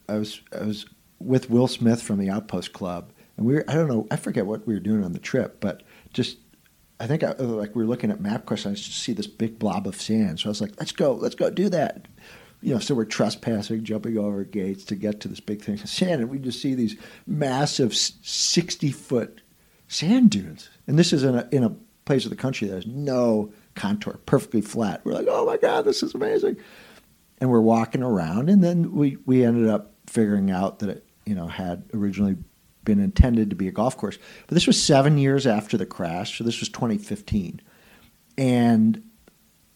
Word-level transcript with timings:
I 0.08 0.16
was 0.18 0.40
I 0.58 0.64
was 0.64 0.86
with 1.18 1.48
Will 1.48 1.68
Smith 1.68 2.02
from 2.02 2.18
the 2.18 2.28
Outpost 2.28 2.72
Club, 2.74 3.10
and 3.36 3.46
we 3.46 3.54
were 3.54 3.64
I 3.66 3.74
don't 3.74 3.88
know 3.88 4.06
I 4.10 4.16
forget 4.16 4.44
what 4.46 4.66
we 4.66 4.74
were 4.74 4.80
doing 4.80 5.02
on 5.02 5.12
the 5.12 5.18
trip, 5.18 5.58
but 5.60 5.82
just 6.12 6.36
I 7.00 7.06
think 7.06 7.24
I, 7.24 7.32
like 7.32 7.74
we 7.74 7.82
were 7.82 7.88
looking 7.88 8.10
at 8.10 8.18
MapQuest, 8.20 8.66
and 8.66 8.72
I 8.72 8.74
just 8.76 8.98
see 8.98 9.12
this 9.14 9.26
big 9.26 9.58
blob 9.58 9.86
of 9.86 10.00
sand. 10.00 10.40
So 10.40 10.46
I 10.46 10.50
was 10.50 10.60
like, 10.60 10.72
let's 10.78 10.92
go, 10.92 11.14
let's 11.14 11.34
go 11.34 11.50
do 11.50 11.68
that. 11.70 12.06
You 12.64 12.74
know, 12.74 12.80
so 12.80 12.94
we're 12.94 13.04
trespassing, 13.04 13.84
jumping 13.84 14.16
over 14.16 14.42
gates 14.44 14.84
to 14.86 14.96
get 14.96 15.20
to 15.20 15.28
this 15.28 15.40
big 15.40 15.60
thing 15.60 15.74
of 15.74 15.88
sand, 15.88 16.22
and 16.22 16.30
we 16.30 16.38
just 16.38 16.62
see 16.62 16.74
these 16.74 16.96
massive 17.26 17.94
sixty 17.94 18.90
foot 18.90 19.42
sand 19.88 20.30
dunes. 20.30 20.70
And 20.86 20.98
this 20.98 21.12
is 21.12 21.24
in 21.24 21.34
a 21.34 21.48
in 21.52 21.62
a 21.62 21.76
place 22.04 22.24
of 22.24 22.30
the 22.30 22.36
country 22.36 22.68
that 22.68 22.74
has 22.74 22.86
no 22.86 23.52
contour, 23.74 24.18
perfectly 24.26 24.60
flat. 24.60 25.04
We're 25.04 25.12
like, 25.12 25.26
oh 25.28 25.44
my 25.44 25.56
god, 25.56 25.84
this 25.84 26.02
is 26.02 26.14
amazing. 26.14 26.56
And 27.38 27.50
we're 27.50 27.60
walking 27.60 28.02
around, 28.02 28.48
and 28.48 28.64
then 28.64 28.92
we 28.92 29.18
we 29.26 29.44
ended 29.44 29.68
up 29.68 29.92
figuring 30.06 30.50
out 30.50 30.78
that 30.78 30.88
it 30.88 31.06
you 31.26 31.34
know 31.34 31.48
had 31.48 31.84
originally 31.92 32.36
been 32.84 33.00
intended 33.00 33.50
to 33.50 33.56
be 33.56 33.68
a 33.68 33.72
golf 33.72 33.96
course. 33.96 34.18
But 34.46 34.54
this 34.54 34.66
was 34.66 34.82
seven 34.82 35.18
years 35.18 35.46
after 35.46 35.76
the 35.76 35.86
crash, 35.86 36.38
so 36.38 36.44
this 36.44 36.60
was 36.60 36.68
2015, 36.70 37.60
and 38.38 39.02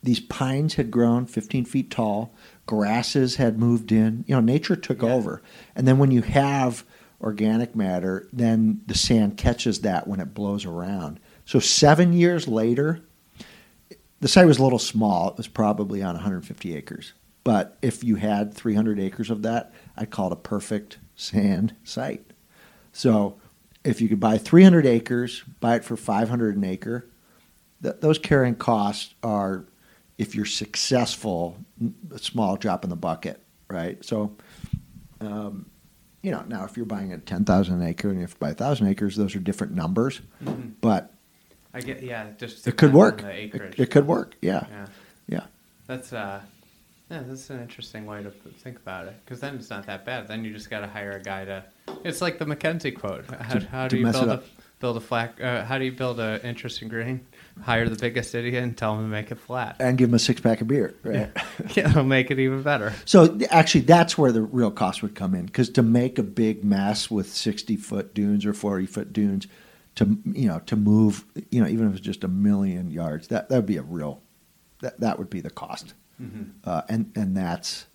these 0.02 0.20
pines 0.20 0.74
had 0.74 0.90
grown 0.90 1.26
15 1.26 1.64
feet 1.64 1.90
tall, 1.90 2.34
grasses 2.68 3.36
had 3.36 3.58
moved 3.58 3.90
in. 3.90 4.24
You 4.28 4.34
know, 4.36 4.40
nature 4.40 4.76
took 4.76 5.00
Yeah. 5.02 5.12
over, 5.14 5.42
and 5.74 5.88
then 5.88 5.96
when 5.98 6.10
you 6.12 6.20
have 6.22 6.84
organic 7.20 7.74
matter, 7.74 8.28
then 8.32 8.80
the 8.86 8.94
sand 8.94 9.36
catches 9.38 9.80
that 9.80 10.06
when 10.06 10.20
it 10.20 10.34
blows 10.34 10.64
around. 10.66 11.18
So 11.46 11.58
seven 11.58 12.12
years 12.12 12.46
later, 12.46 13.00
the 14.20 14.28
site 14.28 14.46
was 14.46 14.58
a 14.58 14.62
little 14.62 14.78
small. 14.78 15.30
It 15.30 15.36
was 15.38 15.48
probably 15.48 16.02
on 16.02 16.14
150 16.14 16.76
acres. 16.76 17.14
But 17.42 17.76
if 17.80 18.04
you 18.04 18.16
had 18.16 18.52
300 18.52 19.00
acres 19.00 19.30
of 19.30 19.42
that, 19.42 19.72
I'd 19.96 20.10
call 20.10 20.26
it 20.26 20.32
a 20.34 20.36
perfect 20.36 20.98
sand 21.16 21.74
site. 21.84 22.24
So 22.92 23.36
if 23.82 24.00
you 24.02 24.08
could 24.08 24.20
buy 24.20 24.36
300 24.38 24.84
acres, 24.84 25.42
buy 25.60 25.76
it 25.76 25.84
for 25.84 25.96
500 25.96 26.56
an 26.56 26.64
acre, 26.64 27.06
th- 27.82 27.96
those 28.00 28.18
carrying 28.18 28.56
costs 28.56 29.14
are, 29.22 29.64
if 30.18 30.34
you're 30.34 30.44
successful, 30.44 31.56
a 32.12 32.18
small 32.18 32.56
drop 32.56 32.84
in 32.84 32.90
the 32.90 32.96
bucket, 32.96 33.40
right? 33.70 34.04
So, 34.04 34.36
um, 35.20 35.70
you 36.22 36.32
know, 36.32 36.42
now 36.48 36.64
if 36.64 36.76
you're 36.76 36.86
buying 36.86 37.12
a 37.12 37.18
10,000 37.18 37.80
acre 37.82 38.08
and 38.08 38.18
you 38.18 38.22
have 38.22 38.34
to 38.34 38.38
buy 38.38 38.48
1,000 38.48 38.88
acres, 38.88 39.16
those 39.16 39.34
are 39.36 39.38
different 39.40 39.74
numbers. 39.74 40.20
Mhm. 40.44 40.72
But 40.80 41.14
I 41.72 41.80
get 41.80 42.02
yeah, 42.02 42.30
just 42.36 42.66
it 42.66 42.76
could 42.76 42.92
work. 42.92 43.22
It, 43.22 43.78
it 43.78 43.90
could 43.90 44.06
work. 44.06 44.34
Yeah. 44.42 44.66
Yeah, 44.70 44.86
Yeah. 45.28 45.46
that's 45.86 46.12
uh, 46.12 46.40
yeah, 47.10 47.22
that's 47.26 47.48
an 47.50 47.60
interesting 47.60 48.04
way 48.04 48.22
to 48.22 48.30
think 48.30 48.78
about 48.78 49.06
it. 49.06 49.14
Because 49.24 49.40
then 49.40 49.54
it's 49.54 49.70
not 49.70 49.86
that 49.86 50.04
bad. 50.04 50.26
Then 50.26 50.44
you 50.44 50.52
just 50.52 50.70
got 50.70 50.80
to 50.80 50.88
hire 50.88 51.12
a 51.12 51.22
guy 51.22 51.44
to. 51.44 51.64
It's 52.04 52.20
like 52.20 52.38
the 52.38 52.46
Mackenzie 52.46 52.90
quote. 52.90 53.26
How, 53.40 53.60
how 53.60 53.88
do 53.88 53.96
you 53.96 54.10
build 54.10 54.28
a 54.28 54.42
build 54.80 54.96
a 54.96 55.00
flat? 55.00 55.40
Uh, 55.40 55.64
how 55.64 55.78
do 55.78 55.84
you 55.84 55.92
build 55.92 56.18
an 56.20 56.40
interesting 56.40 56.88
green? 56.88 57.24
Hire 57.62 57.88
the 57.88 57.96
biggest 57.96 58.34
idiot 58.34 58.62
and 58.62 58.76
tell 58.76 58.94
him 58.94 59.02
to 59.02 59.08
make 59.08 59.30
it 59.30 59.38
flat. 59.38 59.76
And 59.80 59.98
give 59.98 60.10
them 60.10 60.14
a 60.14 60.18
six 60.18 60.40
pack 60.40 60.60
of 60.60 60.68
beer, 60.68 60.94
right? 61.02 61.30
yeah, 61.76 61.90
it'll 61.90 62.04
make 62.04 62.30
it 62.30 62.38
even 62.38 62.62
better. 62.62 62.92
So 63.04 63.38
actually, 63.50 63.82
that's 63.82 64.16
where 64.16 64.32
the 64.32 64.42
real 64.42 64.70
cost 64.70 65.02
would 65.02 65.14
come 65.14 65.34
in 65.34 65.46
because 65.46 65.70
to 65.70 65.82
make 65.82 66.18
a 66.18 66.22
big 66.22 66.64
mess 66.64 67.10
with 67.10 67.32
sixty 67.32 67.76
foot 67.76 68.14
dunes 68.14 68.46
or 68.46 68.52
forty 68.52 68.86
foot 68.86 69.12
dunes, 69.12 69.46
to 69.96 70.18
you 70.32 70.48
know 70.48 70.60
to 70.66 70.76
move, 70.76 71.24
you 71.50 71.60
know, 71.62 71.68
even 71.68 71.88
if 71.88 71.96
it's 71.96 72.04
just 72.04 72.24
a 72.24 72.28
million 72.28 72.90
yards, 72.90 73.28
that 73.28 73.48
that 73.48 73.56
would 73.56 73.66
be 73.66 73.76
a 73.76 73.82
real, 73.82 74.22
that 74.80 75.00
that 75.00 75.18
would 75.18 75.28
be 75.28 75.40
the 75.40 75.50
cost, 75.50 75.94
uh, 76.64 76.82
and 76.88 77.12
and 77.16 77.36
that's, 77.36 77.86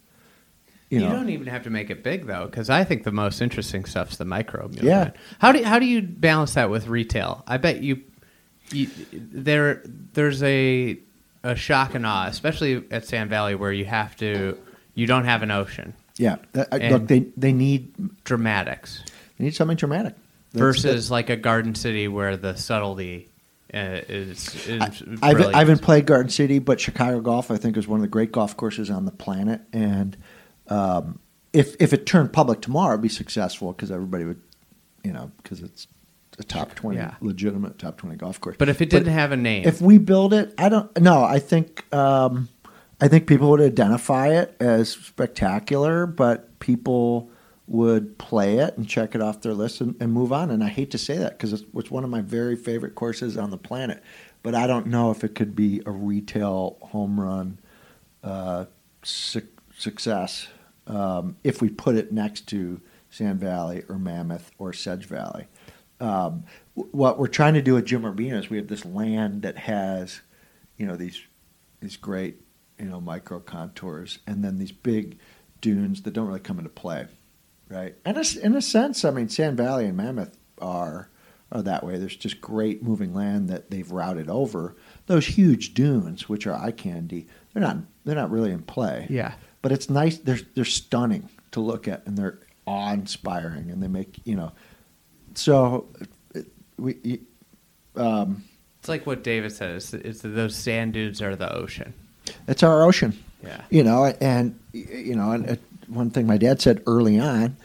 you, 0.90 0.99
You, 0.99 1.10
don't 1.10 1.30
even 1.30 1.48
have 1.48 1.64
to 1.64 1.69
make 1.69 1.90
it 1.90 2.03
big 2.03 2.27
though, 2.27 2.45
because 2.45 2.69
I 2.69 2.84
think 2.84 3.03
the 3.03 3.11
most 3.11 3.41
interesting 3.41 3.85
stuff's 3.85 4.18
the 4.18 4.26
micro. 4.26 4.69
Yeah. 4.72 5.11
How 5.40 5.52
do 5.52 5.64
how 5.64 5.80
do 5.80 5.85
you 5.85 6.02
balance 6.02 6.53
that 6.56 6.69
with 6.69 6.88
retail? 6.88 7.44
I 7.48 7.57
bet 7.57 7.81
you, 7.81 8.02
you 8.72 8.90
there 9.11 9.81
there's 10.14 10.41
a 10.44 10.98
a 11.44 11.56
shock 11.56 11.94
and 11.95 12.06
awe, 12.06 12.27
especially 12.27 12.84
at 12.91 13.06
Sand 13.06 13.30
Valley, 13.30 13.56
where 13.56 13.72
you 13.72 13.85
have 13.85 14.15
to 14.18 14.57
you 14.95 15.07
don't 15.07 15.26
have 15.26 15.44
an 15.44 15.52
ocean. 15.52 15.94
yeah. 16.18 16.38
That, 16.53 16.69
I- 16.72 16.90
look, 16.90 17.07
they 17.07 17.19
they 17.38 17.52
need 17.53 18.23
Dramatics 18.23 19.03
they 19.38 19.45
need 19.45 19.56
something 19.56 19.77
dramatic 19.77 20.14
That's- 20.53 20.60
versus 20.60 21.11
like 21.11 21.30
a 21.30 21.35
Garden 21.35 21.76
City 21.76 22.07
where 22.07 22.38
the 22.38 22.56
subtlety 22.56 23.27
uh, 23.73 24.02
is 24.07 24.68
is 24.68 24.81
I, 24.81 25.30
I've, 25.30 25.41
I 25.56 25.60
haven't 25.60 25.81
played 25.81 26.06
Garden 26.06 26.30
City, 26.30 26.60
but 26.60 26.80
Chicago 26.80 27.19
Golf 27.22 27.49
I 27.52 27.57
think 27.57 27.76
is 27.77 27.88
one 27.88 27.98
of 27.99 28.02
the 28.03 28.07
great 28.07 28.31
golf 28.31 28.56
courses 28.56 28.90
on 28.91 29.06
the 29.06 29.11
planet. 29.11 29.61
And 29.73 30.15
um, 30.69 31.19
if 31.52 31.76
if 31.81 31.91
it 31.91 32.06
turned 32.06 32.31
public 32.31 32.61
tomorrow, 32.61 32.94
it'd 32.94 33.02
be 33.02 33.10
successful 33.10 33.73
because 33.73 33.90
everybody 33.91 34.26
would, 34.26 34.41
you 35.03 35.11
know, 35.11 35.31
because 35.41 35.61
it's 35.61 35.88
a 36.40 36.44
top 36.44 36.76
twenty 36.76 36.98
Yeah. 36.98 37.16
legitimate 37.22 37.78
top 37.80 37.98
twenty 37.98 38.16
golf 38.16 38.40
course. 38.42 38.56
But 38.58 38.70
if 38.70 38.82
it 38.82 38.90
didn't 38.90 39.14
have 39.14 39.32
a 39.32 39.38
name, 39.38 39.66
if 39.66 39.82
we 39.82 39.98
build 39.98 40.34
it, 40.34 40.54
I 40.58 40.70
don't. 40.70 41.00
No, 41.02 41.24
I 41.24 41.40
think 41.40 41.92
um, 41.94 42.50
I 43.02 43.08
think 43.08 43.28
people 43.28 43.50
would 43.52 43.62
identify 43.62 44.30
it 44.30 44.56
as 44.60 44.90
spectacular, 44.92 46.06
but 46.06 46.60
people 46.60 47.30
would 47.68 48.18
play 48.18 48.58
it 48.58 48.78
and 48.78 48.88
check 48.88 49.16
it 49.16 49.22
off 49.22 49.42
their 49.42 49.54
list 49.54 49.80
and, 49.82 49.96
and 50.02 50.12
move 50.12 50.34
on. 50.34 50.52
And 50.52 50.64
I 50.64 50.68
hate 50.68 50.92
to 50.92 50.98
say 50.98 51.18
that 51.18 51.32
because 51.38 51.54
it's, 51.54 51.64
it's 51.76 51.90
one 51.90 52.04
of 52.04 52.10
my 52.10 52.22
very 52.22 52.56
favorite 52.58 52.94
courses 52.96 53.38
on 53.38 53.52
the 53.52 53.58
planet. 53.58 54.04
But 54.42 54.54
I 54.54 54.68
don't 54.68 54.88
know 54.88 55.12
if 55.12 55.24
it 55.24 55.36
could 55.36 55.56
be 55.56 55.82
a 55.86 55.92
retail 55.92 56.78
home 56.82 57.20
run 57.20 57.60
uh, 58.22 58.66
su- 59.04 59.48
success 59.78 60.48
um, 60.88 61.38
if 61.46 61.62
we 61.62 61.70
put 61.70 61.96
it 61.96 62.12
next 62.12 62.48
to 62.50 62.82
Sand 63.10 63.40
Valley 63.40 63.84
or 63.88 63.98
Mammoth 63.98 64.52
or 64.58 64.74
Sedge 64.74 65.06
Valley. 65.06 65.48
Um, 65.99 66.44
what 66.74 67.18
we're 67.18 67.28
trying 67.28 67.53
to 67.53 67.61
do 67.61 67.78
at 67.78 67.86
Jim 67.86 68.02
Urbina 68.02 68.40
is 68.40 68.49
we 68.49 68.57
have 68.57 68.68
this 68.68 68.84
land 68.84 69.44
that 69.44 69.57
has, 69.57 70.22
you 70.78 70.86
know, 70.86 70.95
these 70.95 71.22
these 71.80 71.98
great, 71.98 72.41
you 72.80 72.86
know, 72.86 72.99
micro 73.02 73.40
contours, 73.40 74.20
and 74.26 74.44
then 74.44 74.57
these 74.57 74.72
big 74.72 75.18
dunes 75.61 76.02
that 76.02 76.11
don't 76.11 76.28
really 76.28 76.40
come 76.40 76.57
into 76.57 76.70
play, 76.70 77.07
right? 77.70 77.95
And 78.06 78.18
in 78.18 78.56
a 78.56 78.61
sense, 78.61 79.06
I 79.06 79.11
mean, 79.11 79.30
Sand 79.30 79.57
Valley 79.57 79.86
and 79.86 79.98
Mammoth 79.98 80.38
are 80.60 81.10
are 81.52 81.61
that 81.61 81.86
way. 81.86 81.98
There's 81.98 82.15
just 82.15 82.41
great 82.41 82.82
moving 82.84 83.14
land 83.14 83.49
that 83.49 83.70
they've 83.70 83.90
routed 83.90 84.30
over. 84.30 84.76
Those 85.06 85.28
huge 85.28 85.74
dunes, 85.74 86.28
which 86.28 86.48
are 86.48 86.56
eye 86.56 86.72
candy, 86.72 87.28
they're 87.53 87.61
not 87.61 87.78
they're 88.03 88.15
not 88.15 88.32
really 88.32 88.52
in 88.52 88.64
play 88.64 89.07
yeah, 89.10 89.36
but 89.61 89.72
it's 89.72 89.90
nice. 89.90 90.18
They're 90.18 90.40
they're 90.56 90.65
stunning 90.65 91.30
to 91.52 91.60
look 91.60 91.88
at, 91.88 92.06
and 92.06 92.18
they're 92.18 92.40
awe 92.65 92.94
inspiring, 92.94 93.70
and 93.70 93.82
they 93.82 93.88
make 93.88 94.20
you 94.26 94.36
know. 94.36 94.52
So, 95.36 95.88
we. 96.78 97.22
Um, 97.96 98.44
it's 98.80 98.90
like 98.90 99.06
what 99.06 99.24
David 99.24 99.52
said. 99.52 99.76
It's, 99.76 99.94
it's 99.94 100.22
those 100.22 100.56
sand 100.56 100.94
dunes 100.94 101.22
are 101.22 101.36
the 101.36 101.54
ocean. 101.56 101.94
it's 102.48 102.64
our 102.64 102.84
ocean, 102.84 103.18
Yeah. 103.44 103.62
you 103.70 103.84
know, 103.84 104.06
and 104.20 104.60
you 104.74 105.16
know, 105.16 105.32
and 105.32 105.50
uh, 105.52 105.56
one 105.88 106.10
thing 106.10 106.28
my 106.28 106.38
dad 106.38 106.62
said 106.62 106.84
early 106.88 107.20
on 107.20 107.56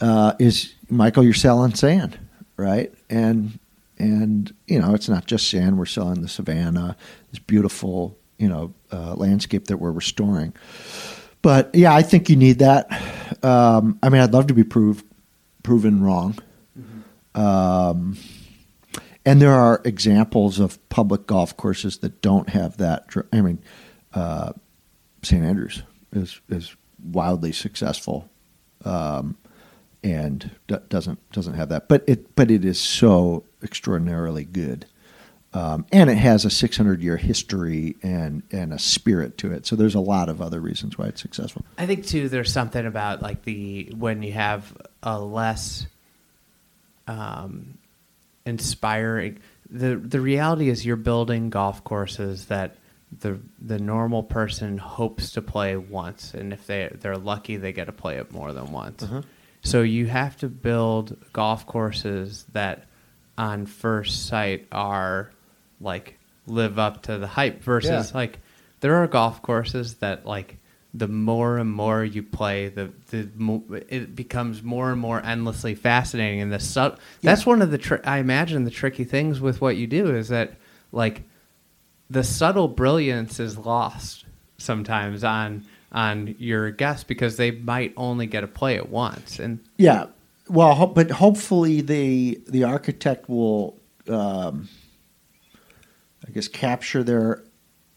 uh, 0.00 0.32
is, 0.38 0.74
Michael, 0.88 1.22
you're 1.24 1.34
selling 1.34 1.74
sand, 1.74 2.18
right? 2.56 2.92
And 3.10 3.58
and 3.98 4.52
you 4.66 4.80
know, 4.80 4.94
it's 4.94 5.08
not 5.08 5.26
just 5.26 5.48
sand. 5.50 5.78
We're 5.78 5.86
selling 5.86 6.22
the 6.22 6.28
savannah, 6.28 6.96
this 7.30 7.38
beautiful 7.38 8.16
you 8.38 8.48
know 8.48 8.74
uh, 8.90 9.14
landscape 9.14 9.66
that 9.68 9.76
we're 9.76 9.92
restoring. 9.92 10.52
But 11.42 11.70
yeah, 11.74 11.94
I 11.94 12.02
think 12.02 12.28
you 12.28 12.34
need 12.36 12.58
that. 12.58 12.90
Um, 13.44 13.98
I 14.02 14.08
mean, 14.08 14.20
I'd 14.20 14.32
love 14.32 14.48
to 14.48 14.54
be 14.54 14.64
proved 14.64 15.04
proven 15.62 16.02
wrong. 16.02 16.36
Um, 17.36 18.16
and 19.24 19.42
there 19.42 19.52
are 19.52 19.82
examples 19.84 20.58
of 20.58 20.88
public 20.88 21.26
golf 21.26 21.56
courses 21.56 21.98
that 21.98 22.22
don't 22.22 22.48
have 22.48 22.78
that. 22.78 23.08
I 23.32 23.40
mean, 23.40 23.58
uh, 24.14 24.52
St. 25.22 25.44
Andrews 25.44 25.82
is 26.12 26.40
is 26.48 26.74
wildly 27.02 27.52
successful, 27.52 28.30
um, 28.84 29.36
and 30.02 30.50
d- 30.68 30.76
doesn't 30.88 31.18
doesn't 31.32 31.54
have 31.54 31.68
that. 31.68 31.88
But 31.88 32.04
it 32.06 32.34
but 32.36 32.50
it 32.50 32.64
is 32.64 32.80
so 32.80 33.44
extraordinarily 33.62 34.44
good, 34.44 34.86
um, 35.52 35.86
and 35.90 36.08
it 36.08 36.18
has 36.18 36.44
a 36.44 36.50
600 36.50 37.02
year 37.02 37.16
history 37.16 37.96
and 38.02 38.44
and 38.52 38.72
a 38.72 38.78
spirit 38.78 39.36
to 39.38 39.52
it. 39.52 39.66
So 39.66 39.74
there's 39.74 39.96
a 39.96 40.00
lot 40.00 40.28
of 40.28 40.40
other 40.40 40.60
reasons 40.60 40.96
why 40.96 41.06
it's 41.06 41.20
successful. 41.20 41.64
I 41.76 41.86
think 41.86 42.06
too. 42.06 42.28
There's 42.28 42.52
something 42.52 42.86
about 42.86 43.22
like 43.22 43.42
the 43.42 43.92
when 43.98 44.22
you 44.22 44.32
have 44.32 44.72
a 45.02 45.20
less 45.20 45.86
um, 47.06 47.78
inspiring. 48.44 49.38
the 49.70 49.96
The 49.96 50.20
reality 50.20 50.68
is 50.68 50.84
you're 50.86 50.96
building 50.96 51.50
golf 51.50 51.84
courses 51.84 52.46
that 52.46 52.76
the 53.20 53.38
the 53.60 53.78
normal 53.78 54.22
person 54.22 54.78
hopes 54.78 55.32
to 55.32 55.42
play 55.42 55.76
once, 55.76 56.34
and 56.34 56.52
if 56.52 56.66
they 56.66 56.90
they're 57.00 57.16
lucky, 57.16 57.56
they 57.56 57.72
get 57.72 57.84
to 57.86 57.92
play 57.92 58.16
it 58.16 58.32
more 58.32 58.52
than 58.52 58.72
once. 58.72 59.04
So 59.62 59.82
you 59.82 60.06
have 60.06 60.36
to 60.38 60.48
build 60.48 61.16
golf 61.32 61.66
courses 61.66 62.44
that, 62.52 62.84
on 63.36 63.66
first 63.66 64.26
sight, 64.26 64.66
are 64.70 65.30
like 65.80 66.18
live 66.46 66.78
up 66.78 67.02
to 67.04 67.18
the 67.18 67.26
hype. 67.26 67.62
Versus 67.62 68.10
Yeah. 68.10 68.16
like 68.16 68.38
there 68.80 68.96
are 68.96 69.06
golf 69.06 69.42
courses 69.42 69.94
that 69.94 70.26
like 70.26 70.58
the 70.98 71.08
more 71.08 71.58
and 71.58 71.70
more 71.70 72.04
you 72.04 72.22
play, 72.22 72.68
the 72.68 72.90
the 73.10 73.28
mo- 73.36 73.64
it 73.88 74.14
becomes 74.16 74.62
more 74.62 74.90
and 74.92 75.00
more 75.00 75.20
endlessly 75.24 75.74
fascinating. 75.74 76.40
And 76.40 76.52
the 76.52 76.60
sub 76.60 76.98
that's 77.22 77.44
one 77.44 77.62
of 77.62 77.70
the 77.70 77.78
tri- 77.78 78.00
I 78.04 78.18
imagine 78.18 78.64
the 78.64 78.70
tricky 78.70 79.04
things 79.04 79.40
with 79.40 79.60
what 79.60 79.76
you 79.76 79.86
do 79.86 80.14
is 80.14 80.28
that 80.28 80.54
like 80.92 81.22
the 82.08 82.22
subtle 82.24 82.68
brilliance 82.68 83.40
is 83.40 83.58
lost 83.58 84.24
sometimes 84.58 85.24
on 85.24 85.64
on 85.92 86.34
your 86.38 86.70
guests 86.70 87.04
because 87.04 87.36
they 87.36 87.50
might 87.50 87.92
only 87.96 88.26
get 88.26 88.40
to 88.42 88.46
play 88.48 88.74
it 88.76 88.88
once 88.88 89.38
and 89.38 89.60
Yeah. 89.76 90.06
Well, 90.48 90.74
ho- 90.74 90.86
but 90.86 91.10
hopefully 91.10 91.80
the 91.80 92.40
the 92.46 92.62
architect 92.64 93.28
will, 93.28 93.76
um, 94.08 94.68
I 96.26 96.30
guess, 96.30 96.46
capture 96.48 97.02
their 97.02 97.42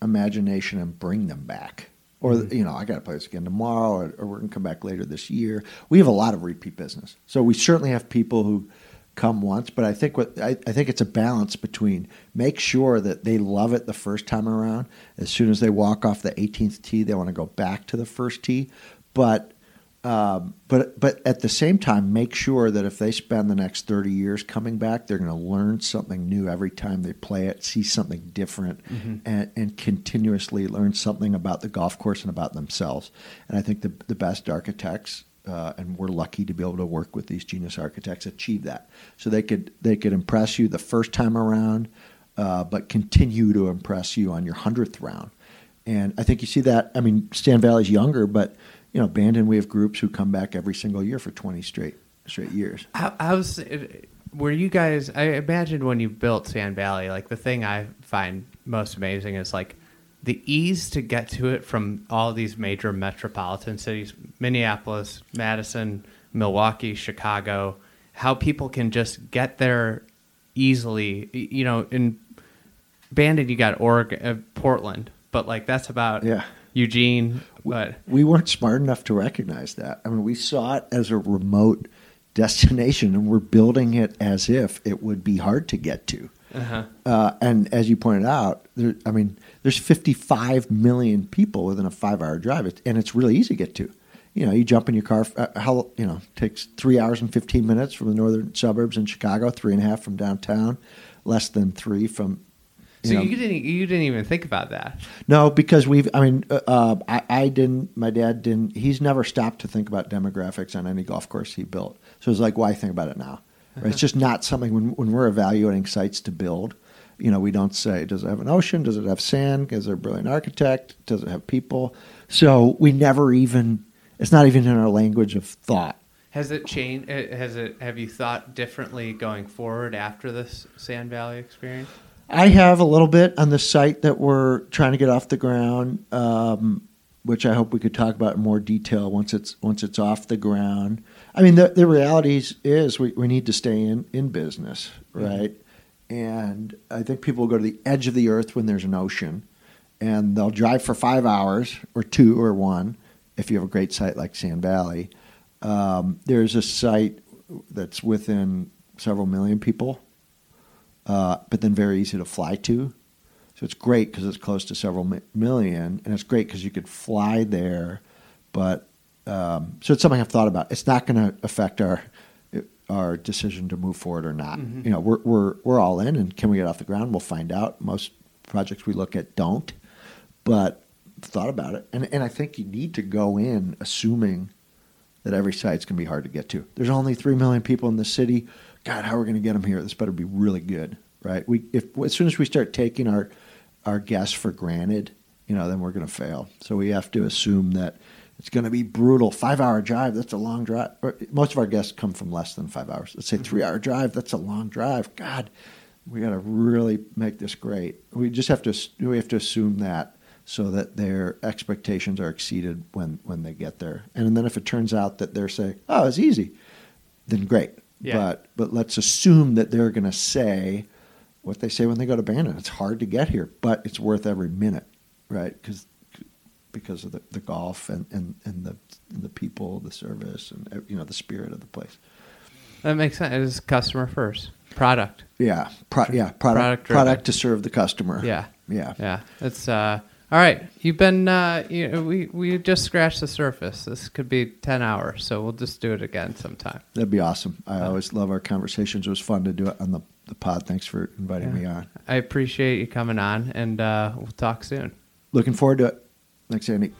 imagination 0.01 0.79
and 0.79 0.97
bring 0.97 1.27
them 1.27 1.41
back. 1.45 1.89
Or 2.21 2.33
Mm-hmm. 2.33 2.53
you 2.53 2.63
know, 2.65 2.73
I 2.73 2.85
got 2.85 2.95
to 2.95 3.01
play 3.01 3.13
this 3.13 3.27
again 3.27 3.45
tomorrow, 3.45 3.91
or, 3.91 4.13
or 4.17 4.25
we're 4.27 4.37
going 4.37 4.49
to 4.49 4.53
come 4.53 4.63
back 4.63 4.83
later 4.83 5.05
this 5.05 5.29
year. 5.29 5.63
We 5.89 5.99
have 5.99 6.07
a 6.07 6.11
lot 6.11 6.33
of 6.33 6.43
repeat 6.43 6.75
business, 6.75 7.15
so 7.25 7.41
we 7.41 7.53
certainly 7.53 7.91
have 7.91 8.09
people 8.09 8.43
who 8.43 8.69
come 9.15 9.41
once. 9.41 9.69
But 9.69 9.85
I 9.85 9.93
think 9.93 10.17
what 10.17 10.39
I, 10.39 10.57
I 10.67 10.71
think 10.71 10.89
it's 10.89 11.01
a 11.01 11.05
balance 11.05 11.55
between 11.55 12.07
make 12.35 12.59
sure 12.59 12.99
that 12.99 13.23
they 13.23 13.37
love 13.37 13.73
it 13.73 13.85
the 13.85 13.93
first 13.93 14.27
time 14.27 14.49
around. 14.49 14.87
As 15.17 15.29
soon 15.29 15.49
as 15.49 15.59
they 15.61 15.69
walk 15.69 16.05
off 16.05 16.21
the 16.21 16.31
18th 16.31 16.81
tee, 16.81 17.03
they 17.03 17.13
want 17.13 17.27
to 17.27 17.33
go 17.33 17.45
back 17.45 17.85
to 17.87 17.97
the 17.97 18.05
first 18.05 18.43
tee, 18.43 18.69
but 19.13 19.53
um, 20.03 20.53
but 20.69 20.97
but 20.97 21.21
at 21.25 21.41
the 21.41 21.49
same 21.49 21.77
time, 21.77 22.13
make 22.13 22.33
sure 22.33 22.71
that 22.71 22.85
if 22.85 22.97
they 22.99 23.11
spend 23.11 23.49
the 23.49 23.55
next 23.55 23.85
thirty 23.85 24.11
years 24.11 24.43
coming 24.43 24.77
back, 24.77 25.07
they're 25.07 25.17
going 25.17 25.29
to 25.29 25.35
learn 25.35 25.81
something 25.81 26.29
new 26.29 26.47
every 26.47 26.71
time 26.71 27.03
they 27.03 27.11
play 27.11 27.47
it, 27.47 27.65
see 27.65 27.83
something 27.83 28.31
different, 28.33 28.79
and, 29.25 29.51
and 29.57 29.77
continuously 29.77 30.69
learn 30.69 30.93
something 30.93 31.35
about 31.35 31.59
the 31.59 31.67
golf 31.67 31.99
course 31.99 32.21
and 32.21 32.29
about 32.29 32.53
themselves. 32.53 33.11
And 33.49 33.57
I 33.57 33.61
think 33.61 33.81
the 33.81 33.91
the 34.07 34.15
best 34.15 34.49
architects, 34.49 35.25
uh, 35.45 35.73
and 35.77 35.97
we're 35.97 36.07
lucky 36.07 36.45
to 36.45 36.53
be 36.53 36.63
able 36.63 36.77
to 36.77 36.85
work 36.85 37.13
with 37.13 37.27
these 37.27 37.43
genius 37.43 37.77
architects, 37.77 38.25
achieve 38.25 38.63
that. 38.63 38.89
So 39.17 39.29
they 39.29 39.41
could 39.41 39.73
they 39.81 39.97
could 39.97 40.13
impress 40.13 40.57
you 40.57 40.69
the 40.69 40.79
first 40.79 41.11
time 41.11 41.37
around, 41.37 41.89
uh, 42.37 42.63
but 42.63 42.87
continue 42.87 43.51
to 43.51 43.67
impress 43.67 44.15
you 44.15 44.31
on 44.31 44.45
your 44.45 44.55
hundredth 44.55 45.01
round. 45.01 45.31
And 45.85 46.13
I 46.17 46.23
think 46.23 46.41
you 46.41 46.47
see 46.47 46.61
that. 46.61 46.91
I 46.95 47.01
mean, 47.01 47.29
Sand 47.33 47.63
Valley's 47.63 47.89
younger, 47.89 48.27
but 48.27 48.55
you 48.93 49.01
know, 49.01 49.07
Bandon, 49.07 49.47
we 49.47 49.55
have 49.55 49.69
groups 49.69 49.99
who 49.99 50.09
come 50.09 50.31
back 50.31 50.55
every 50.55 50.75
single 50.75 51.03
year 51.03 51.19
for 51.19 51.31
twenty 51.31 51.61
straight 51.61 51.95
straight 52.25 52.51
years. 52.51 52.87
How, 52.95 53.13
how's 53.19 53.59
were 54.33 54.51
you 54.51 54.69
guys? 54.69 55.09
I 55.09 55.23
imagine 55.23 55.85
when 55.85 55.99
you 55.99 56.09
built 56.09 56.47
Sand 56.47 56.75
Valley, 56.75 57.09
like 57.09 57.27
the 57.29 57.35
thing 57.35 57.63
I 57.63 57.87
find 58.01 58.45
most 58.65 58.95
amazing 58.95 59.35
is 59.35 59.53
like 59.53 59.75
the 60.21 60.41
ease 60.45 60.89
to 60.91 61.01
get 61.01 61.29
to 61.29 61.47
it 61.49 61.63
from 61.63 62.05
all 62.09 62.33
these 62.33 62.57
major 62.57 62.91
metropolitan 62.93 63.77
cities: 63.77 64.13
Minneapolis, 64.39 65.23
Madison, 65.35 66.05
Milwaukee, 66.33 66.95
Chicago. 66.95 67.77
How 68.13 68.35
people 68.35 68.69
can 68.69 68.91
just 68.91 69.31
get 69.31 69.59
there 69.59 70.03
easily. 70.53 71.29
You 71.31 71.63
know, 71.63 71.87
in 71.89 72.19
Bandon, 73.11 73.49
you 73.49 73.55
got 73.55 73.79
Oregon, 73.79 74.25
uh, 74.25 74.35
Portland, 74.59 75.09
but 75.31 75.47
like 75.47 75.65
that's 75.65 75.89
about 75.89 76.23
Yeah. 76.23 76.43
Eugene. 76.73 77.41
But 77.63 77.99
We 78.07 78.23
weren't 78.23 78.49
smart 78.49 78.81
enough 78.81 79.03
to 79.05 79.13
recognize 79.13 79.75
that. 79.75 80.01
I 80.05 80.09
mean, 80.09 80.23
we 80.23 80.35
saw 80.35 80.75
it 80.77 80.85
as 80.91 81.11
a 81.11 81.17
remote 81.17 81.87
destination, 82.33 83.15
and 83.15 83.27
we're 83.27 83.39
building 83.39 83.93
it 83.93 84.15
as 84.19 84.49
if 84.49 84.81
it 84.85 85.03
would 85.03 85.23
be 85.23 85.37
hard 85.37 85.67
to 85.69 85.77
get 85.77 86.07
to. 86.07 86.29
uh 86.53 86.83
Uh, 87.05 87.31
and 87.41 87.71
as 87.73 87.89
you 87.89 87.97
pointed 87.97 88.25
out, 88.25 88.65
there, 88.75 88.95
I 89.05 89.11
mean, 89.11 89.37
there's 89.63 89.77
55 89.77 90.71
million 90.71 91.27
people 91.27 91.65
within 91.65 91.85
a 91.85 91.91
five-hour 91.91 92.39
drive, 92.39 92.73
and 92.85 92.97
it's 92.97 93.13
really 93.13 93.35
easy 93.35 93.49
to 93.49 93.55
get 93.55 93.75
to. 93.75 93.91
You 94.33 94.45
know, 94.45 94.51
you 94.51 94.63
jump 94.63 94.87
in 94.87 94.95
your 94.95 95.03
car. 95.03 95.25
Uh, 95.35 95.47
how 95.59 95.89
you 95.97 96.05
know 96.05 96.21
takes 96.35 96.65
three 96.77 96.99
hours 96.99 97.19
and 97.19 97.31
15 97.33 97.65
minutes 97.65 97.93
from 97.93 98.07
the 98.07 98.15
northern 98.15 98.53
suburbs 98.55 98.95
in 98.95 99.05
Chicago, 99.05 99.49
three 99.49 99.73
and 99.73 99.81
a 99.81 99.85
half 99.85 100.01
from 100.01 100.15
downtown, 100.15 100.77
less 101.25 101.49
than 101.49 101.71
three 101.71 102.07
from. 102.07 102.39
So 103.03 103.13
know, 103.13 103.21
you 103.21 103.35
didn't 103.37 103.63
you 103.63 103.85
didn't 103.85 104.03
even 104.03 104.25
think 104.25 104.45
about 104.45 104.71
that. 104.71 104.99
no, 105.27 105.49
because 105.49 105.87
we've. 105.87 106.09
I 106.13 106.19
mean, 106.21 106.45
uh, 106.49 106.59
uh, 106.67 106.95
I, 107.07 107.21
I 107.29 107.47
didn't. 107.49 107.95
My 107.95 108.09
dad 108.09 108.41
didn't. 108.41 108.75
He's 108.75 108.99
never 108.99 109.23
stopped 109.23 109.59
to 109.61 109.67
think 109.67 109.87
about 109.87 110.09
demographics 110.09 110.75
on 110.75 110.85
any 110.87 111.03
golf 111.03 111.29
course 111.29 111.53
he 111.53 111.63
built. 111.63 111.97
So 112.19 112.31
it's 112.31 112.39
like, 112.39 112.57
why 112.57 112.73
think 112.73 112.91
about 112.91 113.09
it 113.09 113.17
now? 113.17 113.41
Right? 113.75 113.87
It's 113.87 113.99
just 113.99 114.15
not 114.15 114.43
something 114.43 114.73
when 114.73 114.89
when 114.91 115.11
we're 115.11 115.27
evaluating 115.27 115.85
sites 115.85 116.19
to 116.21 116.31
build. 116.31 116.75
You 117.17 117.31
know, 117.31 117.39
we 117.39 117.51
don't 117.51 117.75
say, 117.75 118.05
does 118.05 118.23
it 118.23 118.29
have 118.29 118.39
an 118.39 118.47
ocean? 118.47 118.83
Does 118.83 118.95
it 118.95 119.03
have 119.05 119.19
sand? 119.19 119.73
Is 119.73 119.85
there 119.85 119.95
a 119.95 119.97
brilliant 119.97 120.27
architect? 120.29 120.95
Does 121.05 121.21
it 121.21 121.27
have 121.27 121.45
people? 121.47 121.95
So 122.27 122.75
we 122.79 122.91
never 122.91 123.31
even. 123.33 123.85
It's 124.19 124.31
not 124.33 124.47
even 124.47 124.65
in 124.67 124.77
our 124.77 124.89
language 124.89 125.35
of 125.35 125.45
thought. 125.45 125.97
Has 126.31 126.51
it 126.51 126.65
changed? 126.65 127.09
uh, 127.09 127.35
Has 127.35 127.55
it? 127.55 127.77
Have 127.81 127.97
you 127.97 128.07
thought 128.09 128.53
differently 128.55 129.13
going 129.13 129.47
forward 129.47 129.95
after 129.95 130.31
this 130.31 130.67
Sand 130.77 131.09
Valley 131.09 131.37
experience? 131.39 131.89
I 132.29 132.49
have 132.49 132.79
a 132.79 132.83
little 132.83 133.07
bit 133.07 133.37
on 133.37 133.49
the 133.49 133.59
site 133.59 134.03
that 134.03 134.19
we're 134.19 134.59
trying 134.65 134.91
to 134.91 134.97
get 134.97 135.09
off 135.09 135.29
the 135.29 135.37
ground, 135.37 136.05
um, 136.11 136.87
which 137.23 137.45
I 137.45 137.53
hope 137.53 137.73
we 137.73 137.79
could 137.79 137.93
talk 137.93 138.15
about 138.15 138.35
in 138.35 138.41
more 138.41 138.59
detail 138.59 139.09
once 139.09 139.33
it's 139.33 139.59
once 139.61 139.81
it's 139.81 139.97
off 139.97 140.27
the 140.27 140.37
ground. 140.37 141.03
I 141.33 141.41
mean, 141.41 141.55
the 141.55 141.69
the 141.69 141.87
realities 141.87 142.55
is 142.63 142.99
we, 142.99 143.11
we 143.13 143.27
need 143.27 143.45
to 143.47 143.53
stay 143.53 143.81
in 143.81 144.05
in 144.13 144.29
business, 144.29 144.91
right? 145.11 145.55
And 146.09 146.75
I 146.89 147.03
think 147.03 147.21
people 147.21 147.43
will 147.43 147.49
go 147.49 147.57
to 147.57 147.63
the 147.63 147.79
edge 147.85 148.07
of 148.07 148.13
the 148.13 148.29
earth 148.29 148.55
when 148.55 148.67
there's 148.67 148.83
an 148.83 148.93
ocean, 148.93 149.47
and 149.99 150.35
they'll 150.35 150.49
drive 150.49 150.83
for 150.83 150.93
five 150.93 151.25
hours 151.25 151.77
or 151.95 152.03
two 152.03 152.39
or 152.39 152.53
one 152.53 152.97
if 153.37 153.49
you 153.49 153.57
have 153.57 153.65
a 153.67 153.71
great 153.71 153.91
site 153.91 154.17
like 154.17 154.35
Sand 154.35 154.61
Valley. 154.61 155.09
Um, 155.61 156.19
there's 156.25 156.55
a 156.55 156.61
site 156.61 157.19
that's 157.71 158.03
within 158.03 158.69
several 158.97 159.25
million 159.25 159.59
people 159.59 159.99
uh, 161.09 161.39
but 161.49 161.61
then 161.61 161.73
very 161.73 161.99
easy 161.99 162.17
to 162.19 162.23
fly 162.25 162.55
to. 162.55 162.93
So 163.55 163.65
it's 163.65 163.73
great 163.73 164.11
because 164.11 164.25
it's 164.25 164.37
close 164.37 164.63
to 164.65 164.75
several 164.75 165.03
mi- 165.03 165.21
million, 165.33 166.01
and 166.05 166.13
it's 166.13 166.23
great 166.23 166.47
because 166.47 166.63
you 166.63 166.69
could 166.69 166.87
fly 166.87 167.43
there. 167.43 168.01
But 168.53 168.87
um, 169.25 169.79
so 169.81 169.93
it's 169.93 170.01
something 170.01 170.21
I've 170.21 170.29
thought 170.29 170.47
about. 170.47 170.71
It's 170.71 170.87
not 170.87 171.07
going 171.07 171.17
to 171.17 171.35
affect 171.43 171.81
our 171.81 172.01
our 172.89 173.17
decision 173.17 173.69
to 173.69 173.77
move 173.77 173.95
forward 173.97 174.25
or 174.25 174.33
not. 174.33 174.59
You 174.85 174.91
know, 174.91 174.99
we're 174.99 175.19
we're 175.23 175.55
we're 175.63 175.79
all 175.79 175.99
in, 175.99 176.15
and 176.15 176.35
can 176.37 176.49
we 176.49 176.57
get 176.57 176.67
off 176.67 176.77
the 176.77 176.83
ground? 176.83 177.11
We'll 177.11 177.19
find 177.19 177.51
out. 177.51 177.81
Most 177.81 178.11
projects 178.43 178.85
we 178.85 178.93
look 178.93 179.15
at 179.15 179.35
don't, 179.35 179.73
but 180.43 180.85
thought 181.21 181.49
about 181.49 181.73
it, 181.73 181.87
and 181.91 182.07
and 182.13 182.23
I 182.23 182.27
think 182.27 182.59
you 182.59 182.65
need 182.65 182.93
to 182.93 183.01
go 183.01 183.37
in 183.37 183.75
assuming 183.79 184.51
that 185.23 185.33
every 185.33 185.53
site's 185.53 185.85
going 185.85 185.97
to 185.97 186.01
be 186.01 186.05
hard 186.05 186.23
to 186.23 186.29
get 186.29 186.49
to. 186.49 186.65
There's 186.75 186.89
only 186.89 187.13
three 187.13 187.35
million 187.35 187.61
people 187.61 187.89
in 187.89 187.97
the 187.97 188.05
city. 188.05 188.47
God, 188.83 189.05
how 189.05 189.15
are 189.15 189.19
we 189.19 189.25
going 189.25 189.35
to 189.35 189.41
get 189.41 189.53
them 189.53 189.63
here? 189.63 189.81
This 189.81 189.93
better 189.93 190.11
be 190.11 190.23
really 190.23 190.61
good, 190.61 190.97
right? 191.23 191.47
We 191.47 191.65
if 191.73 191.97
as 191.97 192.13
soon 192.13 192.27
as 192.27 192.37
we 192.37 192.45
start 192.45 192.73
taking 192.73 193.07
our 193.07 193.29
our 193.85 193.99
guests 193.99 194.33
for 194.33 194.51
granted, 194.51 195.11
you 195.47 195.55
know, 195.55 195.67
then 195.67 195.79
we're 195.79 195.91
going 195.91 196.05
to 196.05 196.11
fail. 196.11 196.49
So 196.61 196.75
we 196.75 196.89
have 196.89 197.11
to 197.11 197.23
assume 197.23 197.71
that 197.71 197.97
it's 198.37 198.49
going 198.49 198.63
to 198.63 198.69
be 198.69 198.83
brutal. 198.83 199.31
Five 199.31 199.59
hour 199.59 199.81
drive, 199.81 200.15
that's 200.15 200.33
a 200.33 200.37
long 200.37 200.63
drive. 200.63 200.91
Most 201.31 201.51
of 201.51 201.57
our 201.57 201.67
guests 201.67 201.91
come 201.91 202.13
from 202.13 202.31
less 202.31 202.55
than 202.55 202.67
five 202.67 202.89
hours. 202.89 203.13
Let's 203.15 203.27
say 203.27 203.35
mm-hmm. 203.35 203.43
three 203.43 203.63
hour 203.63 203.79
drive, 203.79 204.13
that's 204.13 204.33
a 204.33 204.37
long 204.37 204.69
drive. 204.69 205.13
God, 205.15 205.49
we 206.07 206.21
got 206.21 206.29
to 206.29 206.39
really 206.39 206.99
make 207.15 207.39
this 207.39 207.55
great. 207.55 208.01
We 208.13 208.29
just 208.29 208.49
have 208.49 208.61
to 208.63 208.73
we 208.99 209.17
have 209.17 209.27
to 209.29 209.35
assume 209.35 209.79
that 209.79 210.15
so 210.45 210.71
that 210.71 210.97
their 210.97 211.37
expectations 211.43 212.19
are 212.19 212.29
exceeded 212.29 212.83
when 212.93 213.19
when 213.23 213.43
they 213.43 213.53
get 213.53 213.79
there. 213.79 214.05
And 214.15 214.35
then 214.35 214.45
if 214.45 214.55
it 214.55 214.65
turns 214.65 214.93
out 214.93 215.17
that 215.17 215.33
they're 215.33 215.49
saying, 215.49 215.79
"Oh, 215.89 216.07
it's 216.07 216.17
easy," 216.17 216.53
then 217.27 217.45
great. 217.45 217.71
Yeah. 218.01 218.17
But 218.17 218.45
but 218.55 218.73
let's 218.73 218.97
assume 218.97 219.55
that 219.55 219.71
they're 219.71 219.91
going 219.91 220.05
to 220.05 220.11
say 220.11 220.85
what 221.41 221.59
they 221.59 221.69
say 221.69 221.85
when 221.85 221.97
they 221.97 222.05
go 222.05 222.15
to 222.15 222.23
Bandon. 222.23 222.57
It's 222.57 222.69
hard 222.69 222.99
to 222.99 223.05
get 223.05 223.29
here, 223.29 223.51
but 223.61 223.81
it's 223.85 223.99
worth 223.99 224.25
every 224.25 224.49
minute, 224.49 224.85
right? 225.29 225.59
Because 225.61 225.85
because 226.71 227.03
of 227.03 227.11
the, 227.11 227.21
the 227.31 227.39
golf 227.39 227.89
and, 227.89 228.05
and, 228.11 228.35
and 228.45 228.63
the 228.63 228.75
and 229.09 229.23
the 229.23 229.29
people, 229.29 229.79
the 229.79 229.91
service, 229.91 230.51
and 230.51 230.83
you 230.87 230.95
know 230.95 231.03
the 231.03 231.13
spirit 231.13 231.51
of 231.51 231.59
the 231.59 231.67
place. 231.67 231.97
That 232.83 232.93
makes 232.93 233.17
sense. 233.17 233.33
It's 233.33 233.59
customer 233.59 234.07
first, 234.07 234.51
product. 234.75 235.25
Yeah, 235.37 235.69
pro- 235.89 236.05
yeah, 236.13 236.31
product 236.31 236.39
Product 236.39 236.87
product, 236.87 237.25
to 237.25 237.33
serve 237.33 237.63
the 237.63 237.69
customer. 237.69 238.23
Yeah, 238.23 238.45
yeah. 238.69 238.93
yeah. 238.99 239.21
It's 239.41 239.67
uh, 239.67 239.99
all 240.31 240.39
right. 240.39 240.63
You've 240.81 240.97
been 240.97 241.27
uh, 241.27 241.65
you 241.69 241.87
know, 241.87 242.03
we 242.03 242.27
we 242.27 242.57
just 242.57 242.83
scratched 242.83 243.19
the 243.19 243.27
surface. 243.27 243.85
This 243.85 244.09
could 244.09 244.29
be 244.29 244.45
ten 244.45 244.81
hours, 244.81 245.23
so 245.25 245.41
we'll 245.41 245.53
just 245.53 245.81
do 245.81 245.93
it 245.93 246.01
again 246.01 246.35
sometime. 246.35 246.81
That'd 246.93 247.09
be 247.09 247.19
awesome. 247.19 247.61
I 247.65 247.81
always 247.81 248.13
love 248.13 248.29
our 248.29 248.39
conversations. 248.39 249.07
It 249.07 249.09
was 249.09 249.19
fun 249.19 249.43
to 249.45 249.53
do 249.53 249.67
it 249.67 249.79
on 249.79 249.91
the, 249.91 250.01
the 250.27 250.35
pod. 250.35 250.67
Thanks 250.67 250.85
for 250.85 251.09
inviting 251.17 251.53
me 251.53 251.65
on. 251.65 251.87
I 252.07 252.15
appreciate 252.15 252.79
you 252.79 252.87
coming 252.87 253.19
on, 253.19 253.51
and 253.55 253.81
uh, 253.81 254.13
we'll 254.15 254.27
talk 254.27 254.63
soon. 254.63 254.93
Looking 255.31 255.53
forward 255.53 255.79
to 255.79 255.85
it. 255.85 256.05
Thanks, 256.49 256.69
Andy. 256.69 256.93